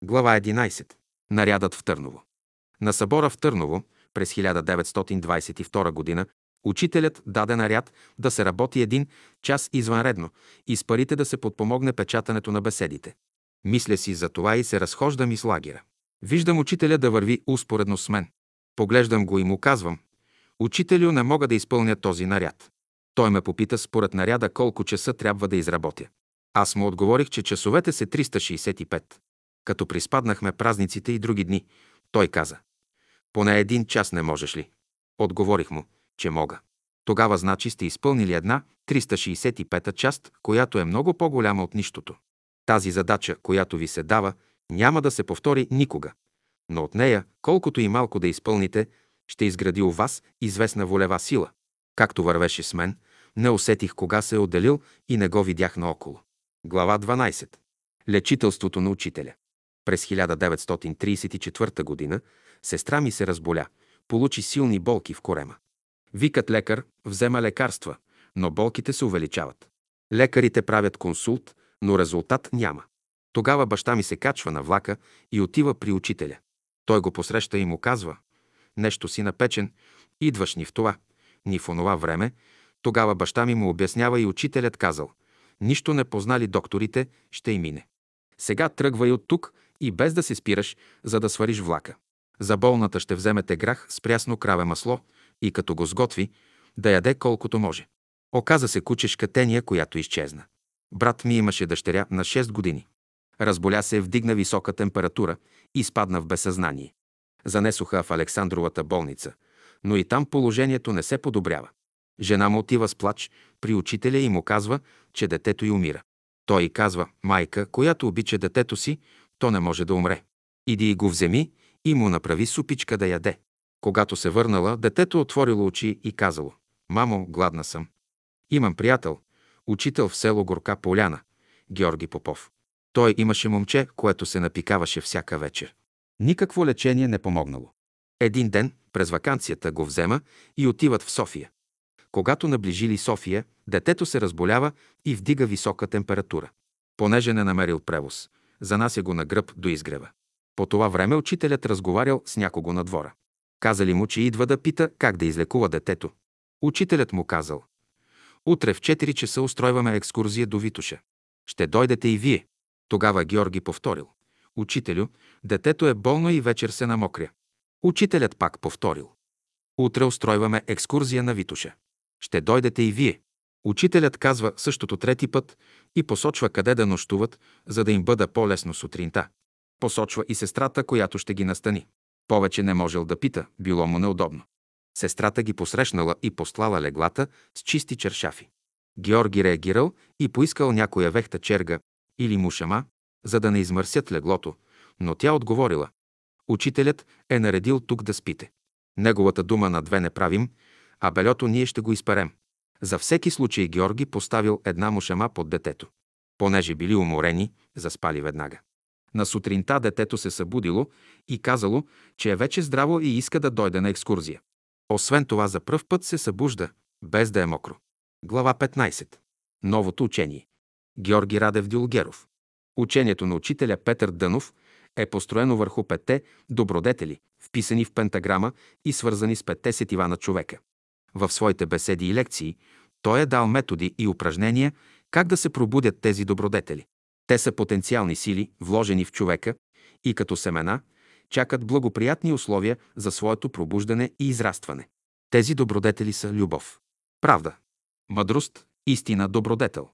Глава 0.03 0.39
11. 0.39 0.93
Нарядът 1.31 1.75
в 1.75 1.83
Търново. 1.83 2.28
На 2.81 2.93
събора 2.93 3.29
в 3.29 3.37
Търново 3.37 3.83
през 4.13 4.33
1922 4.33 6.15
г. 6.15 6.25
учителят 6.63 7.23
даде 7.25 7.55
наряд 7.55 7.93
да 8.19 8.31
се 8.31 8.45
работи 8.45 8.81
един 8.81 9.07
час 9.41 9.69
извънредно 9.73 10.29
и 10.67 10.75
с 10.75 10.83
парите 10.83 11.15
да 11.15 11.25
се 11.25 11.37
подпомогне 11.37 11.93
печатането 11.93 12.51
на 12.51 12.61
беседите. 12.61 13.15
Мисля 13.63 13.97
си 13.97 14.13
за 14.13 14.29
това 14.29 14.55
и 14.55 14.63
се 14.63 14.79
разхождам 14.79 15.31
из 15.31 15.43
лагера. 15.43 15.81
Виждам 16.21 16.59
учителя 16.59 16.97
да 16.97 17.11
върви 17.11 17.41
успоредно 17.47 17.97
с 17.97 18.09
мен. 18.09 18.27
Поглеждам 18.75 19.25
го 19.25 19.39
и 19.39 19.43
му 19.43 19.57
казвам, 19.57 19.99
учителю, 20.59 21.11
не 21.11 21.23
мога 21.23 21.47
да 21.47 21.55
изпълня 21.55 21.95
този 21.95 22.25
наряд. 22.25 22.71
Той 23.15 23.29
ме 23.29 23.41
попита 23.41 23.77
според 23.77 24.13
наряда 24.13 24.53
колко 24.53 24.83
часа 24.83 25.13
трябва 25.13 25.47
да 25.47 25.55
изработя. 25.55 26.07
Аз 26.53 26.75
му 26.75 26.87
отговорих, 26.87 27.29
че 27.29 27.43
часовете 27.43 27.91
са 27.91 28.05
365. 28.05 29.03
Като 29.65 29.85
приспаднахме 29.85 30.51
празниците 30.51 31.11
и 31.11 31.19
други 31.19 31.43
дни, 31.43 31.65
той 32.11 32.27
каза, 32.27 32.57
поне 33.33 33.59
един 33.59 33.85
час 33.85 34.11
не 34.11 34.21
можеш 34.21 34.57
ли? 34.57 34.69
Отговорих 35.17 35.71
му, 35.71 35.85
че 36.17 36.29
мога. 36.29 36.59
Тогава 37.05 37.37
значи 37.37 37.69
сте 37.69 37.85
изпълнили 37.85 38.33
една 38.33 38.63
365-та 38.87 39.91
част, 39.91 40.31
която 40.41 40.79
е 40.79 40.85
много 40.85 41.13
по-голяма 41.13 41.63
от 41.63 41.73
нищото. 41.73 42.15
Тази 42.65 42.91
задача, 42.91 43.35
която 43.35 43.77
ви 43.77 43.87
се 43.87 44.03
дава, 44.03 44.33
няма 44.71 45.01
да 45.01 45.11
се 45.11 45.23
повтори 45.23 45.67
никога 45.71 46.13
но 46.69 46.83
от 46.83 46.95
нея, 46.95 47.25
колкото 47.41 47.81
и 47.81 47.87
малко 47.87 48.19
да 48.19 48.27
изпълните, 48.27 48.87
ще 49.27 49.45
изгради 49.45 49.81
у 49.81 49.91
вас 49.91 50.23
известна 50.41 50.85
волева 50.85 51.19
сила. 51.19 51.49
Както 51.95 52.23
вървеше 52.23 52.63
с 52.63 52.73
мен, 52.73 52.97
не 53.37 53.49
усетих 53.49 53.93
кога 53.93 54.21
се 54.21 54.35
е 54.35 54.39
отделил 54.39 54.81
и 55.09 55.17
не 55.17 55.27
го 55.27 55.43
видях 55.43 55.77
наоколо. 55.77 56.21
Глава 56.65 56.99
12. 56.99 57.55
Лечителството 58.09 58.81
на 58.81 58.89
учителя. 58.89 59.33
През 59.85 60.05
1934 60.05 62.09
г. 62.09 62.21
сестра 62.63 63.01
ми 63.01 63.11
се 63.11 63.27
разболя, 63.27 63.65
получи 64.07 64.41
силни 64.41 64.79
болки 64.79 65.13
в 65.13 65.21
корема. 65.21 65.55
Викът 66.13 66.49
лекар, 66.49 66.83
взема 67.05 67.41
лекарства, 67.41 67.95
но 68.35 68.51
болките 68.51 68.93
се 68.93 69.05
увеличават. 69.05 69.69
Лекарите 70.13 70.61
правят 70.61 70.97
консулт, 70.97 71.55
но 71.81 71.99
резултат 71.99 72.49
няма. 72.53 72.83
Тогава 73.33 73.65
баща 73.65 73.95
ми 73.95 74.03
се 74.03 74.15
качва 74.15 74.51
на 74.51 74.63
влака 74.63 74.97
и 75.31 75.41
отива 75.41 75.79
при 75.79 75.91
учителя. 75.91 76.37
Той 76.85 77.01
го 77.01 77.11
посреща 77.11 77.57
и 77.57 77.65
му 77.65 77.77
казва, 77.77 78.17
нещо 78.77 79.07
си 79.07 79.23
напечен, 79.23 79.73
идваш 80.21 80.55
ни 80.55 80.65
в 80.65 80.73
това, 80.73 80.97
ни 81.45 81.59
в 81.59 81.69
онова 81.69 81.95
време. 81.95 82.31
Тогава 82.81 83.15
баща 83.15 83.45
ми 83.45 83.55
му 83.55 83.69
обяснява 83.69 84.21
и 84.21 84.25
учителят 84.25 84.77
казал, 84.77 85.11
нищо 85.61 85.93
не 85.93 86.03
познали 86.03 86.47
докторите, 86.47 87.07
ще 87.31 87.51
и 87.51 87.59
мине. 87.59 87.87
Сега 88.37 88.69
тръгвай 88.69 89.11
от 89.11 89.27
тук 89.27 89.53
и 89.81 89.91
без 89.91 90.13
да 90.13 90.23
се 90.23 90.35
спираш, 90.35 90.77
за 91.03 91.19
да 91.19 91.29
свариш 91.29 91.59
влака. 91.59 91.95
За 92.39 92.57
болната 92.57 92.99
ще 92.99 93.15
вземете 93.15 93.55
грах 93.55 93.85
с 93.89 94.01
прясно 94.01 94.37
краве 94.37 94.65
масло 94.65 94.99
и 95.41 95.51
като 95.51 95.75
го 95.75 95.85
сготви, 95.85 96.31
да 96.77 96.91
яде 96.91 97.13
колкото 97.13 97.59
може. 97.59 97.87
Оказа 98.31 98.67
се 98.67 98.81
кучешка 98.81 99.27
тения, 99.27 99.61
която 99.61 99.97
изчезна. 99.97 100.43
Брат 100.91 101.25
ми 101.25 101.37
имаше 101.37 101.65
дъщеря 101.65 102.05
на 102.11 102.23
6 102.23 102.51
години. 102.51 102.87
Разболя 103.41 103.81
се, 103.81 104.01
вдигна 104.01 104.35
висока 104.35 104.73
температура 104.73 105.37
и 105.75 105.83
спадна 105.83 106.21
в 106.21 106.25
безсъзнание. 106.25 106.93
Занесоха 107.45 108.03
в 108.03 108.11
Александровата 108.11 108.83
болница, 108.83 109.33
но 109.83 109.95
и 109.95 110.03
там 110.03 110.25
положението 110.25 110.93
не 110.93 111.03
се 111.03 111.17
подобрява. 111.17 111.69
Жена 112.21 112.49
му 112.49 112.59
отива 112.59 112.87
с 112.87 112.95
плач 112.95 113.31
при 113.61 113.73
учителя 113.73 114.17
и 114.17 114.29
му 114.29 114.43
казва, 114.43 114.79
че 115.13 115.27
детето 115.27 115.65
й 115.65 115.71
умира. 115.71 116.01
Той 116.45 116.69
казва, 116.69 117.07
майка, 117.23 117.65
която 117.65 118.07
обича 118.07 118.37
детето 118.37 118.75
си, 118.75 118.99
то 119.39 119.51
не 119.51 119.59
може 119.59 119.85
да 119.85 119.93
умре. 119.93 120.23
Иди 120.67 120.91
и 120.91 120.95
го 120.95 121.09
вземи 121.09 121.51
и 121.85 121.93
му 121.93 122.09
направи 122.09 122.45
супичка 122.45 122.97
да 122.97 123.07
яде. 123.07 123.39
Когато 123.81 124.15
се 124.15 124.29
върнала, 124.29 124.77
детето 124.77 125.21
отворило 125.21 125.65
очи 125.65 125.99
и 126.03 126.11
казало, 126.11 126.53
мамо, 126.89 127.25
гладна 127.29 127.63
съм. 127.63 127.87
Имам 128.51 128.75
приятел, 128.75 129.19
учител 129.67 130.09
в 130.09 130.15
село 130.15 130.45
Горка 130.45 130.75
Поляна, 130.75 131.19
Георги 131.71 132.07
Попов. 132.07 132.51
Той 132.93 133.15
имаше 133.17 133.49
момче, 133.49 133.87
което 133.95 134.25
се 134.25 134.39
напикаваше 134.39 135.01
всяка 135.01 135.37
вечер. 135.37 135.75
Никакво 136.19 136.65
лечение 136.65 137.07
не 137.07 137.19
помогнало. 137.19 137.73
Един 138.19 138.49
ден, 138.49 138.73
през 138.93 139.09
вакансията, 139.09 139.71
го 139.71 139.85
взема 139.85 140.21
и 140.57 140.67
отиват 140.67 141.03
в 141.03 141.11
София. 141.11 141.49
Когато 142.11 142.47
наближили 142.47 142.97
София, 142.97 143.45
детето 143.67 144.05
се 144.05 144.21
разболява 144.21 144.71
и 145.05 145.15
вдига 145.15 145.45
висока 145.45 145.87
температура. 145.87 146.49
Понеже 146.97 147.33
не 147.33 147.43
намерил 147.43 147.79
превоз, 147.79 148.29
занася 148.61 149.03
го 149.03 149.13
на 149.13 149.25
гръб 149.25 149.53
до 149.57 149.69
изгрева. 149.69 150.09
По 150.59 150.65
това 150.65 150.87
време 150.87 151.15
учителят 151.15 151.65
разговарял 151.65 152.21
с 152.25 152.37
някого 152.37 152.73
на 152.73 152.83
двора. 152.83 153.13
Казали 153.59 153.93
му, 153.93 154.07
че 154.07 154.21
идва 154.21 154.45
да 154.45 154.61
пита 154.61 154.89
как 154.97 155.17
да 155.17 155.25
излекува 155.25 155.69
детето. 155.69 156.11
Учителят 156.61 157.13
му 157.13 157.25
казал. 157.25 157.63
Утре 158.45 158.73
в 158.73 158.81
4 158.81 159.13
часа 159.13 159.41
устройваме 159.41 159.95
екскурзия 159.95 160.47
до 160.47 160.59
Витуша. 160.59 160.99
Ще 161.45 161.67
дойдете 161.67 162.09
и 162.09 162.17
вие. 162.17 162.47
Тогава 162.89 163.25
Георги 163.25 163.61
повторил. 163.61 164.07
Учителю, 164.55 165.07
детето 165.43 165.87
е 165.87 165.93
болно 165.93 166.29
и 166.29 166.41
вечер 166.41 166.69
се 166.69 166.85
намокря. 166.85 167.29
Учителят 167.83 168.37
пак 168.37 168.59
повторил. 168.59 169.11
Утре 169.77 170.03
устройваме 170.03 170.63
екскурзия 170.67 171.23
на 171.23 171.33
Витуша. 171.33 171.75
Ще 172.19 172.41
дойдете 172.41 172.83
и 172.83 172.91
вие. 172.91 173.21
Учителят 173.63 174.17
казва 174.17 174.53
същото 174.57 174.97
трети 174.97 175.27
път 175.27 175.57
и 175.95 176.03
посочва 176.03 176.49
къде 176.49 176.75
да 176.75 176.85
нощуват, 176.85 177.39
за 177.67 177.83
да 177.83 177.91
им 177.91 178.03
бъда 178.03 178.27
по-лесно 178.27 178.73
сутринта. 178.73 179.27
Посочва 179.79 180.23
и 180.27 180.35
сестрата, 180.35 180.83
която 180.83 181.17
ще 181.17 181.33
ги 181.33 181.45
настани. 181.45 181.87
Повече 182.27 182.63
не 182.63 182.73
можел 182.73 183.05
да 183.05 183.19
пита, 183.19 183.45
било 183.59 183.87
му 183.87 183.99
неудобно. 183.99 184.41
Сестрата 184.97 185.43
ги 185.43 185.53
посрещнала 185.53 186.15
и 186.21 186.31
послала 186.31 186.81
леглата 186.81 187.27
с 187.57 187.61
чисти 187.61 187.95
чершафи. 187.95 188.49
Георги 188.99 189.43
реагирал 189.43 189.93
и 190.19 190.27
поискал 190.27 190.71
някоя 190.71 191.11
вехта 191.11 191.39
черга 191.39 191.79
или 192.17 192.37
мушама, 192.37 192.83
за 193.25 193.39
да 193.39 193.51
не 193.51 193.59
измърсят 193.59 194.11
леглото, 194.11 194.55
но 194.99 195.15
тя 195.15 195.33
отговорила. 195.33 195.89
Учителят 196.47 197.05
е 197.29 197.39
наредил 197.39 197.79
тук 197.79 198.03
да 198.03 198.13
спите. 198.13 198.51
Неговата 198.97 199.43
дума 199.43 199.69
на 199.69 199.81
две 199.81 199.99
не 199.99 200.09
правим, 200.09 200.49
а 200.99 201.11
белето 201.11 201.47
ние 201.47 201.65
ще 201.65 201.81
го 201.81 201.93
изперем. 201.93 202.31
За 202.81 202.99
всеки 202.99 203.31
случай 203.31 203.67
Георги 203.67 204.05
поставил 204.05 204.61
една 204.65 204.91
мушама 204.91 205.29
под 205.29 205.49
детето. 205.49 205.87
Понеже 206.37 206.75
били 206.75 206.95
уморени, 206.95 207.51
заспали 207.75 208.21
веднага. 208.21 208.59
На 209.15 209.25
сутринта 209.25 209.79
детето 209.79 210.17
се 210.17 210.31
събудило 210.31 210.87
и 211.27 211.39
казало, 211.41 211.83
че 212.17 212.31
е 212.31 212.35
вече 212.35 212.61
здраво 212.61 212.99
и 212.99 213.07
иска 213.07 213.39
да 213.39 213.51
дойде 213.51 213.81
на 213.81 213.89
екскурзия. 213.89 214.41
Освен 214.89 215.25
това 215.25 215.47
за 215.47 215.59
пръв 215.59 215.85
път 215.85 216.03
се 216.03 216.17
събужда, 216.17 216.69
без 217.03 217.31
да 217.31 217.41
е 217.41 217.45
мокро. 217.45 217.75
Глава 218.25 218.53
15. 218.53 219.15
Новото 219.63 220.03
учение. 220.03 220.47
Георги 220.99 221.41
Радев 221.41 221.67
Дюлгеров. 221.67 222.27
Учението 222.77 223.25
на 223.25 223.35
учителя 223.35 223.77
Петър 223.77 224.11
Дънов 224.11 224.53
е 224.97 225.05
построено 225.05 225.57
върху 225.57 225.83
петте 225.83 226.23
добродетели, 226.49 227.19
вписани 227.43 227.85
в 227.85 227.91
пентаграма 227.91 228.51
и 228.85 228.93
свързани 228.93 229.35
с 229.35 229.43
петте 229.43 229.71
сетива 229.71 230.07
на 230.07 230.17
човека. 230.17 230.59
В 231.15 231.31
своите 231.31 231.65
беседи 231.65 232.09
и 232.09 232.13
лекции 232.13 232.55
той 233.01 233.21
е 233.21 233.25
дал 233.25 233.47
методи 233.47 233.95
и 233.97 234.07
упражнения 234.07 234.73
как 235.11 235.27
да 235.27 235.37
се 235.37 235.49
пробудят 235.49 236.01
тези 236.01 236.25
добродетели. 236.25 236.85
Те 237.29 237.37
са 237.37 237.51
потенциални 237.51 238.15
сили, 238.15 238.51
вложени 238.61 239.05
в 239.05 239.11
човека 239.11 239.55
и 240.03 240.13
като 240.13 240.35
семена 240.35 240.81
чакат 241.29 241.65
благоприятни 241.65 242.33
условия 242.33 242.77
за 242.95 243.11
своето 243.11 243.49
пробуждане 243.49 244.11
и 244.19 244.29
израстване. 244.29 244.87
Тези 245.29 245.55
добродетели 245.55 246.13
са 246.13 246.33
любов, 246.33 246.79
правда, 247.21 247.55
мъдрост, 248.09 248.65
истина, 248.87 249.27
добродетел. 249.27 249.89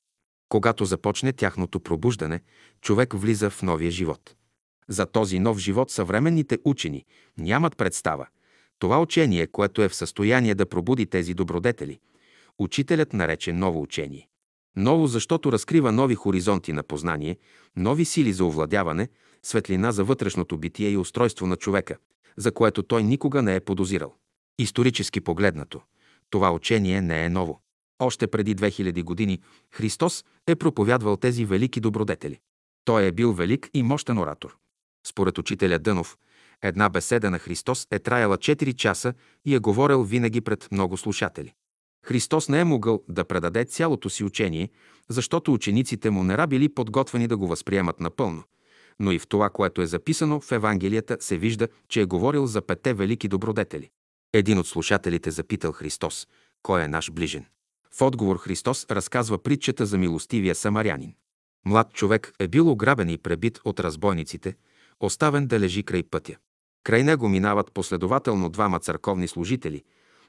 Когато 0.49 0.86
започне 0.86 1.34
тяхното 1.34 1.80
пробуждане, 1.80 2.40
човек 2.82 3.14
влиза 3.14 3.49
в 3.49 3.64
новия 3.64 3.91
живот. 3.91 4.36
За 4.90 5.06
този 5.06 5.40
нов 5.40 5.57
живот 5.57 5.91
съвременните 5.91 6.57
учени 6.66 7.06
нямат 7.38 7.78
представа. 7.78 8.28
Това 8.80 9.02
учение, 9.02 9.48
което 9.48 9.82
е 9.82 9.90
в 9.90 9.95
състояние 9.95 10.56
да 10.56 10.66
пробуди 10.66 11.06
тези 11.06 11.34
добродетели, 11.34 11.99
учителят 12.60 13.14
нарече 13.14 13.53
ново 13.53 13.82
учение. 13.82 14.28
Ново, 14.76 15.07
защото 15.07 15.52
разкрива 15.52 15.91
нови 15.91 16.15
хоризонти 16.15 16.73
на 16.73 16.84
познание, 16.84 17.38
нови 17.76 18.06
сили 18.06 18.34
за 18.34 18.45
овладяване, 18.45 19.10
светлина 19.43 19.91
за 19.91 20.03
вътрешното 20.03 20.57
битие 20.57 20.89
и 20.89 20.97
устройство 20.97 21.47
на 21.47 21.56
човека, 21.56 21.97
за 22.38 22.52
което 22.52 22.84
той 22.84 23.03
никога 23.03 23.41
не 23.41 23.56
е 23.56 23.60
подозирал. 23.60 24.15
Исторически 24.60 25.22
погледнато, 25.22 25.81
това 26.30 26.52
учение 26.52 27.02
не 27.02 27.26
е 27.26 27.30
ново. 27.30 27.61
Още 27.99 28.27
преди 28.27 28.56
2000 28.56 29.03
години 29.03 29.41
Христос 29.72 30.26
е 30.47 30.56
проповядвал 30.56 31.18
тези 31.18 31.45
велики 31.45 31.80
добродетели. 31.80 32.39
Той 32.85 33.06
е 33.06 33.11
бил 33.11 33.34
велик 33.34 33.69
и 33.73 33.84
мощен 33.84 34.18
оратор. 34.18 34.57
Според 35.07 35.38
учителя 35.38 35.80
Дънов, 35.80 36.18
една 36.61 36.89
беседа 36.89 37.31
на 37.31 37.39
Христос 37.39 37.88
е 37.91 37.99
траяла 37.99 38.38
4 38.38 38.76
часа 38.76 39.14
и 39.45 39.56
е 39.56 39.60
говорил 39.60 40.03
винаги 40.03 40.41
пред 40.41 40.68
много 40.72 40.97
слушатели. 40.97 41.53
Христос 42.06 42.49
не 42.49 42.60
е 42.60 42.64
могъл 42.64 43.03
да 43.10 43.26
предаде 43.26 43.65
цялото 43.65 44.10
си 44.10 44.23
учение, 44.23 44.69
защото 45.10 45.53
учениците 45.53 46.10
му 46.10 46.23
не 46.23 46.48
били 46.48 46.69
подготвени 46.69 47.27
да 47.27 47.38
го 47.38 47.48
възприемат 47.48 47.99
напълно. 47.99 48.44
Но 48.99 49.11
и 49.11 49.19
в 49.19 49.27
това, 49.27 49.49
което 49.49 49.82
е 49.82 49.86
записано 49.86 50.41
в 50.41 50.52
Евангелията, 50.52 51.18
се 51.19 51.38
вижда, 51.38 51.68
че 51.90 52.02
е 52.02 52.06
говорил 52.06 52.45
за 52.45 52.61
пете 52.61 52.94
велики 52.94 53.27
добродетели. 53.27 53.90
Един 54.34 54.57
от 54.57 54.68
слушателите 54.68 55.32
запитал 55.32 55.72
Христос, 55.72 56.27
кой 56.64 56.84
е 56.84 56.88
наш 56.88 57.11
ближен. 57.11 57.45
В 57.91 58.02
отговор 58.02 58.38
Христос 58.38 58.86
разказва 58.91 59.44
притчата 59.44 59.86
за 59.86 59.98
милостивия 59.98 60.56
самарянин. 60.56 61.14
Млад 61.65 61.94
човек 61.94 62.34
е 62.40 62.48
бил 62.48 62.72
ограбен 62.72 63.10
и 63.10 63.18
пребит 63.18 63.60
от 63.65 63.80
разбойниците, 63.80 64.56
оставен 64.99 65.48
да 65.48 65.60
лежи 65.60 65.84
край 65.84 66.03
пътя. 66.03 66.36
Край 66.84 67.03
него 67.03 67.30
минават 67.30 67.72
последователно 67.72 68.49
двама 68.49 68.80
църковни 68.80 69.27
служители, 69.27 69.84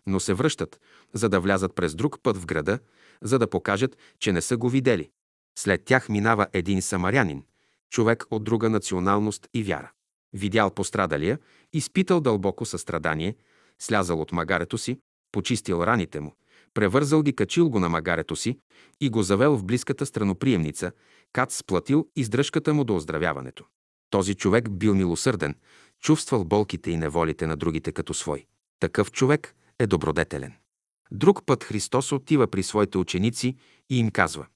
но 0.07 0.21
се 0.21 0.35
връщат, 0.35 0.81
за 1.13 1.29
да 1.29 1.41
влязат 1.41 1.75
през 1.75 1.95
друг 1.95 2.23
път 2.23 2.37
в 2.37 2.47
града, 2.47 2.79
за 3.23 3.39
да 3.39 3.51
покажат, 3.51 3.97
че 4.19 4.33
не 4.33 4.41
са 4.41 4.57
го 4.57 4.69
видели. 4.69 5.11
След 5.59 5.85
тях 5.85 6.09
минава 6.09 6.47
един 6.53 6.83
самарянин, 6.83 7.45
човек 7.91 8.25
от 8.31 8.45
друга 8.45 8.71
националност 8.71 9.49
и 9.55 9.63
вяра. 9.63 9.91
Видял 10.33 10.71
пострадалия, 10.71 11.39
изпитал 11.73 12.21
дълбоко 12.21 12.65
състрадание, 12.65 13.37
слязал 13.79 14.21
от 14.21 14.33
магарето 14.33 14.79
си, 14.79 14.99
почистил 15.33 15.83
раните 15.83 16.21
му, 16.21 16.35
превързал 16.75 17.23
ги, 17.23 17.37
качил 17.37 17.71
го 17.71 17.81
на 17.81 17.89
магарето 17.89 18.37
си 18.37 18.59
и 19.01 19.11
го 19.11 19.23
завел 19.23 19.57
в 19.57 19.65
близката 19.65 20.07
страноприемница, 20.07 20.93
кат 21.33 21.53
сплатил 21.53 22.09
издръжката 22.17 22.75
му 22.75 22.85
до 22.85 22.97
оздравяването. 22.97 23.65
Този 24.11 24.35
човек 24.35 24.71
бил 24.71 24.95
милосърден, 24.95 25.55
чувствал 26.01 26.45
болките 26.45 26.91
и 26.91 26.97
неволите 26.97 27.47
на 27.47 27.57
другите 27.57 27.93
като 27.93 28.15
свой. 28.15 28.47
Такъв 28.81 29.13
човек 29.13 29.55
е 29.79 29.87
добродетелен. 29.87 30.53
Друг 31.11 31.47
път 31.47 31.65
Христос 31.65 32.13
отива 32.13 32.47
при 32.47 32.63
своите 32.63 32.99
ученици 32.99 33.57
и 33.91 33.99
им 33.99 34.11
казва 34.11 34.47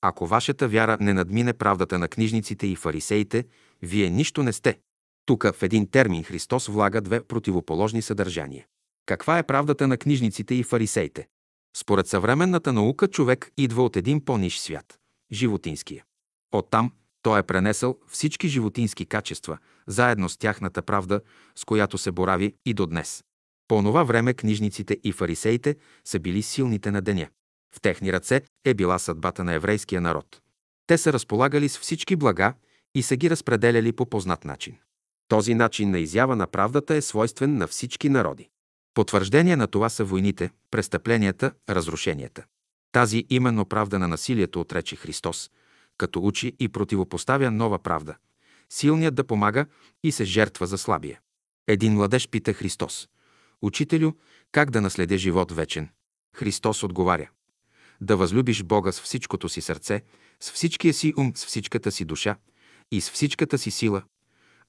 Ако 0.00 0.26
вашата 0.26 0.68
вяра 0.68 0.98
не 1.00 1.14
надмине 1.14 1.52
правдата 1.52 1.98
на 1.98 2.08
книжниците 2.08 2.66
и 2.66 2.76
фарисеите, 2.76 3.44
вие 3.82 4.10
нищо 4.10 4.42
не 4.42 4.52
сте. 4.52 4.78
Тук 5.26 5.42
в 5.42 5.62
един 5.62 5.90
термин 5.90 6.24
Христос 6.24 6.66
влага 6.66 7.00
две 7.00 7.22
противоположни 7.22 8.02
съдържания. 8.02 8.66
Каква 9.06 9.38
е 9.38 9.46
правдата 9.46 9.88
на 9.88 9.96
книжниците 9.96 10.54
и 10.54 10.62
фарисеите? 10.62 11.28
Според 11.76 12.06
съвременната 12.06 12.72
наука 12.72 13.08
човек 13.08 13.52
идва 13.56 13.84
от 13.84 13.96
един 13.96 14.24
по-ниш 14.24 14.58
свят– 14.58 14.98
животинския. 15.32 16.04
Оттам 16.52 16.92
той 17.22 17.38
е 17.38 17.42
пренесъл 17.42 17.98
всички 18.08 18.48
животински 18.48 19.06
качества, 19.06 19.58
заедно 19.86 20.28
с 20.28 20.36
тяхната 20.36 20.82
правда, 20.82 21.20
с 21.56 21.64
която 21.64 21.98
се 21.98 22.12
борави 22.12 22.54
и 22.66 22.74
до 22.74 22.86
днес. 22.86 23.24
По 23.68 23.76
онова 23.76 24.02
време 24.02 24.34
книжниците 24.34 24.98
и 25.04 25.12
фарисеите 25.12 25.76
са 26.04 26.18
били 26.18 26.42
силните 26.42 26.90
на 26.90 27.02
деня. 27.02 27.28
В 27.76 27.80
техни 27.80 28.12
ръце 28.12 28.42
е 28.64 28.74
била 28.74 28.98
съдбата 28.98 29.44
на 29.44 29.54
еврейския 29.54 30.00
народ. 30.00 30.40
Те 30.86 30.98
са 30.98 31.12
разполагали 31.12 31.68
с 31.68 31.78
всички 31.78 32.16
блага 32.16 32.54
и 32.94 33.02
са 33.02 33.16
ги 33.16 33.30
разпределяли 33.30 33.92
по 33.92 34.06
познат 34.06 34.44
начин. 34.44 34.76
Този 35.28 35.54
начин 35.54 35.90
на 35.90 35.98
изява 35.98 36.36
на 36.36 36.46
правдата 36.46 36.94
е 36.94 37.02
свойствен 37.02 37.56
на 37.56 37.66
всички 37.66 38.08
народи. 38.08 38.48
Потвърждение 38.94 39.56
на 39.56 39.66
това 39.66 39.88
са 39.88 40.04
войните, 40.04 40.50
престъпленията, 40.70 41.52
разрушенията. 41.68 42.44
Тази 42.92 43.26
именно 43.30 43.64
правда 43.64 43.98
на 43.98 44.08
насилието 44.08 44.60
отрече 44.60 44.96
Христос, 44.96 45.50
като 45.98 46.20
учи 46.26 46.56
и 46.58 46.68
противопоставя 46.68 47.50
нова 47.50 47.78
правда. 47.78 48.16
Силният 48.70 49.14
да 49.14 49.24
помага 49.24 49.66
и 50.02 50.12
се 50.12 50.24
жертва 50.24 50.66
за 50.66 50.78
слабия. 50.78 51.20
Един 51.66 51.94
младеж 51.94 52.28
пита 52.28 52.52
Христос. 52.52 53.08
Учителю, 53.62 54.12
как 54.52 54.70
да 54.70 54.80
наследя 54.80 55.18
живот 55.18 55.52
вечен? 55.52 55.88
Христос 56.36 56.82
отговаря. 56.82 57.30
Да 58.00 58.16
възлюбиш 58.16 58.62
Бога 58.62 58.92
с 58.92 59.00
всичкото 59.00 59.48
си 59.48 59.60
сърце, 59.60 60.02
с 60.40 60.52
всичкия 60.52 60.94
си 60.94 61.14
ум, 61.16 61.32
с 61.36 61.46
всичката 61.46 61.92
си 61.92 62.04
душа 62.04 62.36
и 62.90 63.00
с 63.00 63.10
всичката 63.10 63.58
си 63.58 63.70
сила, 63.70 64.02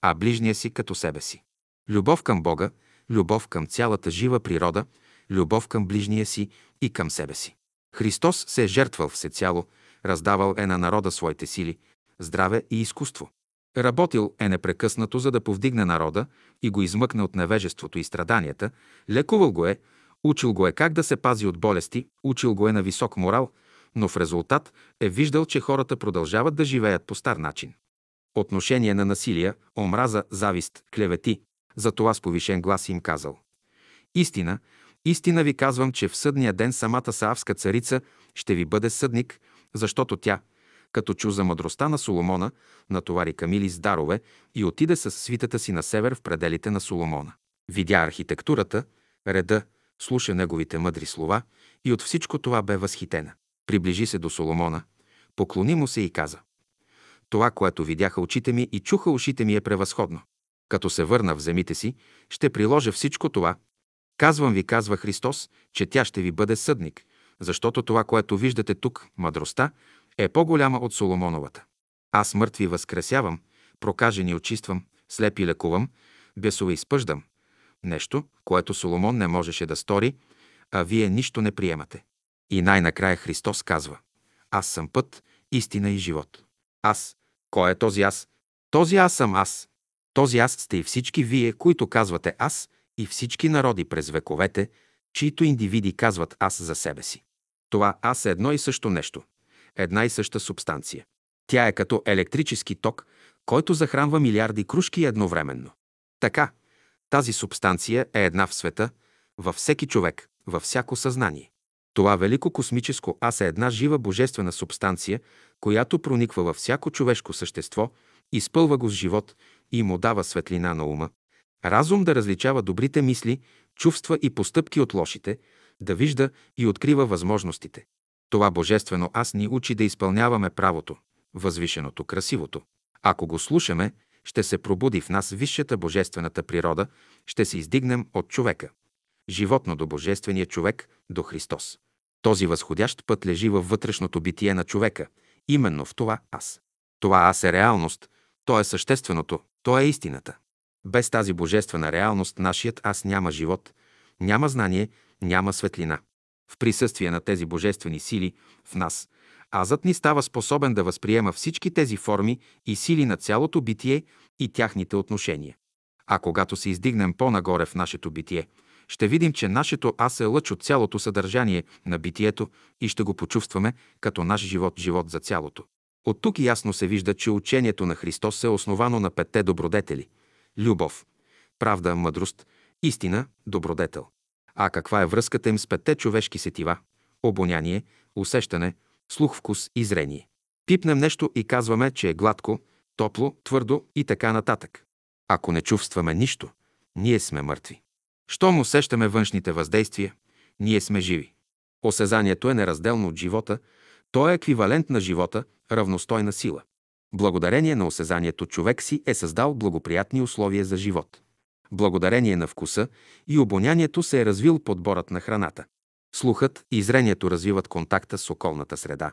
а 0.01 0.13
ближния 0.13 0.55
си 0.55 0.71
като 0.71 0.95
себе 0.95 1.21
си. 1.21 1.43
Любов 1.89 2.23
към 2.23 2.43
Бога, 2.43 2.69
любов 3.09 3.47
към 3.47 3.67
цялата 3.67 4.11
жива 4.11 4.39
природа, 4.39 4.85
любов 5.29 5.67
към 5.67 5.87
ближния 5.87 6.25
си 6.25 6.49
и 6.81 6.89
към 6.89 7.11
себе 7.11 7.33
си. 7.33 7.55
Христос 7.95 8.45
се 8.47 8.63
е 8.63 8.67
жертвал 8.67 9.09
всецяло, 9.09 9.65
раздавал 10.05 10.55
е 10.57 10.65
на 10.65 10.77
народа 10.77 11.11
своите 11.11 11.45
сили, 11.45 11.77
здраве 12.19 12.63
и 12.71 12.81
изкуство. 12.81 13.29
Работил 13.77 14.33
е 14.39 14.49
непрекъснато, 14.49 15.19
за 15.19 15.31
да 15.31 15.41
повдигне 15.41 15.85
народа 15.85 16.25
и 16.61 16.69
го 16.69 16.81
измъкне 16.81 17.23
от 17.23 17.35
невежеството 17.35 17.99
и 17.99 18.03
страданията, 18.03 18.71
лекувал 19.09 19.51
го 19.51 19.65
е, 19.65 19.77
учил 20.23 20.53
го 20.53 20.67
е 20.67 20.71
как 20.71 20.93
да 20.93 21.03
се 21.03 21.15
пази 21.15 21.47
от 21.47 21.59
болести, 21.59 22.07
учил 22.23 22.55
го 22.55 22.67
е 22.67 22.73
на 22.73 22.83
висок 22.83 23.17
морал, 23.17 23.51
но 23.95 24.07
в 24.07 24.17
резултат 24.17 24.73
е 24.99 25.09
виждал, 25.09 25.45
че 25.45 25.59
хората 25.59 25.97
продължават 25.97 26.55
да 26.55 26.65
живеят 26.65 27.03
по 27.03 27.15
стар 27.15 27.37
начин. 27.37 27.73
Отношение 28.35 28.93
на 28.93 29.05
насилие, 29.05 29.53
омраза, 29.77 30.23
завист, 30.29 30.83
клевети. 30.95 31.41
За 31.75 31.91
това 31.91 32.13
с 32.13 32.21
повишен 32.21 32.61
глас 32.61 32.89
им 32.89 33.01
казал. 33.01 33.39
Истина, 34.15 34.59
истина 35.05 35.43
ви 35.43 35.53
казвам, 35.53 35.91
че 35.91 36.07
в 36.07 36.15
съдния 36.15 36.53
ден 36.53 36.73
самата 36.73 37.13
Саавска 37.13 37.55
царица 37.55 38.01
ще 38.35 38.55
ви 38.55 38.65
бъде 38.65 38.89
съдник, 38.89 39.39
защото 39.73 40.17
тя, 40.17 40.39
като 40.91 41.13
чу 41.13 41.31
за 41.31 41.43
мъдростта 41.43 41.89
на 41.89 41.97
Соломона, 41.97 42.51
натовари 42.89 43.33
Камили 43.33 43.69
с 43.69 43.79
дарове 43.79 44.21
и 44.55 44.65
отиде 44.65 44.95
с 44.95 45.11
свитата 45.11 45.59
си 45.59 45.71
на 45.71 45.83
север 45.83 46.15
в 46.15 46.21
пределите 46.21 46.71
на 46.71 46.79
Соломона. 46.79 47.33
Видя 47.71 47.97
архитектурата, 47.97 48.83
реда, 49.27 49.61
слуша 50.01 50.35
неговите 50.35 50.77
мъдри 50.77 51.05
слова 51.05 51.41
и 51.85 51.93
от 51.93 52.01
всичко 52.01 52.37
това 52.37 52.61
бе 52.61 52.77
възхитена. 52.77 53.33
Приближи 53.67 54.05
се 54.05 54.19
до 54.19 54.29
Соломона, 54.29 54.83
поклони 55.35 55.75
му 55.75 55.87
се 55.87 56.01
и 56.01 56.09
каза 56.09 56.39
Това, 57.29 57.51
което 57.51 57.83
видяха 57.83 58.21
очите 58.21 58.53
ми 58.53 58.69
и 58.71 58.79
чуха 58.79 59.11
ушите 59.11 59.45
ми 59.45 59.55
е 59.55 59.61
превъзходно. 59.61 60.21
Като 60.69 60.89
се 60.89 61.03
върна 61.03 61.35
в 61.35 61.39
земите 61.39 61.75
си, 61.75 61.95
ще 62.29 62.49
приложа 62.49 62.91
всичко 62.91 63.29
това. 63.29 63.55
Казвам 64.17 64.53
ви, 64.53 64.63
казва 64.63 64.97
Христос, 64.97 65.49
че 65.73 65.85
тя 65.85 66.05
ще 66.05 66.21
ви 66.21 66.31
бъде 66.31 66.55
съдник, 66.55 67.05
защото 67.39 67.81
това, 67.81 68.03
което 68.03 68.37
виждате 68.37 68.75
тук, 68.75 69.07
мъдростта, 69.17 69.71
е 70.19 70.29
по-голяма 70.29 70.77
от 70.77 70.93
Соломоновата. 70.93 71.65
Аз 72.11 72.33
мъртви 72.33 72.67
възкресявам, 72.67 73.39
прокажени 73.79 74.35
очиствам, 74.35 74.85
слепи 75.09 75.45
лекувам, 75.45 75.89
бесове 76.37 76.73
изпъждам. 76.73 77.23
Нещо, 77.83 78.23
което 78.45 78.73
Соломон 78.73 79.17
не 79.17 79.27
можеше 79.27 79.65
да 79.65 79.75
стори, 79.75 80.15
а 80.71 80.83
вие 80.83 81.09
нищо 81.09 81.41
не 81.41 81.51
приемате. 81.51 82.03
И 82.49 82.61
най-накрая 82.61 83.15
Христос 83.15 83.63
казва 83.63 83.97
Аз 84.51 84.67
съм 84.67 84.87
път, 84.87 85.23
истина 85.51 85.89
и 85.89 85.97
живот. 85.97 86.43
Аз. 86.81 87.17
Кой 87.51 87.71
е 87.71 87.75
този 87.75 88.01
аз? 88.01 88.27
Този 88.71 88.97
аз 88.97 89.13
съм 89.13 89.35
аз. 89.35 89.69
Този 90.13 90.39
аз 90.39 90.51
сте 90.51 90.77
и 90.77 90.83
всички 90.83 91.23
вие, 91.23 91.53
които 91.53 91.87
казвате 91.87 92.35
аз, 92.37 92.69
и 92.97 93.05
всички 93.05 93.49
народи 93.49 93.85
през 93.85 94.09
вековете, 94.09 94.69
чието 95.13 95.43
индивиди 95.43 95.95
казват 95.95 96.35
аз 96.39 96.61
за 96.61 96.75
себе 96.75 97.03
си. 97.03 97.23
Това 97.69 97.97
аз 98.01 98.25
е 98.25 98.29
едно 98.29 98.51
и 98.51 98.57
също 98.57 98.89
нещо. 98.89 99.23
Една 99.75 100.05
и 100.05 100.09
съща 100.09 100.39
субстанция. 100.39 101.05
Тя 101.47 101.67
е 101.67 101.71
като 101.71 102.03
електрически 102.05 102.75
ток, 102.75 103.05
който 103.45 103.73
захранва 103.73 104.19
милиарди 104.19 104.63
кружки 104.63 105.05
едновременно. 105.05 105.71
Така, 106.19 106.51
тази 107.09 107.33
субстанция 107.33 108.05
е 108.13 108.25
една 108.25 108.47
в 108.47 108.53
света, 108.53 108.89
във 109.37 109.55
всеки 109.55 109.87
човек, 109.87 110.29
във 110.47 110.63
всяко 110.63 110.95
съзнание. 110.95 111.51
Това 111.93 112.15
велико 112.15 112.51
космическо 112.51 113.17
аз 113.21 113.41
е 113.41 113.47
една 113.47 113.69
жива 113.69 113.99
божествена 113.99 114.51
субстанция, 114.51 115.19
която 115.59 115.99
прониква 115.99 116.43
във 116.43 116.55
всяко 116.55 116.91
човешко 116.91 117.33
същество, 117.33 117.91
изпълва 118.31 118.77
го 118.77 118.89
с 118.89 118.93
живот 118.93 119.35
и 119.71 119.83
му 119.83 119.97
дава 119.97 120.23
светлина 120.23 120.73
на 120.73 120.85
ума, 120.85 121.09
разум 121.65 122.03
да 122.03 122.15
различава 122.15 122.61
добрите 122.61 123.01
мисли, 123.01 123.39
чувства 123.75 124.19
и 124.21 124.29
постъпки 124.29 124.79
от 124.79 124.93
лошите, 124.93 125.37
да 125.81 125.95
вижда 125.95 126.29
и 126.57 126.67
открива 126.67 127.05
възможностите. 127.05 127.85
Това 128.29 128.51
божествено 128.51 129.09
аз 129.13 129.33
ни 129.33 129.47
учи 129.47 129.75
да 129.75 129.83
изпълняваме 129.83 130.49
правото, 130.49 130.97
възвишеното, 131.33 132.03
красивото. 132.03 132.61
Ако 133.01 133.27
го 133.27 133.39
слушаме, 133.39 133.93
ще 134.23 134.43
се 134.43 134.57
пробуди 134.57 135.01
в 135.01 135.09
нас 135.09 135.29
висшата 135.29 135.77
божествената 135.77 136.43
природа, 136.43 136.87
ще 137.25 137.45
се 137.45 137.57
издигнем 137.57 138.07
от 138.13 138.27
човека. 138.27 138.69
Животно 139.29 139.75
до 139.75 139.87
божествения 139.87 140.45
човек, 140.45 140.89
до 141.09 141.23
Христос. 141.23 141.79
Този 142.21 142.47
възходящ 142.47 143.05
път 143.05 143.25
лежи 143.25 143.49
във 143.49 143.69
вътрешното 143.69 144.21
битие 144.21 144.53
на 144.53 144.63
човека, 144.63 145.07
именно 145.47 145.85
в 145.85 145.95
това 145.95 146.19
аз. 146.31 146.61
Това 146.99 147.17
аз 147.19 147.43
е 147.43 147.53
реалност, 147.53 148.09
то 148.45 148.59
е 148.59 148.63
същественото, 148.63 149.39
то 149.63 149.79
е 149.79 149.83
истината. 149.83 150.37
Без 150.85 151.09
тази 151.09 151.33
божествена 151.33 151.91
реалност 151.91 152.39
нашият 152.39 152.81
аз 152.83 153.03
няма 153.03 153.31
живот, 153.31 153.73
няма 154.19 154.49
знание, 154.49 154.89
няма 155.21 155.53
светлина. 155.53 155.99
В 156.51 156.57
присъствие 156.57 157.11
на 157.11 157.19
тези 157.19 157.45
божествени 157.45 157.99
сили 157.99 158.33
в 158.65 158.75
нас, 158.75 159.09
азът 159.51 159.85
ни 159.85 159.93
става 159.93 160.23
способен 160.23 160.73
да 160.73 160.83
възприема 160.83 161.31
всички 161.31 161.71
тези 161.71 161.97
форми 161.97 162.39
и 162.65 162.75
сили 162.75 163.05
на 163.05 163.17
цялото 163.17 163.61
битие 163.61 164.03
и 164.39 164.47
тяхните 164.47 164.95
отношения. 164.95 165.55
А 166.07 166.19
когато 166.19 166.55
се 166.55 166.69
издигнем 166.69 167.13
по-нагоре 167.13 167.65
в 167.65 167.75
нашето 167.75 168.11
битие, 168.11 168.47
ще 168.87 169.07
видим, 169.07 169.33
че 169.33 169.47
нашето 169.47 169.93
аз 169.97 170.19
е 170.19 170.25
лъч 170.25 170.51
от 170.51 170.63
цялото 170.63 170.99
съдържание 170.99 171.63
на 171.85 171.99
битието 171.99 172.49
и 172.81 172.87
ще 172.87 173.03
го 173.03 173.13
почувстваме 173.13 173.73
като 174.01 174.23
наш 174.23 174.41
живот, 174.41 174.79
живот 174.79 175.09
за 175.09 175.19
цялото. 175.19 175.63
От 176.05 176.21
тук 176.21 176.39
ясно 176.39 176.73
се 176.73 176.87
вижда, 176.87 177.13
че 177.13 177.31
учението 177.31 177.85
на 177.85 177.95
Христос 177.95 178.43
е 178.43 178.47
основано 178.47 178.99
на 178.99 179.09
петте 179.09 179.43
добродетели– 179.43 180.07
любов, 180.57 181.05
правда, 181.59 181.95
мъдрост, 181.95 182.47
истина, 182.83 183.25
добродетел. 183.47 184.07
А 184.61 184.69
каква 184.69 185.01
е 185.01 185.05
връзката 185.05 185.49
им 185.49 185.59
с 185.59 185.67
петте 185.67 185.95
човешки 185.95 186.37
сетива? 186.37 186.77
Обоняние, 187.23 187.83
усещане, 188.15 188.75
слух, 189.11 189.35
вкус 189.35 189.69
и 189.75 189.85
зрение. 189.85 190.27
Пипнем 190.65 190.97
нещо 190.97 191.31
и 191.35 191.43
казваме, 191.43 191.91
че 191.91 192.09
е 192.09 192.13
гладко, 192.13 192.59
топло, 192.95 193.35
твърдо 193.43 193.85
и 193.95 194.03
така 194.03 194.33
нататък. 194.33 194.85
Ако 195.27 195.51
не 195.51 195.61
чувстваме 195.61 196.13
нищо, 196.13 196.49
ние 196.95 197.19
сме 197.19 197.41
мъртви. 197.41 197.81
Щом 198.31 198.59
усещаме 198.59 199.07
външните 199.07 199.51
въздействия, 199.51 200.13
ние 200.59 200.81
сме 200.81 201.01
живи. 201.01 201.33
Осезанието 201.83 202.49
е 202.49 202.53
неразделно 202.53 203.07
от 203.07 203.15
живота, 203.15 203.59
то 204.11 204.29
е 204.29 204.33
еквивалент 204.33 204.89
на 204.89 204.99
живота, 204.99 205.43
равностойна 205.71 206.33
сила. 206.33 206.61
Благодарение 207.13 207.75
на 207.75 207.87
осезанието 207.87 208.45
човек 208.45 208.81
си 208.81 209.03
е 209.05 209.13
създал 209.13 209.53
благоприятни 209.53 210.21
условия 210.21 210.65
за 210.65 210.77
живот. 210.77 211.21
Благодарение 211.71 212.35
на 212.35 212.47
вкуса 212.47 212.87
и 213.27 213.39
обонянието 213.39 214.03
се 214.03 214.21
е 214.21 214.25
развил 214.25 214.59
подборът 214.59 215.11
на 215.11 215.19
храната. 215.19 215.65
Слухът 216.15 216.65
и 216.71 216.83
зрението 216.83 217.31
развиват 217.31 217.67
контакта 217.67 218.17
с 218.17 218.29
околната 218.29 218.77
среда, 218.77 219.11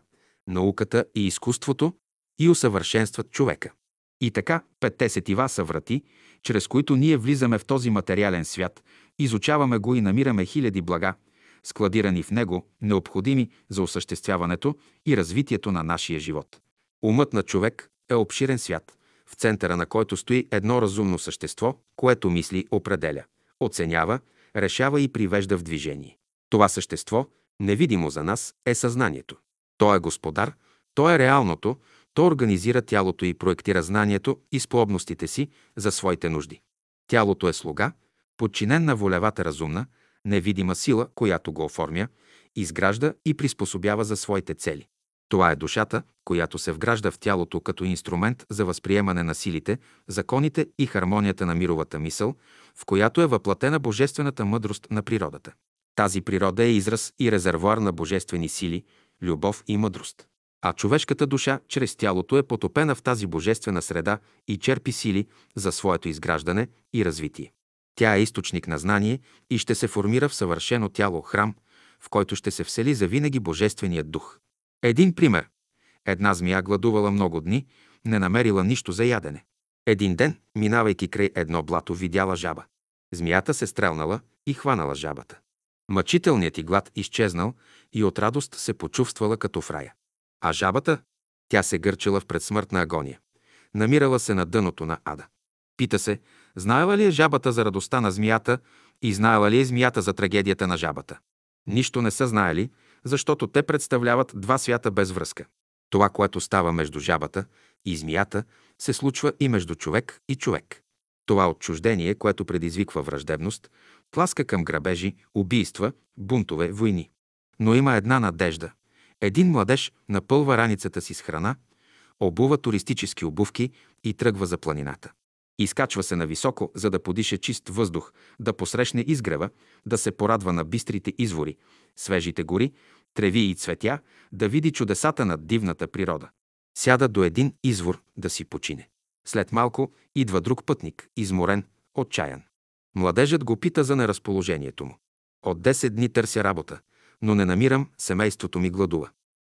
науката 0.48 1.04
и 1.14 1.26
изкуството 1.26 1.92
и 2.38 2.48
усъвършенстват 2.48 3.30
човека. 3.30 3.72
И 4.20 4.30
така, 4.30 4.62
петте 4.80 5.08
сетива 5.08 5.48
са 5.48 5.64
врати, 5.64 6.02
чрез 6.42 6.66
които 6.66 6.96
ние 6.96 7.16
влизаме 7.16 7.58
в 7.58 7.64
този 7.64 7.90
материален 7.90 8.44
свят, 8.44 8.82
изучаваме 9.18 9.78
го 9.78 9.94
и 9.94 10.00
намираме 10.00 10.44
хиляди 10.44 10.80
блага, 10.80 11.14
складирани 11.62 12.22
в 12.22 12.30
него, 12.30 12.66
необходими 12.82 13.50
за 13.68 13.82
осъществяването 13.82 14.74
и 15.06 15.16
развитието 15.16 15.72
на 15.72 15.82
нашия 15.82 16.20
живот. 16.20 16.60
Умът 17.02 17.32
на 17.32 17.42
човек 17.42 17.90
е 18.10 18.14
обширен 18.14 18.58
свят, 18.58 18.98
в 19.30 19.34
центъра 19.34 19.76
на 19.76 19.86
който 19.86 20.16
стои 20.16 20.48
едно 20.50 20.82
разумно 20.82 21.18
същество, 21.18 21.78
което 21.96 22.30
мисли, 22.30 22.66
определя, 22.70 23.24
оценява, 23.60 24.20
решава 24.56 25.00
и 25.00 25.08
привежда 25.08 25.58
в 25.58 25.62
движение. 25.62 26.18
Това 26.50 26.68
същество, 26.68 27.26
невидимо 27.60 28.10
за 28.10 28.24
нас, 28.24 28.54
е 28.66 28.74
съзнанието. 28.74 29.36
То 29.78 29.94
е 29.94 29.98
господар, 29.98 30.52
то 30.94 31.10
е 31.10 31.18
реалното, 31.18 31.76
то 32.14 32.26
организира 32.26 32.82
тялото 32.82 33.24
и 33.24 33.34
проектира 33.34 33.82
знанието 33.82 34.38
и 34.52 34.60
способностите 34.60 35.26
си 35.26 35.48
за 35.76 35.92
своите 35.92 36.28
нужди. 36.28 36.60
Тялото 37.06 37.48
е 37.48 37.52
слуга, 37.52 37.92
подчинен 38.36 38.84
на 38.84 38.96
волевата 38.96 39.44
разумна, 39.44 39.86
невидима 40.24 40.74
сила, 40.74 41.08
която 41.14 41.52
го 41.52 41.64
оформя, 41.64 42.08
изгражда 42.56 43.14
и 43.24 43.34
приспособява 43.34 44.04
за 44.04 44.16
своите 44.16 44.54
цели. 44.54 44.86
Това 45.28 45.50
е 45.50 45.56
душата, 45.56 46.02
която 46.24 46.58
се 46.58 46.72
вгражда 46.72 47.10
в 47.10 47.18
тялото 47.18 47.60
като 47.60 47.84
инструмент 47.84 48.44
за 48.50 48.64
възприемане 48.64 49.22
на 49.22 49.34
силите, 49.34 49.78
законите 50.08 50.66
и 50.78 50.86
хармонията 50.86 51.46
на 51.46 51.54
мировата 51.54 51.98
мисъл, 51.98 52.34
в 52.74 52.84
която 52.84 53.20
е 53.20 53.26
въплатена 53.26 53.78
божествената 53.78 54.44
мъдрост 54.44 54.86
на 54.90 55.02
природата. 55.02 55.52
Тази 55.94 56.20
природа 56.20 56.64
е 56.64 56.72
израз 56.72 57.12
и 57.20 57.32
резервуар 57.32 57.78
на 57.78 57.92
божествени 57.92 58.48
сили, 58.48 58.84
любов 59.22 59.64
и 59.66 59.76
мъдрост. 59.76 60.26
А 60.62 60.72
човешката 60.72 61.26
душа 61.26 61.60
чрез 61.68 61.96
тялото 61.96 62.38
е 62.38 62.42
потопена 62.42 62.94
в 62.94 63.02
тази 63.02 63.26
божествена 63.26 63.82
среда 63.82 64.18
и 64.48 64.58
черпи 64.58 64.92
сили 64.92 65.26
за 65.56 65.72
своето 65.72 66.08
изграждане 66.08 66.68
и 66.94 67.04
развитие. 67.04 67.52
Тя 67.94 68.16
е 68.16 68.22
източник 68.22 68.68
на 68.68 68.78
знание 68.78 69.20
и 69.50 69.58
ще 69.58 69.74
се 69.74 69.88
формира 69.88 70.28
в 70.28 70.34
съвършено 70.34 70.88
тяло 70.88 71.22
храм, 71.22 71.54
в 72.00 72.08
който 72.08 72.36
ще 72.36 72.50
се 72.50 72.64
всели 72.64 72.94
завинаги 72.94 73.40
Божественият 73.40 74.10
дух. 74.10 74.38
Един 74.82 75.14
пример. 75.14 75.48
Една 76.06 76.34
змия 76.34 76.62
гладувала 76.62 77.10
много 77.10 77.40
дни, 77.40 77.66
не 78.04 78.18
намерила 78.18 78.64
нищо 78.64 78.92
за 78.92 79.04
ядене. 79.04 79.44
Един 79.86 80.16
ден, 80.16 80.40
минавайки 80.56 81.08
край 81.08 81.30
едно 81.34 81.62
блато, 81.62 81.94
видяла 81.94 82.36
жаба. 82.36 82.64
Змията 83.14 83.54
се 83.54 83.66
стрелнала 83.66 84.20
и 84.46 84.54
хванала 84.54 84.94
жабата. 84.94 85.38
Мъчителният 85.88 86.58
и 86.58 86.62
глад 86.62 86.90
изчезнал 86.94 87.54
и 87.92 88.04
от 88.04 88.18
радост 88.18 88.54
се 88.54 88.74
почувствала 88.74 89.36
като 89.36 89.60
в 89.60 89.70
рая. 89.70 89.94
А 90.40 90.52
жабата, 90.52 90.98
тя 91.48 91.62
се 91.62 91.78
гърчила 91.78 92.20
в 92.20 92.26
предсмъртна 92.26 92.80
агония. 92.80 93.20
Намирала 93.74 94.18
се 94.18 94.34
на 94.34 94.46
дъното 94.46 94.86
на 94.86 94.98
ада. 95.04 95.26
Пита 95.76 95.98
се, 95.98 96.20
знаела 96.56 96.96
ли 96.96 97.04
е 97.04 97.10
жабата 97.10 97.52
за 97.52 97.64
радостта 97.64 98.00
на 98.00 98.10
змията 98.10 98.58
и 99.02 99.14
знаела 99.14 99.50
ли 99.50 99.60
е 99.60 99.64
змията 99.64 100.02
за 100.02 100.12
трагедията 100.12 100.66
на 100.66 100.76
жабата. 100.76 101.18
Нищо 101.66 102.02
не 102.02 102.10
са 102.10 102.26
знаели, 102.26 102.70
защото 103.06 103.46
те 103.46 103.62
представляват 103.62 104.32
два 104.36 104.58
свята 104.58 104.90
без 104.90 105.10
връзка. 105.10 105.44
Това, 105.90 106.08
което 106.08 106.40
става 106.40 106.72
между 106.72 107.00
жабата 107.00 107.44
и 107.84 107.96
змията, 107.96 108.44
се 108.78 108.92
случва 108.92 109.32
и 109.40 109.48
между 109.48 109.74
човек 109.74 110.20
и 110.28 110.34
човек. 110.34 110.82
Това 111.26 111.50
отчуждение, 111.50 112.14
което 112.14 112.44
предизвиква 112.44 113.02
враждебност, 113.02 113.70
тласка 114.10 114.44
към 114.44 114.64
грабежи, 114.64 115.14
убийства, 115.34 115.92
бунтове, 116.16 116.72
войни. 116.72 117.10
Но 117.60 117.74
има 117.74 117.94
една 117.94 118.20
надежда. 118.20 118.72
Един 119.20 119.50
младеж 119.50 119.92
напълва 120.08 120.56
раницата 120.56 121.00
си 121.00 121.14
с 121.14 121.22
храна, 121.22 121.56
обува 122.20 122.58
туристически 122.58 123.24
обувки 123.24 123.70
и 124.04 124.14
тръгва 124.14 124.46
за 124.46 124.58
планината. 124.58 125.12
Изкачва 125.58 126.02
се 126.02 126.16
на 126.16 126.26
високо, 126.26 126.70
за 126.74 126.90
да 126.90 127.02
подише 127.02 127.38
чист 127.38 127.68
въздух, 127.68 128.12
да 128.40 128.52
посрещне 128.52 129.04
изгрева, 129.06 129.50
да 129.86 129.98
се 129.98 130.10
порадва 130.10 130.52
на 130.52 130.64
бистрите 130.64 131.12
извори, 131.18 131.56
свежите 131.96 132.42
гори, 132.42 132.72
треви 133.16 133.40
и 133.40 133.54
цветя, 133.54 133.98
да 134.32 134.48
види 134.48 134.72
чудесата 134.72 135.24
на 135.24 135.36
дивната 135.36 135.88
природа. 135.88 136.28
Сяда 136.78 137.08
до 137.08 137.24
един 137.24 137.54
извор 137.64 138.02
да 138.16 138.30
си 138.30 138.44
почине. 138.44 138.88
След 139.26 139.52
малко 139.52 139.92
идва 140.14 140.40
друг 140.40 140.64
пътник, 140.66 141.08
изморен, 141.16 141.64
отчаян. 141.94 142.42
Младежът 142.96 143.44
го 143.44 143.56
пита 143.56 143.84
за 143.84 143.96
неразположението 143.96 144.84
му. 144.84 144.98
От 145.42 145.60
10 145.60 145.88
дни 145.88 146.08
търся 146.08 146.44
работа, 146.44 146.80
но 147.22 147.34
не 147.34 147.44
намирам, 147.44 147.90
семейството 147.98 148.58
ми 148.58 148.70
гладува. 148.70 149.10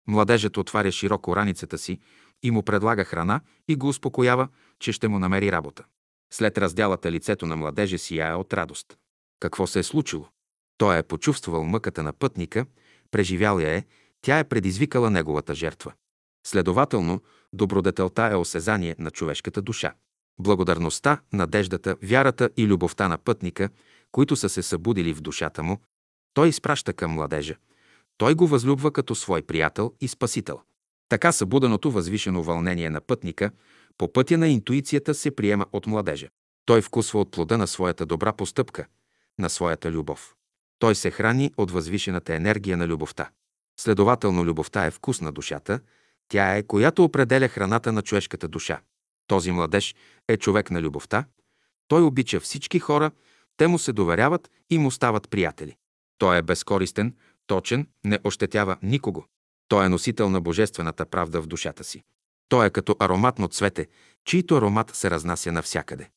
Младежът 0.08 0.58
отваря 0.58 0.92
широко 0.92 1.36
раницата 1.36 1.78
си 1.78 2.00
и 2.44 2.52
му 2.52 2.64
предлага 2.64 3.06
храна 3.06 3.42
и 3.68 3.76
го 3.76 3.88
успокоява, 3.88 4.48
че 4.80 4.92
ще 4.92 5.08
му 5.08 5.20
намери 5.20 5.52
работа. 5.52 5.84
След 6.34 6.58
разделата 6.58 7.12
лицето 7.12 7.46
на 7.46 7.56
младежа 7.56 7.98
сияе 7.98 8.34
от 8.34 8.54
радост. 8.54 8.98
Какво 9.40 9.68
се 9.68 9.80
е 9.80 9.84
случило? 9.84 10.28
Той 10.78 10.98
е 10.98 11.04
почувствал 11.04 11.64
мъката 11.64 12.04
на 12.04 12.14
пътника, 12.14 12.66
преживял 13.14 13.60
я 13.60 13.70
е, 13.70 13.84
тя 14.22 14.40
е 14.40 14.44
предизвикала 14.44 15.10
неговата 15.10 15.56
жертва. 15.56 15.94
Следователно, 16.48 17.22
добродетелта 17.54 18.30
е 18.32 18.36
осезание 18.36 18.96
на 19.00 19.12
човешката 19.12 19.62
душа. 19.62 19.94
Благодарността, 20.40 21.22
надеждата, 21.34 21.96
вярата 22.04 22.50
и 22.58 22.68
любовта 22.68 23.08
на 23.08 23.18
пътника, 23.18 23.70
които 24.12 24.36
са 24.36 24.50
се 24.50 24.62
събудили 24.62 25.14
в 25.14 25.22
душата 25.22 25.64
му, 25.64 25.78
той 26.34 26.50
изпраща 26.50 26.94
към 26.94 27.12
младежа. 27.12 27.56
Той 28.18 28.36
го 28.36 28.48
възлюбва 28.48 28.92
като 28.92 29.16
свой 29.16 29.42
приятел 29.42 29.94
и 30.02 30.08
спасител. 30.08 30.60
Така 31.10 31.32
събуденото 31.32 31.92
възвишено 31.92 32.44
вълнение 32.44 32.90
на 32.90 33.02
пътника 33.02 33.52
по 33.98 34.14
пътя 34.14 34.38
на 34.38 34.48
интуицията 34.48 35.14
се 35.14 35.36
приема 35.36 35.66
от 35.72 35.88
младежа. 35.88 36.28
Той 36.66 36.82
вкусва 36.82 37.20
от 37.20 37.32
плода 37.32 37.58
на 37.58 37.68
своята 37.68 38.06
добра 38.06 38.34
постъпка, 38.34 38.86
на 39.40 39.50
своята 39.50 39.92
любов. 39.92 40.36
Той 40.84 40.96
се 40.96 41.12
храни 41.12 41.52
от 41.58 41.72
възвишената 41.72 42.36
енергия 42.36 42.78
на 42.78 42.88
любовта. 42.88 43.30
Следователно, 43.80 44.46
любовта 44.46 44.86
е 44.86 44.92
вкус 44.92 45.22
на 45.22 45.32
душата, 45.32 45.80
тя 46.28 46.56
е, 46.56 46.64
която 46.64 47.04
определя 47.04 47.48
храната 47.48 47.92
на 47.92 48.02
човешката 48.02 48.48
душа. 48.48 48.82
Този 49.28 49.52
младеж 49.52 49.96
е 50.28 50.38
човек 50.38 50.72
на 50.72 50.82
любовта, 50.82 51.26
той 51.88 52.02
обича 52.02 52.40
всички 52.40 52.80
хора, 52.80 53.12
те 53.58 53.68
му 53.68 53.80
се 53.80 53.94
доверяват 53.94 54.52
и 54.70 54.78
му 54.78 54.92
стават 54.92 55.30
приятели. 55.30 55.76
Той 56.18 56.38
е 56.38 56.42
безкористен, 56.42 57.16
точен, 57.48 57.88
не 58.04 58.20
ощетява 58.24 58.78
никого. 58.82 59.26
Той 59.68 59.86
е 59.86 59.90
носител 59.90 60.30
на 60.30 60.42
божествената 60.42 61.06
правда 61.06 61.42
в 61.42 61.48
душата 61.48 61.84
си. 61.84 62.04
Той 62.50 62.66
е 62.66 62.70
като 62.70 62.96
ароматно 63.00 63.48
цвете, 63.48 63.88
чийто 64.26 64.56
аромат 64.56 64.96
се 64.96 65.10
разнася 65.10 65.52
навсякъде. 65.52 66.10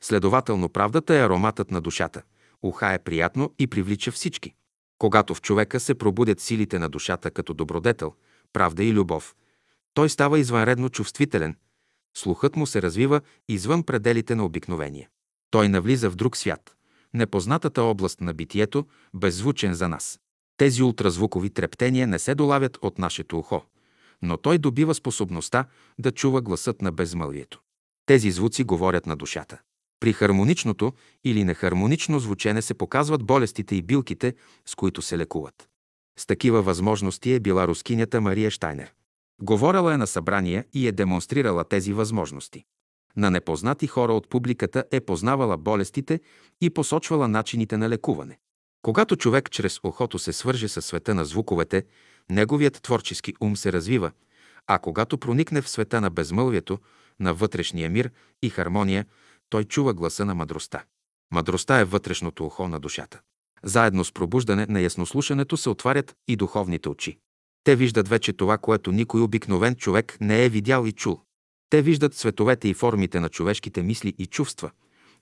Следователно, 0.00 0.68
правдата 0.68 1.14
е 1.14 1.24
ароматът 1.24 1.70
на 1.70 1.80
душата. 1.80 2.22
Уха 2.62 2.92
е 2.92 2.98
приятно 2.98 3.54
и 3.58 3.66
привлича 3.66 4.12
всички. 4.12 4.54
Когато 4.98 5.34
в 5.34 5.42
човека 5.42 5.80
се 5.80 5.94
пробудят 5.94 6.40
силите 6.40 6.78
на 6.78 6.88
душата 6.88 7.30
като 7.30 7.54
добродетел, 7.54 8.14
правда 8.52 8.84
и 8.84 8.92
любов, 8.92 9.34
той 9.94 10.08
става 10.08 10.38
извънредно 10.38 10.88
чувствителен. 10.88 11.56
Слухът 12.16 12.56
му 12.56 12.66
се 12.66 12.82
развива 12.82 13.20
извън 13.48 13.82
пределите 13.82 14.34
на 14.34 14.44
обикновение. 14.44 15.08
Той 15.50 15.68
навлиза 15.68 16.10
в 16.10 16.16
друг 16.16 16.36
свят, 16.36 16.76
непознатата 17.14 17.82
област 17.82 18.20
на 18.20 18.34
битието, 18.34 18.86
беззвучен 19.14 19.74
за 19.74 19.88
нас. 19.88 20.20
Тези 20.56 20.82
ултразвукови 20.82 21.50
трептения 21.50 22.06
не 22.06 22.18
се 22.18 22.34
долавят 22.34 22.78
от 22.82 22.98
нашето 22.98 23.38
ухо, 23.38 23.62
но 24.22 24.36
той 24.36 24.58
добива 24.58 24.94
способността 24.94 25.64
да 25.98 26.12
чува 26.12 26.40
гласът 26.40 26.82
на 26.82 26.92
безмълвието. 26.92 27.60
Тези 28.06 28.30
звуци 28.30 28.64
говорят 28.64 29.06
на 29.06 29.16
душата. 29.16 29.60
При 30.00 30.12
хармоничното 30.12 30.92
или 31.24 31.44
нехармонично 31.44 32.18
звучене 32.18 32.62
се 32.62 32.74
показват 32.74 33.24
болестите 33.24 33.76
и 33.76 33.82
билките, 33.82 34.34
с 34.66 34.74
които 34.74 35.02
се 35.02 35.18
лекуват. 35.18 35.68
С 36.18 36.26
такива 36.26 36.62
възможности 36.62 37.32
е 37.32 37.40
била 37.40 37.68
рускинята 37.68 38.20
Мария 38.20 38.50
Штайнер. 38.50 38.92
Говорила 39.42 39.94
е 39.94 39.96
на 39.96 40.06
събрания 40.06 40.64
и 40.72 40.88
е 40.88 40.92
демонстрирала 40.92 41.64
тези 41.64 41.92
възможности. 41.92 42.64
На 43.16 43.30
непознати 43.30 43.86
хора 43.86 44.12
от 44.12 44.28
публиката 44.28 44.84
е 44.90 45.00
познавала 45.00 45.56
болестите 45.56 46.20
и 46.60 46.70
посочвала 46.70 47.28
начините 47.28 47.76
на 47.76 47.88
лекуване. 47.88 48.38
Когато 48.82 49.16
човек 49.16 49.50
чрез 49.50 49.80
ухото 49.82 50.18
се 50.18 50.32
свърже 50.32 50.68
със 50.68 50.86
света 50.86 51.14
на 51.14 51.24
звуковете, 51.24 51.84
неговият 52.30 52.82
творчески 52.82 53.34
ум 53.40 53.56
се 53.56 53.72
развива, 53.72 54.10
а 54.66 54.78
когато 54.78 55.18
проникне 55.18 55.62
в 55.62 55.68
света 55.68 56.00
на 56.00 56.10
безмълвието, 56.10 56.78
на 57.20 57.34
вътрешния 57.34 57.90
мир 57.90 58.10
и 58.42 58.50
хармония, 58.50 59.06
той 59.50 59.64
чува 59.64 59.94
гласа 59.94 60.24
на 60.24 60.34
мъдростта. 60.34 60.84
Мъдростта 61.32 61.80
е 61.80 61.84
вътрешното 61.84 62.46
ухо 62.46 62.68
на 62.68 62.80
душата. 62.80 63.20
Заедно 63.62 64.04
с 64.04 64.12
пробуждане 64.12 64.66
на 64.68 64.80
яснослушането 64.80 65.56
се 65.56 65.70
отварят 65.70 66.14
и 66.28 66.36
духовните 66.36 66.88
очи. 66.88 67.18
Те 67.64 67.76
виждат 67.76 68.08
вече 68.08 68.32
това, 68.32 68.58
което 68.58 68.92
никой 68.92 69.20
обикновен 69.20 69.76
човек 69.76 70.16
не 70.20 70.44
е 70.44 70.48
видял 70.48 70.86
и 70.86 70.92
чул. 70.92 71.20
Те 71.70 71.82
виждат 71.82 72.14
цветовете 72.14 72.68
и 72.68 72.74
формите 72.74 73.20
на 73.20 73.28
човешките 73.28 73.82
мисли 73.82 74.14
и 74.18 74.26
чувства. 74.26 74.70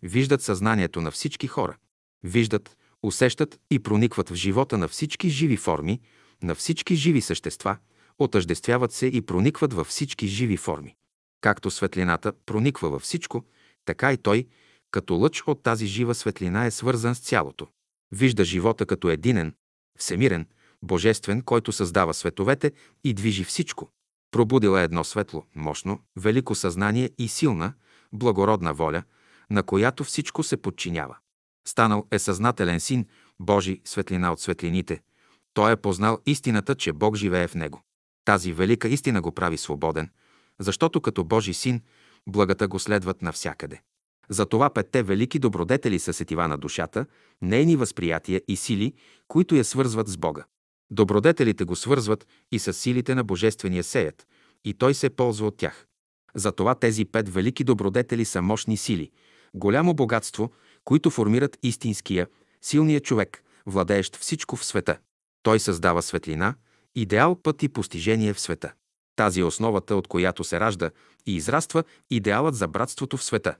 Виждат 0.02 0.42
съзнанието 0.42 1.00
на 1.00 1.10
всички 1.10 1.46
хора. 1.46 1.76
Виждат, 2.24 2.76
усещат 3.02 3.60
и 3.70 3.78
проникват 3.78 4.28
в 4.28 4.34
живота 4.34 4.78
на 4.78 4.88
всички 4.88 5.28
живи 5.28 5.56
форми, 5.56 6.00
на 6.42 6.54
всички 6.54 6.94
живи 6.94 7.20
същества, 7.20 7.76
отъждествяват 8.18 8.92
се 8.92 9.06
и 9.06 9.22
проникват 9.22 9.72
във 9.72 9.86
всички 9.86 10.26
живи 10.26 10.56
форми. 10.56 10.94
Както 11.40 11.70
светлината 11.70 12.32
прониква 12.46 12.90
във 12.90 13.02
всичко, 13.02 13.44
така 13.88 14.12
и 14.12 14.16
той, 14.16 14.46
като 14.90 15.14
лъч 15.14 15.42
от 15.46 15.62
тази 15.62 15.86
жива 15.86 16.14
светлина 16.14 16.66
е 16.66 16.70
свързан 16.70 17.14
с 17.14 17.20
цялото. 17.20 17.66
Вижда 18.12 18.44
живота 18.44 18.86
като 18.86 19.08
единен, 19.08 19.54
всемирен, 19.98 20.46
божествен, 20.82 21.42
който 21.42 21.72
създава 21.72 22.14
световете 22.14 22.72
и 23.04 23.14
движи 23.14 23.44
всичко. 23.44 23.90
Пробудила 24.30 24.80
е 24.80 24.84
едно 24.84 25.04
светло, 25.04 25.44
мощно, 25.54 26.00
велико 26.16 26.54
съзнание 26.54 27.10
и 27.18 27.28
силна, 27.28 27.72
благородна 28.12 28.74
воля, 28.74 29.02
на 29.50 29.62
която 29.62 30.04
всичко 30.04 30.42
се 30.42 30.56
подчинява. 30.56 31.16
Станал 31.68 32.06
е 32.10 32.18
съзнателен 32.18 32.80
син, 32.80 33.06
Божи 33.40 33.80
светлина 33.84 34.32
от 34.32 34.40
светлините. 34.40 35.00
Той 35.54 35.72
е 35.72 35.76
познал 35.76 36.18
истината, 36.26 36.74
че 36.74 36.92
Бог 36.92 37.16
живее 37.16 37.48
в 37.48 37.54
него. 37.54 37.82
Тази 38.24 38.52
велика 38.52 38.88
истина 38.88 39.20
го 39.20 39.32
прави 39.32 39.58
свободен, 39.58 40.10
защото 40.58 41.00
като 41.00 41.24
Божи 41.24 41.54
син, 41.54 41.80
благата 42.28 42.68
го 42.68 42.78
следват 42.78 43.22
навсякъде. 43.22 43.80
Затова 44.28 44.70
петте 44.70 45.02
велики 45.02 45.38
добродетели 45.38 45.98
са 45.98 46.12
сетива 46.12 46.48
на 46.48 46.58
душата, 46.58 47.06
нейни 47.42 47.76
възприятия 47.76 48.42
и 48.48 48.56
сили, 48.56 48.92
които 49.28 49.54
я 49.54 49.64
свързват 49.64 50.08
с 50.08 50.16
Бога. 50.16 50.44
Добродетелите 50.90 51.64
го 51.64 51.76
свързват 51.76 52.26
и 52.52 52.58
с 52.58 52.72
силите 52.72 53.14
на 53.14 53.24
Божествения 53.24 53.84
сеят, 53.84 54.26
и 54.64 54.74
той 54.74 54.94
се 54.94 55.10
ползва 55.10 55.46
от 55.46 55.56
тях. 55.56 55.86
Затова 56.34 56.74
тези 56.74 57.04
пет 57.04 57.28
велики 57.28 57.64
добродетели 57.64 58.24
са 58.24 58.42
мощни 58.42 58.76
сили, 58.76 59.10
голямо 59.54 59.94
богатство, 59.94 60.52
които 60.84 61.10
формират 61.10 61.58
истинския, 61.62 62.26
силния 62.62 63.00
човек, 63.00 63.42
владеещ 63.66 64.16
всичко 64.16 64.56
в 64.56 64.64
света. 64.64 64.98
Той 65.42 65.60
създава 65.60 66.02
светлина, 66.02 66.54
идеал, 66.94 67.42
път 67.42 67.62
и 67.62 67.68
постижение 67.68 68.34
в 68.34 68.40
света. 68.40 68.72
Тази 69.18 69.40
е 69.40 69.44
основата, 69.44 69.96
от 69.96 70.08
която 70.08 70.44
се 70.44 70.60
ражда 70.60 70.90
и 71.26 71.36
израства 71.36 71.84
идеалът 72.10 72.54
за 72.54 72.68
братството 72.68 73.16
в 73.16 73.24
света. 73.24 73.56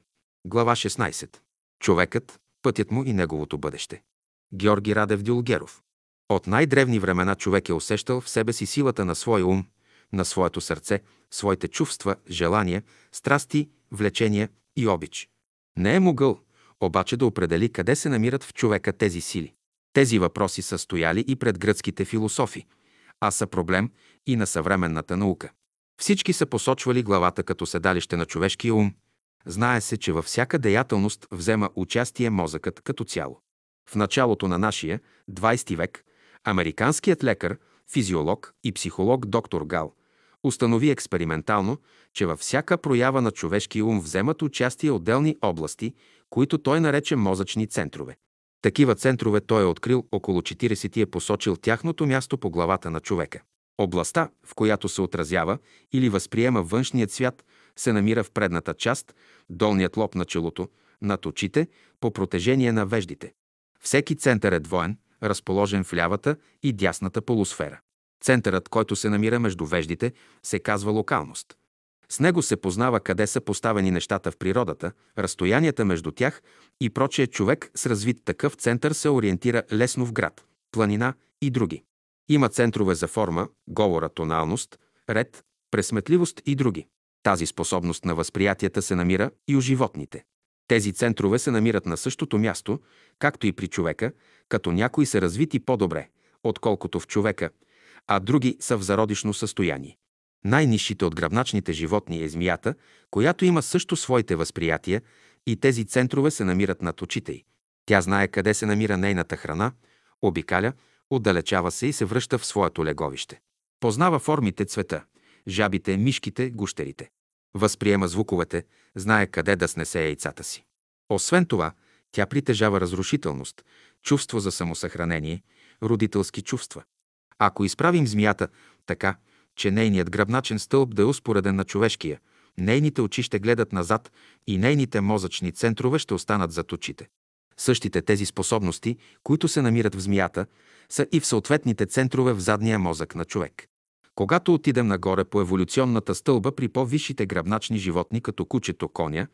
Глава 0.46 0.76
16. 0.76 1.36
Човекът, 1.80 2.40
пътят 2.62 2.90
му 2.90 3.04
и 3.04 3.12
неговото 3.12 3.58
бъдеще. 3.58 4.02
Георги 4.54 4.94
Радев 4.94 5.22
Дюлгеров. 5.22 5.82
От 6.28 6.46
най-древни 6.46 6.98
времена 6.98 7.34
човек 7.34 7.68
е 7.68 7.72
усещал 7.72 8.20
в 8.20 8.28
себе 8.28 8.52
си 8.52 8.66
силата 8.66 9.04
на 9.04 9.14
своя 9.14 9.46
ум, 9.46 9.64
на 10.12 10.24
своето 10.24 10.60
сърце, 10.60 11.00
своите 11.30 11.68
чувства, 11.68 12.16
желания, 12.30 12.82
страсти, 13.12 13.68
влечения 13.92 14.48
и 14.76 14.88
обич. 14.88 15.28
Не 15.76 15.94
е 15.94 16.00
могъл, 16.00 16.40
обаче 16.80 17.16
да 17.16 17.26
определи 17.26 17.72
къде 17.72 17.96
се 17.96 18.08
намират 18.08 18.44
в 18.44 18.54
човека 18.54 18.92
тези 18.92 19.20
сили. 19.20 19.54
Тези 19.92 20.18
въпроси 20.18 20.62
са 20.62 20.78
стояли 20.78 21.24
и 21.28 21.36
пред 21.36 21.58
гръцките 21.58 22.04
философи, 22.04 22.66
а 23.20 23.30
са 23.30 23.46
проблем 23.46 23.90
и 24.28 24.36
на 24.36 24.46
съвременната 24.46 25.16
наука. 25.16 25.50
Всички 26.00 26.32
са 26.32 26.46
посочвали 26.46 27.02
главата 27.02 27.42
като 27.42 27.66
седалище 27.66 28.16
на 28.16 28.26
човешкия 28.26 28.74
ум. 28.74 28.94
Знае 29.46 29.80
се, 29.80 29.96
че 29.96 30.12
във 30.12 30.24
всяка 30.24 30.58
деятелност 30.58 31.26
взема 31.30 31.70
участие 31.74 32.30
мозъкът 32.30 32.80
като 32.80 33.04
цяло. 33.04 33.40
В 33.90 33.94
началото 33.94 34.48
на 34.48 34.58
нашия 34.58 35.00
20 35.30 35.76
век 35.76 36.04
американският 36.44 37.24
лекар, 37.24 37.58
физиолог 37.92 38.54
и 38.64 38.72
психолог 38.72 39.26
доктор 39.26 39.62
Гал 39.62 39.94
установи 40.42 40.90
експериментално, 40.90 41.78
че 42.14 42.26
във 42.26 42.38
всяка 42.38 42.78
проява 42.78 43.22
на 43.22 43.30
човешкия 43.30 43.84
ум 43.84 44.00
вземат 44.00 44.42
участие 44.42 44.90
отделни 44.90 45.36
области, 45.42 45.94
които 46.30 46.58
той 46.58 46.80
нарече 46.80 47.16
мозъчни 47.16 47.66
центрове. 47.66 48.16
Такива 48.62 48.94
центрове 48.94 49.40
той 49.40 49.62
е 49.62 49.66
открил 49.66 50.06
около 50.12 50.40
40 50.40 50.96
и 50.96 51.00
е 51.00 51.06
посочил 51.06 51.56
тяхното 51.56 52.06
място 52.06 52.38
по 52.38 52.50
главата 52.50 52.90
на 52.90 53.00
човека. 53.00 53.40
Областта, 53.78 54.30
в 54.44 54.54
която 54.54 54.88
се 54.88 55.02
отразява 55.02 55.58
или 55.92 56.08
възприема 56.08 56.62
външният 56.62 57.10
свят, 57.10 57.44
се 57.76 57.92
намира 57.92 58.24
в 58.24 58.30
предната 58.30 58.74
част, 58.74 59.14
долният 59.50 59.96
лоб 59.96 60.14
на 60.14 60.24
челото, 60.24 60.68
над 61.02 61.26
очите, 61.26 61.68
по 62.00 62.10
протежение 62.10 62.72
на 62.72 62.86
веждите. 62.86 63.32
Всеки 63.80 64.16
център 64.16 64.52
е 64.52 64.60
двоен, 64.60 64.98
разположен 65.22 65.84
в 65.84 65.94
лявата 65.94 66.36
и 66.62 66.72
дясната 66.72 67.22
полусфера. 67.22 67.80
Центърът, 68.20 68.68
който 68.68 68.96
се 68.96 69.10
намира 69.10 69.40
между 69.40 69.64
веждите, 69.64 70.12
се 70.42 70.58
казва 70.58 70.92
локалност. 70.92 71.56
С 72.08 72.20
него 72.20 72.42
се 72.42 72.56
познава 72.56 73.00
къде 73.00 73.26
са 73.26 73.40
поставени 73.40 73.90
нещата 73.90 74.30
в 74.30 74.36
природата, 74.36 74.92
разстоянията 75.18 75.84
между 75.84 76.10
тях 76.10 76.42
и 76.80 76.90
прочее 76.90 77.26
човек 77.26 77.70
с 77.74 77.86
развит 77.86 78.24
такъв 78.24 78.54
център 78.54 78.92
се 78.92 79.08
ориентира 79.08 79.62
лесно 79.72 80.06
в 80.06 80.12
град, 80.12 80.44
планина 80.72 81.14
и 81.42 81.50
други. 81.50 81.84
Има 82.28 82.48
центрове 82.48 82.94
за 82.94 83.08
форма, 83.08 83.48
говора, 83.66 84.08
тоналност, 84.08 84.78
ред, 85.10 85.44
пресметливост 85.70 86.42
и 86.46 86.54
други. 86.54 86.86
Тази 87.22 87.46
способност 87.46 88.04
на 88.04 88.14
възприятията 88.14 88.82
се 88.82 88.94
намира 88.94 89.30
и 89.48 89.56
у 89.56 89.60
животните. 89.60 90.24
Тези 90.68 90.92
центрове 90.92 91.38
се 91.38 91.50
намират 91.50 91.86
на 91.86 91.96
същото 91.96 92.38
място, 92.38 92.80
както 93.18 93.46
и 93.46 93.52
при 93.52 93.68
човека, 93.68 94.12
като 94.48 94.72
някои 94.72 95.06
са 95.06 95.20
развити 95.20 95.60
по-добре, 95.60 96.08
отколкото 96.44 97.00
в 97.00 97.06
човека, 97.06 97.50
а 98.06 98.20
други 98.20 98.56
са 98.60 98.76
в 98.76 98.82
зародишно 98.82 99.34
състояние. 99.34 99.96
Най-низшите 100.44 101.04
от 101.04 101.14
гръбначните 101.14 101.72
животни 101.72 102.22
е 102.22 102.28
змията, 102.28 102.74
която 103.10 103.44
има 103.44 103.62
също 103.62 103.96
своите 103.96 104.36
възприятия 104.36 105.02
и 105.46 105.56
тези 105.56 105.84
центрове 105.84 106.30
се 106.30 106.44
намират 106.44 106.82
над 106.82 107.02
очите 107.02 107.32
й. 107.32 107.44
Тя 107.86 108.00
знае 108.00 108.28
къде 108.28 108.54
се 108.54 108.66
намира 108.66 108.96
нейната 108.96 109.36
храна, 109.36 109.72
обикаля, 110.22 110.72
отдалечава 111.10 111.70
се 111.70 111.86
и 111.86 111.92
се 111.92 112.04
връща 112.04 112.38
в 112.38 112.46
своето 112.46 112.84
леговище. 112.84 113.40
Познава 113.80 114.18
формите 114.18 114.64
цвета, 114.64 115.04
жабите, 115.48 115.96
мишките, 115.96 116.50
гущерите. 116.50 117.10
Възприема 117.54 118.08
звуковете, 118.08 118.64
знае 118.96 119.26
къде 119.26 119.56
да 119.56 119.68
снесе 119.68 120.04
яйцата 120.04 120.44
си. 120.44 120.64
Освен 121.08 121.46
това, 121.46 121.72
тя 122.12 122.26
притежава 122.26 122.80
разрушителност, 122.80 123.64
чувство 124.02 124.40
за 124.40 124.52
самосъхранение, 124.52 125.42
родителски 125.82 126.42
чувства. 126.42 126.82
Ако 127.38 127.64
изправим 127.64 128.06
змията 128.06 128.48
така, 128.86 129.16
че 129.56 129.70
нейният 129.70 130.10
гръбначен 130.10 130.58
стълб 130.58 130.94
да 130.94 131.02
е 131.02 131.04
успореден 131.04 131.56
на 131.56 131.64
човешкия, 131.64 132.20
нейните 132.58 133.00
очи 133.00 133.22
ще 133.22 133.38
гледат 133.38 133.72
назад 133.72 134.12
и 134.46 134.58
нейните 134.58 135.00
мозъчни 135.00 135.52
центрове 135.52 135.98
ще 135.98 136.14
останат 136.14 136.52
зад 136.52 136.72
очите. 136.72 137.08
Същите 137.58 138.02
тези 138.02 138.26
способности, 138.26 138.96
които 139.22 139.48
се 139.48 139.62
намират 139.62 139.94
в 139.94 140.00
змията, 140.00 140.46
са 140.88 141.06
и 141.12 141.20
в 141.20 141.26
съответните 141.26 141.86
центрове 141.86 142.32
в 142.32 142.40
задния 142.40 142.78
мозък 142.78 143.14
на 143.14 143.24
човек. 143.24 143.66
Когато 144.14 144.54
отидем 144.54 144.86
нагоре 144.86 145.24
по 145.24 145.40
еволюционната 145.40 146.14
стълба 146.14 146.54
при 146.56 146.68
по-висшите 146.68 147.26
гръбначни 147.26 147.78
животни, 147.78 148.20
като 148.20 148.44
кучето, 148.44 148.88
коня, 148.88 149.26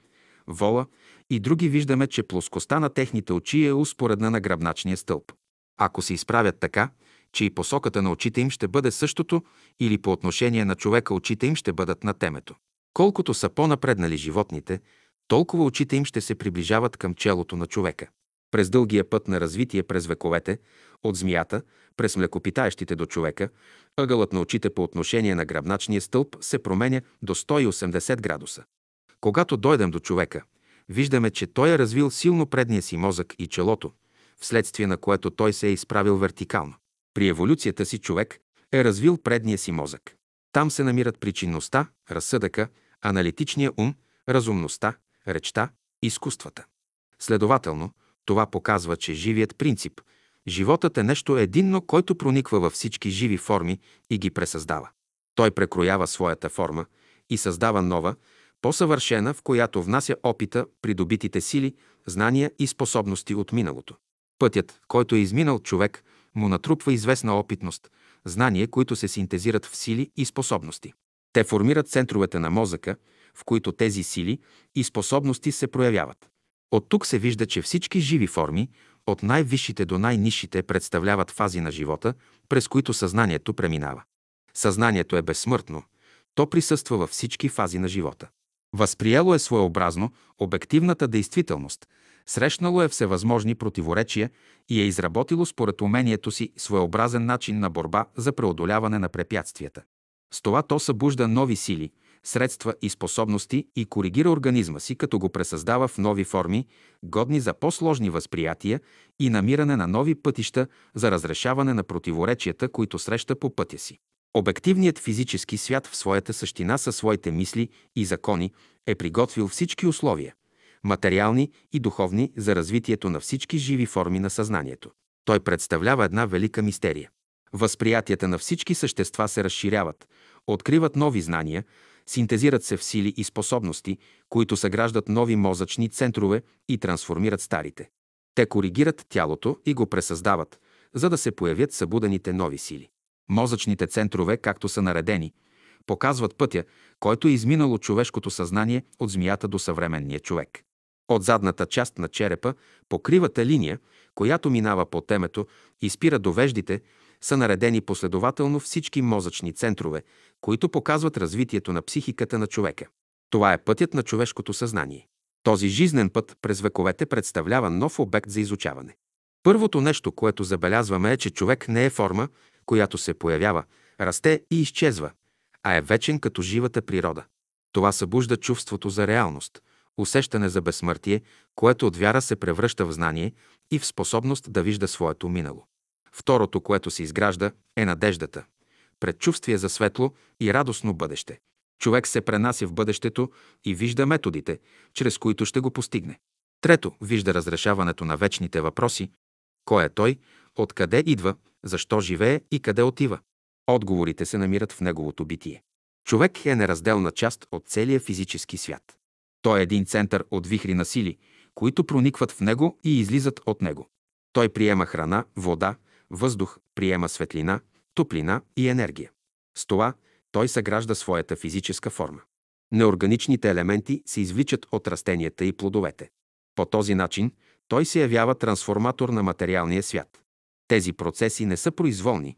вола 0.46 0.86
и 1.30 1.40
други, 1.40 1.68
виждаме, 1.68 2.06
че 2.06 2.22
плоскостта 2.22 2.80
на 2.80 2.88
техните 2.88 3.32
очи 3.32 3.66
е 3.66 3.72
успоредна 3.72 4.30
на 4.30 4.40
гръбначния 4.40 4.96
стълб. 4.96 5.32
Ако 5.78 6.02
се 6.02 6.14
изправят 6.14 6.56
така, 6.60 6.90
че 7.32 7.44
и 7.44 7.54
посоката 7.54 8.02
на 8.02 8.10
очите 8.10 8.40
им 8.40 8.50
ще 8.50 8.68
бъде 8.68 8.90
същото 8.90 9.42
или 9.80 9.98
по 9.98 10.12
отношение 10.12 10.64
на 10.64 10.74
човека 10.74 11.14
очите 11.14 11.46
им 11.46 11.56
ще 11.56 11.72
бъдат 11.72 12.04
на 12.04 12.14
темето. 12.14 12.54
Колкото 12.94 13.34
са 13.34 13.48
по-напреднали 13.48 14.16
животните, 14.16 14.80
толкова 15.28 15.64
очите 15.64 15.96
им 15.96 16.04
ще 16.04 16.20
се 16.20 16.34
приближават 16.34 16.96
към 16.96 17.14
челото 17.14 17.56
на 17.56 17.66
човека. 17.66 18.06
През 18.50 18.70
дългия 18.70 19.10
път 19.10 19.28
на 19.28 19.40
развитие 19.40 19.82
през 19.82 20.06
вековете, 20.06 20.58
от 21.02 21.16
змията, 21.16 21.62
през 21.96 22.16
млекопитаещите 22.16 22.96
до 22.96 23.06
човека, 23.06 23.48
ъгълът 23.96 24.32
на 24.32 24.40
очите 24.40 24.70
по 24.70 24.82
отношение 24.82 25.34
на 25.34 25.44
гръбначния 25.44 26.00
стълб 26.00 26.36
се 26.40 26.62
променя 26.62 27.00
до 27.22 27.34
180 27.34 28.20
градуса. 28.20 28.64
Когато 29.20 29.56
дойдем 29.56 29.90
до 29.90 29.98
човека, 29.98 30.42
виждаме, 30.88 31.30
че 31.30 31.46
той 31.46 31.70
е 31.70 31.78
развил 31.78 32.10
силно 32.10 32.46
предния 32.46 32.82
си 32.82 32.96
мозък 32.96 33.34
и 33.38 33.46
челото, 33.46 33.92
вследствие 34.40 34.86
на 34.86 34.96
което 34.96 35.30
той 35.30 35.52
се 35.52 35.68
е 35.68 35.72
изправил 35.72 36.16
вертикално. 36.16 36.74
При 37.14 37.28
еволюцията 37.28 37.86
си 37.86 37.98
човек 37.98 38.38
е 38.72 38.84
развил 38.84 39.16
предния 39.16 39.58
си 39.58 39.72
мозък. 39.72 40.16
Там 40.52 40.70
се 40.70 40.84
намират 40.84 41.20
причинността, 41.20 41.88
разсъдъка, 42.10 42.68
аналитичния 43.02 43.72
ум, 43.76 43.94
разумността, 44.28 44.96
речта, 45.28 45.68
изкуствата. 46.02 46.64
Следователно, 47.18 47.90
това 48.24 48.46
показва, 48.46 48.96
че 48.96 49.14
живият 49.14 49.56
принцип, 49.56 50.00
животът 50.48 50.98
е 50.98 51.02
нещо 51.02 51.38
единно, 51.38 51.82
който 51.82 52.14
прониква 52.14 52.60
във 52.60 52.72
всички 52.72 53.10
живи 53.10 53.36
форми 53.36 53.80
и 54.10 54.18
ги 54.18 54.30
пресъздава. 54.30 54.88
Той 55.34 55.50
прекроява 55.50 56.06
своята 56.06 56.48
форма 56.48 56.86
и 57.30 57.36
създава 57.36 57.82
нова, 57.82 58.14
по-съвършена, 58.60 59.34
в 59.34 59.42
която 59.42 59.82
внася 59.82 60.16
опита, 60.22 60.66
придобитите 60.82 61.40
сили, 61.40 61.74
знания 62.06 62.50
и 62.58 62.66
способности 62.66 63.34
от 63.34 63.52
миналото. 63.52 63.94
Пътят, 64.38 64.80
който 64.88 65.14
е 65.14 65.18
изминал 65.18 65.58
човек, 65.58 66.04
му 66.34 66.48
натрупва 66.48 66.92
известна 66.92 67.38
опитност, 67.38 67.90
знания, 68.24 68.68
които 68.68 68.96
се 68.96 69.08
синтезират 69.08 69.66
в 69.66 69.76
сили 69.76 70.10
и 70.16 70.24
способности. 70.24 70.92
Те 71.32 71.44
формират 71.44 71.88
центровете 71.88 72.38
на 72.38 72.50
мозъка, 72.50 72.96
в 73.34 73.44
които 73.44 73.72
тези 73.72 74.02
сили 74.02 74.38
и 74.74 74.84
способности 74.84 75.52
се 75.52 75.66
проявяват. 75.66 76.30
От 76.70 76.88
тук 76.88 77.06
се 77.06 77.18
вижда, 77.18 77.46
че 77.46 77.62
всички 77.62 78.00
живи 78.00 78.26
форми, 78.26 78.68
от 79.06 79.22
най-висшите 79.22 79.84
до 79.84 79.98
най-низшите, 79.98 80.62
представляват 80.62 81.30
фази 81.30 81.60
на 81.60 81.70
живота, 81.70 82.14
през 82.48 82.68
които 82.68 82.94
съзнанието 82.94 83.54
преминава. 83.54 84.02
Съзнанието 84.54 85.16
е 85.16 85.22
безсмъртно. 85.22 85.82
То 86.34 86.50
присъства 86.50 86.96
във 86.96 87.10
всички 87.10 87.48
фази 87.48 87.78
на 87.78 87.88
живота. 87.88 88.28
Възприело 88.72 89.34
е 89.34 89.38
своеобразно 89.38 90.12
обективната 90.38 91.08
действителност, 91.08 91.86
срещнало 92.26 92.82
е 92.82 92.88
всевъзможни 92.88 93.54
противоречия 93.54 94.30
и 94.68 94.80
е 94.80 94.84
изработило 94.84 95.46
според 95.46 95.80
умението 95.80 96.30
си 96.30 96.52
своеобразен 96.56 97.26
начин 97.26 97.58
на 97.58 97.70
борба 97.70 98.06
за 98.16 98.32
преодоляване 98.32 98.98
на 98.98 99.08
препятствията. 99.08 99.82
С 100.34 100.42
това 100.42 100.62
то 100.62 100.78
събужда 100.78 101.28
нови 101.28 101.56
сили, 101.56 101.90
средства 102.24 102.74
и 102.82 102.88
способности 102.88 103.66
и 103.76 103.84
коригира 103.84 104.30
организма 104.30 104.80
си, 104.80 104.96
като 104.96 105.18
го 105.18 105.28
пресъздава 105.28 105.88
в 105.88 105.98
нови 105.98 106.24
форми, 106.24 106.66
годни 107.02 107.40
за 107.40 107.54
по-сложни 107.54 108.10
възприятия 108.10 108.80
и 109.20 109.30
намиране 109.30 109.76
на 109.76 109.86
нови 109.86 110.14
пътища 110.14 110.66
за 110.94 111.10
разрешаване 111.10 111.74
на 111.74 111.82
противоречията, 111.82 112.68
които 112.68 112.98
среща 112.98 113.36
по 113.36 113.54
пътя 113.54 113.78
си. 113.78 113.98
Обективният 114.34 114.98
физически 114.98 115.56
свят 115.56 115.86
в 115.86 115.96
своята 115.96 116.32
същина 116.32 116.78
със 116.78 116.96
своите 116.96 117.30
мисли 117.30 117.68
и 117.96 118.04
закони 118.04 118.52
е 118.86 118.94
приготвил 118.94 119.48
всички 119.48 119.86
условия– 119.86 120.34
материални 120.84 121.50
и 121.72 121.80
духовни, 121.80 122.32
за 122.36 122.56
развитието 122.56 123.10
на 123.10 123.20
всички 123.20 123.58
живи 123.58 123.86
форми 123.86 124.18
на 124.18 124.30
съзнанието. 124.30 124.90
Той 125.24 125.40
представлява 125.40 126.04
една 126.04 126.26
велика 126.26 126.62
мистерия. 126.62 127.10
Възприятията 127.52 128.28
на 128.28 128.38
всички 128.38 128.74
същества 128.74 129.28
се 129.28 129.44
разширяват, 129.44 130.08
откриват 130.46 130.96
нови 130.96 131.20
знания, 131.20 131.64
синтезират 132.08 132.64
се 132.64 132.76
в 132.76 132.84
сили 132.84 133.14
и 133.16 133.24
способности, 133.24 133.98
които 134.28 134.56
съграждат 134.56 135.08
нови 135.08 135.36
мозъчни 135.36 135.88
центрове 135.88 136.42
и 136.68 136.78
трансформират 136.78 137.40
старите. 137.40 137.90
Те 138.34 138.46
коригират 138.46 139.06
тялото 139.08 139.56
и 139.66 139.74
го 139.74 139.86
пресъздават, 139.86 140.60
за 140.94 141.10
да 141.10 141.18
се 141.18 141.30
появят 141.30 141.72
събудените 141.72 142.32
нови 142.32 142.58
сили. 142.58 142.88
Мозъчните 143.30 143.86
центрове, 143.86 144.36
както 144.36 144.68
са 144.68 144.82
наредени, 144.82 145.32
показват 145.86 146.36
пътя, 146.36 146.64
който 147.00 147.28
е 147.28 147.30
изминало 147.30 147.78
човешкото 147.78 148.30
съзнание 148.30 148.82
от 148.98 149.10
змията 149.10 149.48
до 149.48 149.58
съвременния 149.58 150.20
човек. 150.20 150.64
От 151.08 151.22
задната 151.22 151.66
част 151.66 151.98
на 151.98 152.08
черепа 152.08 152.54
покривата 152.88 153.46
линия, 153.46 153.78
която 154.14 154.50
минава 154.50 154.86
по 154.86 155.00
темето 155.00 155.46
и 155.82 155.90
спира 155.90 156.18
до 156.18 156.32
веждите, 156.32 156.80
са 157.24 157.36
наредени 157.36 157.80
последователно 157.80 158.60
всички 158.60 159.02
мозъчни 159.02 159.52
центрове, 159.52 160.02
които 160.40 160.68
показват 160.68 161.16
развитието 161.16 161.72
на 161.72 161.82
психиката 161.82 162.38
на 162.38 162.46
човека. 162.46 162.86
Това 163.30 163.52
е 163.52 163.58
пътят 163.58 163.94
на 163.94 164.02
човешкото 164.02 164.52
съзнание. 164.52 165.06
Този 165.42 165.68
жизнен 165.68 166.10
път 166.10 166.36
през 166.42 166.60
вековете 166.60 167.06
представлява 167.06 167.70
нов 167.70 167.98
обект 167.98 168.30
за 168.30 168.40
изучаване. 168.40 168.96
Първото 169.42 169.80
нещо, 169.80 170.12
което 170.12 170.44
забелязваме 170.44 171.12
е, 171.12 171.16
че 171.16 171.30
човек 171.30 171.68
не 171.68 171.84
е 171.84 171.90
форма, 171.90 172.28
която 172.66 172.98
се 172.98 173.14
появява, 173.14 173.64
расте 174.00 174.42
и 174.50 174.60
изчезва, 174.60 175.10
а 175.62 175.74
е 175.74 175.80
вечен 175.80 176.18
като 176.18 176.42
живата 176.42 176.82
природа. 176.82 177.24
Това 177.72 177.92
събужда 177.92 178.36
чувството 178.36 178.90
за 178.90 179.06
реалност, 179.06 179.62
усещане 179.98 180.48
за 180.48 180.62
безсмъртие, 180.62 181.20
което 181.54 181.86
от 181.86 181.96
вяра 181.96 182.22
се 182.22 182.36
превръща 182.36 182.86
в 182.86 182.92
знание 182.92 183.32
и 183.70 183.78
в 183.78 183.86
способност 183.86 184.52
да 184.52 184.62
вижда 184.62 184.88
своето 184.88 185.28
минало. 185.28 185.66
Второто, 186.16 186.60
което 186.60 186.90
се 186.90 187.02
изгражда, 187.02 187.52
е 187.76 187.84
надеждата, 187.84 188.44
предчувствие 189.00 189.58
за 189.58 189.68
светло 189.68 190.12
и 190.40 190.54
радостно 190.54 190.94
бъдеще. 190.94 191.40
Човек 191.78 192.06
се 192.06 192.20
пренася 192.20 192.66
в 192.66 192.72
бъдещето 192.72 193.30
и 193.64 193.74
вижда 193.74 194.06
методите, 194.06 194.58
чрез 194.92 195.18
които 195.18 195.44
ще 195.44 195.60
го 195.60 195.70
постигне. 195.70 196.18
Трето, 196.60 196.92
вижда 197.00 197.34
разрешаването 197.34 198.04
на 198.04 198.16
вечните 198.16 198.60
въпроси. 198.60 199.10
Кой 199.64 199.84
е 199.84 199.88
той, 199.88 200.18
откъде 200.56 201.02
идва, 201.06 201.34
защо 201.64 202.00
живее 202.00 202.40
и 202.50 202.60
къде 202.60 202.82
отива. 202.82 203.18
Отговорите 203.66 204.26
се 204.26 204.38
намират 204.38 204.72
в 204.72 204.80
неговото 204.80 205.24
битие. 205.24 205.62
Човек 206.06 206.46
е 206.46 206.56
неразделна 206.56 207.10
част 207.10 207.46
от 207.52 207.68
целия 207.68 208.00
физически 208.00 208.56
свят. 208.56 208.98
Той 209.42 209.60
е 209.60 209.62
един 209.62 209.86
център 209.86 210.24
от 210.30 210.46
вихри 210.46 210.74
на 210.74 210.84
сили, 210.84 211.18
които 211.54 211.84
проникват 211.84 212.32
в 212.32 212.40
него 212.40 212.78
и 212.84 213.00
излизат 213.00 213.40
от 213.46 213.62
него. 213.62 213.88
Той 214.32 214.48
приема 214.48 214.86
храна, 214.86 215.24
вода, 215.36 215.76
въздух, 216.14 216.58
приема 216.74 217.08
светлина, 217.08 217.60
топлина 217.94 218.40
и 218.56 218.68
енергия. 218.68 219.10
С 219.58 219.66
това 219.66 219.94
той 220.32 220.48
съгражда 220.48 220.94
своята 220.94 221.36
физическа 221.36 221.90
форма. 221.90 222.20
Неорганичните 222.72 223.50
елементи 223.50 224.02
се 224.06 224.20
извличат 224.20 224.66
от 224.72 224.88
растенията 224.88 225.44
и 225.44 225.52
плодовете. 225.52 226.10
По 226.54 226.64
този 226.64 226.94
начин 226.94 227.32
той 227.68 227.84
се 227.84 228.00
явява 228.00 228.34
трансформатор 228.34 229.08
на 229.08 229.22
материалния 229.22 229.82
свят. 229.82 230.22
Тези 230.68 230.92
процеси 230.92 231.46
не 231.46 231.56
са 231.56 231.70
произволни, 231.70 232.36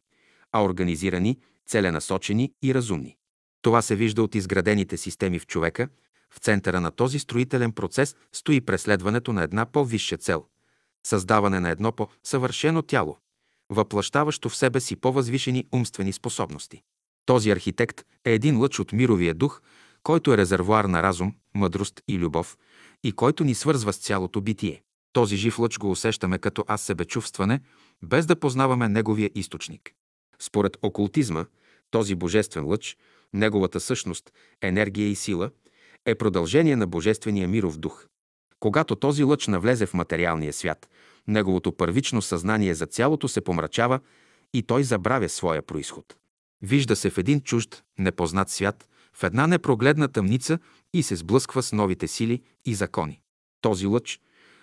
а 0.52 0.64
организирани, 0.64 1.38
целенасочени 1.66 2.52
и 2.62 2.74
разумни. 2.74 3.16
Това 3.62 3.82
се 3.82 3.96
вижда 3.96 4.22
от 4.22 4.34
изградените 4.34 4.96
системи 4.96 5.38
в 5.38 5.46
човека. 5.46 5.88
В 6.34 6.38
центъра 6.38 6.80
на 6.80 6.90
този 6.90 7.18
строителен 7.18 7.72
процес 7.72 8.16
стои 8.32 8.60
преследването 8.60 9.32
на 9.32 9.42
една 9.42 9.66
по-висша 9.66 10.16
цел– 10.16 10.44
създаване 11.06 11.60
на 11.60 11.70
едно 11.70 11.92
по-съвършено 11.92 12.82
тяло, 12.82 13.18
въплащаващо 13.70 14.48
в 14.48 14.56
себе 14.56 14.80
си 14.80 14.96
по-възвишени 14.96 15.66
умствени 15.72 16.12
способности. 16.12 16.82
Този 17.26 17.50
архитект 17.50 18.04
е 18.24 18.32
един 18.32 18.60
лъч 18.60 18.78
от 18.78 18.92
мировия 18.92 19.34
дух, 19.34 19.60
който 20.02 20.32
е 20.32 20.36
резервуар 20.36 20.84
на 20.84 21.02
разум, 21.02 21.34
мъдрост 21.54 22.00
и 22.08 22.18
любов 22.18 22.56
и 23.04 23.12
който 23.12 23.44
ни 23.44 23.54
свързва 23.54 23.92
с 23.92 23.98
цялото 23.98 24.40
битие. 24.40 24.82
Този 25.12 25.36
жив 25.36 25.58
лъч 25.58 25.78
го 25.78 25.90
усещаме 25.90 26.38
като 26.38 26.64
аз 26.68 26.82
себечувстване, 26.82 27.60
без 28.02 28.26
да 28.26 28.36
познаваме 28.36 28.88
неговия 28.88 29.30
източник. 29.34 29.92
Според 30.38 30.76
окултизма, 30.82 31.44
този 31.90 32.14
божествен 32.14 32.66
лъч, 32.66 32.96
неговата 33.32 33.80
същност, 33.80 34.32
енергия 34.62 35.08
и 35.08 35.14
сила, 35.14 35.50
е 36.06 36.14
продължение 36.14 36.76
на 36.76 36.86
божествения 36.86 37.48
миров 37.48 37.78
дух. 37.78 38.06
Когато 38.60 38.96
този 38.96 39.24
лъч 39.24 39.46
навлезе 39.46 39.86
в 39.86 39.94
материалния 39.94 40.52
свят, 40.52 40.88
неговото 41.28 41.72
първично 41.72 42.22
съзнание 42.22 42.74
за 42.74 42.86
цялото 42.86 43.28
се 43.28 43.40
помрачава 43.40 44.00
и 44.54 44.62
той 44.62 44.84
забравя 44.84 45.28
своя 45.28 45.62
происход. 45.62 46.16
Вижда 46.62 46.96
се 46.96 47.10
в 47.10 47.18
един 47.18 47.40
чужд, 47.40 47.82
непознат 47.98 48.50
свят, 48.50 48.88
в 49.14 49.24
една 49.24 49.46
непрогледна 49.46 50.08
тъмница 50.08 50.58
и 50.94 51.02
се 51.02 51.16
сблъсква 51.16 51.62
с 51.62 51.72
новите 51.72 52.08
сили 52.08 52.42
и 52.64 52.74
закони. 52.74 53.20
Този 53.60 53.86
лъч, 53.86 54.20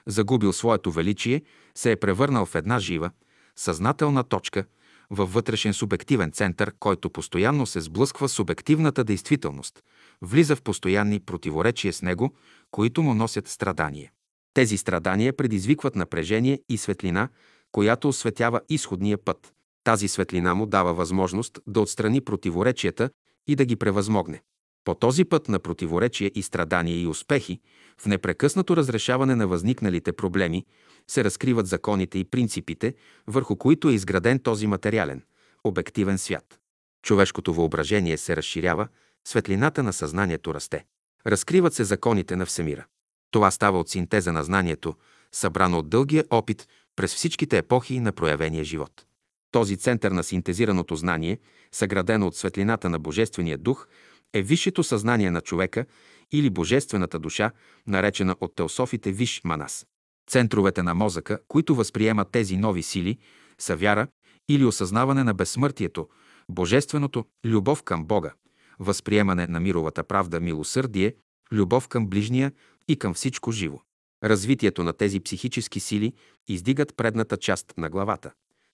загубил 0.08 0.54
своето 0.54 0.92
величие, 0.92 1.42
се 1.76 1.92
е 1.92 1.96
превърнал 1.96 2.46
в 2.46 2.56
една 2.56 2.80
жива, 2.80 3.12
съзнателна 3.56 4.24
точка, 4.24 4.66
във 5.10 5.34
вътрешен 5.34 5.74
субективен 5.74 6.32
център, 6.32 6.74
който 6.80 7.10
постоянно 7.10 7.66
се 7.66 7.82
сблъсква 7.82 8.30
с 8.30 8.34
субективната 8.34 9.04
действителност, 9.04 9.84
влиза 10.22 10.56
в 10.56 10.62
постоянни 10.62 11.20
противоречия 11.20 11.94
с 11.94 12.02
него, 12.02 12.36
които 12.72 13.04
му 13.04 13.14
носят 13.14 13.48
страдание. 13.48 14.12
Тези 14.54 14.78
страдания 14.78 15.34
предизвикват 15.34 15.96
напрежение 15.96 16.60
и 16.70 16.78
светлина, 16.78 17.30
която 17.72 18.10
осветява 18.10 18.62
изходния 18.70 19.18
път. 19.18 19.54
Тази 19.84 20.08
светлина 20.08 20.54
му 20.54 20.66
дава 20.66 20.94
възможност 20.94 21.60
да 21.68 21.82
отстрани 21.82 22.22
противоречията 22.22 23.10
и 23.48 23.56
да 23.56 23.66
ги 23.66 23.76
превъзмогне. 23.76 24.42
По 24.86 24.96
този 24.96 25.26
път 25.26 25.50
на 25.50 25.60
противоречие 25.60 26.32
и 26.36 26.42
страдания 26.42 27.02
и 27.02 27.08
успехи, 27.08 27.60
в 27.98 28.06
непрекъснато 28.06 28.78
разрешаване 28.78 29.36
на 29.36 29.48
възникналите 29.48 30.14
проблеми, 30.14 30.66
се 31.08 31.24
разкриват 31.24 31.68
законите 31.68 32.20
и 32.20 32.24
принципите, 32.24 32.94
върху 33.28 33.56
които 33.56 33.90
е 33.90 33.94
изграден 33.94 34.40
този 34.40 34.68
материален, 34.68 35.24
обективен 35.64 36.18
свят. 36.18 36.60
Човешкото 37.04 37.54
въображение 37.54 38.18
се 38.18 38.36
разширява, 38.36 38.88
светлината 39.28 39.84
на 39.84 39.94
съзнанието 39.94 40.54
расте. 40.54 40.86
Разкриват 41.28 41.74
се 41.74 41.84
законите 41.84 42.36
на 42.36 42.46
Всемира. 42.46 42.86
Това 43.34 43.52
става 43.52 43.80
от 43.80 43.90
синтеза 43.90 44.32
на 44.32 44.44
знанието, 44.44 44.96
събрано 45.32 45.80
от 45.80 45.90
дългия 45.90 46.26
опит 46.30 46.68
през 46.96 47.16
всичките 47.16 47.58
епохи 47.58 48.00
на 48.00 48.12
проявения 48.12 48.64
живот. 48.64 49.06
Този 49.52 49.78
център 49.78 50.12
на 50.12 50.24
синтезираното 50.24 50.96
знание, 50.96 51.40
съградено 51.72 52.28
от 52.28 52.36
светлината 52.36 52.90
на 52.90 53.00
Божествения 53.00 53.58
дух, 53.58 53.88
е 54.34 54.42
висшето 54.42 54.84
съзнание 54.84 55.32
на 55.32 55.42
човека 55.42 55.86
или 56.32 56.50
Божествената 56.50 57.20
душа, 57.20 57.52
наречена 57.88 58.36
от 58.42 58.56
теософите 58.56 59.12
Виш 59.12 59.42
Манас. 59.44 59.86
Центровете 60.30 60.84
на 60.84 60.94
мозъка, 60.96 61.40
които 61.48 61.76
възприемат 61.76 62.32
тези 62.32 62.58
нови 62.58 62.84
сили, 62.84 63.18
са 63.60 63.76
вяра 63.76 64.08
или 64.50 64.66
осъзнаване 64.66 65.24
на 65.24 65.34
безсмъртието, 65.34 66.10
божественото, 66.50 67.26
любов 67.46 67.84
към 67.84 68.06
Бога, 68.06 68.34
възприемане 68.80 69.48
на 69.48 69.60
мировата 69.60 70.04
правда, 70.04 70.40
милосърдие, 70.40 71.16
любов 71.52 71.88
към 71.88 72.08
ближния 72.08 72.52
и 72.88 72.96
към 72.96 73.14
всичко 73.14 73.52
живо. 73.52 73.80
Развитието 74.24 74.84
на 74.84 74.94
тези 74.94 75.20
психически 75.20 75.80
сили 75.80 76.14
издигат 76.48 76.96
предната 76.96 77.38
част 77.38 77.74
на 77.78 77.90
главата, 77.90 78.32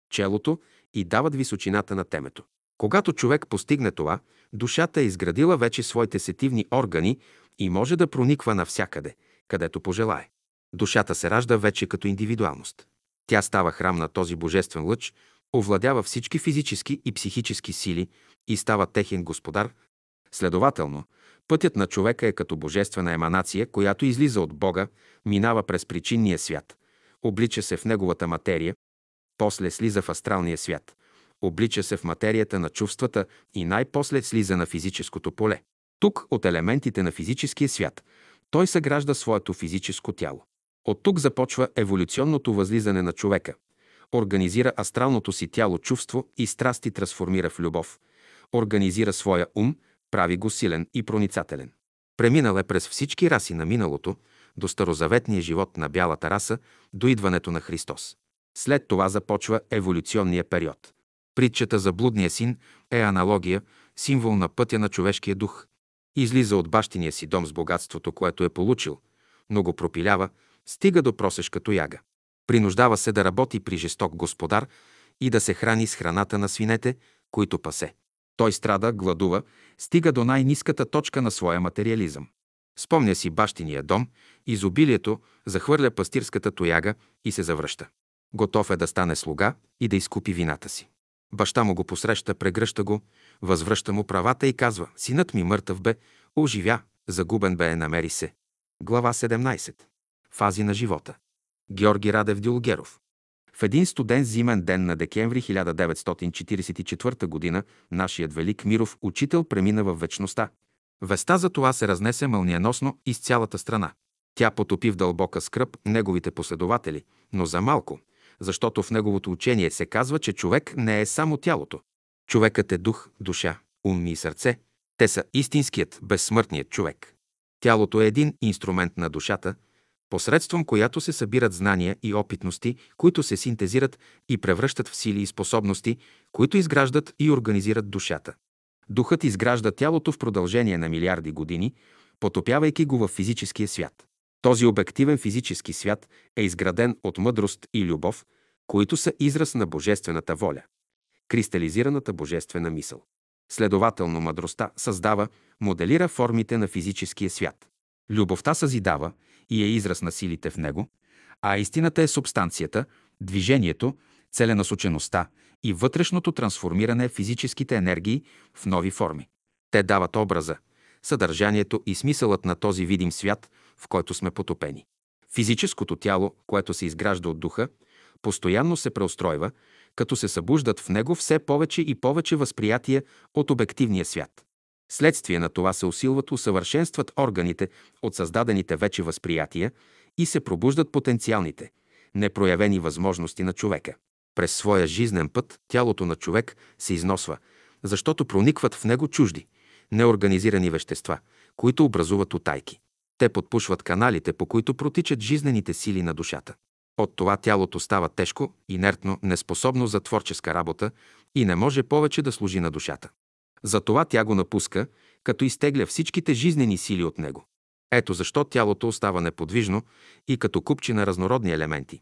челото 0.10 0.60
и 0.94 1.04
дават 1.04 1.36
височината 1.36 1.96
на 1.96 2.04
темето. 2.04 2.44
Когато 2.78 3.14
човек 3.14 3.48
постигне 3.50 3.92
това, 3.92 4.20
душата 4.54 5.02
е 5.02 5.04
изградила 5.04 5.58
вече 5.58 5.84
своите 5.84 6.20
сетивни 6.20 6.66
органи 6.72 7.18
и 7.60 7.70
може 7.70 7.96
да 7.96 8.08
прониква 8.08 8.56
навсякъде, 8.56 9.16
където 9.48 9.82
пожелае. 9.82 10.30
Душата 10.74 11.16
се 11.16 11.30
ражда 11.30 11.58
вече 11.58 11.88
като 11.88 12.08
индивидуалност. 12.08 12.88
Тя 13.28 13.42
става 13.42 13.72
храм 13.72 13.96
на 13.96 14.08
този 14.08 14.36
божествен 14.36 14.86
лъч, 14.86 15.14
овладява 15.56 16.04
всички 16.04 16.40
физически 16.40 17.02
и 17.06 17.12
психически 17.12 17.74
сили 17.74 18.08
и 18.48 18.58
става 18.58 18.86
техен 18.86 19.24
господар. 19.24 19.74
Следователно, 20.32 21.04
пътят 21.48 21.76
на 21.76 21.88
човека 21.88 22.28
е 22.28 22.32
като 22.32 22.56
божествена 22.56 23.12
еманация, 23.12 23.72
която 23.72 24.06
излиза 24.06 24.42
от 24.42 24.54
Бога, 24.54 24.88
минава 25.26 25.64
през 25.64 25.86
причинния 25.86 26.40
свят, 26.40 26.78
облича 27.22 27.62
се 27.62 27.78
в 27.78 27.86
неговата 27.86 28.28
материя, 28.28 28.76
после 29.38 29.72
слиза 29.72 30.02
в 30.02 30.10
астралния 30.10 30.58
свят, 30.58 30.96
облича 31.42 31.84
се 31.84 31.98
в 31.98 32.04
материята 32.04 32.60
на 32.60 32.70
чувствата 32.70 33.26
и 33.54 33.66
най-после 33.66 34.22
слиза 34.22 34.58
на 34.58 34.66
физическото 34.66 35.32
поле. 35.32 35.62
Тук, 36.00 36.26
от 36.32 36.46
елементите 36.46 37.04
на 37.04 37.12
физическия 37.12 37.70
свят, 37.70 38.04
той 38.52 38.68
съгражда 38.68 39.14
своето 39.14 39.54
физическо 39.54 40.12
тяло. 40.12 40.44
От 40.86 41.04
тук 41.04 41.20
започва 41.20 41.68
еволюционното 41.76 42.54
възлизане 42.54 43.02
на 43.02 43.12
човека. 43.12 43.54
Организира 44.16 44.74
астралното 44.78 45.32
си 45.32 45.48
тяло 45.48 45.78
чувство 45.78 46.28
и 46.38 46.48
страсти 46.48 46.92
трансформира 46.92 47.50
в 47.50 47.60
любов. 47.60 48.00
Организира 48.54 49.14
своя 49.14 49.48
ум, 49.56 49.76
прави 50.12 50.38
го 50.38 50.50
силен 50.50 50.88
и 50.94 51.04
проницателен. 51.04 51.72
Преминал 52.18 52.58
е 52.58 52.64
през 52.64 52.88
всички 52.88 53.30
раси 53.30 53.54
на 53.54 53.66
миналото, 53.66 54.16
до 54.58 54.68
старозаветния 54.68 55.42
живот 55.42 55.78
на 55.78 55.90
бялата 55.90 56.30
раса, 56.30 56.58
до 56.94 57.08
идването 57.08 57.52
на 57.52 57.62
Христос. 57.62 58.18
След 58.58 58.88
това 58.88 59.10
започва 59.10 59.62
еволюционния 59.72 60.44
период. 60.44 60.94
Притчата 61.36 61.80
за 61.80 61.94
блудния 61.94 62.30
син 62.30 62.58
е 62.92 63.00
аналогия, 63.00 63.62
символ 63.96 64.36
на 64.36 64.50
пътя 64.50 64.80
на 64.80 64.90
човешкия 64.90 65.36
дух. 65.36 65.68
Излиза 66.16 66.58
от 66.58 66.70
бащиния 66.70 67.12
си 67.12 67.28
дом 67.28 67.46
с 67.46 67.54
богатството, 67.54 68.12
което 68.12 68.44
е 68.44 68.50
получил, 68.50 69.00
но 69.50 69.64
го 69.64 69.74
пропилява, 69.74 70.30
стига 70.66 71.02
до 71.02 71.18
просешка 71.18 71.60
тояга. 71.60 72.00
Принуждава 72.48 72.98
се 72.98 73.12
да 73.12 73.26
работи 73.26 73.60
при 73.60 73.78
жесток 73.78 74.16
господар 74.16 74.68
и 75.22 75.30
да 75.30 75.42
се 75.42 75.54
храни 75.54 75.88
с 75.88 75.96
храната 75.96 76.38
на 76.38 76.50
свинете, 76.50 76.96
които 77.32 77.60
пасе. 77.60 77.94
Той 78.40 78.52
страда, 78.52 78.92
гладува, 78.94 79.42
стига 79.78 80.12
до 80.12 80.26
най-низката 80.26 80.86
точка 80.86 81.22
на 81.22 81.32
своя 81.32 81.60
материализъм. 81.60 82.28
Спомня 82.78 83.16
си 83.16 83.30
бащиния 83.30 83.84
дом, 83.84 84.08
изобилието, 84.48 85.20
захвърля 85.46 85.92
пастирската 85.92 86.52
тояга 86.52 86.94
и 87.26 87.32
се 87.32 87.44
завръща. 87.44 87.88
Готов 88.34 88.70
е 88.70 88.78
да 88.78 88.88
стане 88.88 89.16
слуга 89.16 89.54
и 89.80 89.88
да 89.88 89.96
изкупи 89.96 90.34
вината 90.34 90.70
си. 90.70 90.90
Баща 91.34 91.64
му 91.64 91.76
го 91.76 91.84
посреща, 91.84 92.36
прегръща 92.36 92.84
го, 92.84 93.02
възвръща 93.42 93.94
му 93.94 94.04
правата 94.04 94.48
и 94.48 94.54
казва 94.54 94.90
«Синът 94.96 95.34
ми 95.34 95.44
мъртъв 95.44 95.82
бе, 95.82 95.96
оживя, 96.36 96.82
загубен 97.08 97.56
бе, 97.56 97.76
намери 97.76 98.10
се». 98.10 98.34
Глава 98.84 99.14
17. 99.14 99.76
Фази 100.32 100.64
на 100.64 100.74
живота. 100.74 101.18
Георги 101.72 102.14
Радев 102.14 102.40
Дюлгеров. 102.40 103.00
В 103.60 103.64
един 103.64 103.86
студен 103.86 104.24
зимен 104.24 104.62
ден 104.62 104.86
на 104.86 104.96
декември 104.96 105.42
1944 105.42 107.54
г. 107.54 107.64
нашият 107.92 108.34
велик 108.34 108.66
Миров 108.66 108.98
учител 109.02 109.44
премина 109.44 109.84
в 109.84 109.94
вечността. 109.94 110.50
Веста 111.02 111.38
за 111.38 111.50
това 111.50 111.74
се 111.74 111.88
разнесе 111.88 112.28
мълниеносно 112.28 113.00
из 113.06 113.20
цялата 113.20 113.58
страна. 113.58 113.92
Тя 114.36 114.52
потопи 114.52 114.92
в 114.92 114.96
дълбока 114.96 115.42
скръп 115.42 115.78
неговите 115.86 116.32
последователи, 116.32 117.04
но 117.34 117.46
за 117.46 117.62
малко, 117.62 118.00
защото 118.40 118.84
в 118.84 118.92
неговото 118.92 119.32
учение 119.32 119.72
се 119.72 119.86
казва, 119.86 120.20
че 120.20 120.34
човек 120.34 120.74
не 120.78 121.02
е 121.02 121.06
само 121.06 121.38
тялото. 121.38 121.80
Човекът 122.28 122.72
е 122.72 122.78
дух, 122.78 123.10
душа, 123.20 123.60
ум 123.84 124.08
и 124.08 124.16
сърце. 124.16 124.60
Те 124.98 125.08
са 125.08 125.24
истинският, 125.34 126.00
безсмъртният 126.04 126.70
човек. 126.70 127.16
Тялото 127.60 128.02
е 128.02 128.08
един 128.08 128.34
инструмент 128.42 128.98
на 128.98 129.10
душата, 129.10 129.56
посредством 130.10 130.66
която 130.66 131.02
се 131.02 131.14
събират 131.14 131.54
знания 131.54 131.96
и 132.04 132.14
опитности, 132.14 132.76
които 132.98 133.24
се 133.24 133.38
синтезират 133.38 134.00
и 134.30 134.38
превръщат 134.38 134.88
в 134.88 134.96
сили 134.96 135.22
и 135.22 135.26
способности, 135.26 135.98
които 136.32 136.58
изграждат 136.58 137.14
и 137.20 137.32
организират 137.32 137.90
душата. 137.90 138.34
Духът 138.90 139.24
изгражда 139.24 139.72
тялото 139.72 140.12
в 140.12 140.18
продължение 140.18 140.78
на 140.78 140.90
милиарди 140.90 141.32
години, 141.32 141.74
потопявайки 142.20 142.86
го 142.86 142.98
в 142.98 143.08
физическия 143.08 143.68
свят. 143.68 144.06
Този 144.42 144.66
обективен 144.66 145.18
физически 145.18 145.74
свят 145.74 146.10
е 146.36 146.42
изграден 146.42 146.98
от 147.04 147.18
мъдрост 147.18 147.68
и 147.74 147.86
любов, 147.86 148.26
които 148.68 148.98
са 148.98 149.14
израз 149.20 149.56
на 149.56 149.66
божествената 149.66 150.36
воля, 150.36 150.64
кристализираната 151.28 152.14
божествена 152.14 152.70
мисъл. 152.70 153.04
Следователно, 153.52 154.22
мъдростта 154.22 154.72
създава, 154.78 155.28
моделира 155.62 156.08
формите 156.08 156.58
на 156.58 156.68
физическия 156.68 157.30
свят. 157.30 157.70
Любовта 158.10 158.54
съзидава 158.54 159.12
и 159.50 159.64
е 159.64 159.68
израз 159.68 160.02
на 160.02 160.12
силите 160.12 160.50
в 160.50 160.58
него, 160.58 160.90
а 161.42 161.58
истината 161.58 162.02
е 162.02 162.08
субстанцията, 162.08 162.86
движението, 163.22 163.96
целенасочеността 164.32 165.28
и 165.64 165.74
вътрешното 165.74 166.32
трансформиране 166.32 167.08
в 167.08 167.12
физическите 167.12 167.76
енергии 167.76 168.24
в 168.54 168.66
нови 168.66 168.92
форми. 168.92 169.28
Те 169.72 169.84
дават 169.84 170.16
образа, 170.16 170.58
съдържанието 171.04 171.82
и 171.86 171.96
смисълът 171.96 172.46
на 172.46 172.56
този 172.56 172.86
видим 172.86 173.12
свят, 173.12 173.50
в 173.78 173.88
който 173.88 174.14
сме 174.14 174.32
потопени. 174.32 174.86
Физическото 175.34 175.96
тяло, 175.96 176.36
което 176.48 176.74
се 176.74 176.86
изгражда 176.86 177.30
от 177.30 177.40
духа, 177.40 177.68
постоянно 178.22 178.78
се 178.78 178.90
преустройва, 178.90 179.52
като 179.96 180.16
се 180.16 180.28
събуждат 180.28 180.80
в 180.80 180.90
него 180.90 181.16
все 181.16 181.40
повече 181.40 181.82
и 181.82 181.96
повече 181.96 182.36
възприятия 182.36 183.04
от 183.34 183.52
обективния 183.52 184.06
свят. 184.06 184.46
Следствие 184.92 185.40
на 185.40 185.50
това 185.50 185.74
се 185.74 185.86
усилват, 185.86 186.32
усъвършенстват 186.32 187.12
органите 187.20 187.68
от 188.02 188.16
създадените 188.16 188.76
вече 188.76 189.04
възприятия 189.04 189.72
и 190.18 190.26
се 190.26 190.40
пробуждат 190.40 190.92
потенциалните, 190.92 191.72
непроявени 192.16 192.80
възможности 192.80 193.44
на 193.44 193.54
човека. 193.54 193.96
През 194.36 194.52
своя 194.52 194.88
жизнен 194.88 195.30
път 195.30 195.60
тялото 195.68 196.06
на 196.06 196.16
човек 196.16 196.58
се 196.80 196.94
износва, 196.94 197.38
защото 197.84 198.26
проникват 198.26 198.76
в 198.76 198.86
него 198.86 199.08
чужди, 199.08 199.48
неорганизирани 199.92 200.70
вещества, 200.70 201.20
които 201.56 201.86
образуват 201.86 202.34
утайки. 202.34 202.80
Те 203.18 203.30
подпушват 203.30 203.84
каналите, 203.84 204.34
по 204.34 204.46
които 204.46 204.74
протичат 204.74 205.22
жизнените 205.22 205.74
сили 205.74 206.02
на 206.02 206.14
душата. 206.14 206.54
От 206.98 207.16
това 207.16 207.38
тялото 207.38 207.80
става 207.80 208.10
тежко, 208.10 208.54
инертно, 208.70 209.18
неспособно 209.24 209.88
за 209.88 210.00
творческа 210.00 210.54
работа 210.54 210.92
и 211.36 211.46
не 211.46 211.56
може 211.56 211.84
повече 211.84 212.22
да 212.22 212.32
служи 212.32 212.60
на 212.60 212.72
душата. 212.72 213.10
Затова 213.64 214.06
тя 214.06 214.26
го 214.26 214.36
напуска, 214.36 214.88
като 215.24 215.46
изтегля 215.46 215.86
всичките 215.86 216.34
жизнени 216.34 216.78
сили 216.78 217.04
от 217.04 217.18
него. 217.18 217.46
Ето 217.92 218.14
защо 218.14 218.44
тялото 218.44 218.88
остава 218.88 219.22
неподвижно 219.22 219.84
и 220.28 220.38
като 220.38 220.62
купчи 220.62 220.94
на 220.94 221.06
разнородни 221.06 221.52
елементи. 221.52 222.02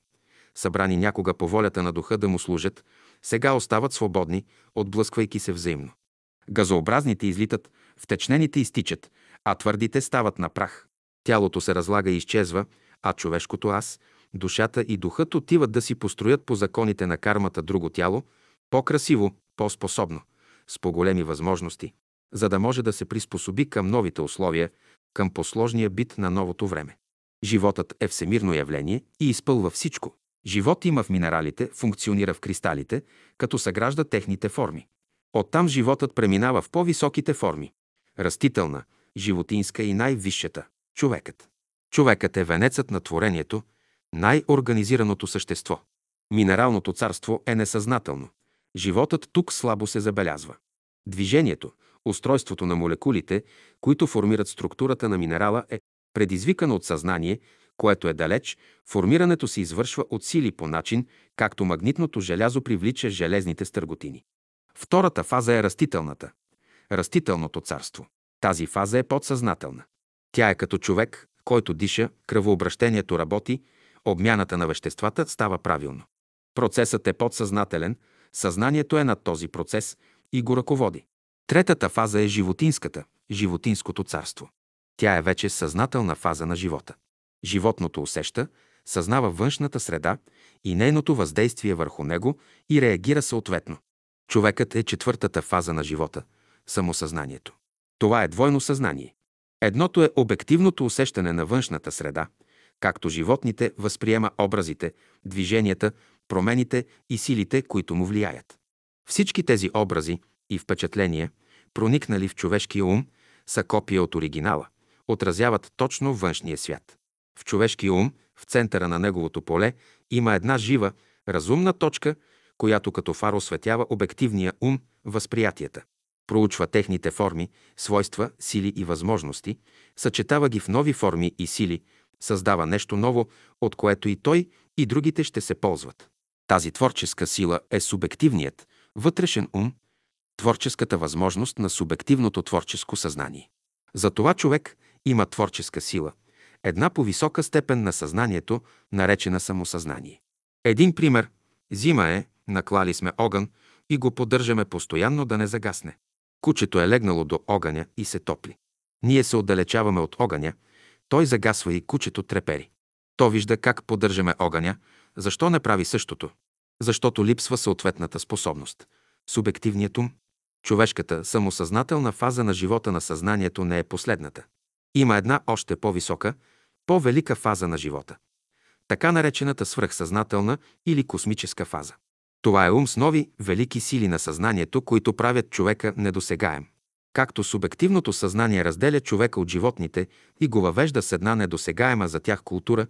Събрани 0.55 0.97
някога 0.97 1.33
по 1.33 1.47
волята 1.47 1.83
на 1.83 1.93
духа 1.93 2.17
да 2.17 2.27
му 2.27 2.39
служат, 2.39 2.85
сега 3.21 3.53
остават 3.53 3.93
свободни, 3.93 4.45
отблъсквайки 4.75 5.39
се 5.39 5.53
взаимно. 5.53 5.91
Газообразните 6.49 7.27
излитат, 7.27 7.71
втечнените 7.97 8.59
изтичат, 8.59 9.11
а 9.43 9.55
твърдите 9.55 10.01
стават 10.01 10.39
на 10.39 10.49
прах. 10.49 10.87
Тялото 11.23 11.61
се 11.61 11.75
разлага 11.75 12.11
и 12.11 12.17
изчезва, 12.17 12.65
а 13.03 13.13
човешкото 13.13 13.67
аз, 13.67 13.99
душата 14.33 14.81
и 14.81 14.97
духът 14.97 15.35
отиват 15.35 15.71
да 15.71 15.81
си 15.81 15.95
построят 15.95 16.45
по 16.45 16.55
законите 16.55 17.07
на 17.07 17.17
кармата 17.17 17.61
друго 17.61 17.89
тяло, 17.89 18.23
по-красиво, 18.69 19.35
по-способно, 19.55 20.21
с 20.67 20.79
по-големи 20.79 21.23
възможности, 21.23 21.93
за 22.33 22.49
да 22.49 22.59
може 22.59 22.83
да 22.83 22.93
се 22.93 23.05
приспособи 23.05 23.69
към 23.69 23.87
новите 23.87 24.21
условия, 24.21 24.69
към 25.13 25.29
посложния 25.29 25.89
бит 25.89 26.17
на 26.17 26.31
новото 26.31 26.67
време. 26.67 26.97
Животът 27.43 27.93
е 27.99 28.07
всемирно 28.07 28.53
явление 28.53 29.03
и 29.19 29.29
изпълва 29.29 29.69
всичко. 29.69 30.15
Живот 30.45 30.85
има 30.85 31.03
в 31.03 31.09
минералите, 31.09 31.69
функционира 31.73 32.33
в 32.33 32.39
кристалите, 32.39 33.01
като 33.37 33.57
съгражда 33.57 34.03
техните 34.03 34.49
форми. 34.49 34.87
Оттам 35.33 35.67
животът 35.67 36.15
преминава 36.15 36.61
в 36.61 36.69
по-високите 36.69 37.33
форми. 37.33 37.73
Растителна, 38.19 38.83
животинска 39.17 39.83
и 39.83 39.93
най-висшата– 39.93 40.67
човекът. 40.95 41.49
Човекът 41.91 42.37
е 42.37 42.43
венецът 42.43 42.91
на 42.91 42.99
творението, 42.99 43.63
най-организираното 44.13 45.27
същество. 45.27 45.81
Минералното 46.33 46.93
царство 46.93 47.43
е 47.45 47.55
несъзнателно. 47.55 48.29
Животът 48.77 49.29
тук 49.31 49.53
слабо 49.53 49.87
се 49.87 49.99
забелязва. 49.99 50.55
Движението, 51.07 51.71
устройството 52.05 52.65
на 52.65 52.75
молекулите, 52.75 53.43
които 53.81 54.07
формират 54.07 54.47
структурата 54.47 55.09
на 55.09 55.17
минерала 55.17 55.63
е 55.69 55.79
предизвикано 56.13 56.75
от 56.75 56.85
съзнание, 56.85 57.39
което 57.77 58.07
е 58.07 58.13
далеч, 58.13 58.57
формирането 58.89 59.47
се 59.47 59.61
извършва 59.61 60.05
от 60.09 60.23
сили 60.23 60.51
по 60.51 60.67
начин, 60.67 61.07
както 61.35 61.65
магнитното 61.65 62.19
желязо 62.19 62.61
привлича 62.61 63.09
железните 63.09 63.65
стърготини. 63.65 64.23
Втората 64.75 65.23
фаза 65.23 65.53
е 65.53 65.63
растителната. 65.63 66.31
Растителното 66.91 67.61
царство. 67.61 68.07
Тази 68.41 68.65
фаза 68.65 68.97
е 68.97 69.03
подсъзнателна. 69.03 69.83
Тя 70.31 70.49
е 70.49 70.55
като 70.55 70.77
човек, 70.77 71.27
който 71.43 71.73
диша, 71.73 72.09
кръвообращението 72.27 73.19
работи, 73.19 73.61
обмяната 74.05 74.57
на 74.57 74.67
веществата 74.67 75.27
става 75.27 75.57
правилно. 75.57 76.03
Процесът 76.55 77.07
е 77.07 77.13
подсъзнателен, 77.13 77.95
съзнанието 78.33 78.97
е 78.97 79.03
над 79.03 79.23
този 79.23 79.47
процес 79.47 79.97
и 80.31 80.41
го 80.41 80.57
ръководи. 80.57 81.05
Третата 81.47 81.89
фаза 81.89 82.21
е 82.21 82.27
животинската, 82.27 83.03
животинското 83.31 84.03
царство. 84.03 84.49
Тя 84.97 85.17
е 85.17 85.21
вече 85.21 85.49
съзнателна 85.49 86.15
фаза 86.15 86.45
на 86.45 86.55
живота. 86.55 86.95
Животното 87.43 88.01
усеща, 88.01 88.47
съзнава 88.85 89.29
външната 89.29 89.79
среда 89.79 90.17
и 90.63 90.75
нейното 90.75 91.15
въздействие 91.15 91.73
върху 91.73 92.03
него 92.03 92.39
и 92.69 92.81
реагира 92.81 93.21
съответно. 93.21 93.77
Човекът 94.27 94.75
е 94.75 94.83
четвъртата 94.83 95.41
фаза 95.41 95.73
на 95.73 95.83
живота– 95.83 96.23
самосъзнанието. 96.67 97.55
Това 97.99 98.23
е 98.23 98.27
двойно 98.27 98.59
съзнание. 98.59 99.15
Едното 99.61 100.03
е 100.03 100.09
обективното 100.15 100.85
усещане 100.85 101.33
на 101.33 101.45
външната 101.45 101.91
среда, 101.91 102.27
както 102.79 103.09
животните 103.09 103.71
възприема 103.77 104.31
образите, 104.37 104.93
движенията, 105.25 105.91
промените 106.27 106.85
и 107.09 107.17
силите, 107.17 107.61
които 107.61 107.95
му 107.95 108.05
влияят. 108.05 108.59
Всички 109.09 109.43
тези 109.43 109.69
образи 109.73 110.19
и 110.49 110.59
впечатления, 110.59 111.31
проникнали 111.73 112.27
в 112.27 112.35
човешкия 112.35 112.85
ум, 112.85 113.07
са 113.47 113.63
копия 113.63 114.03
от 114.03 114.15
оригинала, 114.15 114.67
отразяват 115.07 115.73
точно 115.75 116.13
външния 116.13 116.57
свят. 116.57 116.97
В 117.39 117.45
човешкия 117.45 117.93
ум, 117.93 118.11
в 118.35 118.43
центъра 118.43 118.87
на 118.87 118.99
неговото 118.99 119.41
поле, 119.41 119.73
има 120.11 120.33
една 120.33 120.57
жива, 120.57 120.91
разумна 121.27 121.73
точка, 121.73 122.15
която 122.57 122.91
като 122.91 123.13
фар 123.13 123.33
осветява 123.33 123.85
обективния 123.89 124.53
ум, 124.61 124.79
възприятията. 125.05 125.83
Проучва 126.27 126.67
техните 126.67 127.11
форми, 127.11 127.49
свойства, 127.77 128.29
сили 128.39 128.73
и 128.75 128.83
възможности, 128.83 129.57
съчетава 129.95 130.49
ги 130.49 130.59
в 130.59 130.67
нови 130.67 130.93
форми 130.93 131.31
и 131.39 131.47
сили, 131.47 131.81
създава 132.19 132.65
нещо 132.65 132.97
ново, 132.97 133.27
от 133.61 133.75
което 133.75 134.09
и 134.09 134.15
той, 134.15 134.49
и 134.77 134.85
другите 134.85 135.23
ще 135.23 135.41
се 135.41 135.55
ползват. 135.55 136.09
Тази 136.47 136.71
творческа 136.71 137.27
сила 137.27 137.59
е 137.71 137.79
субективният, 137.79 138.67
вътрешен 138.95 139.49
ум, 139.53 139.73
творческата 140.37 140.97
възможност 140.97 141.59
на 141.59 141.69
субективното 141.69 142.41
творческо 142.41 142.95
съзнание. 142.95 143.49
Затова 143.93 144.33
човек 144.33 144.77
има 145.05 145.25
творческа 145.25 145.81
сила, 145.81 146.11
една 146.63 146.89
по-висока 146.89 147.43
степен 147.43 147.83
на 147.83 147.93
съзнанието, 147.93 148.61
наречена 148.91 149.39
самосъзнание. 149.39 150.21
Един 150.63 150.95
пример. 150.95 151.29
Зима 151.71 152.07
е, 152.07 152.25
наклали 152.47 152.93
сме 152.93 153.11
огън 153.17 153.49
и 153.89 153.97
го 153.97 154.11
поддържаме 154.11 154.65
постоянно 154.65 155.25
да 155.25 155.37
не 155.37 155.47
загасне. 155.47 155.97
Кучето 156.41 156.79
е 156.79 156.87
легнало 156.87 157.23
до 157.23 157.39
огъня 157.47 157.85
и 157.97 158.05
се 158.05 158.19
топли. 158.19 158.57
Ние 159.03 159.23
се 159.23 159.37
отдалечаваме 159.37 159.99
от 159.99 160.15
огъня, 160.19 160.53
той 161.09 161.25
загасва 161.25 161.73
и 161.73 161.85
кучето 161.85 162.23
трепери. 162.23 162.69
То 163.17 163.29
вижда 163.29 163.57
как 163.57 163.83
поддържаме 163.83 164.33
огъня, 164.39 164.75
защо 165.17 165.49
не 165.49 165.59
прави 165.59 165.85
същото? 165.85 166.29
Защото 166.81 167.25
липсва 167.25 167.57
съответната 167.57 168.19
способност. 168.19 168.87
Субективният 169.29 169.97
ум, 169.97 170.11
човешката 170.63 171.25
самосъзнателна 171.25 172.11
фаза 172.11 172.43
на 172.43 172.53
живота 172.53 172.91
на 172.91 173.01
съзнанието 173.01 173.65
не 173.65 173.79
е 173.79 173.83
последната. 173.83 174.43
Има 174.95 175.17
една 175.17 175.39
още 175.47 175.75
по-висока, 175.75 176.33
по-велика 176.85 177.35
фаза 177.35 177.67
на 177.67 177.77
живота. 177.77 178.17
Така 178.87 179.11
наречената 179.11 179.65
свръхсъзнателна 179.65 180.57
или 180.85 181.07
космическа 181.07 181.65
фаза. 181.65 181.93
Това 182.41 182.65
е 182.65 182.71
ум 182.71 182.87
с 182.87 182.97
нови, 182.97 183.29
велики 183.39 183.79
сили 183.79 184.07
на 184.07 184.19
съзнанието, 184.19 184.81
които 184.81 185.13
правят 185.13 185.49
човека 185.49 185.93
недосегаем. 185.97 186.65
Както 187.13 187.43
субективното 187.43 188.13
съзнание 188.13 188.63
разделя 188.65 188.99
човека 188.99 189.39
от 189.39 189.49
животните 189.49 190.07
и 190.39 190.47
го 190.47 190.61
въвежда 190.61 191.01
с 191.01 191.11
една 191.11 191.35
недосегаема 191.35 192.07
за 192.07 192.19
тях 192.19 192.43
култура, 192.43 192.87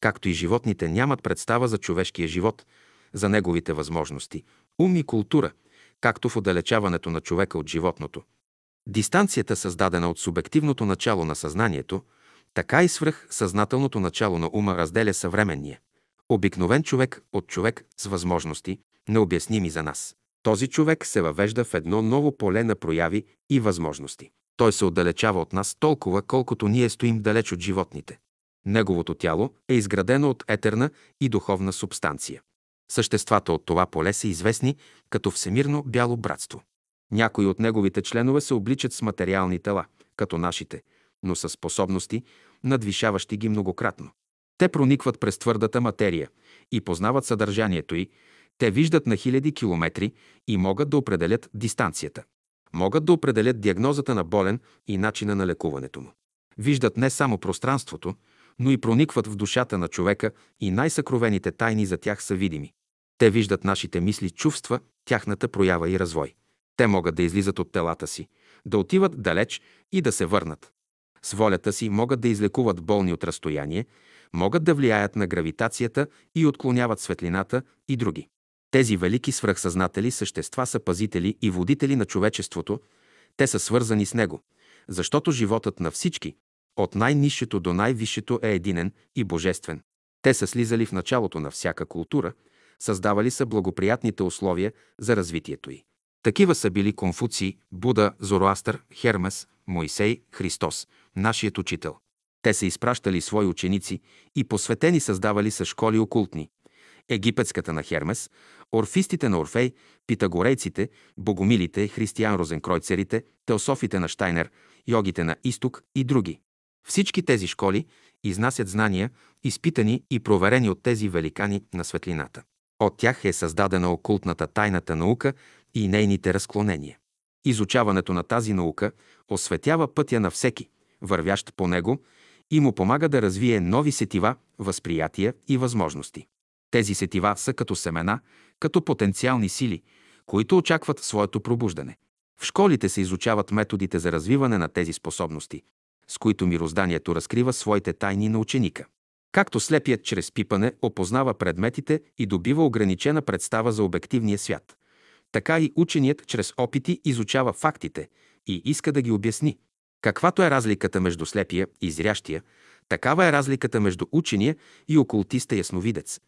както 0.00 0.28
и 0.28 0.32
животните 0.32 0.88
нямат 0.88 1.22
представа 1.22 1.68
за 1.68 1.78
човешкия 1.78 2.28
живот, 2.28 2.66
за 3.12 3.28
неговите 3.28 3.72
възможности, 3.72 4.44
ум 4.78 4.96
и 4.96 5.02
култура, 5.02 5.52
както 6.00 6.28
в 6.28 6.36
отдалечаването 6.36 7.10
на 7.10 7.20
човека 7.20 7.58
от 7.58 7.68
животното. 7.68 8.22
Дистанцията, 8.88 9.56
създадена 9.56 10.10
от 10.10 10.18
субективното 10.18 10.84
начало 10.84 11.24
на 11.24 11.34
съзнанието, 11.34 12.02
Така 12.56 12.82
и 12.82 12.88
свръх 12.88 13.26
съзнателното 13.30 14.00
начало 14.00 14.38
на 14.38 14.50
ума 14.52 14.76
разделя 14.76 15.14
съвременния. 15.14 15.80
Обикновен 16.28 16.82
човек 16.82 17.22
от 17.32 17.46
човек 17.46 17.84
с 17.96 18.06
възможности, 18.06 18.78
необясними 19.08 19.70
за 19.70 19.82
нас. 19.82 20.16
Този 20.42 20.68
човек 20.68 21.06
се 21.06 21.20
въвежда 21.20 21.64
в 21.64 21.74
едно 21.74 22.02
ново 22.02 22.36
поле 22.36 22.64
на 22.64 22.74
прояви 22.74 23.24
и 23.50 23.60
възможности. 23.60 24.30
Той 24.56 24.72
се 24.72 24.84
отдалечава 24.84 25.40
от 25.40 25.52
нас 25.52 25.76
толкова, 25.80 26.22
колкото 26.22 26.68
ние 26.68 26.88
стоим 26.88 27.22
далеч 27.22 27.52
от 27.52 27.60
животните. 27.60 28.18
Неговото 28.66 29.14
тяло 29.14 29.54
е 29.68 29.74
изградено 29.74 30.30
от 30.30 30.44
етерна 30.48 30.90
и 31.20 31.28
духовна 31.28 31.72
субстанция. 31.72 32.42
Съществата 32.92 33.52
от 33.52 33.66
това 33.66 33.86
поле 33.86 34.12
са 34.12 34.28
известни 34.28 34.76
като 35.10 35.30
всемирно 35.30 35.82
бяло 35.82 36.16
братство. 36.16 36.62
Някои 37.12 37.46
от 37.46 37.60
неговите 37.60 38.02
членове 38.02 38.40
се 38.40 38.54
обличат 38.54 38.92
с 38.92 39.02
материални 39.02 39.58
тела, 39.58 39.84
като 40.16 40.38
нашите, 40.38 40.82
но 41.22 41.34
са 41.34 41.48
способности, 41.48 42.22
надвишаващи 42.64 43.36
ги 43.36 43.48
многократно. 43.48 44.10
Те 44.58 44.68
проникват 44.68 45.20
през 45.20 45.38
твърдата 45.38 45.80
материя 45.80 46.28
и 46.72 46.80
познават 46.80 47.24
съдържанието 47.24 47.94
й, 47.94 48.10
те 48.58 48.70
виждат 48.70 49.06
на 49.06 49.16
хиляди 49.16 49.52
километри 49.52 50.12
и 50.48 50.56
могат 50.56 50.90
да 50.90 50.96
определят 50.96 51.50
дистанцията. 51.54 52.24
Могат 52.72 53.04
да 53.04 53.12
определят 53.12 53.60
диагнозата 53.60 54.14
на 54.14 54.24
болен 54.24 54.60
и 54.86 54.98
начина 54.98 55.34
на 55.34 55.46
лекуването 55.46 56.00
му. 56.00 56.12
Виждат 56.58 56.96
не 56.96 57.10
само 57.10 57.38
пространството, 57.38 58.14
но 58.58 58.70
и 58.70 58.78
проникват 58.78 59.26
в 59.26 59.36
душата 59.36 59.78
на 59.78 59.88
човека 59.88 60.30
и 60.60 60.70
най-съкровените 60.70 61.52
тайни 61.52 61.86
за 61.86 61.96
тях 61.96 62.22
са 62.22 62.34
видими. 62.34 62.72
Те 63.18 63.30
виждат 63.30 63.64
нашите 63.64 64.00
мисли, 64.00 64.30
чувства, 64.30 64.80
тяхната 65.04 65.48
проява 65.48 65.90
и 65.90 65.98
развой. 65.98 66.34
Те 66.76 66.86
могат 66.86 67.14
да 67.14 67.22
излизат 67.22 67.58
от 67.58 67.72
телата 67.72 68.06
си, 68.06 68.28
да 68.66 68.78
отиват 68.78 69.22
далеч 69.22 69.60
и 69.92 70.00
да 70.00 70.12
се 70.12 70.26
върнат. 70.26 70.72
С 71.22 71.32
волята 71.32 71.72
си 71.72 71.88
могат 71.88 72.20
да 72.20 72.28
излекуват 72.28 72.82
болни 72.82 73.12
от 73.12 73.24
разстояние, 73.24 73.86
могат 74.32 74.64
да 74.64 74.74
влияят 74.74 75.16
на 75.16 75.26
гравитацията 75.26 76.06
и 76.34 76.46
отклоняват 76.46 77.00
светлината 77.00 77.62
и 77.88 77.96
други. 77.96 78.28
Тези 78.70 78.96
велики 78.96 79.32
свръхсъзнатели 79.32 80.10
същества 80.10 80.66
са 80.66 80.80
пазители 80.80 81.36
и 81.42 81.50
водители 81.50 81.96
на 81.96 82.04
човечеството, 82.04 82.80
те 83.36 83.46
са 83.46 83.58
свързани 83.58 84.06
с 84.06 84.14
него, 84.14 84.40
защото 84.88 85.32
животът 85.32 85.80
на 85.80 85.90
всички, 85.90 86.34
от 86.76 86.94
най-низшето 86.94 87.60
до 87.60 87.72
най-висшето 87.72 88.40
е 88.42 88.50
единен 88.50 88.92
и 89.16 89.24
божествен. 89.24 89.82
Те 90.22 90.34
са 90.34 90.46
слизали 90.46 90.86
в 90.86 90.92
началото 90.92 91.40
на 91.40 91.50
всяка 91.50 91.86
култура, 91.86 92.32
създавали 92.78 93.30
са 93.30 93.46
благоприятните 93.46 94.22
условия 94.22 94.72
за 94.98 95.16
развитието 95.16 95.70
й. 95.70 95.84
Такива 96.22 96.54
са 96.54 96.70
били 96.70 96.92
Конфуций, 96.92 97.56
Буда, 97.72 98.12
Зороастър, 98.20 98.82
Хермес, 98.94 99.46
Моисей, 99.66 100.22
Христос, 100.32 100.88
нашият 101.16 101.58
учител. 101.58 101.96
Те 102.42 102.54
са 102.54 102.66
изпращали 102.66 103.20
свои 103.20 103.46
ученици 103.46 104.00
и 104.36 104.44
посветени 104.44 105.00
създавали 105.00 105.50
са 105.50 105.64
школи 105.64 105.98
окултни. 105.98 106.50
Египетската 107.08 107.72
на 107.72 107.82
Хермес, 107.82 108.30
орфистите 108.74 109.28
на 109.28 109.38
Орфей, 109.38 109.72
питагорейците, 110.06 110.88
богомилите, 111.18 111.88
християн 111.88 112.34
розенкройцерите, 112.34 113.24
теософите 113.46 113.98
на 113.98 114.08
Штайнер, 114.08 114.50
йогите 114.86 115.24
на 115.24 115.36
Изток 115.44 115.82
и 115.94 116.04
други. 116.04 116.40
Всички 116.86 117.22
тези 117.22 117.46
школи 117.46 117.86
изнасят 118.24 118.68
знания, 118.68 119.10
изпитани 119.44 120.02
и 120.10 120.20
проверени 120.20 120.70
от 120.70 120.82
тези 120.82 121.08
великани 121.08 121.62
на 121.74 121.84
светлината. 121.84 122.42
От 122.80 122.96
тях 122.96 123.24
е 123.24 123.32
създадена 123.32 123.92
окултната 123.92 124.46
тайната 124.46 124.96
наука 124.96 125.32
и 125.74 125.88
нейните 125.88 126.34
разклонения. 126.34 126.98
Изучаването 127.44 128.12
на 128.12 128.22
тази 128.22 128.52
наука 128.52 128.92
осветява 129.28 129.94
пътя 129.94 130.20
на 130.20 130.30
всеки, 130.30 130.68
вървящ 131.02 131.54
по 131.56 131.68
него, 131.68 132.02
и 132.50 132.60
му 132.60 132.72
помага 132.72 133.08
да 133.08 133.22
развие 133.22 133.60
нови 133.60 133.92
сетива, 133.92 134.36
възприятия 134.58 135.34
и 135.48 135.56
възможности. 135.56 136.26
Тези 136.70 136.94
сетива 136.94 137.34
са 137.36 137.52
като 137.52 137.76
семена, 137.76 138.20
като 138.60 138.84
потенциални 138.84 139.48
сили, 139.48 139.82
които 140.26 140.56
очакват 140.56 140.98
своето 140.98 141.40
пробуждане. 141.40 141.96
В 142.40 142.44
школите 142.44 142.88
се 142.88 143.00
изучават 143.00 143.50
методите 143.50 143.98
за 143.98 144.12
развиване 144.12 144.58
на 144.58 144.68
тези 144.68 144.92
способности, 144.92 145.62
с 146.08 146.18
които 146.18 146.46
мирозданието 146.46 147.14
разкрива 147.14 147.52
своите 147.52 147.92
тайни 147.92 148.28
на 148.28 148.38
ученика. 148.38 148.86
Както 149.32 149.60
слепият 149.60 150.04
чрез 150.04 150.32
пипане 150.32 150.72
опознава 150.82 151.34
предметите 151.34 152.00
и 152.18 152.26
добива 152.26 152.66
ограничена 152.66 153.22
представа 153.22 153.72
за 153.72 153.82
обективния 153.82 154.38
свят, 154.38 154.76
така 155.32 155.60
и 155.60 155.72
ученият 155.76 156.26
чрез 156.26 156.52
опити 156.56 157.00
изучава 157.04 157.52
фактите 157.52 158.08
и 158.46 158.62
иска 158.64 158.92
да 158.92 159.02
ги 159.02 159.10
обясни. 159.10 159.58
Каквато 160.00 160.42
е 160.42 160.50
разликата 160.50 161.00
между 161.00 161.26
слепия 161.26 161.66
и 161.80 161.90
зрящия, 161.90 162.42
такава 162.88 163.26
е 163.26 163.32
разликата 163.32 163.80
между 163.80 164.06
учения 164.12 164.56
и 164.88 164.98
окултиста 164.98 165.56
ясновидец, 165.56 166.20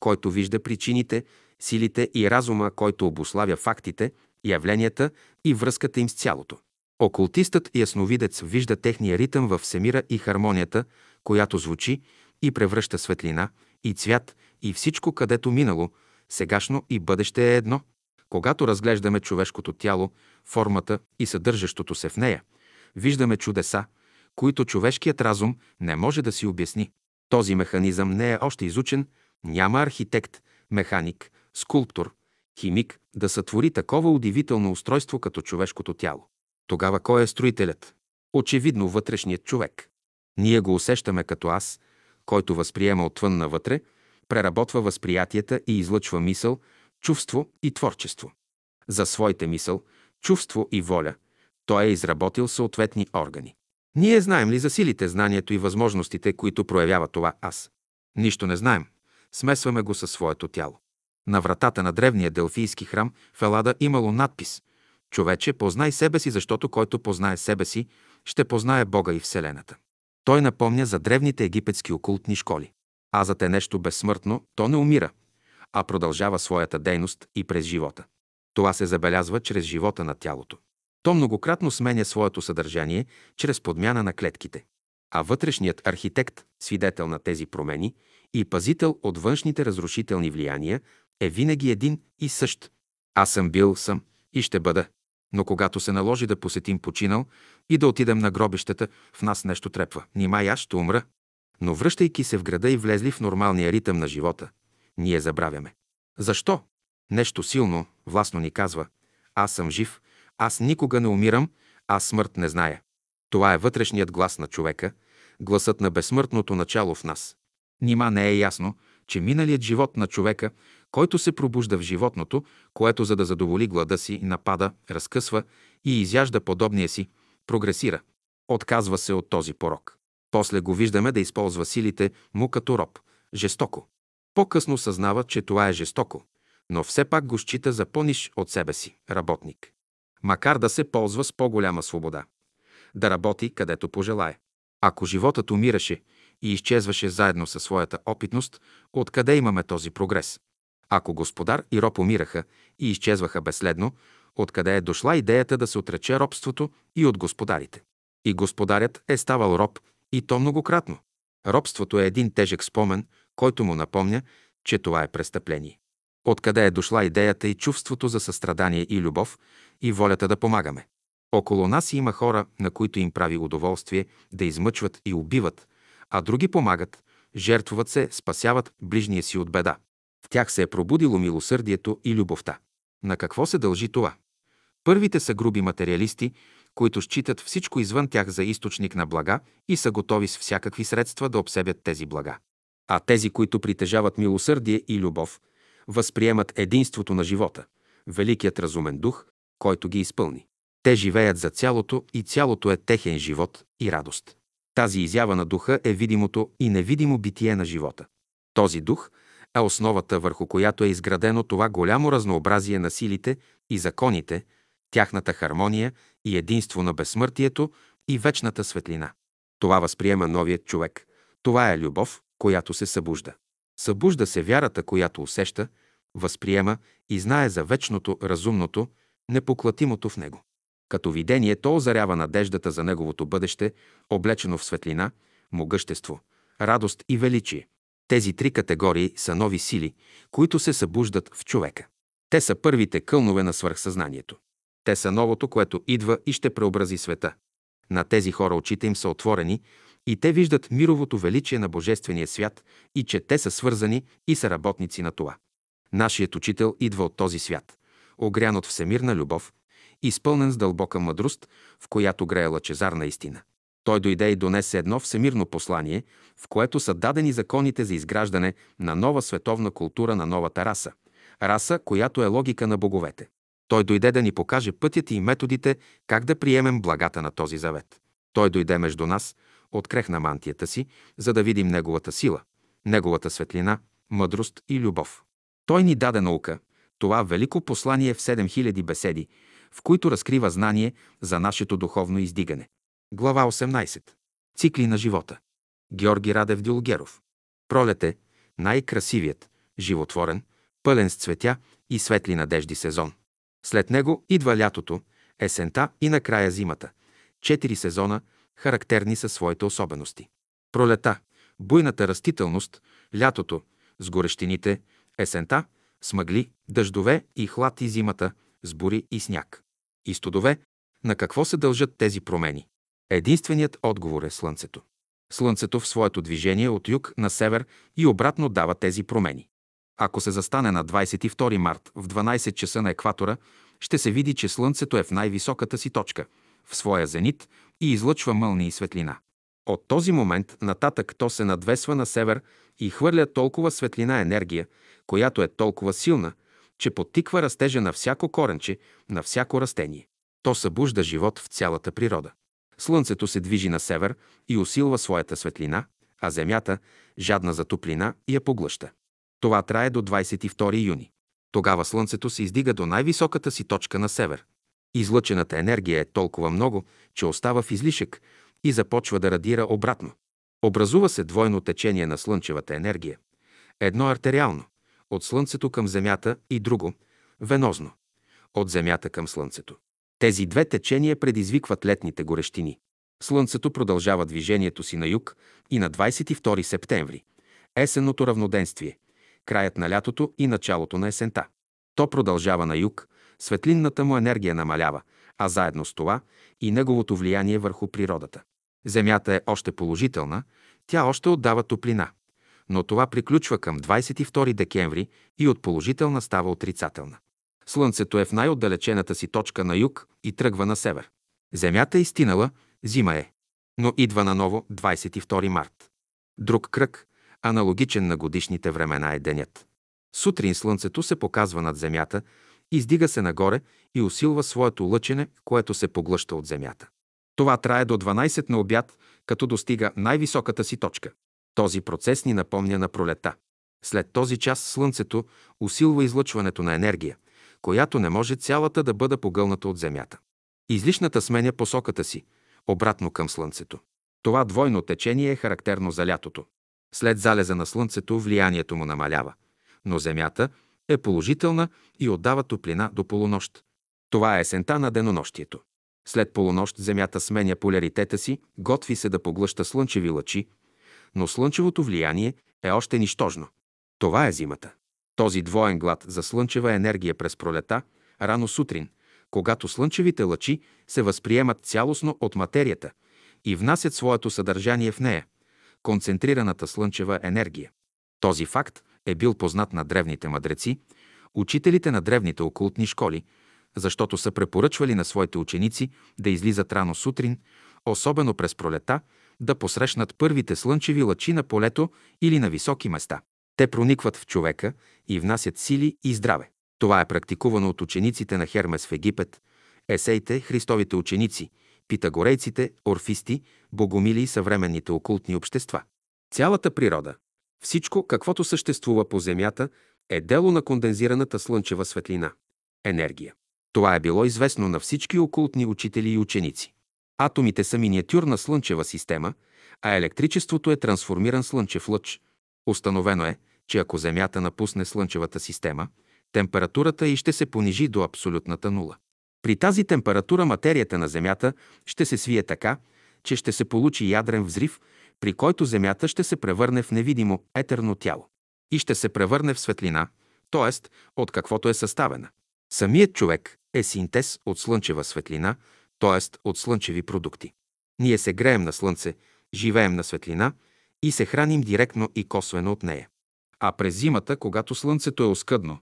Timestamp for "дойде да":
273.84-274.22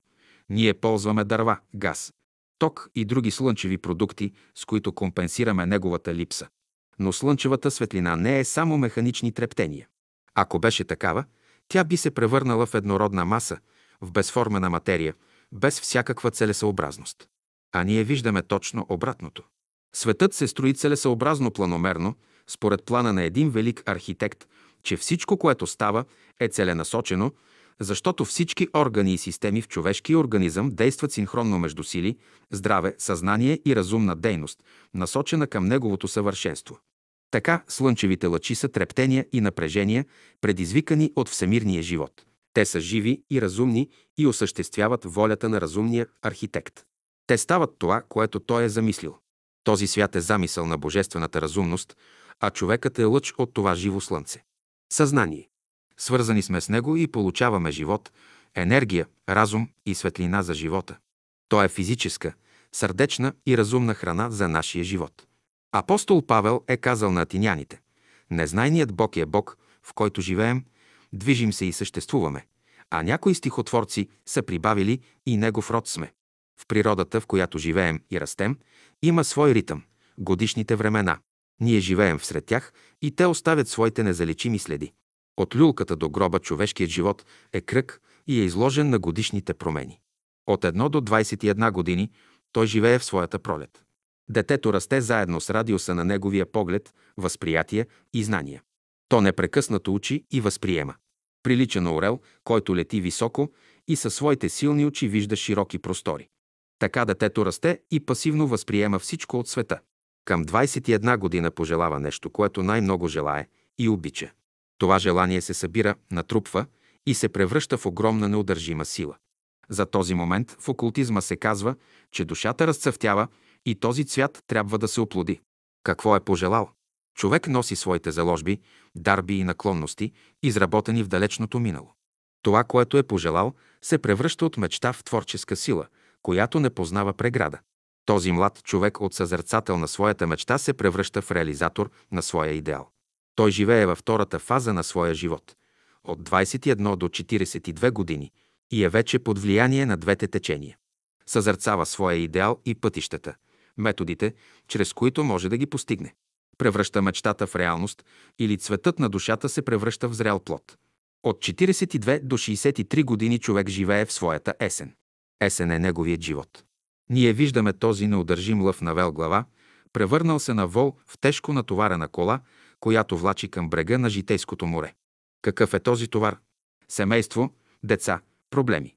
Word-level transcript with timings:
ние 0.50 0.74
ползваме 0.74 1.24
дърва, 1.24 1.58
газ, 1.74 2.12
ток 2.58 2.90
и 2.94 3.04
други 3.04 3.30
слънчеви 3.30 3.78
продукти, 3.78 4.32
с 4.54 4.64
които 4.64 4.92
компенсираме 4.92 5.66
неговата 5.66 6.14
липса. 6.14 6.48
Но 6.98 7.12
слънчевата 7.12 7.70
светлина 7.70 8.16
не 8.16 8.38
е 8.38 8.44
само 8.44 8.78
механични 8.78 9.32
трептения. 9.32 9.88
Ако 10.34 10.58
беше 10.58 10.84
такава, 10.84 11.24
тя 11.68 11.84
би 11.84 11.96
се 11.96 12.10
превърнала 12.10 12.66
в 12.66 12.74
еднородна 12.74 13.24
маса, 13.24 13.58
в 14.00 14.12
безформена 14.12 14.70
материя, 14.70 15.14
без 15.52 15.80
всякаква 15.80 16.30
целесъобразност. 16.30 17.28
А 17.72 17.84
ние 17.84 18.04
виждаме 18.04 18.42
точно 18.42 18.86
обратното. 18.88 19.42
Светът 19.94 20.34
се 20.34 20.48
строи 20.48 20.74
целесъобразно 20.74 21.50
планомерно, 21.50 22.14
според 22.46 22.84
плана 22.84 23.12
на 23.12 23.22
един 23.22 23.50
велик 23.50 23.82
архитект, 23.86 24.48
че 24.84 24.96
всичко, 24.96 25.38
което 25.38 25.66
става, 25.66 26.04
е 26.40 26.48
целенасочено, 26.48 27.32
защото 27.80 28.24
всички 28.24 28.68
органи 28.76 29.14
и 29.14 29.18
системи 29.18 29.62
в 29.62 29.68
човешкия 29.68 30.18
организъм 30.18 30.70
действат 30.70 31.12
синхронно 31.12 31.58
между 31.58 31.82
сили, 31.82 32.16
здраве, 32.50 32.94
съзнание 32.98 33.60
и 33.66 33.76
разумна 33.76 34.16
дейност, 34.16 34.64
насочена 34.94 35.46
към 35.46 35.66
неговото 35.66 36.08
съвършенство. 36.08 36.78
Така 37.30 37.64
слънчевите 37.68 38.26
лъчи 38.26 38.54
са 38.54 38.68
трептения 38.68 39.26
и 39.32 39.40
напрежения, 39.40 40.04
предизвикани 40.40 41.12
от 41.16 41.28
всемирния 41.28 41.82
живот. 41.82 42.24
Те 42.52 42.64
са 42.64 42.80
живи 42.80 43.22
и 43.30 43.40
разумни 43.40 43.88
и 44.18 44.26
осъществяват 44.26 45.04
волята 45.04 45.48
на 45.48 45.60
разумния 45.60 46.06
архитект. 46.22 46.84
Те 47.26 47.38
стават 47.38 47.70
това, 47.78 48.02
което 48.08 48.40
той 48.40 48.64
е 48.64 48.68
замислил. 48.68 49.16
Този 49.64 49.86
свят 49.86 50.16
е 50.16 50.20
замисъл 50.20 50.66
на 50.66 50.78
божествената 50.78 51.40
разумност, 51.40 51.96
а 52.40 52.50
човекът 52.50 52.98
е 52.98 53.04
лъч 53.04 53.34
от 53.38 53.54
това 53.54 53.74
живо 53.74 54.00
слънце. 54.00 54.44
Съзнание. 54.92 55.48
Свързани 55.98 56.42
сме 56.42 56.60
с 56.60 56.68
него 56.68 56.96
и 56.96 57.06
получаваме 57.06 57.70
живот, 57.70 58.10
енергия, 58.54 59.06
разум 59.28 59.68
и 59.86 59.94
светлина 59.94 60.42
за 60.42 60.54
живота. 60.54 60.96
То 61.48 61.62
е 61.62 61.68
физическа, 61.68 62.34
сърдечна 62.72 63.32
и 63.46 63.58
разумна 63.58 63.94
храна 63.94 64.30
за 64.30 64.48
нашия 64.48 64.84
живот. 64.84 65.26
Апостол 65.72 66.26
Павел 66.26 66.62
е 66.68 66.76
казал 66.76 67.12
на 67.12 67.22
атиняните 67.22 67.80
Незнайният 68.30 68.94
Бог 68.94 69.16
е 69.16 69.26
Бог, 69.26 69.58
в 69.82 69.94
който 69.94 70.20
живеем, 70.20 70.64
движим 71.12 71.52
се 71.52 71.64
и 71.64 71.72
съществуваме, 71.72 72.46
а 72.90 73.02
някои 73.02 73.34
стихотворци 73.34 74.08
са 74.26 74.42
прибавили 74.42 75.00
и 75.26 75.36
Негов 75.36 75.70
род 75.70 75.88
сме. 75.88 76.12
В 76.60 76.66
природата, 76.66 77.20
в 77.20 77.26
която 77.26 77.58
живеем 77.58 78.00
и 78.10 78.20
растем, 78.20 78.58
има 79.02 79.24
свой 79.24 79.54
ритъм, 79.54 79.82
годишните 80.18 80.76
времена. 80.76 81.18
Ние 81.60 81.81
живеем 81.81 82.18
всред 82.18 82.47
тях 82.47 82.73
и 83.02 83.10
те 83.10 83.26
оставят 83.26 83.68
своите 83.68 84.02
незаличими 84.02 84.58
следи. 84.58 84.92
От 85.36 85.57
люлката 85.57 85.97
до 85.97 86.08
гроба 86.08 86.39
човешкият 86.39 86.91
живот 86.91 87.24
е 87.52 87.60
кръг 87.60 88.00
и 88.26 88.41
е 88.41 88.44
изложен 88.44 88.91
на 88.91 88.99
годишните 88.99 89.55
промени. 89.55 90.00
От 90.47 90.62
1 90.62 90.89
до 90.89 91.00
21 91.00 91.73
години 91.73 92.10
той 92.52 92.66
живее 92.66 92.99
в 92.99 93.05
своята 93.05 93.39
пролет. 93.39 93.84
Детето 94.31 94.73
расте 94.73 95.00
заедно 95.00 95.41
с 95.41 95.50
радиуса 95.50 95.94
на 95.94 96.05
неговия 96.05 96.52
поглед, 96.52 96.94
възприятие 97.16 97.86
и 98.12 98.24
знания. 98.24 98.62
То 99.08 99.20
непрекъснато 99.20 99.94
учи 99.94 100.24
и 100.33 100.41
възприема. 100.41 100.94
Прилича 101.42 101.81
на 101.81 101.94
орел, 101.94 102.20
който 102.44 102.76
лети 102.76 103.00
високо 103.00 103.52
и 103.89 103.97
със 103.97 104.15
своите 104.15 104.49
силни 104.49 104.86
очи 104.86 105.08
вижда 105.08 105.36
широки 105.36 105.78
простори. 105.78 106.28
Така 106.78 107.05
детето 107.05 107.47
расте 107.47 107.81
и 107.91 108.00
пасивно 108.00 108.47
възприема 108.47 108.99
всичко 108.99 109.39
от 109.39 109.49
света. 109.49 109.81
Към 110.24 110.44
21 110.44 111.18
година 111.18 111.50
пожелава 111.50 112.00
нещо, 112.00 112.30
което 112.30 112.62
най-много 112.62 113.08
желае 113.08 113.46
и 113.78 113.88
обича. 113.88 114.30
Това 114.78 114.98
желание 114.98 115.40
се 115.40 115.54
събира, 115.54 115.94
натрупва 116.10 116.66
и 117.06 117.14
се 117.14 117.28
превръща 117.28 117.78
в 117.78 117.86
огромна 117.86 118.28
неудържима 118.28 118.84
сила. 118.84 119.16
За 119.68 119.86
този 119.86 120.14
момент 120.14 120.56
в 120.60 120.68
окултизма 120.68 121.20
се 121.20 121.36
казва, 121.36 121.74
че 122.12 122.24
душата 122.24 122.66
разцъфтява 122.66 123.28
и 123.66 123.74
този 123.74 124.04
цвят 124.04 124.42
трябва 124.46 124.78
да 124.78 124.88
се 124.88 125.00
оплоди. 125.00 125.40
Какво 125.82 126.16
е 126.16 126.20
пожелал? 126.20 126.70
Човек 127.16 127.48
носи 127.48 127.76
своите 127.76 128.10
заложби, 128.10 128.60
дарби 128.94 129.38
и 129.38 129.44
наклонности, 129.44 130.12
изработени 130.42 131.02
в 131.02 131.08
далечното 131.08 131.60
минало. 131.60 131.94
Това, 132.42 132.64
което 132.64 132.98
е 132.98 133.02
пожелал, 133.02 133.54
се 133.82 133.98
превръща 133.98 134.46
от 134.46 134.56
мечта 134.56 134.92
в 134.92 135.04
творческа 135.04 135.56
сила, 135.56 135.86
която 136.22 136.60
не 136.60 136.70
познава 136.70 137.12
преграда. 137.12 137.58
Този 138.05 138.33
млад 138.33 138.62
човек 138.62 139.00
от 139.00 139.15
съзерцател 139.15 139.78
на 139.78 139.89
своята 139.89 140.26
мечта 140.26 140.58
се 140.58 140.73
превръща 140.73 141.23
в 141.23 141.31
реализатор 141.31 141.91
на 142.12 142.23
своя 142.23 142.52
идеал. 142.52 142.91
Той 143.34 143.50
живее 143.50 143.86
във 143.86 143.99
втората 143.99 144.39
фаза 144.39 144.73
на 144.73 144.84
своя 144.84 145.15
живот– 145.15 145.57
от 146.05 146.28
21 146.28 146.97
до 146.97 147.08
42 147.08 147.91
години 147.91 148.33
и 148.70 148.84
е 148.84 148.89
вече 148.89 149.18
под 149.18 149.39
влияние 149.39 149.86
на 149.86 149.97
двете 149.97 150.28
течения. 150.28 150.76
Съзърцава 151.26 151.86
своя 151.86 152.16
идеал 152.16 152.60
и 152.65 152.74
пътищата, 152.74 153.34
методите, 153.76 154.34
чрез 154.68 154.92
които 154.92 155.24
може 155.24 155.49
да 155.49 155.57
ги 155.57 155.66
постигне. 155.66 156.15
Превръща 156.58 157.02
мечтата 157.02 157.47
в 157.47 157.57
реалност 157.57 158.05
или 158.39 158.58
цветът 158.58 158.99
на 158.99 159.08
душата 159.08 159.49
се 159.49 159.62
превръща 159.62 160.08
в 160.08 160.15
зрял 160.15 160.41
плод. 160.41 160.76
От 161.23 161.39
42 161.39 162.20
до 162.20 162.36
63 162.36 163.05
години 163.05 163.39
човек 163.39 163.68
живее 163.68 164.05
в 164.05 164.12
своята 164.12 164.55
есен. 164.60 164.94
Есен 165.41 165.70
е 165.70 165.78
неговият 165.78 166.20
живот. 166.20 166.65
Ние 167.10 167.33
виждаме 167.33 167.73
този 167.73 168.07
неудържим 168.07 168.62
лъв 168.62 168.81
на 168.81 168.94
вел 168.94 169.12
глава, 169.12 169.44
превърнал 169.92 170.39
се 170.39 170.55
на 170.55 170.66
вол 170.66 170.97
в 171.07 171.18
тежко 171.18 171.52
натоварена 171.52 172.08
кола, 172.08 172.41
която 172.81 173.18
влачи 173.18 173.49
към 173.49 173.70
брега 173.70 173.99
на 173.99 174.10
житейското 174.10 174.66
море. 174.66 174.94
Какъв 175.42 175.74
е 175.74 175.81
този 175.81 176.08
товар? 176.08 176.39
Семейство, 176.89 177.55
деца, 177.84 178.20
проблеми. 178.50 178.94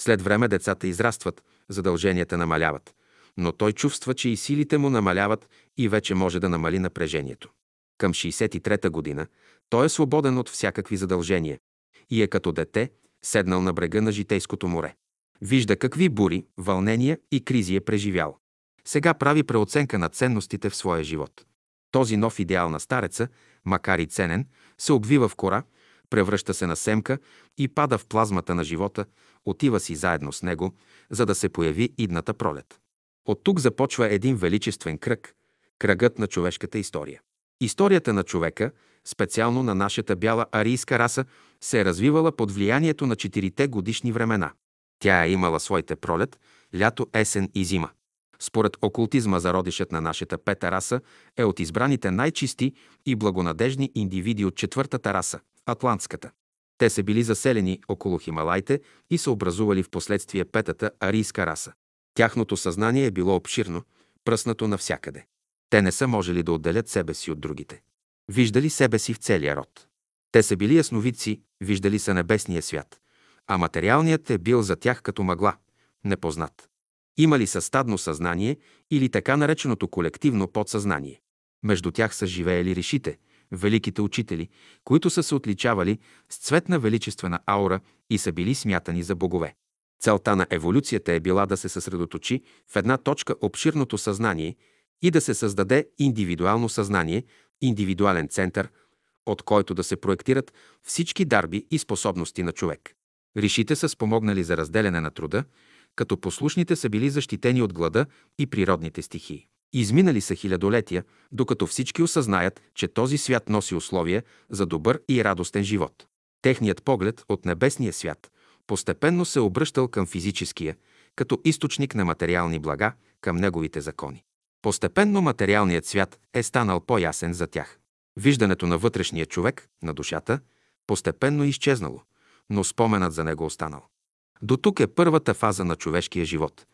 След 0.00 0.22
време 0.22 0.48
децата 0.48 0.86
израстват, 0.86 1.42
задълженията 1.68 2.38
намаляват, 2.38 2.94
но 3.36 3.52
той 3.52 3.72
чувства, 3.72 4.14
че 4.14 4.28
и 4.28 4.36
силите 4.36 4.78
му 4.78 4.90
намаляват 4.90 5.48
и 5.76 5.88
вече 5.88 6.14
може 6.14 6.40
да 6.40 6.48
намали 6.48 6.78
напрежението. 6.78 7.50
Към 7.98 8.12
63-та 8.12 8.90
година 8.90 9.26
той 9.68 9.86
е 9.86 9.88
свободен 9.88 10.38
от 10.38 10.48
всякакви 10.48 10.96
задължения 10.96 11.58
и 12.10 12.22
е 12.22 12.26
като 12.26 12.52
дете, 12.52 12.90
седнал 13.22 13.62
на 13.62 13.72
брега 13.72 14.00
на 14.02 14.12
житейското 14.12 14.68
море. 14.68 14.94
Вижда 15.42 15.76
какви 15.76 16.08
бури, 16.08 16.46
вълнения 16.56 17.18
и 17.30 17.44
кризи 17.44 17.76
е 17.76 17.80
преживял. 17.80 18.38
Сега 18.84 19.14
прави 19.14 19.42
преоценка 19.42 19.98
на 19.98 20.08
ценностите 20.08 20.70
в 20.70 20.76
своя 20.76 21.04
живот. 21.04 21.46
Този 21.90 22.16
нов 22.16 22.38
идеал 22.38 22.70
на 22.70 22.80
стареца, 22.80 23.28
макар 23.64 23.98
и 23.98 24.06
ценен, 24.06 24.46
се 24.78 24.92
обвива 24.92 25.28
в 25.28 25.36
кора, 25.36 25.62
превръща 26.10 26.54
се 26.54 26.66
на 26.66 26.76
семка 26.76 27.18
и 27.58 27.68
пада 27.68 27.98
в 27.98 28.06
плазмата 28.06 28.54
на 28.54 28.64
живота, 28.64 29.04
отива 29.44 29.80
си 29.80 29.94
заедно 29.94 30.32
с 30.32 30.42
него, 30.42 30.74
за 31.10 31.26
да 31.26 31.34
се 31.34 31.48
появи 31.48 31.94
идната 31.98 32.34
пролет. 32.34 32.80
От 33.28 33.44
тук 33.44 33.58
започва 33.60 34.08
един 34.08 34.36
величествен 34.36 34.98
кръг, 34.98 35.34
кръгът 35.78 36.18
на 36.18 36.26
човешката 36.26 36.78
история. 36.78 37.20
Историята 37.60 38.12
на 38.12 38.22
човека, 38.22 38.70
специално 39.04 39.62
на 39.62 39.74
нашата 39.74 40.16
бяла 40.16 40.46
арийска 40.52 40.98
раса, 40.98 41.24
се 41.60 41.80
е 41.80 41.84
развивала 41.84 42.32
под 42.32 42.52
влиянието 42.52 43.06
на 43.06 43.16
четирите 43.16 43.68
годишни 43.68 44.12
времена. 44.12 44.52
Тя 44.98 45.24
е 45.24 45.30
имала 45.30 45.60
своите 45.60 45.96
пролет, 45.96 46.40
лято, 46.78 47.06
есен 47.12 47.50
и 47.54 47.64
зима. 47.64 47.90
Според 48.40 48.76
окултизма 48.82 49.38
зародишът 49.38 49.92
на 49.92 50.00
нашата 50.00 50.38
пета 50.38 50.70
раса 50.70 51.00
е 51.36 51.44
от 51.44 51.60
избраните 51.60 52.10
най-чисти 52.10 52.72
и 53.06 53.14
благонадежни 53.16 53.90
индивиди 53.94 54.44
от 54.44 54.56
четвъртата 54.56 55.14
раса– 55.14 55.40
атлантската. 55.66 56.30
Те 56.78 56.90
са 56.90 57.02
били 57.02 57.22
заселени 57.22 57.80
около 57.88 58.18
Хималайте 58.18 58.80
и 59.10 59.18
са 59.18 59.30
образували 59.30 59.82
в 59.82 59.90
последствие 59.90 60.44
петата 60.44 60.90
арийска 61.00 61.46
раса. 61.46 61.72
Тяхното 62.14 62.56
съзнание 62.56 63.06
е 63.06 63.10
било 63.10 63.36
обширно, 63.36 63.82
пръснато 64.24 64.68
навсякъде. 64.68 65.26
Те 65.70 65.82
не 65.82 65.92
са 65.92 66.08
можели 66.08 66.42
да 66.42 66.52
отделят 66.52 66.88
себе 66.88 67.14
си 67.14 67.30
от 67.30 67.40
другите. 67.40 67.82
Виждали 68.28 68.70
себе 68.70 68.98
си 68.98 69.14
в 69.14 69.18
целия 69.18 69.56
род. 69.56 69.86
Те 70.32 70.42
са 70.42 70.56
били 70.56 70.76
ясновидци, 70.76 71.40
виждали 71.60 71.98
са 71.98 72.14
небесния 72.14 72.62
свят, 72.62 73.00
а 73.48 73.58
материалният 73.58 74.30
е 74.30 74.38
бил 74.38 74.62
за 74.62 74.76
тях 74.76 75.02
като 75.02 75.22
мъгла, 75.22 75.56
непознат. 76.04 76.68
Имали 77.16 77.46
са 77.46 77.60
стадно 77.60 77.98
съзнание 77.98 78.56
или 78.90 79.08
така 79.08 79.36
нареченото 79.36 79.88
колективно 79.88 80.48
подсъзнание. 80.48 81.20
Между 81.62 81.90
тях 81.90 82.14
са 82.14 82.26
живеели 82.26 82.76
решите, 82.76 83.18
великите 83.52 84.02
учители, 84.02 84.48
които 84.84 85.10
са 85.10 85.22
се 85.22 85.34
отличавали 85.34 85.98
с 86.28 86.36
цветна 86.36 86.78
величествена 86.78 87.40
аура 87.46 87.80
и 88.10 88.18
са 88.18 88.32
били 88.32 88.54
смятани 88.54 89.02
за 89.02 89.14
богове. 89.14 89.54
Целта 90.00 90.36
на 90.36 90.46
еволюцията 90.50 91.12
е 91.12 91.20
била 91.20 91.46
да 91.46 91.56
се 91.56 91.68
съсредоточи 91.68 92.42
в 92.72 92.76
една 92.76 92.96
точка 92.96 93.34
обширното 93.40 93.98
съзнание 93.98 94.56
и 95.02 95.10
да 95.10 95.20
се 95.20 95.34
създаде 95.34 95.88
индивидуално 95.98 96.68
съзнание, 96.68 97.24
индивидуален 97.60 98.28
център, 98.28 98.68
от 99.26 99.42
който 99.42 99.74
да 99.74 99.84
се 99.84 99.96
проектират 99.96 100.52
всички 100.82 101.24
дарби 101.24 101.66
и 101.70 101.78
способности 101.78 102.42
на 102.42 102.52
човек. 102.52 102.97
Ришите 103.36 103.76
са 103.76 103.88
спомогнали 103.88 104.44
за 104.44 104.56
разделяне 104.56 105.00
на 105.00 105.10
труда, 105.10 105.44
като 105.96 106.20
послушните 106.20 106.76
са 106.76 106.88
били 106.88 107.10
защитени 107.10 107.62
от 107.62 107.72
глада 107.72 108.06
и 108.38 108.46
природните 108.46 109.02
стихии. 109.02 109.46
Изминали 109.72 110.20
са 110.20 110.34
хилядолетия, 110.34 111.04
докато 111.32 111.66
всички 111.66 112.02
осъзнаят, 112.02 112.60
че 112.74 112.88
този 112.88 113.18
свят 113.18 113.48
носи 113.48 113.74
условия 113.74 114.22
за 114.50 114.66
добър 114.66 115.00
и 115.08 115.24
радостен 115.24 115.64
живот. 115.64 116.06
Техният 116.42 116.82
поглед 116.82 117.24
от 117.28 117.44
небесния 117.44 117.92
свят 117.92 118.30
постепенно 118.68 119.24
се 119.24 119.40
обръщал 119.40 119.88
към 119.88 120.06
физическия, 120.06 120.76
като 121.16 121.40
източник 121.44 121.94
на 121.94 122.04
материални 122.04 122.58
блага, 122.58 122.92
към 123.20 123.36
неговите 123.36 123.80
закони. 123.80 124.24
Постепенно 124.62 125.22
материалният 125.22 125.86
свят 125.86 126.20
е 126.34 126.42
станал 126.42 126.80
по-ясен 126.80 127.32
за 127.32 127.46
тях. 127.46 127.78
Виждането 128.16 128.66
на 128.66 128.78
вътрешния 128.78 129.26
човек, 129.26 129.68
на 129.82 129.94
душата, 129.94 130.40
постепенно 130.86 131.44
е 131.44 131.46
изчезнало, 131.46 132.02
но 132.50 132.64
споменът 132.64 133.12
за 133.12 133.24
него 133.24 133.44
останал. 133.44 133.82
До 134.42 134.56
тук 134.56 134.80
е 134.80 134.86
първата 134.86 135.34
фаза 135.34 135.64
на 135.64 135.76
човешкия 135.76 136.24
живот, 136.24 136.66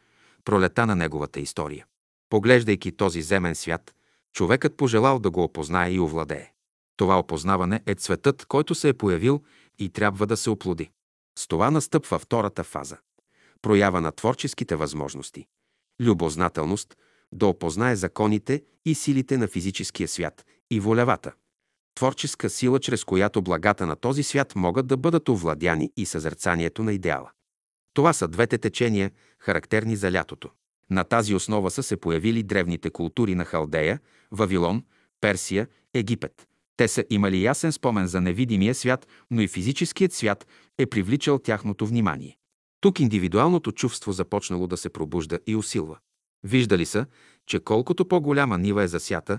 пролета 0.45 0.87
на 0.87 0.97
неговата 0.97 1.41
история. 1.41 1.87
Поглеждайки 2.31 2.93
този 2.93 3.23
земен 3.23 3.55
свят, 3.55 3.95
човекът 4.33 4.77
пожелал 4.77 5.19
да 5.19 5.31
го 5.31 5.43
опознае 5.43 5.91
и 5.91 6.01
овладее. 6.01 6.53
Това 6.97 7.19
опознаване 7.19 7.83
е 7.87 7.95
цветът, 7.95 8.47
който 8.47 8.75
се 8.75 8.89
е 8.89 8.95
появил 8.95 9.43
и 9.79 9.89
трябва 9.89 10.27
да 10.27 10.37
се 10.37 10.51
оплоди. 10.51 10.91
С 11.39 11.49
това 11.49 11.71
настъпва 11.71 12.19
втората 12.19 12.65
фаза– 12.65 12.97
проява 13.63 14.01
на 14.01 14.13
творческите 14.13 14.77
възможности. 14.77 15.47
Любознателност– 16.01 16.97
да 17.33 17.47
опознае 17.47 17.97
законите 17.97 18.63
и 18.85 18.95
силите 18.95 19.37
на 19.37 19.49
физическия 19.49 20.09
свят 20.09 20.47
и 20.71 20.81
волевата. 20.81 21.33
Творческа 21.95 22.51
сила, 22.51 22.81
чрез 22.81 23.05
която 23.05 23.43
благата 23.43 23.87
на 23.87 23.97
този 23.97 24.23
свят 24.23 24.57
могат 24.57 24.87
да 24.87 24.97
бъдат 24.97 25.29
овладяни 25.29 25.93
и 25.97 26.07
съзерцанието 26.07 26.83
на 26.83 26.93
идеала. 26.93 27.31
Това 27.95 28.13
са 28.13 28.29
двете 28.29 28.59
течения, 28.59 29.11
характерни 29.39 29.97
за 29.97 30.13
лятото. 30.13 30.51
На 30.91 31.05
тази 31.05 31.35
основа 31.35 31.71
са 31.71 31.83
се 31.83 31.97
появили 31.97 32.43
древните 32.43 32.91
култури 32.91 33.35
на 33.35 33.45
Халдея, 33.45 34.01
Вавилон, 34.31 34.85
Персия, 35.21 35.69
Египет. 35.95 36.49
Те 36.77 36.89
са 36.89 37.05
имали 37.11 37.43
ясен 37.43 37.73
спомен 37.73 38.07
за 38.07 38.21
невидимия 38.21 38.75
свят, 38.75 39.07
но 39.31 39.41
и 39.41 39.49
физическият 39.49 40.13
свят 40.13 40.47
е 40.79 40.87
привличал 40.87 41.39
тяхното 41.39 41.87
внимание. 41.87 42.37
Тук 42.81 43.01
индивидуалното 43.01 43.73
чувство 43.73 44.13
започнало 44.13 44.67
да 44.67 44.77
се 44.77 44.89
пробужда 44.89 45.39
и 45.47 45.57
усилва. 45.57 45.99
Виждали 46.45 46.87
са, 46.87 47.07
че 47.47 47.61
колкото 47.61 48.09
по-голяма 48.09 48.59
нива 48.59 48.83
е 48.83 48.89
засята, 48.89 49.39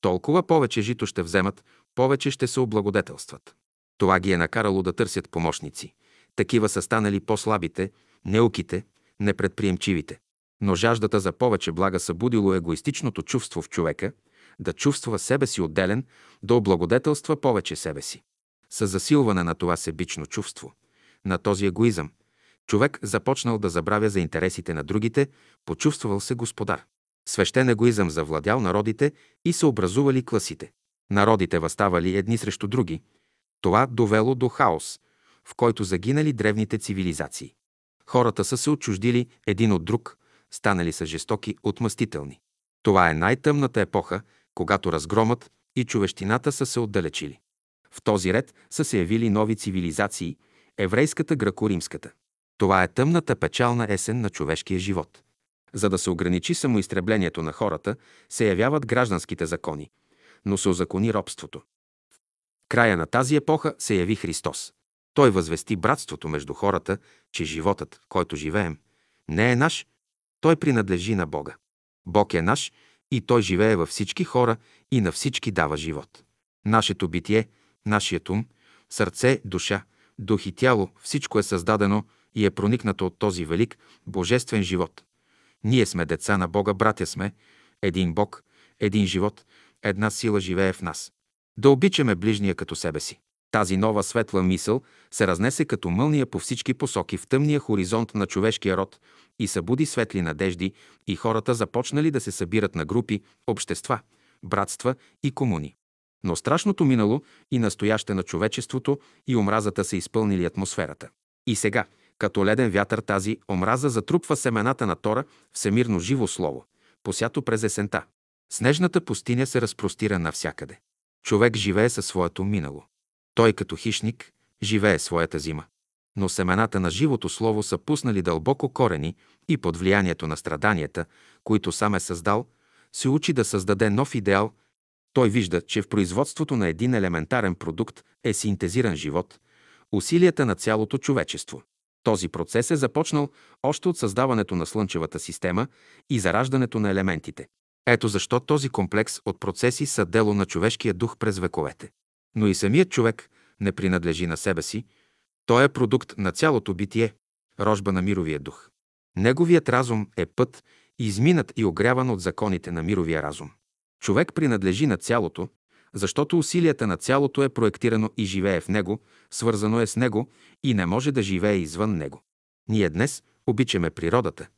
толкова 0.00 0.42
повече 0.42 0.80
жито 0.80 1.06
ще 1.06 1.22
вземат, 1.22 1.64
повече 1.94 2.30
ще 2.30 2.46
се 2.46 2.60
облагодетелстват. 2.60 3.56
Това 3.98 4.20
ги 4.20 4.32
е 4.32 4.36
накарало 4.36 4.82
да 4.82 4.92
търсят 4.92 5.30
помощници. 5.30 5.94
Такива 6.36 6.68
са 6.68 6.82
станали 6.82 7.20
по-слабите, 7.20 7.90
неуките, 8.24 8.84
непредприемчивите. 9.20 10.18
Но 10.60 10.74
жаждата 10.74 11.20
за 11.20 11.32
повече 11.32 11.72
блага 11.72 12.00
събудило 12.00 12.54
егоистичното 12.54 13.22
чувство 13.22 13.62
в 13.62 13.68
човека, 13.68 14.12
да 14.58 14.72
чувства 14.72 15.18
себе 15.18 15.46
си 15.46 15.60
отделен, 15.60 16.04
да 16.42 16.54
облагодетелства 16.54 17.40
повече 17.40 17.76
себе 17.76 18.02
си. 18.02 18.22
С 18.70 18.86
засилване 18.86 19.42
на 19.42 19.54
това 19.54 19.76
себично 19.76 20.26
чувство, 20.26 20.72
на 21.24 21.38
този 21.38 21.66
егоизъм, 21.66 22.10
човек 22.66 22.98
започнал 23.02 23.58
да 23.58 23.68
забравя 23.68 24.10
за 24.10 24.20
интересите 24.20 24.74
на 24.74 24.84
другите, 24.84 25.28
почувствал 25.64 26.20
се 26.20 26.34
господар. 26.34 26.84
Свещен 27.28 27.68
егоизъм 27.68 28.10
завладял 28.10 28.60
народите 28.60 29.12
и 29.44 29.52
се 29.52 29.66
образували 29.66 30.24
класите. 30.24 30.72
Народите 31.10 31.58
възставали 31.58 32.16
едни 32.16 32.38
срещу 32.38 32.68
други. 32.68 33.02
Това 33.60 33.86
довело 33.86 34.34
до 34.34 34.48
хаос, 34.48 35.00
в 35.44 35.54
който 35.54 35.84
загинали 35.84 36.32
древните 36.32 36.78
цивилизации. 36.78 37.54
Хората 38.06 38.44
са 38.44 38.56
се 38.56 38.70
отчуждили 38.70 39.26
един 39.46 39.72
от 39.72 39.84
друг, 39.84 40.18
станали 40.50 40.92
са 40.92 41.06
жестоки, 41.06 41.56
отмъстителни. 41.62 42.40
Това 42.82 43.10
е 43.10 43.14
най-тъмната 43.14 43.80
епоха, 43.80 44.20
когато 44.54 44.92
разгромът 44.92 45.50
и 45.76 45.84
човещината 45.84 46.52
са 46.52 46.66
се 46.66 46.80
отдалечили. 46.80 47.38
В 47.90 48.02
този 48.02 48.32
ред 48.32 48.54
са 48.70 48.84
се 48.84 48.98
явили 48.98 49.30
нови 49.30 49.56
цивилизации– 49.56 50.36
еврейската, 50.78 51.36
гръко-римската. 51.36 52.10
Това 52.58 52.82
е 52.82 52.88
тъмната 52.88 53.36
печална 53.36 53.86
есен 53.88 54.20
на 54.20 54.30
човешкия 54.30 54.78
живот. 54.78 55.22
За 55.72 55.88
да 55.88 55.98
се 55.98 56.10
ограничи 56.10 56.54
самоизтреблението 56.54 57.42
на 57.42 57.52
хората, 57.52 57.96
се 58.28 58.48
явяват 58.48 58.86
гражданските 58.86 59.46
закони, 59.46 59.90
но 60.44 60.58
се 60.58 60.68
озакони 60.68 61.14
робството. 61.14 61.62
Края 62.68 62.96
на 62.96 63.06
тази 63.06 63.36
епоха 63.36 63.74
се 63.78 63.94
яви 63.94 64.14
Христос. 64.14 64.72
Той 65.14 65.30
възвести 65.30 65.76
братството 65.76 66.28
между 66.28 66.54
хората, 66.54 66.98
че 67.32 67.44
животът, 67.44 68.00
който 68.08 68.36
живеем, 68.36 68.78
не 69.28 69.52
е 69.52 69.56
наш, 69.56 69.86
той 70.40 70.56
принадлежи 70.56 71.14
на 71.14 71.26
Бога. 71.26 71.56
Бог 72.06 72.34
е 72.34 72.42
наш 72.42 72.72
и 73.10 73.20
Той 73.20 73.42
живее 73.42 73.76
във 73.76 73.88
всички 73.88 74.24
хора 74.24 74.56
и 74.90 75.00
на 75.00 75.12
всички 75.12 75.50
дава 75.50 75.76
живот. 75.76 76.24
Нашето 76.64 77.08
битие, 77.08 77.48
нашият 77.86 78.28
ум, 78.28 78.46
сърце, 78.90 79.40
душа, 79.44 79.84
дух 80.18 80.46
и 80.46 80.52
тяло, 80.52 80.90
всичко 81.02 81.38
е 81.38 81.42
създадено 81.42 82.04
и 82.34 82.44
е 82.44 82.50
проникнато 82.50 83.06
от 83.06 83.18
този 83.18 83.44
велик, 83.44 83.78
божествен 84.06 84.62
живот. 84.62 85.02
Ние 85.64 85.86
сме 85.86 86.04
деца 86.04 86.38
на 86.38 86.48
Бога, 86.48 86.74
братя 86.74 87.06
сме, 87.06 87.32
един 87.82 88.14
Бог, 88.14 88.44
един 88.80 89.06
живот, 89.06 89.44
една 89.82 90.10
сила 90.10 90.40
живее 90.40 90.72
в 90.72 90.82
нас. 90.82 91.12
Да 91.56 91.70
обичаме 91.70 92.14
ближния 92.14 92.54
като 92.54 92.76
себе 92.76 93.00
си. 93.00 93.20
Тази 93.50 93.76
нова 93.76 94.02
светла 94.02 94.42
мисъл 94.42 94.82
се 95.10 95.26
разнесе 95.26 95.64
като 95.64 95.90
мълния 95.90 96.26
по 96.26 96.38
всички 96.38 96.74
посоки 96.74 97.16
в 97.16 97.26
тъмния 97.26 97.60
хоризонт 97.60 98.14
на 98.14 98.26
човешкия 98.26 98.76
род 98.76 99.00
и 99.38 99.48
събуди 99.48 99.86
светли 99.86 100.22
надежди 100.22 100.72
и 101.06 101.16
хората 101.16 101.54
започнали 101.54 102.10
да 102.10 102.20
се 102.20 102.32
събират 102.32 102.74
на 102.74 102.84
групи, 102.84 103.22
общества, 103.46 104.00
братства 104.42 104.94
и 105.22 105.30
комуни. 105.30 105.74
Но 106.24 106.36
страшното 106.36 106.84
минало 106.84 107.22
и 107.50 107.58
настояще 107.58 108.14
на 108.14 108.22
човечеството 108.22 108.98
и 109.26 109.36
омразата 109.36 109.84
са 109.84 109.96
изпълнили 109.96 110.44
атмосферата. 110.44 111.08
И 111.46 111.56
сега, 111.56 111.84
като 112.18 112.44
леден 112.44 112.70
вятър 112.70 112.98
тази 112.98 113.38
омраза 113.50 113.88
затрупва 113.88 114.36
семената 114.36 114.86
на 114.86 114.96
Тора, 114.96 115.24
всемирно 115.52 116.00
живо 116.00 116.26
слово, 116.26 116.64
посято 117.02 117.42
през 117.42 117.62
есента. 117.62 118.04
Снежната 118.54 119.00
пустиня 119.00 119.46
се 119.46 119.60
разпростира 119.60 120.18
навсякъде. 120.18 120.78
Човек 121.22 121.56
живее 121.56 121.88
със 121.88 122.06
своето 122.06 122.44
минало. 122.44 122.84
Той 123.34 123.52
като 123.52 123.76
хищник 123.76 124.32
живее 124.62 124.98
своята 124.98 125.38
зима. 125.38 125.64
Но 126.16 126.28
семената 126.28 126.80
на 126.80 126.90
живото 126.90 127.28
слово 127.28 127.62
са 127.62 127.78
пуснали 127.78 128.22
дълбоко 128.22 128.68
корени 128.68 129.16
и 129.48 129.56
под 129.56 129.76
влиянието 129.76 130.26
на 130.26 130.36
страданията, 130.36 131.04
които 131.44 131.72
сам 131.72 131.94
е 131.94 132.00
създал, 132.00 132.46
се 132.92 133.08
учи 133.08 133.32
да 133.32 133.44
създаде 133.44 133.90
нов 133.90 134.14
идеал. 134.14 134.52
Той 135.12 135.28
вижда, 135.28 135.62
че 135.62 135.82
в 135.82 135.88
производството 135.88 136.56
на 136.56 136.68
един 136.68 136.94
елементарен 136.94 137.54
продукт 137.54 138.04
е 138.24 138.32
синтезиран 138.32 138.96
живот, 138.96 139.38
усилията 139.92 140.46
на 140.46 140.54
цялото 140.54 140.98
човечество. 140.98 141.62
Този 142.02 142.28
процес 142.28 142.70
е 142.70 142.76
започнал 142.76 143.28
още 143.62 143.88
от 143.88 143.98
създаването 143.98 144.54
на 144.54 144.66
Слънчевата 144.66 145.18
система 145.18 145.66
и 146.10 146.18
зараждането 146.18 146.80
на 146.80 146.90
елементите. 146.90 147.48
Ето 147.86 148.08
защо 148.08 148.40
този 148.40 148.68
комплекс 148.68 149.20
от 149.24 149.40
процеси 149.40 149.86
са 149.86 150.06
дело 150.06 150.34
на 150.34 150.46
човешкия 150.46 150.94
дух 150.94 151.16
през 151.16 151.38
вековете. 151.38 151.90
Но 152.34 152.46
и 152.46 152.54
самият 152.54 152.90
човек 152.90 153.30
не 153.60 153.72
принадлежи 153.72 154.26
на 154.26 154.36
себе 154.36 154.62
си, 154.62 154.84
той 155.46 155.64
е 155.64 155.68
продукт 155.68 156.14
на 156.18 156.32
цялото 156.32 156.74
битие, 156.74 157.14
рожба 157.60 157.92
на 157.92 158.02
мировия 158.02 158.38
дух. 158.38 158.68
Неговият 159.16 159.68
разум 159.68 160.06
е 160.16 160.26
път, 160.26 160.64
изминат 160.98 161.52
и 161.56 161.64
огряван 161.64 162.10
от 162.10 162.20
законите 162.20 162.70
на 162.70 162.82
мировия 162.82 163.22
разум. 163.22 163.50
Човек 164.00 164.34
принадлежи 164.34 164.86
на 164.86 164.96
цялото, 164.96 165.48
защото 165.94 166.38
усилията 166.38 166.86
на 166.86 166.96
цялото 166.96 167.42
е 167.42 167.48
проектирано 167.48 168.10
и 168.16 168.24
живее 168.24 168.60
в 168.60 168.68
него, 168.68 169.00
свързано 169.30 169.80
е 169.80 169.86
с 169.86 169.96
него 169.96 170.30
и 170.62 170.74
не 170.74 170.86
може 170.86 171.12
да 171.12 171.22
живее 171.22 171.56
извън 171.56 171.96
него. 171.96 172.22
Ние 172.68 172.90
днес 172.90 173.22
обичаме 173.46 173.90
природата, 173.90 174.48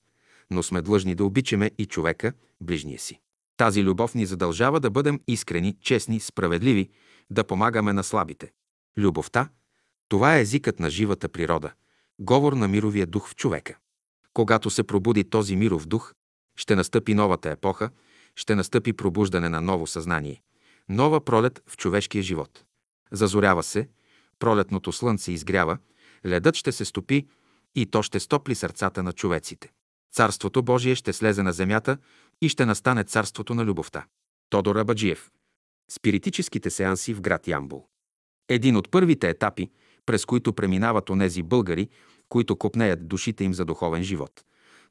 но 0.50 0.62
сме 0.62 0.82
длъжни 0.82 1.14
да 1.14 1.24
обичаме 1.24 1.70
и 1.78 1.86
човека, 1.86 2.32
ближния 2.60 2.98
си. 2.98 3.20
Тази 3.56 3.84
любов 3.84 4.14
ни 4.14 4.26
задължава 4.26 4.80
да 4.80 4.90
бъдем 4.90 5.20
искрени, 5.28 5.76
честни, 5.80 6.20
справедливи, 6.20 6.90
да 7.30 7.44
помагаме 7.44 7.92
на 7.92 8.04
слабите. 8.04 8.52
Любовта– 8.98 9.48
това 10.08 10.36
е 10.36 10.40
езикът 10.40 10.80
на 10.80 10.90
живата 10.90 11.28
природа, 11.28 11.72
говор 12.18 12.52
на 12.52 12.68
мировия 12.68 13.06
дух 13.06 13.28
в 13.28 13.34
човека. 13.34 13.76
Когато 14.32 14.70
се 14.70 14.82
пробуди 14.82 15.24
този 15.24 15.56
миров 15.56 15.86
дух, 15.86 16.14
ще 16.56 16.76
настъпи 16.76 17.14
новата 17.14 17.50
епоха, 17.50 17.90
ще 18.36 18.54
настъпи 18.54 18.92
пробуждане 18.92 19.48
на 19.48 19.60
ново 19.60 19.86
съзнание, 19.86 20.42
нова 20.88 21.24
пролет 21.24 21.62
в 21.66 21.76
човешкия 21.76 22.22
живот. 22.22 22.64
Зазорява 23.12 23.62
се, 23.62 23.88
пролетното 24.38 24.92
слънце 24.92 25.32
изгрява, 25.32 25.78
ледът 26.26 26.54
ще 26.54 26.72
се 26.72 26.84
стопи 26.84 27.26
и 27.74 27.86
то 27.86 28.02
ще 28.02 28.20
стопли 28.20 28.54
сърцата 28.54 29.02
на 29.02 29.12
човеците. 29.12 29.72
Царството 30.14 30.62
Божие 30.62 30.94
ще 30.94 31.12
слезе 31.12 31.42
на 31.42 31.52
земята 31.52 31.98
и 32.42 32.48
ще 32.48 32.66
настане 32.66 33.04
царството 33.04 33.54
на 33.54 33.64
любовта. 33.64 34.06
Тодор 34.50 34.76
Абаджиев. 34.76 35.30
Спиритическите 35.90 36.70
сеанси 36.70 37.14
в 37.14 37.20
град 37.20 37.48
Ямбул. 37.48 37.86
Един 38.48 38.76
от 38.76 38.90
първите 38.90 39.28
етапи, 39.28 39.70
през 40.06 40.24
които 40.24 40.52
преминават 40.52 41.10
онези 41.10 41.42
българи, 41.42 41.88
които 42.28 42.56
копнеят 42.56 43.08
душите 43.08 43.44
им 43.44 43.54
за 43.54 43.64
духовен 43.64 44.02
живот. 44.02 44.44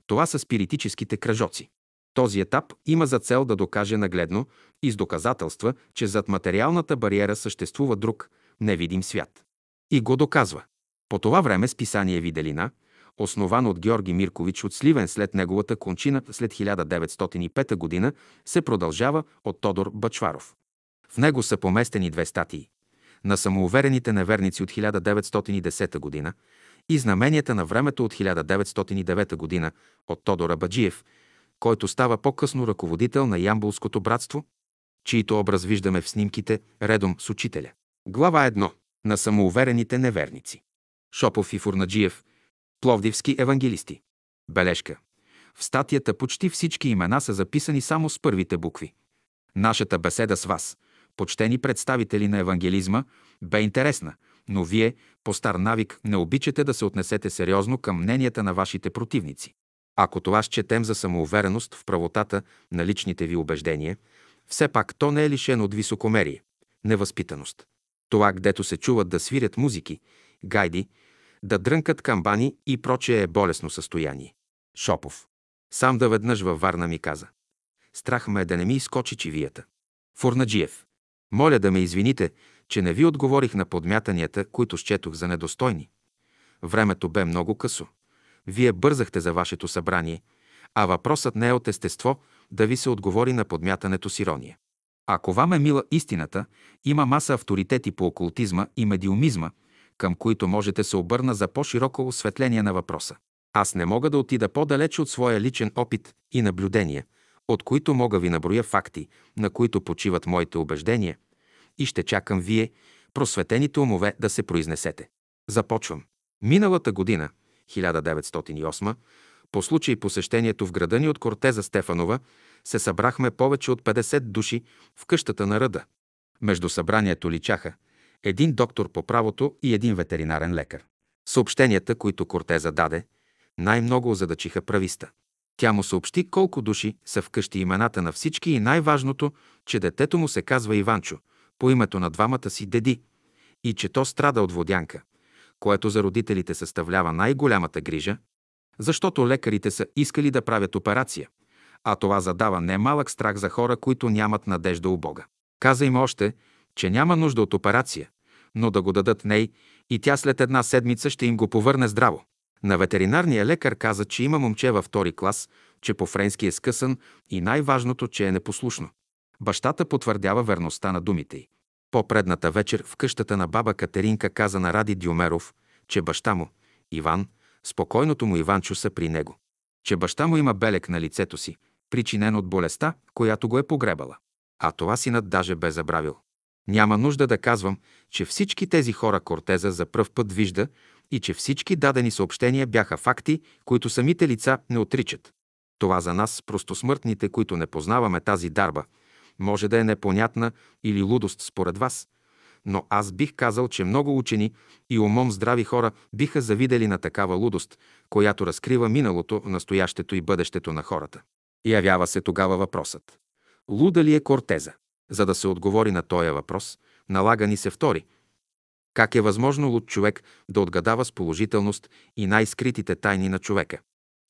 Това 0.08 0.26
са 0.26 0.40
спиритическите 0.40 1.18
кръжоци. 1.18 1.69
Този 2.14 2.40
етап 2.40 2.74
има 2.85 3.06
за 3.08 3.19
цел 3.19 3.45
да 3.45 3.56
докаже 3.56 3.98
нагледно 3.98 4.48
и 4.82 4.92
с 4.92 4.95
доказателства, 4.95 5.74
че 5.93 6.08
зад 6.08 6.27
материалната 6.27 6.95
бариера 6.95 7.35
съществува 7.35 7.95
друг, 7.95 8.30
невидим 8.61 9.03
свят. 9.03 9.43
И 9.92 10.02
го 10.02 10.16
доказва. 10.16 10.64
По 11.10 11.19
това 11.19 11.42
време 11.42 11.68
списание 11.68 12.22
Виделина, 12.22 12.72
основан 13.17 13.66
от 13.66 13.80
Георги 13.80 14.14
Миркович 14.14 14.64
от 14.64 14.74
Сливен 14.74 15.08
след 15.08 15.33
неговата 15.33 15.75
кончина 15.75 16.22
след 16.32 16.53
1905 16.53 18.01
г., 18.01 18.11
се 18.45 18.61
продължава 18.61 19.24
от 19.43 19.61
Тодор 19.61 19.92
Бачваров. 19.93 20.56
В 21.09 21.17
него 21.17 21.43
са 21.43 21.58
поместени 21.58 22.09
две 22.09 22.25
статии 22.25 22.69
на 23.24 23.38
самоуверените 23.38 24.14
неверници 24.14 24.64
от 24.64 24.72
1910 24.72 26.24
г. 26.24 26.33
и 26.90 26.98
знаменията 26.98 27.56
на 27.56 27.66
времето 27.66 28.06
от 28.06 28.14
1909 28.14 29.61
г. 29.61 29.72
от 30.08 30.24
Тодора 30.24 30.58
Баджиев, 30.58 31.03
който 31.59 31.88
става 31.88 32.17
по-късно 32.17 32.67
ръководител 32.67 33.27
на 33.27 33.40
Ямбулското 33.40 34.01
братство, 34.01 34.45
чието 35.06 35.40
образ 35.40 35.66
виждаме 35.66 36.01
в 36.01 36.09
снимките 36.09 36.59
редом 36.82 37.16
с 37.19 37.30
учителя. 37.30 37.72
Глава 38.08 38.51
1. 38.51 38.72
На 39.06 39.17
самоуверените 39.17 39.98
неверници. 39.98 40.61
Шопов 41.16 41.53
и 41.53 41.59
Фурнаджиев. 41.59 42.24
Пловдивски 42.84 43.36
евангелисти. 43.40 44.02
Бележка. 44.52 45.00
В 45.56 45.64
статията 45.64 46.18
почти 46.18 46.50
всички 46.50 46.90
имена 46.90 47.22
са 47.22 47.34
записани 47.34 47.82
само 47.82 48.10
с 48.10 48.20
първите 48.20 48.58
букви. 48.58 48.94
Нашата 49.56 50.00
беседа 50.00 50.38
с 50.38 50.45
вас, 50.45 50.78
почтени 51.18 51.58
представители 51.58 52.28
на 52.28 52.38
евангелизма, 52.38 53.03
бе 53.42 53.62
интересна, 53.62 54.14
но 54.50 54.64
вие, 54.64 54.95
по 55.24 55.34
стар 55.34 55.56
навик, 55.56 56.00
не 56.06 56.18
обичате 56.18 56.64
да 56.64 56.74
се 56.74 56.86
отнесете 56.86 57.30
сериозно 57.30 57.78
към 57.78 58.02
мненията 58.02 58.44
на 58.44 58.53
вашите 58.53 58.90
противници. 58.90 59.53
Ако 59.95 60.20
това 60.20 60.44
счетем 60.44 60.86
за 60.86 60.95
самоувереност 60.95 61.76
в 61.76 61.86
правотата 61.86 62.42
на 62.72 62.86
личните 62.86 63.28
ви 63.28 63.36
убеждения, 63.36 63.98
все 64.48 64.68
пак 64.68 64.95
то 64.95 65.12
не 65.12 65.26
е 65.26 65.30
лишено 65.30 65.64
от 65.64 65.74
високомерие, 65.74 66.44
невъзпитаност. 66.84 67.68
Това, 68.10 68.34
гдето 68.34 68.64
се 68.64 68.78
чуват 68.78 69.10
да 69.10 69.20
свирят 69.20 69.58
музики, 69.58 70.00
гайди, 70.45 70.88
да 71.44 71.60
дрънкат 71.60 72.02
камбани 72.02 72.56
и 72.68 72.82
прочее 72.82 73.22
е 73.22 73.28
болесно 73.28 73.70
състояние. 73.70 74.34
Шопов. 74.78 75.28
Сам 75.72 75.98
да 75.98 76.10
веднъж 76.10 76.42
във 76.42 76.62
Варна 76.62 76.88
ми 76.88 77.00
каза. 77.00 77.28
Страх 77.94 78.28
ме 78.28 78.42
е 78.42 78.46
да 78.46 78.58
не 78.58 78.66
ми 78.66 78.74
изкочи 78.74 79.16
чивията. 79.16 79.64
Фурнаджиев. 80.18 80.86
Моля 81.32 81.60
да 81.60 81.72
ме 81.72 81.80
извините, 81.80 82.32
че 82.68 82.82
не 82.82 82.94
ви 82.94 83.06
отговорих 83.06 83.54
на 83.54 83.66
подмятанията, 83.66 84.46
които 84.46 84.78
счетох 84.78 85.14
за 85.14 85.28
недостойни. 85.28 85.90
Времето 86.64 87.10
бе 87.10 87.26
много 87.26 87.58
късо. 87.58 87.88
Вие 88.48 88.74
бързахте 88.74 89.20
за 89.20 89.34
вашето 89.34 89.68
събрание, 89.68 90.22
а 90.76 90.86
въпросът 90.86 91.36
не 91.36 91.48
е 91.48 91.54
от 91.54 91.68
естество 91.68 92.20
да 92.52 92.68
ви 92.68 92.78
се 92.78 92.90
отговори 92.90 93.34
на 93.34 93.46
подмятането 93.46 94.10
с 94.10 94.20
ирония. 94.20 94.58
Ако 95.08 95.34
вам 95.34 95.54
е 95.54 95.60
мила 95.60 95.84
истината, 95.92 96.46
има 96.86 97.06
маса 97.06 97.34
авторитети 97.34 97.92
по 97.92 98.06
окултизма 98.06 98.68
и 98.78 98.86
медиумизма, 98.86 99.52
към 99.98 100.16
които 100.16 100.48
можете 100.48 100.84
се 100.84 100.98
обърна 100.98 101.34
за 101.34 101.48
по-широко 101.48 102.08
осветление 102.08 102.64
на 102.64 102.74
въпроса. 102.74 103.16
Аз 103.54 103.76
не 103.76 103.86
мога 103.86 104.10
да 104.10 104.18
отида 104.18 104.50
по-далече 104.50 105.02
от 105.02 105.10
своя 105.10 105.42
личен 105.42 105.72
опит 105.76 106.14
и 106.32 106.42
наблюдения, 106.42 107.06
от 107.48 107.64
които 107.64 107.94
мога 107.94 108.20
ви 108.20 108.30
наброя 108.30 108.64
факти, 108.64 109.08
на 109.38 109.50
които 109.50 109.82
почиват 109.82 110.26
моите 110.26 110.58
убеждения, 110.58 111.18
и 111.78 111.86
ще 111.86 112.04
чакам 112.04 112.42
вие, 112.42 112.72
просветените 113.14 113.80
умове, 113.80 114.16
да 114.20 114.30
се 114.30 114.44
произнесете. 114.44 115.10
Започвам. 115.50 116.04
Миналата 116.42 116.92
година, 116.92 117.30
1908, 117.72 118.96
по 119.52 119.62
случай 119.62 119.96
посещението 119.96 120.68
в 120.68 120.72
града 120.72 121.00
ни 121.00 121.10
от 121.10 121.20
Кортеза 121.20 121.64
Стефанова, 121.64 122.20
се 122.64 122.80
събрахме 122.80 123.32
повече 123.32 123.72
от 123.72 123.82
50 123.82 124.20
души 124.20 124.64
в 124.96 125.06
къщата 125.06 125.48
на 125.48 125.60
ръда. 125.60 125.86
Между 126.42 126.70
събранието 126.70 127.32
личаха 127.32 127.74
един 128.24 128.53
доктор 128.53 128.92
по 128.92 129.03
правото 129.03 129.56
и 129.64 129.74
един 129.74 129.95
ветеринарен 129.95 130.53
лекар. 130.53 130.84
Съобщенията, 131.30 131.95
които 131.95 132.26
Кортеза 132.26 132.72
даде, 132.72 133.06
най-много 133.58 134.11
озадачиха 134.11 134.61
прависта. 134.61 135.10
Тя 135.58 135.74
му 135.74 135.84
съобщи 135.84 136.30
колко 136.30 136.61
души 136.61 136.98
са 137.06 137.22
вкъщи 137.22 137.60
имената 137.60 138.02
на 138.02 138.11
всички 138.11 138.52
и 138.52 138.60
най-важното, 138.60 139.32
че 139.66 139.80
детето 139.80 140.18
му 140.18 140.27
се 140.27 140.42
казва 140.42 140.76
Иванчо, 140.76 141.18
по 141.60 141.69
името 141.69 142.00
на 142.00 142.10
двамата 142.10 142.50
си 142.50 142.66
деди, 142.66 143.02
и 143.64 143.74
че 143.74 143.90
то 143.90 144.06
страда 144.06 144.42
от 144.42 144.52
водянка, 144.52 145.02
което 145.60 145.90
за 145.90 146.03
родителите 146.03 146.53
съставлява 146.53 147.14
най-голямата 147.14 147.82
грижа, 147.82 148.18
защото 148.80 149.27
лекарите 149.27 149.72
са 149.72 149.85
искали 149.95 150.32
да 150.32 150.42
правят 150.42 150.76
операция, 150.76 151.30
а 151.84 151.95
това 151.95 152.19
задава 152.19 152.61
немалък 152.61 153.10
страх 153.10 153.38
за 153.38 153.50
хора, 153.50 153.77
които 153.77 154.10
нямат 154.10 154.48
надежда 154.48 154.90
у 154.90 154.98
Бога. 154.98 155.26
Каза 155.60 155.85
им 155.85 155.95
още, 155.95 156.34
че 156.76 156.90
няма 156.90 157.16
нужда 157.16 157.42
от 157.42 157.53
операция, 157.53 158.10
но 158.56 158.72
да 158.72 158.82
го 158.82 158.92
дадат 158.92 159.26
ней 159.26 159.50
и 159.90 160.00
тя 160.00 160.18
след 160.18 160.42
една 160.42 160.64
седмица 160.64 161.10
ще 161.10 161.26
им 161.26 161.38
го 161.38 161.48
повърне 161.48 161.88
здраво. 161.88 162.26
На 162.64 162.78
ветеринарния 162.78 163.46
лекар 163.46 163.76
каза, 163.76 164.06
че 164.06 164.24
има 164.24 164.40
момче 164.40 164.72
във 164.72 164.86
втори 164.86 165.16
клас, 165.16 165.50
че 165.82 165.94
по 165.94 166.06
френски 166.06 166.48
е 166.48 166.52
скъсан 166.52 166.98
и 167.30 167.42
най-важното, 167.42 168.08
че 168.08 168.28
е 168.28 168.32
непослушно. 168.32 168.90
Бащата 169.42 169.86
потвърдява 169.86 170.44
верността 170.44 170.92
на 170.92 171.02
думите 171.02 171.38
й. 171.38 171.48
По-предната 171.92 172.52
вечер 172.52 172.84
в 172.86 172.96
къщата 172.96 173.38
на 173.38 173.48
баба 173.48 173.74
Катеринка 173.74 174.30
каза 174.30 174.60
на 174.60 174.74
Ради 174.74 174.96
Дюмеров, 174.96 175.54
че 175.88 176.02
баща 176.02 176.36
му, 176.36 176.50
Иван, 176.92 177.28
спокойното 177.64 178.26
му 178.26 178.38
Иванчо 178.38 178.76
са 178.76 178.90
при 178.90 179.10
него. 179.10 179.38
Че 179.84 179.96
баща 179.96 180.28
му 180.28 180.38
има 180.38 180.54
белек 180.54 180.90
на 180.90 181.02
лицето 181.02 181.38
си, 181.38 181.56
причинен 181.90 182.36
от 182.36 182.50
болестта, 182.50 182.94
която 183.14 183.50
го 183.50 183.58
е 183.58 183.68
погребала. 183.68 184.18
А 184.60 184.72
това 184.72 184.98
синът 184.98 185.30
даже 185.30 185.56
бе 185.56 185.72
забравил. 185.72 186.18
Няма 186.67 186.98
нужда 186.98 187.27
да 187.27 187.38
казвам, 187.38 187.77
че 188.11 188.25
всички 188.25 188.67
тези 188.67 188.92
хора 188.92 189.19
Кортеза 189.19 189.72
за 189.72 189.85
пръв 189.85 190.11
път 190.11 190.33
вижда 190.33 190.67
и 191.11 191.19
че 191.19 191.33
всички 191.33 191.75
дадени 191.75 192.11
съобщения 192.11 192.67
бяха 192.67 192.98
факти, 192.98 193.42
които 193.66 193.90
самите 193.90 194.27
лица 194.27 194.58
не 194.69 194.80
отричат. 194.80 195.33
Това 195.80 196.01
за 196.01 196.14
нас, 196.14 196.43
простосмъртните, 196.45 197.30
които 197.30 197.58
не 197.58 197.67
познаваме 197.67 198.19
тази 198.19 198.50
дарба, 198.50 198.83
Може 199.40 199.67
да 199.67 199.80
е 199.80 199.83
непонятна 199.83 200.51
или 200.83 201.01
лудост 201.01 201.42
според 201.42 201.77
вас, 201.77 202.08
но 202.66 202.85
аз 202.90 203.11
бих 203.11 203.33
казал, 203.35 203.67
че 203.67 203.83
много 203.83 204.17
учени 204.17 204.53
и 204.90 205.00
умом 205.00 205.32
здрави 205.32 205.64
хора 205.64 205.92
биха 206.14 206.42
завидели 206.42 206.88
на 206.88 206.98
такава 206.98 207.35
лудост, 207.35 207.80
която 208.09 208.45
разкрива 208.45 208.90
миналото, 208.90 209.42
настоящето 209.45 210.16
и 210.16 210.22
бъдещето 210.22 210.74
на 210.74 210.83
хората. 210.83 211.22
Явява 211.66 212.08
се 212.08 212.22
тогава 212.22 212.58
въпросът. 212.58 213.19
Луда 213.69 214.03
ли 214.03 214.16
е 214.16 214.24
Кортеза? 214.24 214.74
За 215.14 215.25
да 215.25 215.35
се 215.35 215.48
отговори 215.48 215.92
на 215.92 216.01
този 216.01 216.30
въпрос, 216.30 216.80
налага 217.09 217.48
ни 217.48 217.58
се 217.58 217.69
втори. 217.69 218.06
Как 218.93 219.16
е 219.16 219.22
възможно 219.22 219.69
луд 219.69 219.88
човек 219.88 220.24
да 220.50 220.61
отгадава 220.61 221.06
с 221.06 221.11
положителност 221.11 221.90
и 222.17 222.27
най-скритите 222.27 222.95
тайни 222.95 223.30
на 223.30 223.40
човека? 223.40 223.77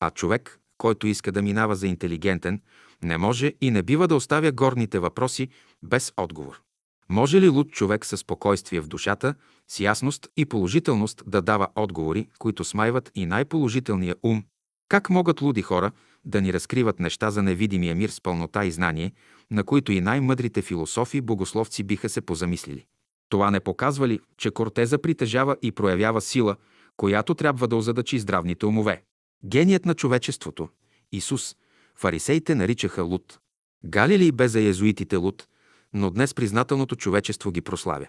А 0.00 0.10
човек, 0.10 0.60
който 0.78 1.06
иска 1.06 1.32
да 1.32 1.42
минава 1.42 1.76
за 1.76 1.86
интелигентен, 1.86 2.60
не 3.02 3.18
може 3.18 3.52
и 3.60 3.70
не 3.70 3.82
бива 3.82 4.08
да 4.08 4.14
оставя 4.14 4.52
горните 4.52 4.98
въпроси 4.98 5.48
без 5.82 6.12
отговор. 6.16 6.62
Може 7.08 7.40
ли 7.40 7.48
луд 7.48 7.70
човек 7.70 8.04
със 8.06 8.20
спокойствие 8.20 8.80
в 8.80 8.88
душата, 8.88 9.34
с 9.68 9.80
ясност 9.80 10.28
и 10.36 10.46
положителност 10.46 11.22
да 11.26 11.42
дава 11.42 11.68
отговори, 11.76 12.28
които 12.38 12.64
смайват 12.64 13.10
и 13.14 13.26
най-положителния 13.26 14.14
ум? 14.22 14.44
Как 14.88 15.10
могат 15.10 15.40
луди 15.40 15.62
хора 15.62 15.92
да 16.24 16.40
ни 16.40 16.52
разкриват 16.52 17.00
неща 17.00 17.30
за 17.30 17.42
невидимия 17.42 17.94
мир 17.94 18.08
с 18.08 18.20
пълнота 18.20 18.64
и 18.64 18.70
знание, 18.70 19.12
на 19.50 19.64
които 19.64 19.92
и 19.92 20.00
най-мъдрите 20.00 20.62
философи 20.62 21.20
богословци 21.20 21.82
биха 21.82 22.08
се 22.08 22.20
позамислили? 22.20 22.86
Това 23.28 23.50
не 23.50 23.60
показва 23.60 24.08
ли, 24.08 24.20
че 24.36 24.50
Кортеза 24.50 24.98
притежава 24.98 25.56
и 25.62 25.72
проявява 25.72 26.20
сила, 26.20 26.56
която 26.96 27.34
трябва 27.34 27.68
да 27.68 27.76
озадачи 27.76 28.18
здравните 28.18 28.66
умове? 28.66 29.02
Геният 29.44 29.86
на 29.86 29.94
човечеството, 29.94 30.68
Исус, 31.12 31.56
фарисеите 31.96 32.54
наричаха 32.54 33.02
луд. 33.02 33.38
Галилей 33.84 34.32
бе 34.32 34.48
за 34.48 34.60
езуитите 34.60 35.16
луд, 35.16 35.48
но 35.92 36.10
днес 36.10 36.34
признателното 36.34 36.96
човечество 36.96 37.50
ги 37.50 37.60
прославя. 37.60 38.06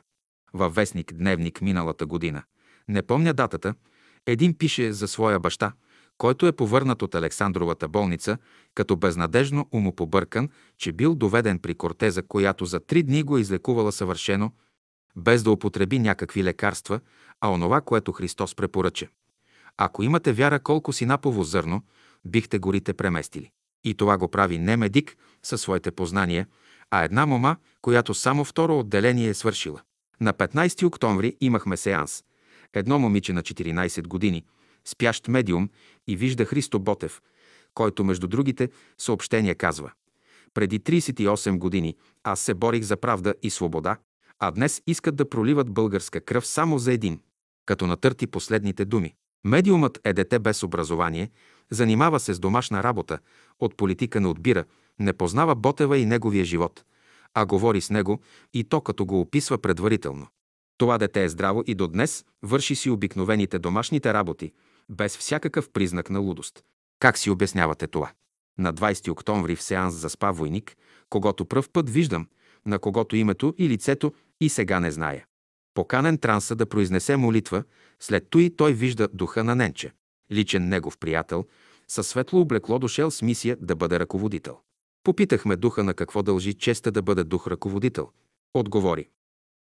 Във 0.53 0.75
вестник 0.75 1.13
Дневник 1.13 1.61
миналата 1.61 2.05
година, 2.05 2.43
не 2.87 3.01
помня 3.01 3.33
датата, 3.33 3.73
един 4.25 4.57
пише 4.57 4.93
за 4.93 5.07
своя 5.07 5.39
баща, 5.39 5.73
който 6.17 6.47
е 6.47 6.51
повърнат 6.51 7.01
от 7.01 7.15
Александровата 7.15 7.87
болница, 7.87 8.37
като 8.75 8.95
безнадежно 8.95 9.67
умопобъркан, 9.71 10.49
че 10.77 10.91
бил 10.91 11.15
доведен 11.15 11.59
при 11.59 11.75
кортеза, 11.75 12.23
която 12.23 12.65
за 12.65 12.79
три 12.79 13.03
дни 13.03 13.23
го 13.23 13.37
е 13.37 13.41
излекувала 13.41 13.91
съвършено, 13.91 14.51
без 15.15 15.43
да 15.43 15.51
употреби 15.51 15.99
някакви 15.99 16.43
лекарства, 16.43 16.99
а 17.41 17.51
онова, 17.51 17.81
което 17.81 18.11
Христос 18.11 18.55
препоръча. 18.55 19.07
Ако 19.77 20.03
имате 20.03 20.33
вяра 20.33 20.59
колко 20.59 20.93
си 20.93 21.05
напово 21.05 21.43
зърно, 21.43 21.83
бихте 22.25 22.59
горите 22.59 22.93
преместили. 22.93 23.51
И 23.83 23.93
това 23.93 24.17
го 24.17 24.27
прави 24.27 24.57
не 24.57 24.77
медик 24.77 25.17
със 25.43 25.61
своите 25.61 25.91
познания, 25.91 26.47
а 26.91 27.03
една 27.03 27.25
мома, 27.25 27.55
която 27.81 28.13
само 28.13 28.45
второ 28.45 28.79
отделение 28.79 29.29
е 29.29 29.33
свършила. 29.33 29.81
На 30.21 30.33
15 30.33 30.85
октомври 30.85 31.37
имахме 31.41 31.77
сеанс. 31.77 32.23
Едно 32.73 32.99
момиче 32.99 33.33
на 33.33 33.43
14 33.43 34.07
години, 34.07 34.45
спящ 34.85 35.27
медиум, 35.27 35.69
и 36.07 36.15
вижда 36.15 36.45
Христо 36.45 36.79
Ботев, 36.79 37.21
който 37.73 38.03
между 38.03 38.27
другите 38.27 38.69
съобщения 38.97 39.55
казва 39.55 39.91
Преди 40.53 40.79
38 40.79 41.57
години 41.57 41.95
аз 42.23 42.39
се 42.39 42.53
борих 42.53 42.83
за 42.83 42.97
правда 42.97 43.33
и 43.43 43.49
свобода, 43.49 43.97
а 44.39 44.51
днес 44.51 44.81
искат 44.87 45.15
да 45.15 45.29
проливат 45.29 45.71
българска 45.71 46.21
кръв 46.21 46.47
само 46.47 46.79
за 46.79 46.93
един. 46.93 47.19
Като 47.65 47.87
натърти 47.87 48.27
последните 48.27 48.85
думи. 48.85 49.15
Медиумът 49.45 49.99
е 50.03 50.13
дете 50.13 50.39
без 50.39 50.63
образование, 50.63 51.31
занимава 51.71 52.19
се 52.19 52.33
с 52.33 52.39
домашна 52.39 52.83
работа, 52.83 53.19
от 53.59 53.77
политика 53.77 54.21
не 54.21 54.27
отбира, 54.27 54.65
не 54.99 55.13
познава 55.13 55.55
Ботева 55.55 55.97
и 55.97 56.05
неговия 56.05 56.45
живот, 56.45 56.83
а 57.33 57.45
говори 57.45 57.81
с 57.81 57.89
него 57.89 58.19
и 58.53 58.63
то 58.63 58.81
като 58.81 59.05
го 59.05 59.19
описва 59.19 59.57
предварително. 59.57 60.27
Това 60.77 60.97
дете 60.97 61.23
е 61.23 61.29
здраво 61.29 61.63
и 61.67 61.75
до 61.75 61.87
днес 61.87 62.25
върши 62.43 62.75
си 62.75 62.89
обикновените 62.89 63.59
домашните 63.59 64.13
работи, 64.13 64.51
без 64.89 65.17
всякакъв 65.17 65.69
признак 65.69 66.09
на 66.09 66.19
лудост. 66.19 66.63
Как 66.99 67.17
си 67.17 67.29
обяснявате 67.29 67.87
това? 67.87 68.11
На 68.57 68.73
20 68.73 69.11
октомври 69.11 69.55
в 69.55 69.61
сеанс 69.61 69.95
заспа 69.95 70.31
войник, 70.31 70.77
когато 71.09 71.45
пръв 71.45 71.69
път 71.69 71.89
виждам, 71.89 72.27
на 72.65 72.79
когото 72.79 73.15
името 73.15 73.53
и 73.57 73.69
лицето 73.69 74.13
и 74.41 74.49
сега 74.49 74.79
не 74.79 74.91
зная. 74.91 75.25
Поканен 75.73 76.17
транса 76.17 76.55
да 76.55 76.65
произнесе 76.65 77.17
молитва, 77.17 77.63
след 77.99 78.29
той 78.29 78.51
той 78.57 78.73
вижда 78.73 79.07
духа 79.13 79.43
на 79.43 79.55
Ненче, 79.55 79.91
личен 80.31 80.69
негов 80.69 80.97
приятел, 80.97 81.45
със 81.87 82.07
светло 82.07 82.41
облекло 82.41 82.79
дошел 82.79 83.11
с 83.11 83.21
мисия 83.21 83.57
да 83.61 83.75
бъде 83.75 83.99
ръководител. 83.99 84.59
Попитахме 85.03 85.55
духа 85.55 85.83
на 85.83 85.93
какво 85.93 86.23
дължи 86.23 86.53
честа 86.53 86.91
да 86.91 87.01
бъде 87.01 87.23
дух 87.23 87.47
ръководител. 87.47 88.09
Отговори. 88.53 89.09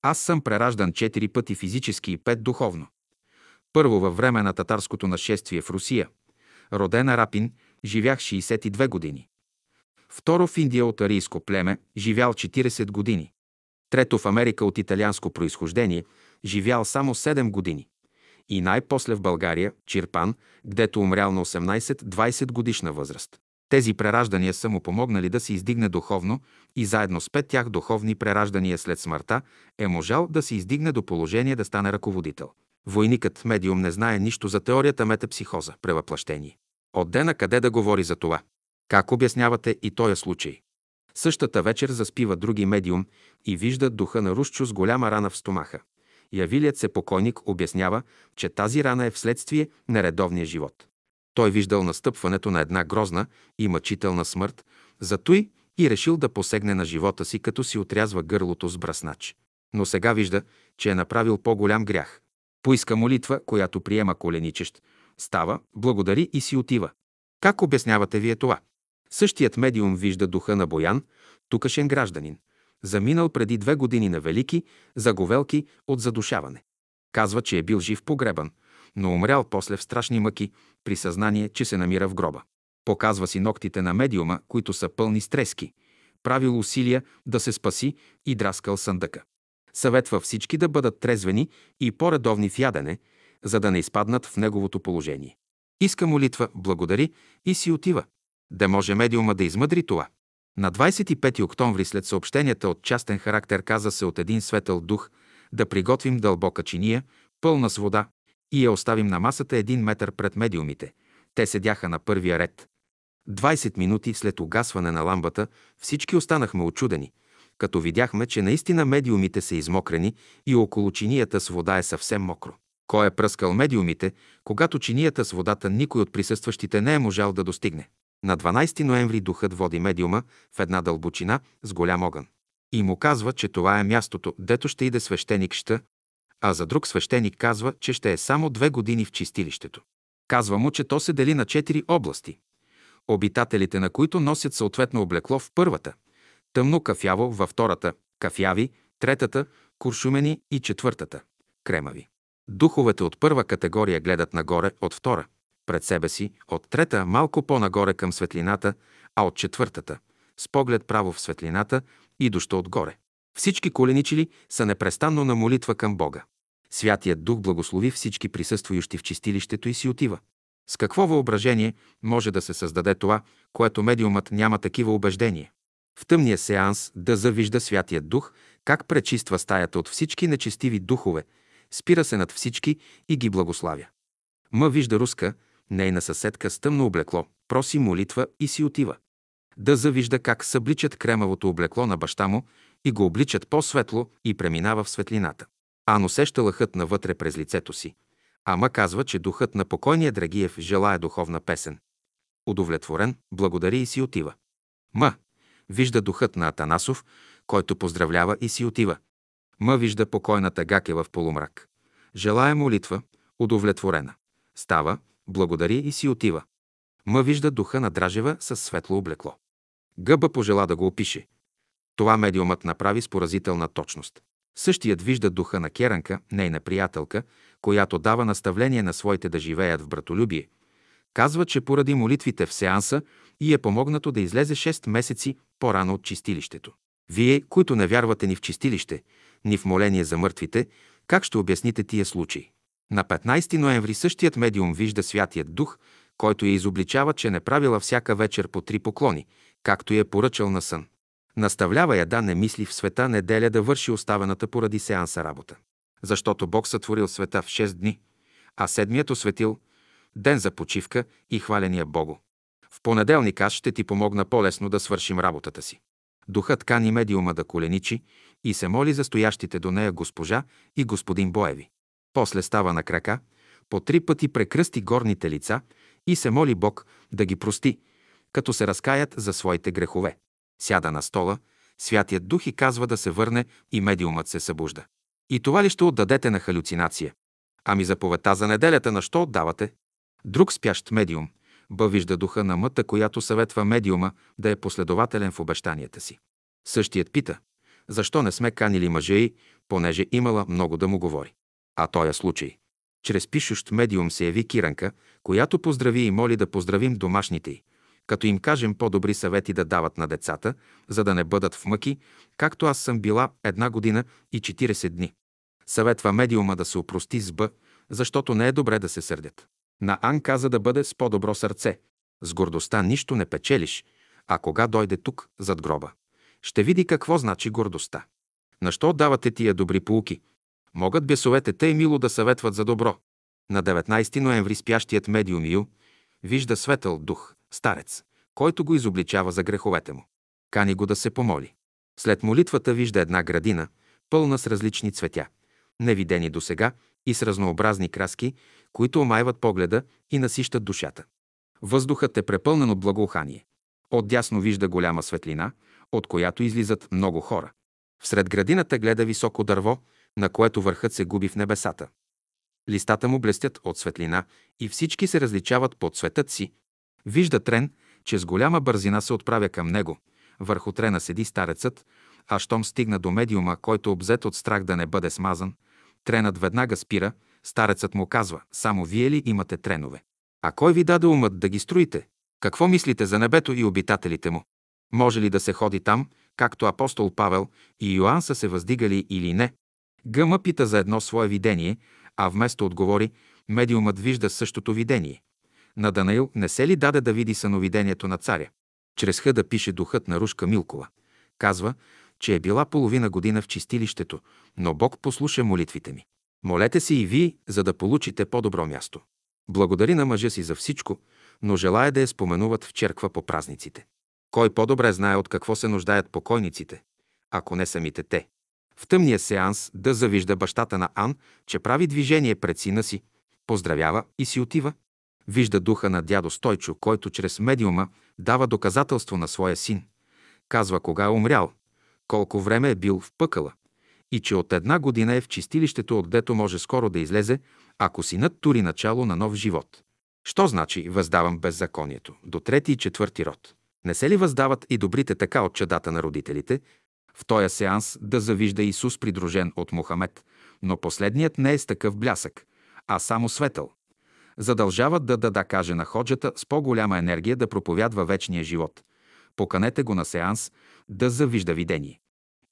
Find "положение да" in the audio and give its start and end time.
31.05-31.65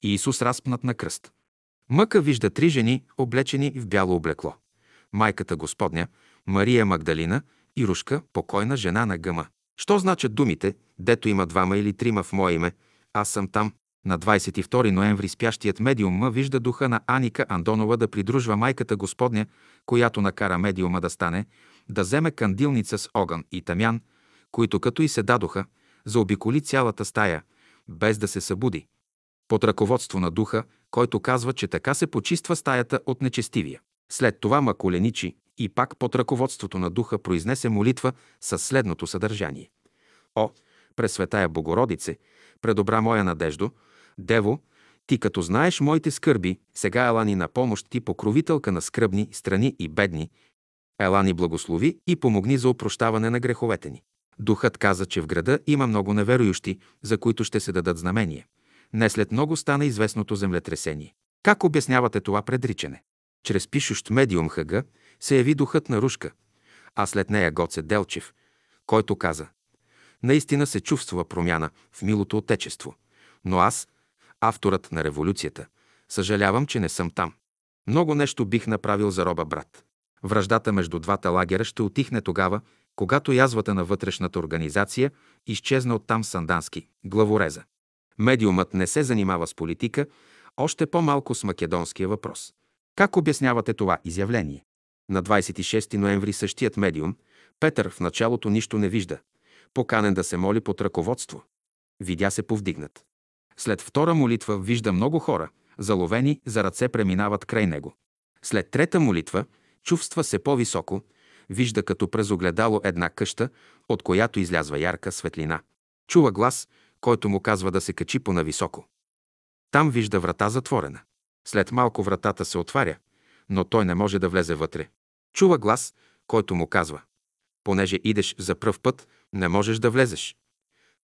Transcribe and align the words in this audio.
И 0.02 0.14
Исус 0.14 0.42
разпнат 0.42 0.84
на 0.84 0.94
кръст. 0.94 1.32
Мъка 1.90 2.20
вижда 2.20 2.50
три 2.50 2.68
жени, 2.68 3.04
облечени 3.18 3.72
в 3.76 3.86
бяло 3.86 4.14
облекло. 4.14 4.54
Майката 5.12 5.56
Господня, 5.56 6.06
Мария 6.46 6.86
Магдалина 6.86 7.42
и 7.76 7.86
Рушка, 7.86 8.22
покойна 8.32 8.76
жена 8.76 9.06
на 9.06 9.18
гъма. 9.18 9.46
Що 9.76 9.98
значат 9.98 10.34
думите, 10.34 10.74
дето 10.98 11.28
има 11.28 11.46
двама 11.46 11.76
или 11.76 11.92
трима 11.92 12.22
в 12.22 12.32
мое 12.32 12.52
име, 12.52 12.72
аз 13.12 13.28
съм 13.28 13.48
там. 13.48 13.72
На 14.06 14.18
22 14.18 14.90
ноември 14.90 15.28
спящият 15.28 15.80
медиум 15.80 16.30
вижда 16.30 16.60
духа 16.60 16.88
на 16.88 17.00
Аника 17.06 17.46
Андонова 17.48 17.96
да 17.96 18.08
придружва 18.08 18.56
майката 18.56 18.96
Господня, 18.96 19.46
която 19.86 20.20
накара 20.20 20.58
медиума 20.58 21.00
да 21.00 21.10
стане, 21.10 21.46
да 21.88 22.02
вземе 22.02 22.30
кандилница 22.30 22.98
с 22.98 23.08
огън 23.14 23.44
и 23.52 23.62
тамян, 23.62 24.00
които 24.50 24.80
като 24.80 25.02
и 25.02 25.08
се 25.08 25.22
дадоха, 25.22 25.64
заобиколи 26.04 26.60
цялата 26.60 27.04
стая, 27.04 27.42
без 27.88 28.18
да 28.18 28.28
се 28.28 28.40
събуди. 28.40 28.86
Под 29.52 29.64
ръководство 29.64 30.20
на 30.20 30.30
духа, 30.30 30.64
който 30.90 31.20
казва, 31.20 31.52
че 31.52 31.68
така 31.68 31.94
се 31.94 32.06
почиства 32.06 32.56
стаята 32.56 33.00
от 33.06 33.22
нечестивия. 33.22 33.80
След 34.12 34.40
това 34.40 34.60
маколеничи 34.60 35.36
и 35.58 35.68
пак 35.68 35.96
под 35.96 36.14
ръководството 36.14 36.78
на 36.78 36.90
духа 36.90 37.18
произнесе 37.18 37.68
молитва 37.68 38.12
със 38.40 38.62
следното 38.62 39.06
съдържание. 39.06 39.70
О, 40.34 40.50
Пресветая 40.96 41.48
Богородице, 41.48 42.18
предобра 42.62 43.00
моя 43.00 43.24
надеждо, 43.24 43.70
Дево, 44.18 44.60
ти 45.06 45.18
като 45.18 45.42
знаеш 45.42 45.80
моите 45.80 46.10
скърби, 46.10 46.58
сега 46.74 47.06
ела 47.06 47.24
ни 47.24 47.34
на 47.34 47.48
помощ 47.48 47.86
ти 47.90 48.00
покровителка 48.00 48.72
на 48.72 48.82
скръбни, 48.82 49.28
страни 49.32 49.76
и 49.78 49.88
бедни, 49.88 50.30
ела 51.00 51.22
ни 51.22 51.32
благослови 51.32 51.98
и 52.06 52.16
помогни 52.16 52.58
за 52.58 52.68
опрощаване 52.68 53.30
на 53.30 53.40
греховете 53.40 53.90
ни. 53.90 54.02
Духът 54.38 54.78
каза, 54.78 55.06
че 55.06 55.20
в 55.20 55.26
града 55.26 55.58
има 55.66 55.86
много 55.86 56.14
неверующи, 56.14 56.78
за 57.02 57.18
които 57.18 57.44
ще 57.44 57.60
се 57.60 57.72
дадат 57.72 57.98
знамения. 57.98 58.46
Не 58.92 59.10
след 59.10 59.32
много 59.32 59.56
стана 59.56 59.84
известното 59.84 60.34
землетресение. 60.34 61.14
Как 61.42 61.64
обяснявате 61.64 62.20
това 62.20 62.42
предричане? 62.42 63.02
Чрез 63.44 63.68
пишущ 63.68 64.10
медиум 64.10 64.48
Хъга 64.48 64.82
се 65.20 65.36
яви 65.36 65.54
духът 65.54 65.88
на 65.88 66.02
Рушка, 66.02 66.30
а 66.94 67.06
след 67.06 67.30
нея 67.30 67.50
Гоце 67.50 67.82
Делчев, 67.82 68.32
който 68.86 69.16
каза 69.16 69.48
Наистина 70.22 70.66
се 70.66 70.80
чувства 70.80 71.28
промяна 71.28 71.70
в 71.92 72.02
милото 72.02 72.36
отечество, 72.36 72.94
но 73.44 73.58
аз, 73.58 73.88
авторът 74.40 74.92
на 74.92 75.04
революцията, 75.04 75.66
съжалявам, 76.08 76.66
че 76.66 76.80
не 76.80 76.88
съм 76.88 77.10
там. 77.10 77.32
Много 77.86 78.14
нещо 78.14 78.46
бих 78.46 78.66
направил 78.66 79.10
за 79.10 79.26
роба 79.26 79.44
брат. 79.44 79.84
Връждата 80.22 80.72
между 80.72 80.98
двата 80.98 81.30
лагера 81.30 81.64
ще 81.64 81.82
отихне 81.82 82.20
тогава, 82.20 82.60
когато 82.96 83.32
язвата 83.32 83.74
на 83.74 83.84
вътрешната 83.84 84.38
организация 84.38 85.10
изчезна 85.46 85.94
оттам 85.94 86.24
Сандански, 86.24 86.88
главореза. 87.04 87.64
Медиумът 88.18 88.74
не 88.74 88.86
се 88.86 89.02
занимава 89.02 89.46
с 89.46 89.54
политика, 89.54 90.06
още 90.56 90.86
по-малко 90.86 91.34
с 91.34 91.44
македонския 91.44 92.08
въпрос. 92.08 92.52
Как 92.96 93.16
обяснявате 93.16 93.74
това 93.74 93.98
изявление? 94.04 94.64
На 95.10 95.22
26 95.22 95.96
ноември 95.96 96.32
същият 96.32 96.76
медиум, 96.76 97.16
Петър 97.60 97.90
в 97.90 98.00
началото 98.00 98.50
нищо 98.50 98.78
не 98.78 98.88
вижда, 98.88 99.18
поканен 99.74 100.14
да 100.14 100.24
се 100.24 100.36
моли 100.36 100.60
под 100.60 100.80
ръководство. 100.80 101.42
Видя 102.00 102.30
се 102.30 102.42
повдигнат. 102.42 103.04
След 103.56 103.80
втора 103.80 104.14
молитва 104.14 104.58
вижда 104.58 104.92
много 104.92 105.18
хора, 105.18 105.48
заловени 105.78 106.40
за 106.46 106.64
ръце 106.64 106.88
преминават 106.88 107.44
край 107.44 107.66
него. 107.66 107.94
След 108.42 108.70
трета 108.70 109.00
молитва 109.00 109.44
чувства 109.82 110.24
се 110.24 110.38
по-високо, 110.38 111.02
вижда 111.50 111.82
като 111.82 112.08
през 112.08 112.30
огледало 112.30 112.80
една 112.84 113.10
къща, 113.10 113.48
от 113.88 114.02
която 114.02 114.40
излязва 114.40 114.78
ярка 114.78 115.12
светлина. 115.12 115.60
Чува 116.08 116.32
глас, 116.32 116.68
който 117.02 117.28
му 117.28 117.40
казва 117.40 117.70
да 117.70 117.80
се 117.80 117.92
качи 117.92 118.18
по-нависоко. 118.18 118.86
Там 119.70 119.90
вижда 119.90 120.20
врата 120.20 120.48
затворена. 120.48 121.00
След 121.48 121.72
малко 121.72 122.02
вратата 122.02 122.44
се 122.44 122.58
отваря, 122.58 122.98
но 123.48 123.64
той 123.64 123.84
не 123.84 123.94
може 123.94 124.18
да 124.18 124.28
влезе 124.28 124.54
вътре. 124.54 124.88
Чува 125.34 125.58
глас, 125.58 125.94
който 126.26 126.54
му 126.54 126.66
казва 126.66 127.02
Понеже 127.64 127.98
идеш 128.04 128.34
за 128.38 128.54
пръв 128.54 128.80
път, 128.80 129.08
не 129.32 129.48
можеш 129.48 129.78
да 129.78 129.90
влезеш, 129.90 130.36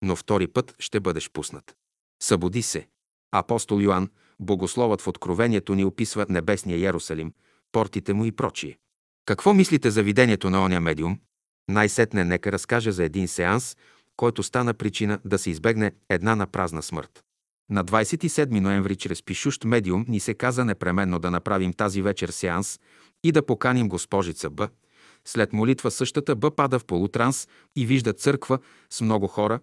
но 0.02 0.16
втори 0.16 0.46
път 0.46 0.74
ще 0.78 1.00
бъдеш 1.00 1.30
пуснат. 1.30 1.76
Събуди 2.22 2.62
се. 2.62 2.88
Апостол 3.32 3.80
Йоанн, 3.80 4.10
богословът 4.40 5.00
в 5.00 5.08
Откровението 5.08 5.74
ни 5.74 5.84
описва 5.84 6.26
небесния 6.28 6.78
Ярусалим, 6.78 7.32
портите 7.72 8.12
му 8.12 8.24
и 8.24 8.32
прочие. 8.32 8.78
Какво 9.24 9.54
мислите 9.54 9.90
за 9.90 10.02
видението 10.02 10.50
на 10.50 10.64
оня 10.64 10.80
медиум? 10.80 11.20
Най-сетне 11.68 12.24
нека 12.24 12.52
разкаже 12.52 12.92
за 12.92 13.04
един 13.04 13.28
сеанс, 13.28 13.76
който 14.18 14.42
стана 14.42 14.74
причина 14.74 15.18
да 15.24 15.38
се 15.38 15.50
избегне 15.50 15.92
една 16.08 16.36
на 16.36 16.46
празна 16.46 16.82
смърт. 16.82 17.24
На 17.70 17.84
27 17.84 18.60
ноември 18.60 18.96
чрез 18.96 19.22
пишущ 19.22 19.64
медиум 19.64 20.04
ни 20.08 20.20
се 20.20 20.34
каза 20.34 20.64
непременно 20.64 21.18
да 21.18 21.30
направим 21.30 21.72
тази 21.72 22.02
вечер 22.02 22.28
сеанс 22.28 22.80
и 23.24 23.32
да 23.32 23.46
поканим 23.46 23.88
госпожица 23.88 24.50
Б. 24.50 24.68
След 25.24 25.52
молитва 25.52 25.90
същата 25.90 26.36
Б 26.36 26.50
пада 26.50 26.78
в 26.78 26.84
полутранс 26.84 27.48
и 27.76 27.86
вижда 27.86 28.12
църква 28.12 28.58
с 28.90 29.00
много 29.00 29.26
хора, 29.26 29.60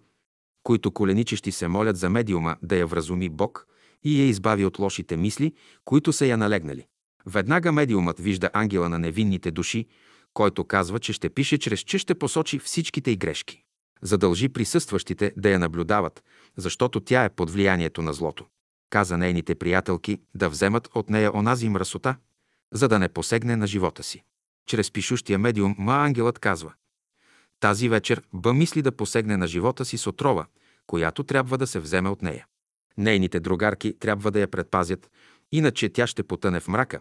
които 0.62 0.90
коленичещи 0.90 1.52
се 1.52 1.68
молят 1.68 1.96
за 1.96 2.10
медиума 2.10 2.56
да 2.62 2.76
я 2.76 2.86
вразуми 2.86 3.28
Бог 3.28 3.66
и 4.04 4.20
я 4.20 4.26
избави 4.26 4.64
от 4.64 4.78
лошите 4.78 5.16
мисли, 5.16 5.52
които 5.84 6.12
са 6.12 6.26
я 6.26 6.36
налегнали. 6.36 6.86
Веднага 7.26 7.72
медиумът 7.72 8.20
вижда 8.20 8.50
ангела 8.52 8.88
на 8.88 8.98
невинните 8.98 9.50
души, 9.50 9.86
който 10.34 10.64
казва, 10.64 10.98
че 10.98 11.12
ще 11.12 11.30
пише 11.30 11.58
чрез 11.58 11.80
че 11.80 11.98
ще 11.98 12.14
посочи 12.14 12.58
всичките 12.58 13.10
й 13.10 13.16
грешки. 13.16 13.65
Задължи 14.02 14.48
присъстващите 14.48 15.32
да 15.36 15.50
я 15.50 15.58
наблюдават, 15.58 16.24
защото 16.56 17.00
тя 17.00 17.24
е 17.24 17.30
под 17.30 17.50
влиянието 17.50 18.02
на 18.02 18.12
злото. 18.12 18.46
Каза 18.90 19.18
нейните 19.18 19.54
приятелки 19.54 20.20
да 20.34 20.50
вземат 20.50 20.88
от 20.94 21.10
нея 21.10 21.36
онази 21.36 21.68
мръсота, 21.68 22.16
за 22.72 22.88
да 22.88 22.98
не 22.98 23.08
посегне 23.08 23.56
на 23.56 23.66
живота 23.66 24.02
си. 24.02 24.22
Чрез 24.66 24.90
пишущия 24.90 25.38
медиум 25.38 25.74
Ма 25.78 25.94
ангелът 25.94 26.38
казва 26.38 26.72
Тази 27.60 27.88
вечер 27.88 28.22
Б 28.32 28.52
мисли 28.52 28.82
да 28.82 28.92
посегне 28.92 29.36
на 29.36 29.46
живота 29.46 29.84
си 29.84 29.98
с 29.98 30.06
отрова, 30.06 30.46
която 30.86 31.24
трябва 31.24 31.58
да 31.58 31.66
се 31.66 31.80
вземе 31.80 32.08
от 32.08 32.22
нея. 32.22 32.46
Нейните 32.98 33.40
другарки 33.40 33.98
трябва 33.98 34.30
да 34.30 34.40
я 34.40 34.48
предпазят, 34.48 35.10
иначе 35.52 35.88
тя 35.88 36.06
ще 36.06 36.22
потъне 36.22 36.60
в 36.60 36.68
мрака, 36.68 37.00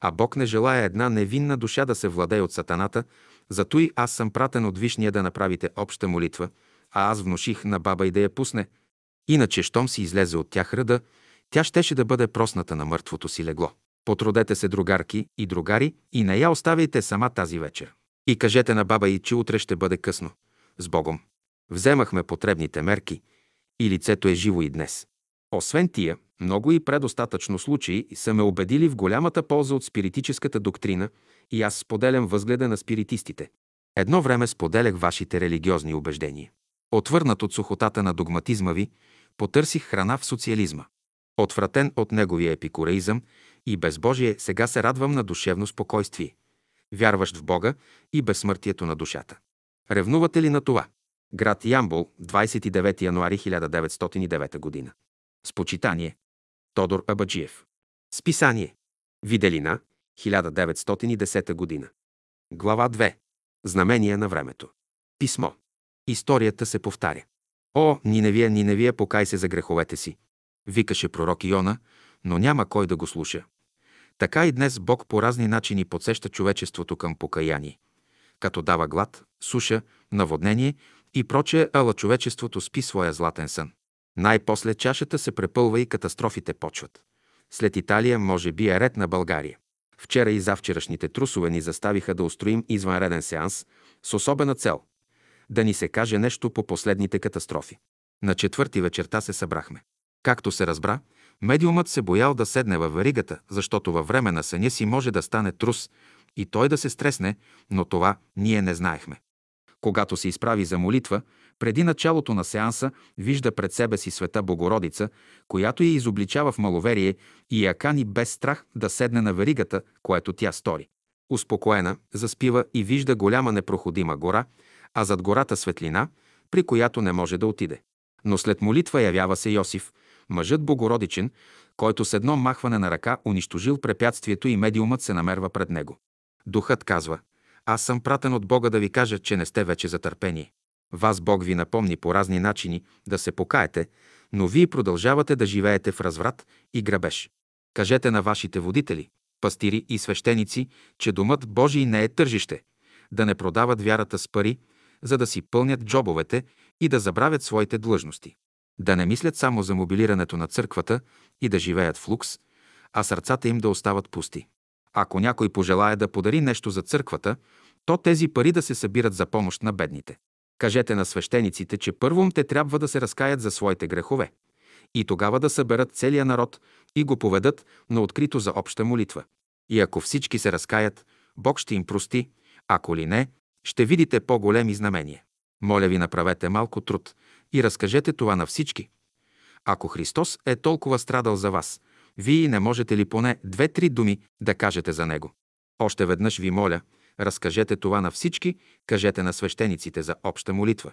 а 0.00 0.10
Бог 0.10 0.36
не 0.36 0.46
желая 0.46 0.84
една 0.84 1.08
невинна 1.08 1.56
душа 1.56 1.84
да 1.84 1.94
се 1.94 2.08
владее 2.08 2.40
от 2.40 2.52
сатаната, 2.52 3.04
зато 3.50 3.78
и 3.78 3.90
аз 3.96 4.12
съм 4.12 4.30
пратен 4.30 4.64
от 4.64 4.78
Вишния 4.78 5.12
да 5.12 5.22
направите 5.22 5.70
обща 5.76 6.08
молитва, 6.08 6.48
а 6.90 7.10
аз 7.10 7.22
внуших 7.22 7.64
на 7.64 7.80
баба 7.80 8.06
и 8.06 8.10
да 8.10 8.20
я 8.20 8.30
пусне. 8.30 8.66
Иначе, 9.28 9.62
щом 9.62 9.88
си 9.88 10.02
излезе 10.02 10.36
от 10.36 10.50
тях 10.50 10.74
ръда, 10.74 11.00
тя 11.50 11.64
щеше 11.64 11.94
да 11.94 12.04
бъде 12.04 12.26
просната 12.26 12.76
на 12.76 12.84
мъртвото 12.84 13.28
си 13.28 13.44
легло. 13.44 13.70
Потрудете 14.04 14.54
се, 14.54 14.68
другарки 14.68 15.26
и 15.38 15.46
другари, 15.46 15.94
и 16.12 16.24
не 16.24 16.38
я 16.38 16.50
оставяйте 16.50 17.02
сама 17.02 17.30
тази 17.30 17.58
вечер. 17.58 17.94
И 18.26 18.36
кажете 18.36 18.74
на 18.74 18.84
баба 18.84 19.08
и, 19.08 19.18
че 19.18 19.34
утре 19.34 19.58
ще 19.58 19.76
бъде 19.76 19.96
късно. 19.96 20.30
С 20.78 20.88
Богом. 20.88 21.20
Вземахме 21.70 22.22
потребните 22.22 22.82
мерки 22.82 23.22
и 23.80 23.90
лицето 23.90 24.28
е 24.28 24.34
живо 24.34 24.62
и 24.62 24.70
днес. 24.70 25.06
Освен 25.52 25.88
тия, 25.88 26.16
много 26.40 26.72
и 26.72 26.80
предостатъчно 26.80 27.58
случаи 27.58 28.06
са 28.14 28.34
ме 28.34 28.42
убедили 28.42 28.88
в 28.88 28.96
голямата 28.96 29.42
полза 29.42 29.74
от 29.74 29.84
спиритическата 29.84 30.60
доктрина 30.60 31.08
и 31.50 31.62
аз 31.62 31.74
споделям 31.74 32.26
възгледа 32.26 32.68
на 32.68 32.76
спиритистите. 32.76 33.50
Едно 33.96 34.22
време 34.22 34.46
споделях 34.46 34.96
вашите 34.96 35.40
религиозни 35.40 35.94
убеждения. 35.94 36.50
Отвърнат 36.92 37.42
от 37.42 37.52
сухотата 37.52 38.02
на 38.02 38.14
догматизма 38.14 38.72
ви, 38.72 38.90
потърсих 39.36 39.82
храна 39.82 40.18
в 40.18 40.24
социализма. 40.24 40.84
Отвратен 41.36 41.92
от 41.96 42.12
неговия 42.12 42.52
епикуреизъм 42.52 43.22
и 43.66 43.76
безбожие, 43.76 44.34
сега 44.38 44.66
се 44.66 44.82
радвам 44.82 45.12
на 45.12 45.24
душевно 45.24 45.66
спокойствие. 45.66 46.34
Вярващ 46.92 47.36
в 47.36 47.44
Бога 47.44 47.74
и 48.12 48.22
безсмъртието 48.22 48.86
на 48.86 48.96
душата. 48.96 49.38
Ревнувате 49.90 50.42
ли 50.42 50.50
на 50.50 50.60
това? 50.60 50.86
Град 51.34 51.64
Ямбол, 51.64 52.10
29 52.22 53.02
януари 53.02 53.38
1909 53.38 54.58
година. 54.58 54.92
С 55.46 55.52
почитание. 55.52 56.16
Тодор 56.74 57.04
Абаджиев. 57.06 57.64
Списание. 58.14 58.74
Виделина, 59.22 59.80
1910 60.18 61.54
година. 61.54 61.88
Глава 62.52 62.88
2. 62.88 63.14
Знамения 63.64 64.18
на 64.18 64.28
времето. 64.28 64.68
Писмо. 65.18 65.50
Историята 66.06 66.66
се 66.66 66.78
повтаря. 66.78 67.24
О, 67.74 67.98
Ниневия, 68.04 68.50
Ниневия, 68.50 68.92
покай 68.92 69.26
се 69.26 69.36
за 69.36 69.48
греховете 69.48 69.96
си. 69.96 70.16
Викаше 70.66 71.08
пророк 71.08 71.44
Иона, 71.44 71.78
но 72.24 72.38
няма 72.38 72.66
кой 72.66 72.86
да 72.86 72.96
го 72.96 73.06
слуша. 73.06 73.44
Така 74.18 74.46
и 74.46 74.52
днес 74.52 74.78
Бог 74.78 75.06
по 75.08 75.22
разни 75.22 75.48
начини 75.48 75.84
подсеща 75.84 76.28
човечеството 76.28 76.96
към 76.96 77.14
покаяние. 77.14 77.78
Като 78.40 78.62
дава 78.62 78.88
глад, 78.88 79.24
суша, 79.42 79.82
наводнение 80.12 80.74
и 81.14 81.24
прочее, 81.24 81.68
ала 81.72 81.94
човечеството 81.94 82.60
спи 82.60 82.82
своя 82.82 83.12
златен 83.12 83.48
сън. 83.48 83.72
Най-после 84.16 84.74
чашата 84.74 85.18
се 85.18 85.32
препълва 85.32 85.80
и 85.80 85.86
катастрофите 85.86 86.54
почват. 86.54 87.02
След 87.50 87.76
Италия 87.76 88.18
може 88.18 88.52
би 88.52 88.68
е 88.68 88.80
ред 88.80 88.96
на 88.96 89.08
България. 89.08 89.58
Вчера 90.00 90.30
и 90.30 90.40
завчерашните 90.40 91.08
трусове 91.08 91.50
ни 91.50 91.60
заставиха 91.60 92.14
да 92.14 92.24
устроим 92.24 92.64
извънреден 92.68 93.22
сеанс 93.22 93.66
с 94.02 94.14
особена 94.14 94.54
цел– 94.54 94.82
да 95.50 95.64
ни 95.64 95.74
се 95.74 95.88
каже 95.88 96.18
нещо 96.18 96.50
по 96.50 96.66
последните 96.66 97.18
катастрофи. 97.18 97.78
На 98.22 98.34
четвърти 98.34 98.80
вечерта 98.80 99.20
се 99.20 99.32
събрахме. 99.32 99.82
Както 100.22 100.52
се 100.52 100.66
разбра, 100.66 101.00
медиумът 101.42 101.88
се 101.88 102.02
боял 102.02 102.34
да 102.34 102.46
седне 102.46 102.78
във 102.78 102.94
веригата, 102.94 103.40
защото 103.50 103.92
във 103.92 104.08
време 104.08 104.32
на 104.32 104.42
съня 104.42 104.70
си 104.70 104.86
може 104.86 105.10
да 105.10 105.22
стане 105.22 105.52
трус 105.52 105.90
и 106.36 106.46
той 106.46 106.68
да 106.68 106.78
се 106.78 106.90
стресне, 106.90 107.36
но 107.70 107.84
това 107.84 108.16
ние 108.36 108.62
не 108.62 108.74
знаехме. 108.74 109.20
Когато 109.80 110.16
се 110.16 110.28
изправи 110.28 110.64
за 110.64 110.78
молитва, 110.78 111.22
преди 111.58 111.82
началото 111.82 112.34
на 112.34 112.44
сеанса 112.44 112.90
вижда 113.18 113.54
пред 113.54 113.72
себе 113.72 113.96
си 113.96 114.10
света 114.10 114.42
Богородица, 114.42 115.08
която 115.48 115.82
я 115.82 115.90
изобличава 115.90 116.52
в 116.52 116.58
маловерие 116.58 117.14
и 117.50 117.66
я 117.66 117.74
кани 117.74 118.04
без 118.04 118.30
страх 118.30 118.66
да 118.74 118.90
седне 118.90 119.20
на 119.20 119.34
веригата, 119.34 119.82
което 120.02 120.32
тя 120.32 120.52
стори. 120.52 120.88
Успокоена, 121.30 121.96
заспива 122.14 122.64
и 122.74 122.84
вижда 122.84 123.16
голяма 123.16 123.52
непроходима 123.52 124.16
гора, 124.16 124.44
а 124.94 125.04
зад 125.04 125.22
гората 125.22 125.56
светлина, 125.56 126.08
при 126.50 126.62
която 126.62 127.02
не 127.02 127.12
може 127.12 127.38
да 127.38 127.46
отиде. 127.46 127.82
Но 128.24 128.38
след 128.38 128.62
молитва 128.62 129.02
явява 129.02 129.36
се 129.36 129.50
Йосиф, 129.50 129.92
мъжът 130.28 130.64
Богородичен, 130.64 131.30
който 131.76 132.04
с 132.04 132.12
едно 132.12 132.36
махване 132.36 132.78
на 132.78 132.90
ръка 132.90 133.16
унищожил 133.24 133.80
препятствието 133.80 134.48
и 134.48 134.56
медиумът 134.56 135.02
се 135.02 135.14
намерва 135.14 135.50
пред 135.50 135.70
него. 135.70 135.98
Духът 136.46 136.84
казва, 136.84 137.18
аз 137.66 137.82
съм 137.82 138.00
пратен 138.00 138.32
от 138.32 138.46
Бога 138.46 138.70
да 138.70 138.78
ви 138.78 138.90
кажа, 138.90 139.18
че 139.18 139.36
не 139.36 139.46
сте 139.46 139.64
вече 139.64 139.88
за 139.88 139.98
търпение. 139.98 140.52
Вас 140.92 141.20
Бог 141.20 141.44
ви 141.44 141.54
напомни 141.54 141.96
по 141.96 142.14
разни 142.14 142.40
начини 142.40 142.82
да 143.08 143.18
се 143.18 143.32
покаете, 143.32 143.88
но 144.32 144.48
вие 144.48 144.66
продължавате 144.66 145.36
да 145.36 145.46
живеете 145.46 145.92
в 145.92 146.00
разврат 146.00 146.46
и 146.74 146.82
грабеж. 146.82 147.30
Кажете 147.74 148.10
на 148.10 148.22
вашите 148.22 148.60
водители, 148.60 149.08
пастири 149.40 149.84
и 149.88 149.98
свещеници, 149.98 150.68
че 150.98 151.12
домът 151.12 151.48
Божий 151.48 151.86
не 151.86 152.04
е 152.04 152.08
тържище, 152.08 152.62
да 153.12 153.26
не 153.26 153.34
продават 153.34 153.82
вярата 153.82 154.18
с 154.18 154.28
пари, 154.28 154.58
за 155.02 155.18
да 155.18 155.26
си 155.26 155.42
пълнят 155.42 155.84
джобовете 155.84 156.44
и 156.80 156.88
да 156.88 157.00
забравят 157.00 157.42
своите 157.42 157.78
длъжности. 157.78 158.36
Да 158.78 158.96
не 158.96 159.06
мислят 159.06 159.36
само 159.36 159.62
за 159.62 159.74
мобилирането 159.74 160.36
на 160.36 160.46
църквата 160.46 161.00
и 161.40 161.48
да 161.48 161.58
живеят 161.58 161.96
в 161.96 162.08
лукс, 162.08 162.38
а 162.92 163.02
сърцата 163.02 163.48
им 163.48 163.58
да 163.58 163.68
остават 163.68 164.10
пусти. 164.10 164.46
Ако 164.92 165.20
някой 165.20 165.48
пожелая 165.48 165.96
да 165.96 166.08
подари 166.08 166.40
нещо 166.40 166.70
за 166.70 166.82
църквата, 166.82 167.36
то 167.84 167.96
тези 167.96 168.28
пари 168.28 168.52
да 168.52 168.62
се 168.62 168.74
събират 168.74 169.14
за 169.14 169.26
помощ 169.26 169.62
на 169.62 169.72
бедните. 169.72 170.18
Кажете 170.58 170.94
на 170.94 171.04
свещениците, 171.04 171.76
че 171.78 171.92
първом 171.92 172.30
те 172.30 172.44
трябва 172.44 172.78
да 172.78 172.88
се 172.88 173.00
разкаят 173.00 173.40
за 173.40 173.50
своите 173.50 173.86
грехове 173.86 174.30
и 174.94 175.04
тогава 175.04 175.40
да 175.40 175.50
съберат 175.50 175.92
целия 175.92 176.24
народ 176.24 176.60
и 176.96 177.04
го 177.04 177.16
поведат 177.16 177.66
на 177.90 178.00
открито 178.02 178.38
за 178.38 178.52
обща 178.56 178.84
молитва. 178.84 179.24
И 179.68 179.80
ако 179.80 180.00
всички 180.00 180.38
се 180.38 180.52
разкаят, 180.52 181.06
Бог 181.36 181.58
ще 181.58 181.74
им 181.74 181.84
прости, 181.84 182.28
ако 182.68 182.96
ли 182.96 183.06
не, 183.06 183.28
ще 183.64 183.84
видите 183.84 184.20
по-големи 184.20 184.74
знамения. 184.74 185.22
Моля 185.62 185.88
ви, 185.88 185.98
направете 185.98 186.48
малко 186.48 186.80
труд 186.80 187.14
и 187.52 187.62
разкажете 187.62 188.12
това 188.12 188.36
на 188.36 188.46
всички. 188.46 188.88
Ако 189.64 189.88
Христос 189.88 190.38
е 190.46 190.56
толкова 190.56 190.98
страдал 190.98 191.36
за 191.36 191.50
вас, 191.50 191.80
вие 192.18 192.48
не 192.48 192.58
можете 192.58 192.96
ли 192.96 193.04
поне 193.04 193.36
две-три 193.44 193.88
думи 193.88 194.18
да 194.40 194.54
кажете 194.54 194.92
за 194.92 195.06
Него? 195.06 195.32
Още 195.78 196.06
веднъж 196.06 196.38
ви 196.38 196.50
моля, 196.50 196.80
разкажете 197.20 197.76
това 197.76 198.00
на 198.00 198.10
всички, 198.10 198.54
кажете 198.86 199.22
на 199.22 199.32
свещениците 199.32 200.02
за 200.02 200.14
обща 200.22 200.52
молитва. 200.52 200.92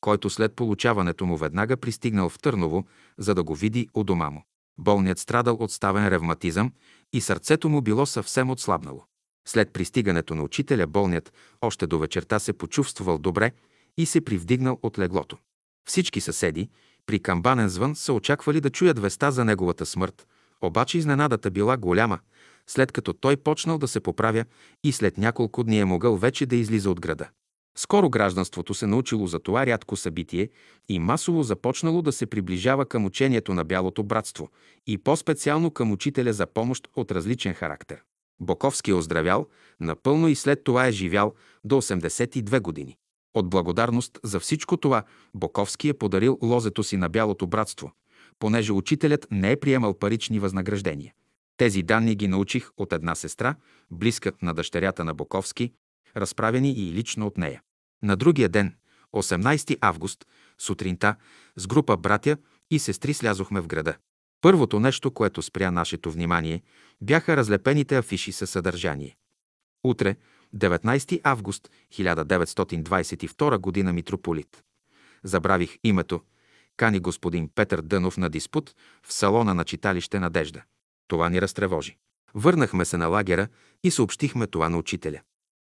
който 0.00 0.30
след 0.30 0.56
получаването 0.56 1.26
му 1.26 1.36
веднага 1.36 1.76
пристигнал 1.76 2.28
в 2.28 2.38
Търново, 2.38 2.84
за 3.18 3.34
да 3.34 3.42
го 3.42 3.54
види 3.54 3.88
у 3.94 4.04
дома 4.04 4.30
му. 4.30 4.44
Болният 4.78 5.18
страдал 5.18 5.54
от 5.54 5.72
ставен 5.72 6.08
ревматизъм 6.08 6.72
и 7.12 7.20
сърцето 7.20 7.68
му 7.68 7.80
било 7.80 8.06
съвсем 8.06 8.50
отслабнало. 8.50 9.04
След 9.48 9.72
пристигането 9.72 10.34
на 10.34 10.42
учителя 10.42 10.86
болният 10.86 11.32
още 11.60 11.86
до 11.86 11.98
вечерта 11.98 12.38
се 12.38 12.52
почувствал 12.52 13.18
добре 13.18 13.52
и 13.96 14.06
се 14.06 14.20
привдигнал 14.20 14.78
от 14.82 14.98
леглото. 14.98 15.38
Всички 15.88 16.20
съседи, 16.20 16.68
при 17.06 17.20
камбанен 17.20 17.68
звън, 17.68 17.96
са 17.96 18.12
очаквали 18.12 18.60
да 18.60 18.70
чуят 18.70 18.98
веста 18.98 19.32
за 19.32 19.44
неговата 19.44 19.86
смърт, 19.86 20.26
обаче 20.62 20.98
изненадата 20.98 21.50
била 21.50 21.76
голяма, 21.76 22.18
след 22.66 22.92
като 22.92 23.12
той 23.12 23.36
почнал 23.36 23.78
да 23.78 23.88
се 23.88 24.00
поправя 24.00 24.44
и 24.84 24.92
след 24.92 25.18
няколко 25.18 25.64
дни 25.64 25.78
е 25.78 25.84
могъл 25.84 26.16
вече 26.16 26.46
да 26.46 26.56
излиза 26.56 26.90
от 26.90 27.00
града. 27.00 27.28
Скоро 27.78 28.10
гражданството 28.10 28.74
се 28.74 28.86
научило 28.86 29.26
за 29.26 29.38
това 29.38 29.66
рядко 29.66 29.96
събитие 29.96 30.48
и 30.88 30.98
масово 30.98 31.42
започнало 31.42 32.02
да 32.02 32.12
се 32.12 32.26
приближава 32.26 32.86
към 32.86 33.04
учението 33.04 33.54
на 33.54 33.64
Бялото 33.64 34.02
братство 34.02 34.48
и 34.86 34.98
по-специално 34.98 35.70
към 35.70 35.92
учителя 35.92 36.32
за 36.32 36.46
помощ 36.46 36.88
от 36.96 37.12
различен 37.12 37.54
характер. 37.54 38.02
Боковски 38.40 38.90
е 38.90 38.94
оздравял 38.94 39.46
напълно 39.80 40.28
и 40.28 40.34
след 40.34 40.64
това 40.64 40.86
е 40.86 40.92
живял 40.92 41.34
до 41.64 41.82
82 41.82 42.60
години. 42.60 42.96
От 43.34 43.50
благодарност 43.50 44.18
за 44.24 44.40
всичко 44.40 44.76
това 44.76 45.02
Боковски 45.34 45.88
е 45.88 45.94
подарил 45.94 46.38
лозето 46.42 46.82
си 46.82 46.96
на 46.96 47.08
Бялото 47.08 47.46
братство, 47.46 47.92
понеже 48.42 48.72
учителят 48.72 49.26
не 49.30 49.52
е 49.52 49.56
приемал 49.56 49.98
парични 49.98 50.38
възнаграждения. 50.38 51.12
Тези 51.56 51.82
данни 51.82 52.14
ги 52.14 52.28
научих 52.28 52.70
от 52.76 52.92
една 52.92 53.14
сестра, 53.14 53.54
близка 53.90 54.32
на 54.42 54.54
дъщерята 54.54 55.04
на 55.04 55.14
Боковски, 55.14 55.72
разправени 56.16 56.72
и 56.72 56.92
лично 56.92 57.26
от 57.26 57.38
нея. 57.38 57.62
На 58.02 58.16
другия 58.16 58.48
ден, 58.48 58.74
18 59.14 59.78
август, 59.80 60.26
сутринта, 60.58 61.16
с 61.56 61.66
група 61.66 61.96
братя 61.96 62.36
и 62.70 62.78
сестри 62.78 63.14
слязохме 63.14 63.60
в 63.60 63.66
града. 63.66 63.96
Първото 64.40 64.80
нещо, 64.80 65.10
което 65.10 65.42
спря 65.42 65.70
нашето 65.70 66.10
внимание, 66.10 66.62
бяха 67.00 67.36
разлепените 67.36 67.96
афиши 67.96 68.32
със 68.32 68.50
съдържание. 68.50 69.16
Утре, 69.84 70.16
19 70.56 71.20
август 71.24 71.70
1922 71.94 73.84
г. 73.84 73.92
митрополит. 73.92 74.62
Забравих 75.24 75.78
името. 75.84 76.20
Кани 76.76 77.00
господин 77.00 77.48
Петър 77.54 77.82
Дънов 77.82 78.16
на 78.16 78.30
диспут 78.30 78.74
в 79.06 79.12
салона 79.12 79.54
на 79.54 79.64
читалище 79.64 80.20
Надежда. 80.20 80.62
Това 81.08 81.28
ни 81.28 81.42
разтревожи. 81.42 81.96
Върнахме 82.34 82.84
се 82.84 82.96
на 82.96 83.06
лагера 83.06 83.48
и 83.84 83.90
съобщихме 83.90 84.46
това 84.46 84.68
на 84.68 84.78
учителя. 84.78 85.20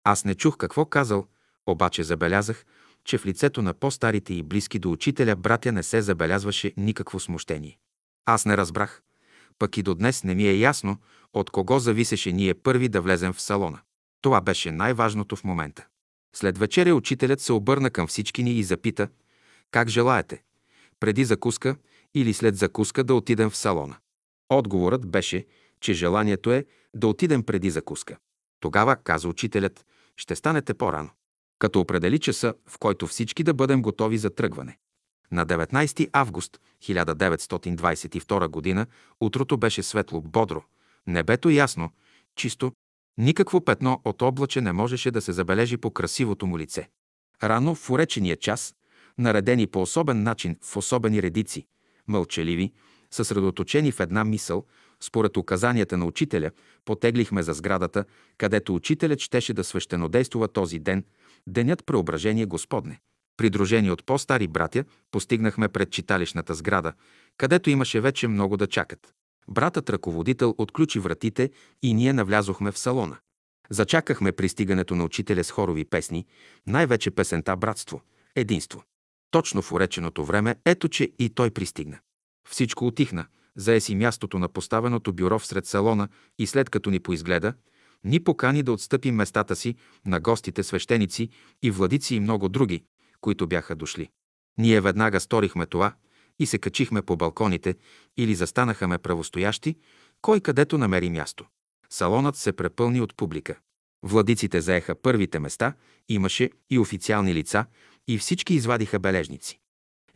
Аз 0.04 0.26
не 0.26 0.36
чух 0.36 0.58
какво 0.58 0.86
казал, 0.86 1.28
обаче 1.66 2.04
забелязах, 2.04 2.66
че 3.04 3.18
в 3.18 3.26
лицето 3.26 3.62
на 3.62 3.74
по-старите 3.74 4.34
и 4.34 4.44
близки 4.44 4.80
до 4.80 4.92
учителя 4.92 5.36
братя 5.36 5.72
не 5.72 5.84
се 5.84 6.02
забелязваше 6.02 6.74
никакво 6.78 7.20
смущение. 7.20 7.78
Аз 8.26 8.46
не 8.46 8.58
разбрах, 8.58 9.02
пък 9.60 9.78
и 9.78 9.84
до 9.84 9.96
днес 9.96 10.24
не 10.24 10.36
ми 10.36 10.48
е 10.48 10.58
ясно 10.58 10.98
от 11.34 11.50
кого 11.50 11.80
зависеше 11.80 12.32
ние 12.32 12.54
първи 12.54 12.90
да 12.90 13.02
влезем 13.02 13.34
в 13.34 13.42
салона. 13.42 13.80
Това 14.22 14.42
беше 14.42 14.72
най-важното 14.72 15.36
в 15.36 15.44
момента. 15.44 15.86
След 16.36 16.58
вечеря 16.58 16.96
учителят 16.96 17.42
се 17.42 17.54
обърна 17.54 17.90
към 17.90 18.08
всички 18.08 18.44
ни 18.44 18.52
и 18.52 18.64
запита 18.64 19.08
как 19.72 19.90
желаете, 19.90 20.42
преди 21.06 21.26
закуска 21.26 21.76
или 22.14 22.34
след 22.34 22.58
закуска 22.58 23.04
да 23.04 23.16
отидем 23.16 23.50
в 23.50 23.58
салона. 23.58 23.98
Отговорът 24.50 25.08
беше, 25.08 25.46
че 25.80 25.94
желанието 25.94 26.52
е 26.52 26.66
да 26.96 27.08
отидем 27.08 27.44
преди 27.44 27.70
закуска. 27.70 28.18
Тогава, 28.60 28.96
каза 28.96 29.30
учителят, 29.30 29.86
ще 30.18 30.36
станете 30.36 30.74
по-рано. 30.74 31.10
Като 31.60 31.80
определи 31.80 32.20
часа, 32.20 32.54
в 32.68 32.80
който 32.80 33.08
всички 33.08 33.44
да 33.44 33.54
бъдем 33.54 33.82
готови 33.82 34.18
за 34.18 34.30
тръгване. 34.30 34.78
На 35.32 35.46
19 35.46 36.10
август 36.14 36.60
1922 36.84 38.76
г. 38.76 38.86
утрото 39.22 39.58
беше 39.58 39.84
светло, 39.84 40.22
бодро, 40.22 40.64
небето 41.08 41.50
ясно, 41.50 41.90
чисто, 42.36 42.72
никакво 43.18 43.62
петно 43.62 44.02
от 44.06 44.22
облаче 44.22 44.62
не 44.62 44.72
можеше 44.72 45.12
да 45.12 45.22
се 45.22 45.34
забележи 45.34 45.78
по 45.78 45.92
красивото 45.92 46.48
му 46.48 46.60
лице. 46.60 46.90
Рано 47.44 47.76
в 47.76 47.90
уречения 47.90 48.36
час, 48.38 48.76
наредени 49.18 49.68
по 49.68 49.82
особен 49.82 50.24
начин 50.24 50.58
в 50.62 50.78
особени 50.78 51.22
редици, 51.22 51.66
мълчаливи, 52.08 52.72
съсредоточени 53.12 53.92
в 53.92 54.00
една 54.00 54.24
мисъл, 54.24 54.66
според 55.02 55.38
указанията 55.38 55.98
на 55.98 56.06
учителя, 56.06 56.52
потеглихме 56.86 57.44
за 57.44 57.54
сградата, 57.54 58.06
където 58.38 58.76
учителят 58.76 59.20
щеше 59.20 59.54
да 59.54 59.64
свещенодействува 59.64 60.48
този 60.48 60.80
ден, 60.80 61.04
денят 61.48 61.86
преображение 61.86 62.46
Господне. 62.46 63.00
Придружени 63.38 63.92
от 63.92 64.06
по-стари 64.06 64.48
братя, 64.48 64.86
постигнахме 65.12 65.68
пред 65.68 65.92
читалищната 65.92 66.54
сграда, 66.54 66.94
където 67.38 67.70
имаше 67.70 68.02
вече 68.02 68.28
много 68.28 68.58
да 68.58 68.68
чакат. 68.68 69.14
Братът 69.48 69.90
ръководител 69.90 70.56
отключи 70.58 71.00
вратите 71.00 71.52
и 71.84 71.94
ние 71.94 72.14
навлязохме 72.14 72.72
в 72.72 72.78
салона. 72.78 73.18
Зачакахме 73.70 74.32
пристигането 74.32 74.96
на 74.96 75.04
учителя 75.04 75.44
с 75.44 75.52
хорови 75.52 75.86
песни, 75.86 76.26
най-вече 76.68 77.12
песента 77.12 77.56
«Братство», 77.56 78.02
«Единство». 78.36 78.84
Точно 79.36 79.62
в 79.62 79.72
уреченото 79.72 80.26
време, 80.26 80.56
ето 80.66 80.90
че 80.90 81.12
и 81.20 81.30
той 81.30 81.52
пристигна. 81.52 82.00
Всичко 82.50 82.88
отихна, 82.88 83.26
зае 83.56 83.80
си 83.80 83.96
мястото 83.96 84.40
на 84.40 84.50
поставеното 84.50 85.14
бюро 85.14 85.40
всред 85.40 85.66
салона 85.66 86.08
и 86.40 86.48
след 86.48 86.70
като 86.70 86.90
ни 86.90 87.00
поизгледа, 87.00 87.54
ни 88.04 88.24
покани 88.24 88.64
да 88.64 88.72
отстъпим 88.72 89.16
местата 89.16 89.56
си 89.56 89.76
на 90.06 90.20
гостите 90.20 90.64
свещеници 90.64 91.30
и 91.64 91.72
владици 91.72 92.16
и 92.16 92.20
много 92.20 92.50
други, 92.50 92.84
които 93.22 93.48
бяха 93.48 93.76
дошли. 93.76 94.10
Ние 94.58 94.82
веднага 94.82 95.20
сторихме 95.20 95.66
това 95.66 95.94
и 96.40 96.46
се 96.46 96.58
качихме 96.58 97.02
по 97.02 97.18
балконите 97.18 97.76
или 98.18 98.36
застанахме 98.36 98.98
правостоящи, 98.98 99.76
кой 100.22 100.40
където 100.40 100.78
намери 100.78 101.10
място. 101.10 101.46
Салонът 101.90 102.36
се 102.36 102.54
препълни 102.54 103.02
от 103.02 103.18
публика. 103.18 103.56
Владиците 104.04 104.62
заеха 104.62 104.96
първите 104.96 105.40
места, 105.40 105.74
имаше 106.10 106.50
и 106.70 106.80
официални 106.80 107.34
лица, 107.34 107.66
и 108.08 108.18
всички 108.18 108.54
извадиха 108.54 109.00
бележници. 109.00 109.60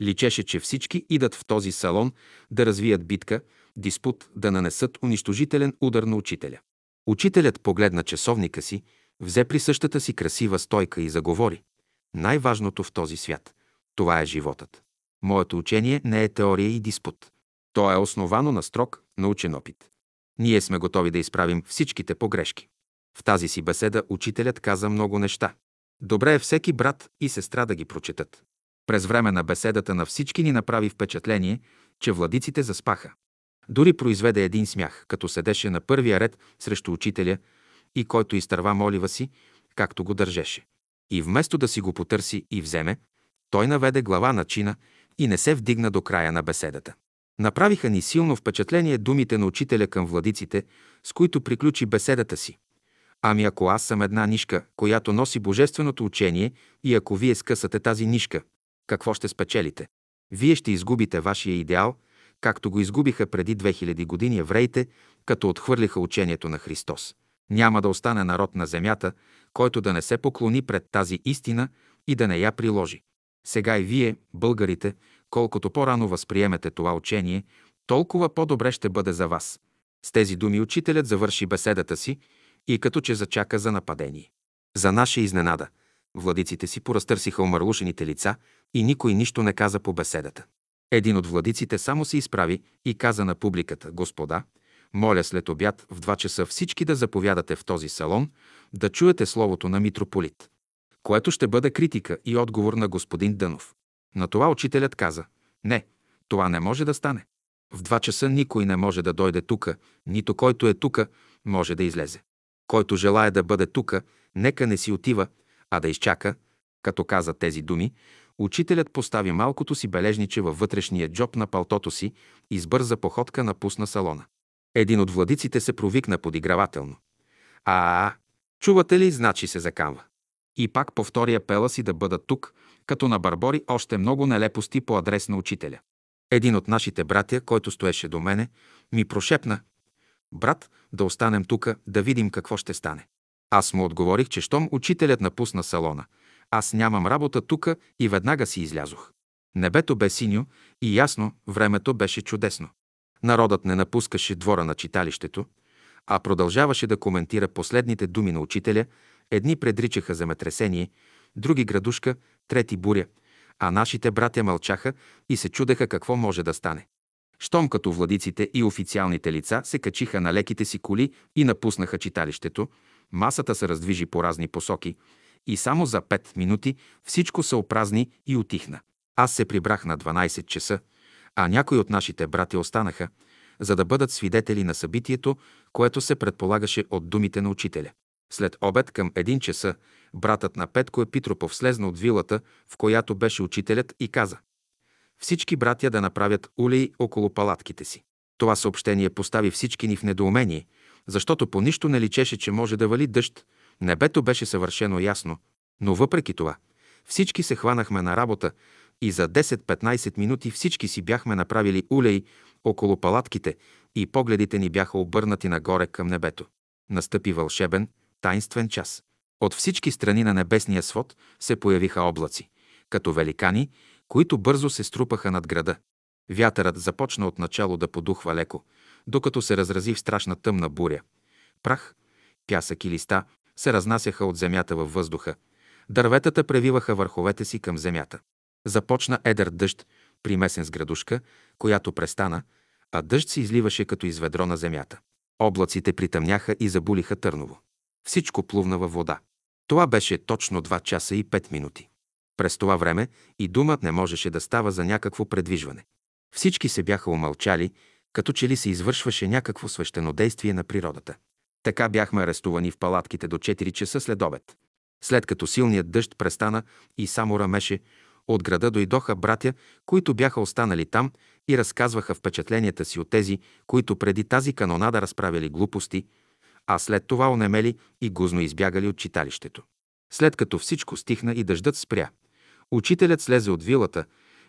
Личеше, 0.01 0.43
че 0.43 0.59
всички 0.59 1.05
идат 1.09 1.35
в 1.35 1.45
този 1.45 1.71
салон 1.71 2.11
да 2.51 2.65
развият 2.65 3.07
битка, 3.07 3.41
диспут, 3.75 4.29
да 4.35 4.51
нанесат 4.51 4.97
унищожителен 5.03 5.73
удар 5.81 6.03
на 6.03 6.15
учителя. 6.15 6.59
Учителят 7.07 7.61
погледна 7.61 8.03
часовника 8.03 8.61
си, 8.61 8.83
взе 9.19 9.43
при 9.43 9.59
същата 9.59 10.01
си 10.01 10.13
красива 10.13 10.59
стойка 10.59 11.01
и 11.01 11.09
заговори. 11.09 11.61
Най-важното 12.15 12.83
в 12.83 12.91
този 12.91 13.17
свят– 13.17 13.53
това 13.95 14.21
е 14.21 14.25
животът. 14.25 14.83
Моето 15.23 15.57
учение 15.57 16.01
не 16.03 16.23
е 16.23 16.29
теория 16.29 16.69
и 16.69 16.79
диспут. 16.79 17.31
То 17.73 17.91
е 17.91 17.97
основано 17.97 18.51
на 18.51 18.63
строг 18.63 19.03
научен 19.17 19.55
опит. 19.55 19.89
Ние 20.39 20.61
сме 20.61 20.77
готови 20.77 21.11
да 21.11 21.19
изправим 21.19 21.63
всичките 21.65 22.15
погрешки. 22.15 22.67
В 23.17 23.23
тази 23.23 23.47
си 23.47 23.61
беседа 23.61 24.03
учителят 24.09 24.59
каза 24.59 24.89
много 24.89 25.19
неща. 25.19 25.53
Добре 26.01 26.33
е 26.33 26.39
всеки 26.39 26.73
брат 26.73 27.09
и 27.21 27.29
сестра 27.29 27.65
да 27.65 27.75
ги 27.75 27.85
прочетат. 27.85 28.43
През 28.87 29.05
време 29.05 29.31
на 29.31 29.43
беседата 29.43 29.95
на 29.95 30.05
всички 30.05 30.43
ни 30.43 30.51
направи 30.51 30.89
впечатление, 30.89 31.59
че 31.99 32.11
владиците 32.11 32.63
заспаха. 32.63 33.13
Дори 33.69 33.93
произведе 33.93 34.43
един 34.43 34.65
смях, 34.65 35.05
като 35.07 35.27
седеше 35.27 35.69
на 35.69 35.81
първия 35.81 36.19
ред 36.19 36.37
срещу 36.59 36.91
учителя 36.91 37.37
и 37.95 38.05
който 38.05 38.35
изтърва 38.35 38.73
молива 38.73 39.09
си, 39.09 39.29
както 39.75 40.03
го 40.03 40.13
държеше. 40.13 40.65
И 41.11 41.21
вместо 41.21 41.57
да 41.57 41.67
си 41.67 41.81
го 41.81 41.93
потърси 41.93 42.45
и 42.51 42.61
вземе, 42.61 42.97
той 43.49 43.67
наведе 43.67 44.01
глава 44.01 44.33
на 44.33 44.45
чина 44.45 44.75
и 45.17 45.27
не 45.27 45.37
се 45.37 45.55
вдигна 45.55 45.91
до 45.91 46.01
края 46.01 46.31
на 46.31 46.43
беседата. 46.43 46.93
Направиха 47.39 47.89
ни 47.89 48.01
силно 48.01 48.35
впечатление 48.35 48.97
думите 48.97 49.37
на 49.37 49.45
учителя 49.45 49.87
към 49.87 50.05
владиците, 50.05 50.63
с 51.03 51.13
които 51.13 51.41
приключи 51.41 51.85
беседата 51.85 52.37
си. 52.37 52.57
Ами 53.21 53.43
ако 53.43 53.67
аз 53.67 53.83
съм 53.83 54.01
една 54.01 54.25
нишка, 54.25 54.65
която 54.75 55.13
носи 55.13 55.39
божественото 55.39 56.05
учение 56.05 56.51
и 56.83 56.95
ако 56.95 57.15
вие 57.15 57.35
скъсате 57.35 57.79
тази 57.79 58.05
нишка, 58.05 58.41
какво 58.87 59.13
ще 59.13 59.27
спечелите? 59.27 59.87
Вие 60.31 60.55
ще 60.55 60.71
изгубите 60.71 61.19
вашия 61.19 61.55
идеал, 61.55 61.95
както 62.41 62.71
го 62.71 62.79
изгубиха 62.79 63.27
преди 63.27 63.57
2000 63.57 64.05
години 64.05 64.37
евреите, 64.37 64.87
като 65.25 65.49
отхвърлиха 65.49 65.99
учението 65.99 66.49
на 66.49 66.57
Христос. 66.57 67.15
Няма 67.49 67.81
да 67.81 67.89
остане 67.89 68.23
народ 68.23 68.55
на 68.55 68.65
земята, 68.65 69.11
който 69.53 69.81
да 69.81 69.93
не 69.93 70.01
се 70.01 70.17
поклони 70.17 70.61
пред 70.61 70.85
тази 70.91 71.19
истина 71.25 71.69
и 72.07 72.15
да 72.15 72.27
не 72.27 72.37
я 72.37 72.51
приложи. 72.51 73.01
Сега 73.47 73.77
и 73.77 73.83
вие, 73.83 74.15
българите, 74.33 74.93
колкото 75.29 75.69
по-рано 75.69 76.07
възприемете 76.07 76.71
това 76.71 76.93
учение, 76.93 77.43
толкова 77.87 78.33
по-добре 78.33 78.71
ще 78.71 78.89
бъде 78.89 79.13
за 79.13 79.27
вас. 79.27 79.59
С 80.05 80.11
тези 80.11 80.35
думи 80.35 80.61
учителят 80.61 81.07
завърши 81.07 81.45
беседата 81.45 81.97
си 81.97 82.17
и 82.69 82.79
като 82.79 83.01
че 83.01 83.15
зачака 83.15 83.59
за 83.59 83.71
нападение. 83.71 84.31
За 84.75 84.91
наша 84.91 85.21
изненада, 85.21 85.67
владиците 86.15 86.67
си 86.67 86.79
поразтърсиха 86.79 87.43
омърлушените 87.43 88.05
лица 88.05 88.35
и 88.73 88.83
никой 88.83 89.13
нищо 89.13 89.43
не 89.43 89.53
каза 89.53 89.79
по 89.79 89.93
беседата. 89.93 90.45
Един 90.91 91.17
от 91.17 91.27
владиците 91.27 91.77
само 91.77 92.05
се 92.05 92.17
изправи 92.17 92.61
и 92.85 92.95
каза 92.95 93.25
на 93.25 93.35
публиката, 93.35 93.91
господа, 93.91 94.43
моля 94.93 95.23
след 95.23 95.49
обяд 95.49 95.85
в 95.91 95.99
два 95.99 96.15
часа 96.15 96.45
всички 96.45 96.85
да 96.85 96.95
заповядате 96.95 97.55
в 97.55 97.65
този 97.65 97.89
салон, 97.89 98.29
да 98.73 98.89
чуете 98.89 99.25
словото 99.25 99.69
на 99.69 99.79
митрополит, 99.79 100.49
което 101.03 101.31
ще 101.31 101.47
бъде 101.47 101.71
критика 101.71 102.17
и 102.25 102.37
отговор 102.37 102.73
на 102.73 102.87
господин 102.87 103.37
Дънов. 103.37 103.75
На 104.15 104.27
това 104.27 104.49
учителят 104.49 104.95
каза, 104.95 105.25
не, 105.63 105.85
това 106.27 106.49
не 106.49 106.59
може 106.59 106.85
да 106.85 106.93
стане. 106.93 107.25
В 107.73 107.81
два 107.81 107.99
часа 107.99 108.29
никой 108.29 108.65
не 108.65 108.75
може 108.75 109.01
да 109.01 109.13
дойде 109.13 109.41
тука, 109.41 109.75
нито 110.05 110.35
който 110.35 110.67
е 110.67 110.73
тука 110.73 111.07
може 111.45 111.75
да 111.75 111.83
излезе. 111.83 112.21
Който 112.69 112.95
желая 112.95 113.31
да 113.31 113.43
бъде 113.43 113.65
тука, 113.65 114.01
нека 114.35 114.67
не 114.67 114.77
си 114.77 114.91
отива, 114.91 115.27
а 115.69 115.79
да 115.79 115.89
изчака. 115.89 116.35
Като 116.83 117.03
каза 117.03 117.33
тези 117.33 117.61
думи, 117.61 117.93
учителят 118.37 118.91
постави 118.93 119.31
малкото 119.31 119.75
си 119.75 119.87
бележниче 119.87 120.41
във 120.41 120.59
вътрешния 120.59 121.09
джоб 121.09 121.35
на 121.35 121.47
палтото 121.47 121.91
си 121.91 122.13
и 122.51 122.59
с 122.59 122.67
бърза 122.67 122.97
походка 122.97 123.43
напусна 123.43 123.87
салона. 123.87 124.25
Един 124.75 124.99
от 124.99 125.11
владиците 125.11 125.59
се 125.59 125.73
провикна 125.73 126.17
подигравателно. 126.17 126.95
А, 127.65 128.13
чувате 128.59 128.99
ли, 128.99 129.11
значи 129.11 129.47
се 129.47 129.59
заканва. 129.59 130.03
И 130.57 130.67
пак 130.67 130.93
повтори 130.95 131.35
апела 131.35 131.69
си 131.69 131.83
да 131.83 131.93
бъдат 131.93 132.27
тук, 132.27 132.53
като 132.85 133.07
на 133.07 133.19
Барбори 133.19 133.63
още 133.67 133.97
много 133.97 134.25
нелепости 134.25 134.81
по 134.81 134.97
адрес 134.97 135.29
на 135.29 135.37
учителя. 135.37 135.79
Един 136.31 136.55
от 136.55 136.67
нашите 136.67 137.03
братя, 137.03 137.41
който 137.41 137.71
стоеше 137.71 138.07
до 138.07 138.19
мене, 138.19 138.49
ми 138.93 139.05
прошепна. 139.05 139.59
Брат, 140.31 140.69
да 140.93 141.03
останем 141.03 141.45
тука, 141.45 141.75
да 141.87 142.01
видим 142.01 142.29
какво 142.29 142.57
ще 142.57 142.73
стане. 142.73 143.07
Аз 143.49 143.73
му 143.73 143.85
отговорих, 143.85 144.29
че 144.29 144.41
щом 144.41 144.69
учителят 144.71 145.21
напусна 145.21 145.63
салона, 145.63 146.05
аз 146.51 146.73
нямам 146.73 147.07
работа 147.07 147.41
тука 147.41 147.75
и 147.99 148.07
веднага 148.07 148.45
си 148.45 148.61
излязох. 148.61 149.11
Небето 149.55 149.95
бе 149.95 150.09
синьо 150.09 150.45
и 150.81 150.97
ясно, 150.97 151.31
времето 151.47 151.93
беше 151.93 152.21
чудесно. 152.21 152.69
Народът 153.23 153.65
не 153.65 153.75
напускаше 153.75 154.35
двора 154.35 154.65
на 154.65 154.75
читалището, 154.75 155.45
а 156.07 156.19
продължаваше 156.19 156.87
да 156.87 156.97
коментира 156.97 157.47
последните 157.47 158.07
думи 158.07 158.31
на 158.31 158.39
учителя. 158.39 158.85
Едни 159.31 159.55
предричаха 159.55 160.15
земетресение, 160.15 160.89
други 161.35 161.65
градушка, 161.65 162.15
трети 162.47 162.77
буря, 162.77 163.05
а 163.59 163.71
нашите 163.71 164.11
братя 164.11 164.43
мълчаха 164.43 164.93
и 165.29 165.37
се 165.37 165.49
чудеха 165.49 165.87
какво 165.87 166.15
може 166.15 166.43
да 166.43 166.53
стане. 166.53 166.87
Щом 167.39 167.69
като 167.69 167.91
владиците 167.91 168.49
и 168.53 168.63
официалните 168.63 169.33
лица 169.33 169.61
се 169.63 169.79
качиха 169.79 170.21
на 170.21 170.33
леките 170.33 170.65
си 170.65 170.79
коли 170.79 171.13
и 171.35 171.43
напуснаха 171.43 171.97
читалището, 171.97 172.67
масата 173.11 173.55
се 173.55 173.67
раздвижи 173.67 174.05
по 174.05 174.23
разни 174.23 174.47
посоки 174.47 174.95
и 175.47 175.57
само 175.57 175.85
за 175.85 176.01
пет 176.01 176.33
минути 176.35 176.75
всичко 177.03 177.43
се 177.43 177.55
опразни 177.55 178.11
и 178.27 178.37
отихна. 178.37 178.79
Аз 179.15 179.33
се 179.33 179.45
прибрах 179.45 179.85
на 179.85 179.97
12 179.97 180.45
часа, 180.45 180.79
а 181.35 181.47
някои 181.47 181.77
от 181.77 181.89
нашите 181.89 182.27
брати 182.27 182.57
останаха, 182.57 183.07
за 183.59 183.75
да 183.75 183.85
бъдат 183.85 184.11
свидетели 184.11 184.63
на 184.63 184.73
събитието, 184.73 185.37
което 185.73 186.01
се 186.01 186.15
предполагаше 186.15 186.83
от 186.89 187.09
думите 187.09 187.41
на 187.41 187.49
учителя. 187.49 187.91
След 188.33 188.57
обед 188.61 188.91
към 188.91 189.11
един 189.15 189.39
часа 189.39 189.75
братът 190.13 190.55
на 190.55 190.67
Петко 190.67 191.01
Епитропов 191.01 191.55
слезна 191.55 191.87
от 191.87 191.99
вилата, 191.99 192.39
в 192.67 192.77
която 192.77 193.15
беше 193.15 193.43
учителят 193.43 193.93
и 193.99 194.07
каза 194.07 194.37
всички 195.19 195.55
братя 195.55 195.89
да 195.89 196.01
направят 196.01 196.51
улей 196.57 196.91
около 196.99 197.33
палатките 197.33 197.85
си. 197.85 198.03
Това 198.37 198.55
съобщение 198.55 199.09
постави 199.09 199.51
всички 199.51 199.87
ни 199.87 199.95
в 199.95 200.03
недоумение, 200.03 200.65
защото 201.07 201.47
по 201.47 201.61
нищо 201.61 201.89
не 201.89 202.01
личеше, 202.01 202.37
че 202.37 202.51
може 202.51 202.77
да 202.77 202.87
вали 202.87 203.07
дъжд. 203.07 203.45
Небето 203.81 204.23
беше 204.23 204.45
съвършено 204.45 204.99
ясно, 204.99 205.37
но 205.81 205.95
въпреки 205.95 206.33
това 206.33 206.55
всички 207.05 207.43
се 207.43 207.55
хванахме 207.55 208.01
на 208.01 208.17
работа 208.17 208.51
и 209.01 209.11
за 209.11 209.29
10-15 209.29 210.17
минути 210.17 210.51
всички 210.51 210.87
си 210.87 211.01
бяхме 211.01 211.35
направили 211.35 211.83
улей 211.89 212.23
около 212.63 212.97
палатките 212.97 213.55
и 213.95 214.05
погледите 214.05 214.59
ни 214.59 214.69
бяха 214.69 214.97
обърнати 214.97 215.49
нагоре 215.49 215.87
към 215.87 216.07
небето. 216.07 216.45
Настъпи 216.89 217.33
вълшебен, 217.33 217.87
тайнствен 218.21 218.69
час. 218.69 219.03
От 219.41 219.53
всички 219.53 219.91
страни 219.91 220.23
на 220.23 220.33
небесния 220.33 220.83
свод 220.83 221.15
се 221.39 221.55
появиха 221.55 222.01
облаци, 222.01 222.49
като 222.89 223.13
великани, 223.13 223.69
които 224.09 224.37
бързо 224.37 224.69
се 224.69 224.83
струпаха 224.83 225.31
над 225.31 225.47
града. 225.47 225.75
Вятърът 226.29 226.77
започна 226.77 227.27
отначало 227.27 227.77
да 227.77 227.87
подухва 227.87 228.35
леко, 228.35 228.65
докато 229.07 229.41
се 229.41 229.57
разрази 229.57 229.93
в 229.93 229.99
страшна 229.99 230.35
тъмна 230.35 230.69
буря. 230.69 231.01
Прах, 231.63 231.95
пясък 232.47 232.85
и 232.85 232.89
листа 232.89 233.23
се 233.55 233.73
разнасяха 233.73 234.25
от 234.25 234.37
земята 234.37 234.75
във 234.75 234.93
въздуха. 234.93 235.35
Дърветата 235.89 236.43
превиваха 236.43 236.95
върховете 236.95 237.45
си 237.45 237.59
към 237.59 237.77
земята. 237.77 238.19
Започна 238.65 239.19
едър 239.23 239.49
дъжд, 239.49 239.87
примесен 240.23 240.63
с 240.63 240.71
градушка, 240.71 241.19
която 241.57 241.91
престана, 241.91 242.43
а 242.91 243.01
дъжд 243.01 243.29
се 243.29 243.41
изливаше 243.41 243.85
като 243.85 244.05
из 244.05 244.19
ведро 244.19 244.45
на 244.45 244.57
земята. 244.57 244.99
Облаците 245.39 245.93
притъмняха 245.93 246.55
и 246.59 246.69
забулиха 246.69 247.15
Търново. 247.15 247.59
Всичко 248.07 248.43
плувна 248.43 248.77
във 248.77 248.93
вода. 248.93 249.19
Това 249.67 249.87
беше 249.87 250.25
точно 250.25 250.61
2 250.61 250.83
часа 250.83 251.15
и 251.15 251.23
5 251.25 251.51
минути. 251.51 251.88
През 252.39 252.57
това 252.57 252.75
време 252.75 253.07
и 253.39 253.47
думът 253.47 253.83
не 253.83 253.91
можеше 253.91 254.29
да 254.29 254.39
става 254.39 254.71
за 254.71 254.85
някакво 254.85 255.25
предвижване. 255.25 255.85
Всички 256.35 256.69
се 256.69 256.83
бяха 256.83 257.11
умълчали, 257.11 257.71
като 258.13 258.33
че 258.33 258.49
ли 258.49 258.55
се 258.55 258.69
извършваше 258.69 259.27
някакво 259.27 259.67
свещенодействие 259.67 260.53
на 260.53 260.63
природата. 260.63 261.15
Така 261.63 261.89
бяхме 261.89 262.23
арестувани 262.23 262.71
в 262.71 262.77
палатките 262.77 263.27
до 263.27 263.37
4 263.37 263.71
часа 263.71 263.99
след 263.99 264.21
обед. 264.21 264.57
След 265.03 265.25
като 265.25 265.47
силният 265.47 265.91
дъжд 265.91 266.15
престана 266.17 266.63
и 266.97 267.07
само 267.07 267.39
рамеше, 267.39 267.79
от 268.27 268.43
града 268.43 268.71
дойдоха 268.71 269.15
братя, 269.15 269.53
които 269.85 270.13
бяха 270.13 270.41
останали 270.41 270.85
там 270.85 271.11
и 271.49 271.57
разказваха 271.57 272.15
впечатленията 272.15 272.85
си 272.85 272.99
от 272.99 273.09
тези, 273.09 273.39
които 273.67 273.95
преди 273.95 274.23
тази 274.23 274.53
канонада 274.53 275.01
разправили 275.01 275.49
глупости, 275.49 276.05
а 276.67 276.79
след 276.79 277.07
това 277.07 277.31
онемели 277.31 277.77
и 278.01 278.09
гузно 278.09 278.41
избягали 278.41 278.87
от 278.87 278.97
читалището. 278.97 279.63
След 280.13 280.35
като 280.35 280.59
всичко 280.59 280.97
стихна 280.97 281.33
и 281.33 281.43
дъждът 281.43 281.75
спря, 281.75 282.09
учителят 282.71 283.21
слезе 283.21 283.51
от 283.51 283.63
вилата 283.63 284.05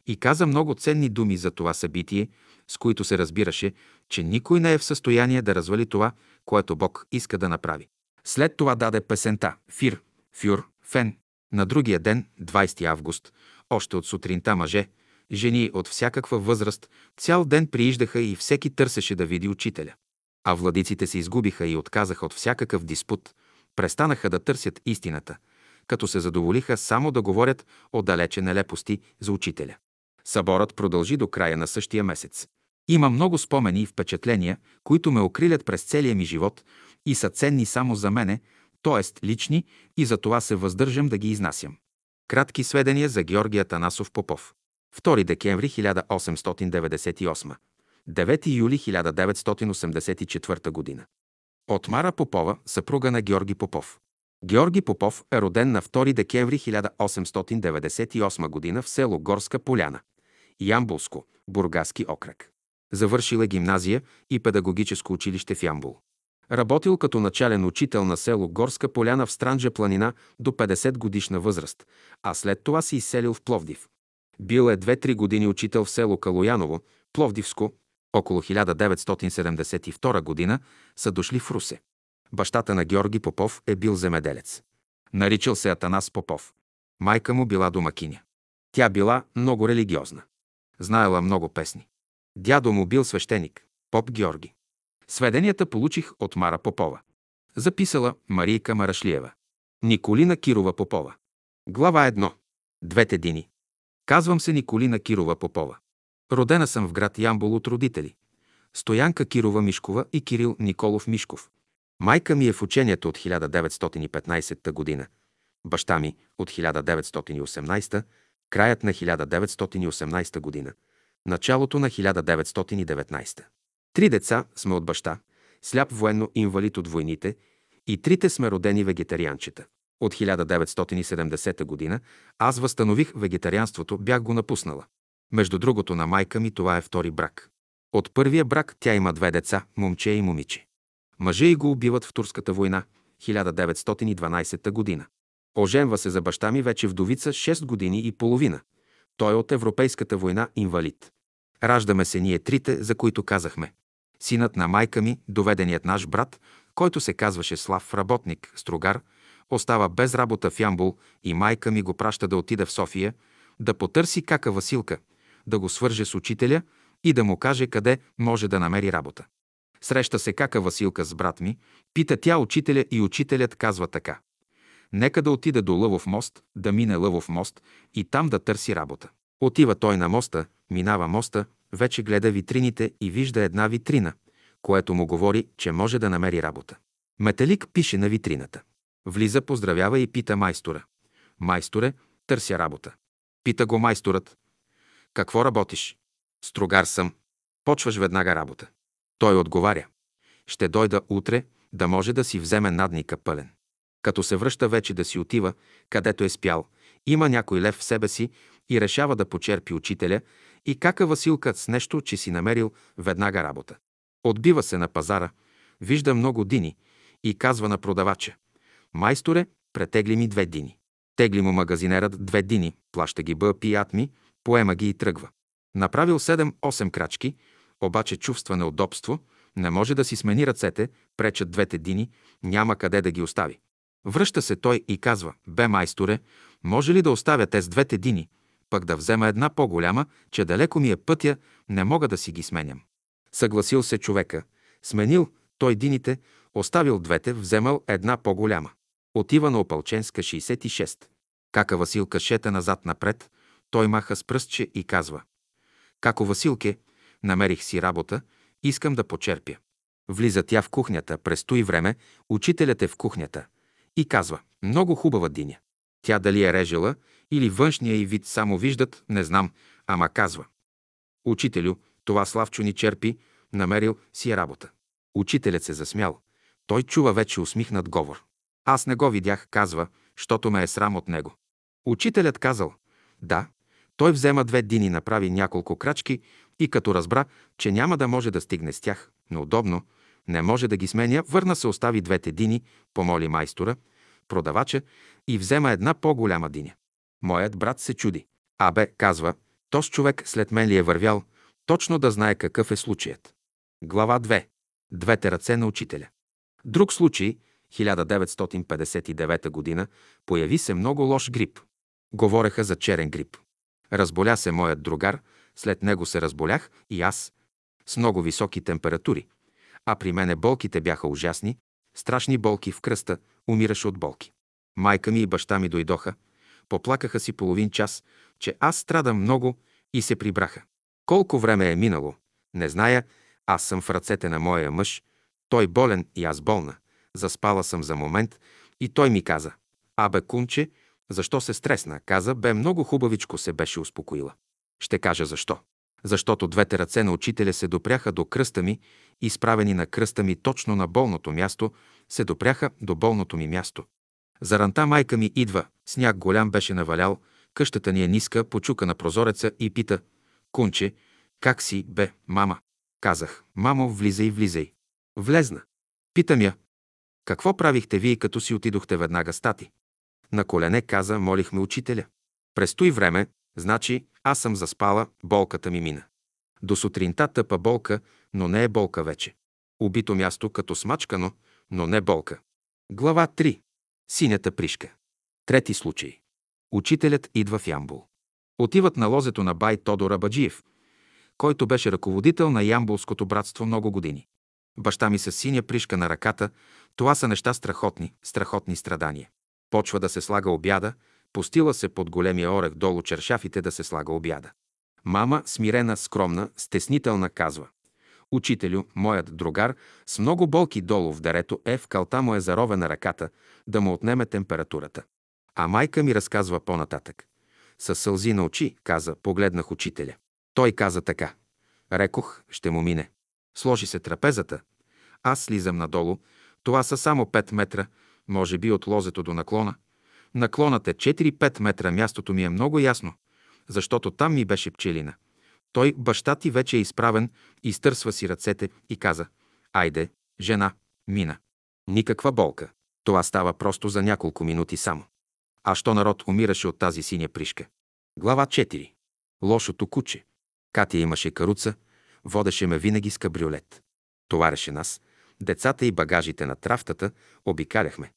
и 0.06 0.16
каза 0.16 0.46
много 0.46 0.74
ценни 0.74 1.08
думи 1.08 1.36
за 1.36 1.50
това 1.50 1.74
събитие, 1.74 2.28
с 2.68 2.78
които 2.78 3.04
се 3.04 3.18
разбираше, 3.18 3.72
че 4.08 4.22
никой 4.22 4.60
не 4.60 4.72
е 4.72 4.78
в 4.78 4.84
състояние 4.84 5.42
да 5.42 5.54
развали 5.54 5.86
това, 5.86 6.12
което 6.44 6.76
Бог 6.76 7.06
иска 7.12 7.38
да 7.38 7.48
направи. 7.48 7.88
След 8.24 8.56
това 8.56 8.74
даде 8.74 9.00
песента 9.00 9.56
«Фир», 9.70 10.00
«Фюр», 10.32 10.68
«Фен». 10.82 11.16
На 11.52 11.66
другия 11.66 11.98
ден, 11.98 12.26
20 12.42 12.84
август, 12.84 13.32
още 13.70 13.96
от 13.96 14.06
сутринта 14.06 14.56
мъже, 14.56 14.88
жени 15.32 15.70
от 15.72 15.88
всякаква 15.88 16.38
възраст, 16.38 16.90
цял 17.16 17.44
ден 17.44 17.66
прииждаха 17.66 18.20
и 18.20 18.36
всеки 18.36 18.70
търсеше 18.70 19.14
да 19.14 19.26
види 19.26 19.48
учителя. 19.48 19.94
А 20.44 20.54
владиците 20.54 21.06
се 21.06 21.18
изгубиха 21.18 21.66
и 21.66 21.76
отказаха 21.76 22.26
от 22.26 22.34
всякакъв 22.34 22.84
диспут, 22.84 23.34
престанаха 23.76 24.30
да 24.30 24.38
търсят 24.38 24.80
истината, 24.86 25.36
като 25.90 26.08
се 26.08 26.20
задоволиха 26.20 26.76
само 26.76 27.10
да 27.10 27.22
говорят 27.22 27.66
отдалече 27.92 28.42
нелепости 28.42 28.98
за 29.20 29.32
учителя. 29.32 29.76
Съборът 30.24 30.76
продължи 30.76 31.16
до 31.16 31.28
края 31.28 31.56
на 31.56 31.66
същия 31.66 32.04
месец. 32.04 32.46
Има 32.88 33.10
много 33.10 33.38
спомени 33.38 33.82
и 33.82 33.86
впечатления, 33.86 34.58
които 34.84 35.12
ме 35.12 35.20
окрилят 35.20 35.64
през 35.64 35.82
целия 35.82 36.14
ми 36.14 36.24
живот 36.24 36.64
и 37.06 37.14
са 37.14 37.30
ценни 37.30 37.66
само 37.66 37.94
за 37.94 38.10
мене, 38.10 38.40
т.е. 38.82 39.26
лични, 39.26 39.64
и 39.96 40.04
за 40.04 40.16
това 40.16 40.40
се 40.40 40.54
въздържам 40.54 41.08
да 41.08 41.18
ги 41.18 41.30
изнасям. 41.30 41.76
Кратки 42.28 42.64
сведения 42.64 43.08
за 43.08 43.22
Георгия 43.22 43.64
Танасов 43.64 44.10
Попов. 44.10 44.54
2 45.02 45.24
декември 45.24 45.68
1898. 45.68 47.56
9 48.08 48.46
юли 48.46 48.78
1984 48.78 50.70
година. 50.70 51.04
От 51.68 51.88
Мара 51.88 52.12
Попова, 52.12 52.56
съпруга 52.66 53.10
на 53.10 53.22
Георги 53.22 53.54
Попов. 53.54 54.00
Георги 54.44 54.80
Попов 54.80 55.24
е 55.32 55.40
роден 55.40 55.72
на 55.72 55.82
2 55.82 56.12
декември 56.12 56.58
1898 56.58 58.48
година 58.48 58.82
в 58.82 58.88
село 58.88 59.18
Горска 59.18 59.58
поляна, 59.58 60.00
Ямбулско, 60.60 61.26
Бургаски 61.48 62.04
окръг. 62.08 62.50
Завършил 62.92 63.38
е 63.38 63.46
гимназия 63.46 64.02
и 64.30 64.38
педагогическо 64.38 65.12
училище 65.12 65.54
в 65.54 65.62
Ямбул. 65.62 65.98
Работил 66.52 66.96
като 66.96 67.20
начален 67.20 67.64
учител 67.64 68.04
на 68.04 68.16
село 68.16 68.48
Горска 68.48 68.92
поляна 68.92 69.26
в 69.26 69.32
Странджа 69.32 69.70
планина 69.70 70.12
до 70.38 70.50
50 70.50 70.98
годишна 70.98 71.40
възраст, 71.40 71.86
а 72.22 72.34
след 72.34 72.64
това 72.64 72.82
се 72.82 72.96
изселил 72.96 73.34
в 73.34 73.42
Пловдив. 73.42 73.88
Бил 74.40 74.70
е 74.70 74.76
2-3 74.76 75.14
години 75.14 75.46
учител 75.46 75.84
в 75.84 75.90
село 75.90 76.18
Калояново, 76.18 76.80
Пловдивско, 77.12 77.72
около 78.12 78.42
1972 78.42 80.20
година 80.20 80.58
са 80.96 81.12
дошли 81.12 81.38
в 81.38 81.50
Русе. 81.50 81.80
Бащата 82.32 82.74
на 82.74 82.84
Георги 82.84 83.20
Попов 83.20 83.62
е 83.66 83.76
бил 83.76 83.94
земеделец. 83.94 84.62
Наричал 85.12 85.54
се 85.54 85.70
Атанас 85.70 86.10
Попов. 86.10 86.54
Майка 87.00 87.34
му 87.34 87.46
била 87.46 87.70
домакиня. 87.70 88.20
Тя 88.72 88.88
била 88.88 89.22
много 89.36 89.68
религиозна. 89.68 90.22
Знаела 90.78 91.22
много 91.22 91.48
песни. 91.48 91.88
Дядо 92.36 92.72
му 92.72 92.86
бил 92.86 93.04
свещеник, 93.04 93.66
поп 93.90 94.10
Георги. 94.10 94.52
Сведенията 95.08 95.66
получих 95.66 96.12
от 96.20 96.36
Мара 96.36 96.58
Попова. 96.58 97.00
Записала 97.56 98.14
Марийка 98.28 98.74
Марашлиева. 98.74 99.32
Николина 99.82 100.36
Кирова 100.36 100.76
Попова. 100.76 101.14
Глава 101.68 102.10
1. 102.10 102.32
Двете 102.82 103.18
дини. 103.18 103.48
Казвам 104.06 104.40
се 104.40 104.52
Николина 104.52 104.98
Кирова 104.98 105.36
Попова. 105.36 105.76
Родена 106.32 106.66
съм 106.66 106.86
в 106.88 106.92
град 106.92 107.18
Ямбол 107.18 107.54
от 107.54 107.66
родители. 107.66 108.14
Стоянка 108.74 109.26
Кирова 109.26 109.62
Мишкова 109.62 110.04
и 110.12 110.24
Кирил 110.24 110.56
Николов 110.58 111.06
Мишков. 111.06 111.50
Майка 112.00 112.36
ми 112.36 112.46
е 112.46 112.52
в 112.52 112.62
учението 112.62 113.08
от 113.08 113.18
1915 113.18 114.72
година. 114.72 115.06
Баща 115.66 115.98
ми 115.98 116.16
от 116.38 116.50
1918, 116.50 118.02
краят 118.50 118.82
на 118.82 118.92
1918 118.92 120.40
година, 120.40 120.72
началото 121.26 121.78
на 121.78 121.90
1919. 121.90 123.44
Три 123.92 124.08
деца 124.08 124.44
сме 124.56 124.74
от 124.74 124.84
баща, 124.84 125.18
сляп 125.62 125.92
военно 125.92 126.30
инвалид 126.34 126.76
от 126.76 126.88
войните 126.88 127.36
и 127.86 128.02
трите 128.02 128.28
сме 128.28 128.50
родени 128.50 128.84
вегетарианчета. 128.84 129.64
От 130.00 130.14
1970 130.14 131.64
година 131.64 132.00
аз 132.38 132.58
възстанових 132.58 133.12
вегетарианството, 133.16 133.98
бях 133.98 134.22
го 134.22 134.34
напуснала. 134.34 134.84
Между 135.32 135.58
другото 135.58 135.94
на 135.94 136.06
майка 136.06 136.40
ми 136.40 136.50
това 136.50 136.76
е 136.76 136.80
втори 136.80 137.10
брак. 137.10 137.50
От 137.92 138.14
първия 138.14 138.44
брак 138.44 138.76
тя 138.80 138.94
има 138.94 139.12
две 139.12 139.30
деца, 139.30 139.64
момче 139.76 140.10
и 140.10 140.22
момиче. 140.22 140.69
Мъже 141.20 141.46
и 141.46 141.54
го 141.54 141.70
убиват 141.70 142.04
в 142.04 142.12
Турската 142.12 142.52
война, 142.52 142.82
1912 143.22 144.70
година. 144.70 145.06
Оженва 145.54 145.98
се 145.98 146.10
за 146.10 146.20
баща 146.20 146.52
ми 146.52 146.62
вече 146.62 146.88
вдовица 146.88 147.30
6 147.30 147.64
години 147.64 148.06
и 148.06 148.12
половина. 148.12 148.60
Той 149.16 149.32
е 149.32 149.36
от 149.36 149.52
Европейската 149.52 150.16
война 150.16 150.48
инвалид. 150.56 151.12
Раждаме 151.64 152.04
се 152.04 152.20
ние 152.20 152.38
трите, 152.38 152.82
за 152.82 152.94
които 152.94 153.22
казахме. 153.22 153.72
Синът 154.20 154.56
на 154.56 154.68
майка 154.68 155.02
ми, 155.02 155.18
доведеният 155.28 155.84
наш 155.84 156.06
брат, 156.06 156.40
който 156.74 157.00
се 157.00 157.14
казваше 157.14 157.56
Слав 157.56 157.94
Работник, 157.94 158.52
Строгар, 158.56 159.00
остава 159.50 159.88
без 159.88 160.14
работа 160.14 160.50
в 160.50 160.60
Ямбул 160.60 160.96
и 161.24 161.34
майка 161.34 161.70
ми 161.70 161.82
го 161.82 161.94
праща 161.94 162.28
да 162.28 162.36
отида 162.36 162.66
в 162.66 162.72
София, 162.72 163.14
да 163.60 163.74
потърси 163.74 164.22
кака 164.22 164.52
Василка, 164.52 164.98
да 165.46 165.58
го 165.58 165.68
свърже 165.68 166.04
с 166.04 166.14
учителя 166.14 166.62
и 167.04 167.12
да 167.12 167.24
му 167.24 167.36
каже 167.36 167.66
къде 167.66 167.98
може 168.18 168.48
да 168.48 168.60
намери 168.60 168.92
работа. 168.92 169.24
Среща 169.84 170.18
се 170.18 170.32
кака 170.32 170.60
Василка 170.60 171.04
с 171.04 171.14
брат 171.14 171.40
ми, 171.40 171.58
пита 171.94 172.16
тя 172.16 172.38
учителя 172.38 172.84
и 172.90 173.00
учителят 173.00 173.56
казва 173.56 173.86
така. 173.86 174.20
Нека 174.92 175.22
да 175.22 175.30
отида 175.30 175.62
до 175.62 175.74
Лъвов 175.74 176.06
мост, 176.06 176.42
да 176.56 176.72
мине 176.72 176.96
Лъвов 176.96 177.28
мост 177.28 177.62
и 177.94 178.04
там 178.04 178.28
да 178.28 178.38
търси 178.38 178.76
работа. 178.76 179.08
Отива 179.40 179.74
той 179.74 179.96
на 179.96 180.08
моста, 180.08 180.46
минава 180.70 181.08
моста, 181.08 181.44
вече 181.72 182.02
гледа 182.02 182.30
витрините 182.30 182.92
и 183.00 183.10
вижда 183.10 183.40
една 183.40 183.68
витрина, 183.68 184.12
което 184.62 184.94
му 184.94 185.06
говори, 185.06 185.48
че 185.56 185.72
може 185.72 185.98
да 185.98 186.10
намери 186.10 186.42
работа. 186.42 186.76
Метелик 187.18 187.66
пише 187.72 187.98
на 187.98 188.08
витрината. 188.08 188.62
Влиза, 189.06 189.40
поздравява 189.42 189.98
и 189.98 190.06
пита 190.06 190.36
майстора. 190.36 190.84
Майсторе, 191.40 191.92
търся 192.26 192.58
работа. 192.58 192.94
Пита 193.44 193.66
го 193.66 193.78
майсторът. 193.78 194.36
Какво 195.14 195.44
работиш? 195.44 195.96
Строгар 196.44 196.84
съм. 196.84 197.14
Почваш 197.64 197.96
веднага 197.96 198.34
работа. 198.34 198.68
Той 199.20 199.36
отговаря. 199.36 199.86
Ще 200.46 200.68
дойда 200.68 201.00
утре, 201.08 201.44
да 201.72 201.88
може 201.88 202.12
да 202.12 202.24
си 202.24 202.38
вземе 202.38 202.70
надника 202.70 203.16
пълен. 203.16 203.48
Като 204.02 204.22
се 204.22 204.36
връща 204.36 204.68
вече 204.68 204.94
да 204.94 205.04
си 205.04 205.18
отива, 205.18 205.52
където 205.90 206.24
е 206.24 206.28
спял, 206.28 206.66
има 207.06 207.28
някой 207.28 207.60
лев 207.60 207.74
в 207.74 207.84
себе 207.84 208.08
си 208.08 208.30
и 208.70 208.80
решава 208.80 209.16
да 209.16 209.24
почерпи 209.24 209.74
учителя 209.74 210.20
и 210.66 210.78
кака 210.78 211.06
Василка 211.06 211.54
с 211.54 211.68
нещо, 211.68 212.00
че 212.00 212.16
си 212.16 212.30
намерил 212.30 212.72
веднага 212.98 213.42
работа. 213.42 213.76
Отбива 214.24 214.62
се 214.62 214.78
на 214.78 214.88
пазара, 214.88 215.30
вижда 215.80 216.14
много 216.14 216.44
дини 216.44 216.76
и 217.24 217.38
казва 217.38 217.68
на 217.68 217.78
продавача. 217.78 218.36
Майсторе, 218.94 219.46
претегли 219.72 220.16
ми 220.16 220.28
две 220.28 220.46
дини. 220.46 220.78
Тегли 221.16 221.40
му 221.40 221.52
магазинерът 221.52 222.26
две 222.26 222.42
дини, 222.42 222.74
плаща 222.92 223.22
ги 223.22 223.34
бъ 223.34 223.54
пият 223.60 223.92
ми, 223.92 224.10
поема 224.44 224.74
ги 224.74 224.88
и 224.88 224.94
тръгва. 224.94 225.28
Направил 225.74 226.18
7-8 226.18 226.90
крачки, 226.90 227.34
обаче 227.80 228.16
чувства 228.16 228.56
неудобство, 228.56 229.18
не 229.56 229.70
може 229.70 229.94
да 229.94 230.04
си 230.04 230.16
смени 230.16 230.46
ръцете, 230.46 230.88
пречат 231.16 231.50
двете 231.50 231.78
дини, 231.78 232.10
няма 232.42 232.76
къде 232.76 233.02
да 233.02 233.10
ги 233.10 233.22
остави. 233.22 233.58
Връща 234.04 234.42
се 234.42 234.56
той 234.56 234.84
и 234.88 234.98
казва, 234.98 235.34
бе 235.48 235.68
майсторе, 235.68 236.18
може 236.64 236.94
ли 236.94 237.02
да 237.02 237.10
оставя 237.10 237.46
те 237.46 237.62
с 237.62 237.68
двете 237.68 237.98
дини, 237.98 238.28
пък 238.70 238.84
да 238.84 238.96
взема 238.96 239.28
една 239.28 239.48
по-голяма, 239.48 240.06
че 240.30 240.44
далеко 240.44 240.80
ми 240.80 240.90
е 240.90 240.96
пътя, 240.96 241.36
не 241.68 241.84
мога 241.84 242.08
да 242.08 242.16
си 242.16 242.32
ги 242.32 242.42
сменям. 242.42 242.80
Съгласил 243.32 243.82
се 243.82 243.98
човека, 243.98 244.42
сменил 244.82 245.28
той 245.58 245.74
дините, 245.74 246.18
оставил 246.54 246.98
двете, 246.98 247.32
вземал 247.32 247.84
една 247.88 248.16
по-голяма. 248.16 248.70
Отива 249.14 249.50
на 249.50 249.60
Опалченска 249.60 250.22
66. 250.22 251.04
Кака 251.52 251.76
Василка 251.76 252.20
шета 252.20 252.50
назад-напред, 252.50 253.30
той 253.70 253.88
маха 253.88 254.16
с 254.16 254.24
пръстче 254.24 254.68
и 254.74 254.84
казва. 254.84 255.22
Како 256.00 256.24
Василке, 256.24 256.78
намерих 257.22 257.62
си 257.62 257.82
работа, 257.82 258.20
искам 258.62 258.94
да 258.94 259.04
почерпя. 259.04 259.56
Влиза 260.08 260.42
тя 260.42 260.62
в 260.62 260.68
кухнята, 260.68 261.18
престои 261.18 261.62
време, 261.62 261.94
учителят 262.28 262.82
е 262.82 262.88
в 262.88 262.96
кухнята 262.96 263.46
и 263.96 264.04
казва, 264.04 264.40
много 264.62 264.94
хубава 264.94 265.28
диня. 265.28 265.56
Тя 266.02 266.18
дали 266.18 266.44
е 266.44 266.52
режела 266.52 266.94
или 267.30 267.50
външния 267.50 267.96
и 267.96 268.06
вид 268.06 268.26
само 268.26 268.58
виждат, 268.58 269.04
не 269.08 269.24
знам, 269.24 269.52
ама 269.86 270.08
казва. 270.08 270.44
Учителю, 271.24 271.74
това 272.04 272.26
Славчо 272.26 272.62
ни 272.62 272.72
черпи, 272.72 273.18
намерил 273.52 273.96
си 274.12 274.30
е 274.30 274.36
работа. 274.36 274.70
Учителят 275.14 275.62
се 275.62 275.72
засмял. 275.72 276.20
Той 276.66 276.82
чува 276.82 277.12
вече 277.12 277.40
усмихнат 277.40 277.88
говор. 277.88 278.22
Аз 278.64 278.86
не 278.86 278.94
го 278.94 279.10
видях, 279.10 279.48
казва, 279.50 279.86
щото 280.16 280.50
ме 280.50 280.62
е 280.62 280.66
срам 280.66 280.96
от 280.96 281.08
него. 281.08 281.34
Учителят 281.86 282.38
казал, 282.38 282.74
да, 283.22 283.46
той 283.96 284.12
взема 284.12 284.44
две 284.44 284.62
дини, 284.62 284.90
направи 284.90 285.30
няколко 285.30 285.76
крачки 285.76 286.20
и 286.60 286.68
като 286.68 286.94
разбра, 286.94 287.24
че 287.58 287.72
няма 287.72 287.96
да 287.96 288.08
може 288.08 288.30
да 288.30 288.40
стигне 288.40 288.72
с 288.72 288.80
тях, 288.80 289.10
неудобно, 289.30 289.82
не 290.28 290.42
може 290.42 290.68
да 290.68 290.76
ги 290.76 290.86
сменя, 290.86 291.22
върна 291.28 291.56
се 291.56 291.68
остави 291.68 292.00
двете 292.00 292.32
дини, 292.32 292.62
помоли 292.94 293.28
майстора, 293.28 293.76
продавача 294.28 294.82
и 295.28 295.38
взема 295.38 295.70
една 295.70 295.94
по-голяма 295.94 296.50
диня. 296.50 296.74
Моят 297.22 297.58
брат 297.58 297.80
се 297.80 297.94
чуди. 297.94 298.26
Абе, 298.58 298.86
казва, 298.86 299.34
тос 299.70 299.90
човек 299.90 300.22
след 300.24 300.50
мен 300.50 300.68
ли 300.68 300.76
е 300.76 300.82
вървял, 300.82 301.22
точно 301.66 301.98
да 301.98 302.10
знае 302.10 302.34
какъв 302.34 302.70
е 302.70 302.76
случаят. 302.76 303.34
Глава 303.84 304.20
2. 304.20 304.46
Двете 304.92 305.30
ръце 305.30 305.56
на 305.56 305.66
учителя. 305.66 306.08
Друг 306.64 306.92
случай, 306.92 307.38
1959 307.74 309.48
година, 309.48 309.86
появи 310.26 310.58
се 310.58 310.74
много 310.74 311.02
лош 311.02 311.30
грип. 311.30 311.60
Говореха 312.14 312.64
за 312.64 312.76
черен 312.76 313.10
грип. 313.10 313.36
Разболя 313.92 314.36
се 314.36 314.50
моят 314.50 314.82
другар, 314.82 315.20
след 315.56 315.82
него 315.82 316.06
се 316.06 316.20
разболях 316.20 316.70
и 316.90 317.02
аз, 317.02 317.32
с 317.86 317.96
много 317.96 318.22
високи 318.22 318.60
температури. 318.60 319.26
А 319.86 319.96
при 319.96 320.12
мене 320.12 320.36
болките 320.36 320.80
бяха 320.80 321.08
ужасни, 321.08 321.58
страшни 321.96 322.38
болки 322.38 322.72
в 322.72 322.80
кръста, 322.80 323.18
умираше 323.48 323.88
от 323.88 323.98
болки. 323.98 324.32
Майка 324.76 325.10
ми 325.10 325.20
и 325.20 325.26
баща 325.26 325.58
ми 325.58 325.68
дойдоха, 325.68 326.14
поплакаха 326.68 327.20
си 327.20 327.32
половин 327.32 327.70
час, 327.70 328.04
че 328.38 328.56
аз 328.60 328.76
страдам 328.76 329.20
много 329.20 329.56
и 329.94 330.02
се 330.02 330.16
прибраха. 330.16 330.62
Колко 331.06 331.38
време 331.38 331.72
е 331.72 331.76
минало, 331.76 332.14
не 332.54 332.68
зная, 332.68 333.04
аз 333.46 333.62
съм 333.62 333.80
в 333.80 333.90
ръцете 333.90 334.28
на 334.28 334.38
моя 334.38 334.70
мъж, 334.70 335.02
той 335.48 335.66
болен 335.66 336.06
и 336.16 336.24
аз 336.24 336.40
болна. 336.40 336.76
Заспала 337.16 337.64
съм 337.64 337.82
за 337.82 337.96
момент 337.96 338.40
и 338.80 338.88
той 338.88 339.10
ми 339.10 339.22
каза, 339.22 339.52
абе, 339.96 340.20
кунче, 340.20 340.70
защо 341.10 341.40
се 341.40 341.54
стресна? 341.54 342.00
Каза, 342.06 342.34
бе 342.34 342.54
много 342.54 342.84
хубавичко 342.84 343.38
се 343.38 343.52
беше 343.52 343.80
успокоила. 343.80 344.34
Ще 344.80 344.98
кажа 344.98 345.26
защо. 345.26 345.58
Защото 346.04 346.48
двете 346.48 346.78
ръце 346.78 347.02
на 347.02 347.12
учителя 347.12 347.52
се 347.52 347.68
допряха 347.68 348.12
до 348.12 348.24
кръста 348.24 348.62
ми, 348.62 348.80
изправени 349.20 349.74
на 349.74 349.86
кръста 349.86 350.22
ми 350.22 350.36
точно 350.36 350.76
на 350.76 350.86
болното 350.86 351.32
място, 351.32 351.72
се 352.08 352.24
допряха 352.24 352.70
до 352.80 352.94
болното 352.94 353.36
ми 353.36 353.48
място. 353.48 353.84
Заранта 354.40 354.86
майка 354.86 355.16
ми 355.16 355.32
идва, 355.34 355.66
сняг 355.88 356.16
голям 356.16 356.50
беше 356.50 356.74
навалял, 356.74 357.20
къщата 357.54 357.92
ни 357.92 358.04
е 358.04 358.08
ниска, 358.08 358.44
почука 358.44 358.86
на 358.86 358.94
прозореца 358.94 359.52
и 359.58 359.70
пита, 359.70 360.00
«Кунче, 360.52 360.94
как 361.40 361.62
си, 361.62 361.84
бе, 361.88 362.12
мама?» 362.28 362.58
Казах, 363.00 363.44
«Мамо, 363.56 363.90
влизай, 363.90 364.30
влизай». 364.30 364.72
Влезна. 365.16 365.62
Питам 366.14 366.40
я, 366.40 366.56
«Какво 367.24 367.56
правихте 367.56 367.98
вие, 367.98 368.16
като 368.16 368.40
си 368.40 368.54
отидохте 368.54 368.96
веднага 368.96 369.32
стати?» 369.32 369.70
На 370.32 370.44
колене 370.44 370.82
каза, 370.82 371.18
молихме 371.18 371.60
учителя. 371.60 372.04
През 372.54 372.74
той 372.74 372.90
време, 372.90 373.26
значи, 373.56 374.06
аз 374.24 374.38
съм 374.38 374.56
заспала, 374.56 375.06
болката 375.24 375.70
ми 375.70 375.80
мина. 375.80 376.02
До 376.62 376.76
сутринта 376.76 377.28
тъпа 377.28 377.58
болка, 377.58 378.00
но 378.34 378.48
не 378.48 378.64
е 378.64 378.68
болка 378.68 379.04
вече. 379.04 379.34
Убито 379.80 380.14
място 380.14 380.50
като 380.50 380.74
смачкано, 380.74 381.32
но 381.70 381.86
не 381.86 382.00
болка. 382.00 382.40
Глава 382.92 383.26
3. 383.26 383.60
Синята 384.10 384.50
пришка. 384.50 384.94
Трети 385.46 385.74
случай. 385.74 386.18
Учителят 386.72 387.30
идва 387.34 387.58
в 387.58 387.66
Ямбул. 387.66 388.06
Отиват 388.58 388.96
на 388.96 389.06
лозето 389.06 389.44
на 389.44 389.54
бай 389.54 389.76
Тодора 389.76 390.18
Баджиев, 390.18 390.62
който 391.38 391.66
беше 391.66 391.92
ръководител 391.92 392.50
на 392.50 392.62
Ямбулското 392.62 393.26
братство 393.26 393.66
много 393.66 393.90
години. 393.90 394.26
Баща 394.78 395.10
ми 395.10 395.18
с 395.18 395.32
синя 395.32 395.62
пришка 395.62 395.96
на 395.96 396.08
ръката, 396.08 396.50
това 396.96 397.14
са 397.14 397.28
неща 397.28 397.54
страхотни, 397.54 398.12
страхотни 398.22 398.76
страдания. 398.76 399.30
Почва 399.70 400.00
да 400.00 400.08
се 400.08 400.20
слага 400.20 400.50
обяда, 400.50 400.92
постила 401.32 401.74
се 401.74 401.88
под 401.88 402.10
големия 402.10 402.52
орех 402.52 402.74
долу 402.74 403.02
чершафите 403.02 403.62
да 403.62 403.72
се 403.72 403.84
слага 403.84 404.12
обяда. 404.12 404.50
Мама, 405.04 405.42
смирена, 405.46 405.96
скромна, 405.96 406.50
стеснителна, 406.56 407.30
казва. 407.30 407.68
Учителю, 408.32 408.84
моят 408.94 409.36
другар, 409.36 409.74
с 410.06 410.18
много 410.18 410.46
болки 410.46 410.80
долу 410.80 411.12
в 411.12 411.20
дарето 411.20 411.60
е, 411.64 411.78
в 411.78 411.88
калта 411.88 412.22
му 412.22 412.34
е 412.34 412.40
заровена 412.40 412.88
ръката, 412.88 413.28
да 413.66 413.80
му 413.80 413.92
отнеме 413.92 414.26
температурата. 414.26 415.02
А 415.54 415.68
майка 415.68 416.02
ми 416.02 416.14
разказва 416.14 416.60
по-нататък. 416.60 417.26
Със 417.78 417.98
сълзи 417.98 418.32
на 418.32 418.44
очи, 418.44 418.76
каза, 418.84 419.14
погледнах 419.22 419.72
учителя. 419.72 420.14
Той 420.54 420.72
каза 420.72 421.02
така. 421.02 421.34
Рекох, 421.92 422.42
ще 422.48 422.70
му 422.70 422.82
мине. 422.82 423.10
Сложи 423.58 423.86
се 423.86 423.98
трапезата. 423.98 424.60
Аз 425.22 425.40
слизам 425.40 425.76
надолу. 425.76 426.18
Това 426.62 426.82
са 426.82 426.96
само 426.96 427.24
5 427.24 427.52
метра, 427.52 427.86
може 428.28 428.58
би 428.58 428.72
от 428.72 428.86
лозето 428.86 429.22
до 429.22 429.34
наклона. 429.34 429.74
Наклонът 430.34 430.88
е 430.88 430.94
4-5 430.94 431.60
метра, 431.60 431.90
мястото 431.90 432.34
ми 432.34 432.44
е 432.44 432.48
много 432.48 432.78
ясно, 432.78 433.14
защото 433.68 434.10
там 434.10 434.34
ми 434.34 434.44
беше 434.44 434.70
пчелина. 434.70 435.14
Той, 435.72 435.94
баща 435.96 436.34
ти, 436.34 436.50
вече 436.50 436.76
е 436.76 436.80
изправен, 436.80 437.30
изтърсва 437.62 438.12
си 438.12 438.28
ръцете 438.28 438.68
и 438.88 438.96
каза 438.96 439.26
«Айде, 439.72 440.10
жена, 440.40 440.72
мина». 441.08 441.36
Никаква 441.88 442.32
болка. 442.32 442.70
Това 443.04 443.22
става 443.22 443.52
просто 443.52 443.88
за 443.88 444.02
няколко 444.02 444.44
минути 444.44 444.76
само. 444.76 445.04
А 445.64 445.74
що 445.74 445.94
народ 445.94 446.24
умираше 446.28 446.68
от 446.68 446.78
тази 446.78 447.02
синя 447.02 447.28
пришка? 447.28 447.66
Глава 448.18 448.46
4. 448.46 448.92
Лошото 449.42 449.86
куче. 449.86 450.24
Катя 450.72 450.98
имаше 450.98 451.30
каруца, 451.30 451.74
водеше 452.24 452.66
ме 452.66 452.78
винаги 452.78 453.10
с 453.10 453.18
кабриолет. 453.18 453.82
Товареше 454.28 454.72
нас, 454.72 455.00
децата 455.42 455.86
и 455.86 455.92
багажите 455.92 456.46
на 456.46 456.56
трафтата, 456.56 457.10
обикаляхме. 457.44 458.12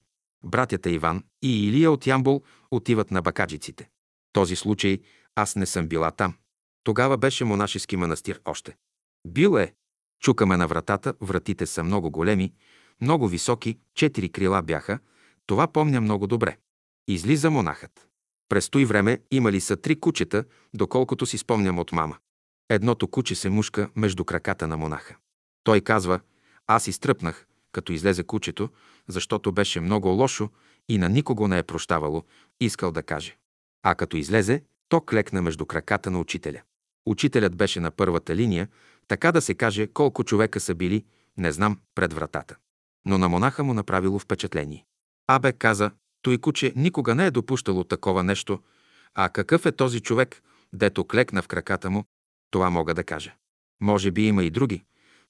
Братята 0.45 0.89
Иван 0.89 1.23
и 1.41 1.67
Илия 1.67 1.91
от 1.91 2.07
Ямбол 2.07 2.43
отиват 2.71 3.11
на 3.11 3.21
бакаджиците. 3.21 3.89
Този 4.33 4.55
случай 4.55 4.99
аз 5.35 5.55
не 5.55 5.65
съм 5.65 5.87
била 5.87 6.11
там. 6.11 6.35
Тогава 6.83 7.17
беше 7.17 7.45
монашески 7.45 7.97
манастир 7.97 8.41
още. 8.45 8.75
Бил 9.27 9.57
е. 9.57 9.73
Чукаме 10.21 10.57
на 10.57 10.67
вратата, 10.67 11.13
вратите 11.21 11.65
са 11.65 11.83
много 11.83 12.11
големи, 12.11 12.53
много 13.01 13.27
високи, 13.27 13.79
четири 13.95 14.29
крила 14.29 14.61
бяха, 14.61 14.99
това 15.45 15.67
помня 15.67 16.01
много 16.01 16.27
добре. 16.27 16.57
Излиза 17.07 17.51
монахът. 17.51 18.07
През 18.49 18.69
той 18.69 18.85
време 18.85 19.19
имали 19.31 19.61
са 19.61 19.77
три 19.77 19.99
кучета, 19.99 20.43
доколкото 20.73 21.25
си 21.25 21.37
спомням 21.37 21.79
от 21.79 21.91
мама. 21.91 22.17
Едното 22.69 23.07
куче 23.07 23.35
се 23.35 23.49
мушка 23.49 23.89
между 23.95 24.25
краката 24.25 24.67
на 24.67 24.77
монаха. 24.77 25.15
Той 25.63 25.81
казва, 25.81 26.19
аз 26.67 26.87
изтръпнах, 26.87 27.47
като 27.71 27.93
излезе 27.93 28.23
кучето, 28.23 28.69
защото 29.07 29.51
беше 29.51 29.79
много 29.79 30.07
лошо 30.07 30.49
и 30.89 30.97
на 30.97 31.09
никого 31.09 31.47
не 31.47 31.57
е 31.57 31.63
прощавало, 31.63 32.23
искал 32.59 32.91
да 32.91 33.03
каже. 33.03 33.37
А 33.83 33.95
като 33.95 34.17
излезе, 34.17 34.63
то 34.89 35.01
клекна 35.01 35.41
между 35.41 35.65
краката 35.65 36.11
на 36.11 36.19
учителя. 36.19 36.61
Учителят 37.05 37.55
беше 37.55 37.79
на 37.79 37.91
първата 37.91 38.35
линия, 38.35 38.67
така 39.07 39.31
да 39.31 39.41
се 39.41 39.53
каже 39.53 39.87
колко 39.87 40.23
човека 40.23 40.59
са 40.59 40.75
били, 40.75 41.05
не 41.37 41.51
знам, 41.51 41.79
пред 41.95 42.13
вратата. 42.13 42.55
Но 43.05 43.17
на 43.17 43.29
монаха 43.29 43.63
му 43.63 43.73
направило 43.73 44.19
впечатление. 44.19 44.85
Абе 45.27 45.53
каза, 45.53 45.91
той 46.21 46.37
куче 46.37 46.73
никога 46.75 47.15
не 47.15 47.25
е 47.25 47.31
допущало 47.31 47.83
такова 47.83 48.23
нещо, 48.23 48.59
а 49.15 49.29
какъв 49.29 49.65
е 49.65 49.71
този 49.71 49.99
човек, 49.99 50.43
дето 50.73 51.07
клекна 51.07 51.41
в 51.41 51.47
краката 51.47 51.89
му, 51.89 52.05
това 52.51 52.69
мога 52.69 52.93
да 52.93 53.03
кажа. 53.03 53.33
Може 53.81 54.11
би 54.11 54.27
има 54.27 54.43
и 54.43 54.49
други, 54.49 54.83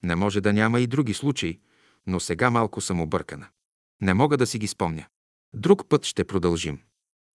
не 0.03 0.15
може 0.15 0.41
да 0.41 0.53
няма 0.53 0.79
и 0.79 0.87
други 0.87 1.13
случаи, 1.13 1.59
но 2.07 2.19
сега 2.19 2.49
малко 2.49 2.81
съм 2.81 3.01
объркана. 3.01 3.47
Не 4.03 4.13
мога 4.13 4.37
да 4.37 4.47
си 4.47 4.59
ги 4.59 4.67
спомня. 4.67 5.05
Друг 5.53 5.89
път 5.89 6.05
ще 6.05 6.23
продължим. 6.23 6.79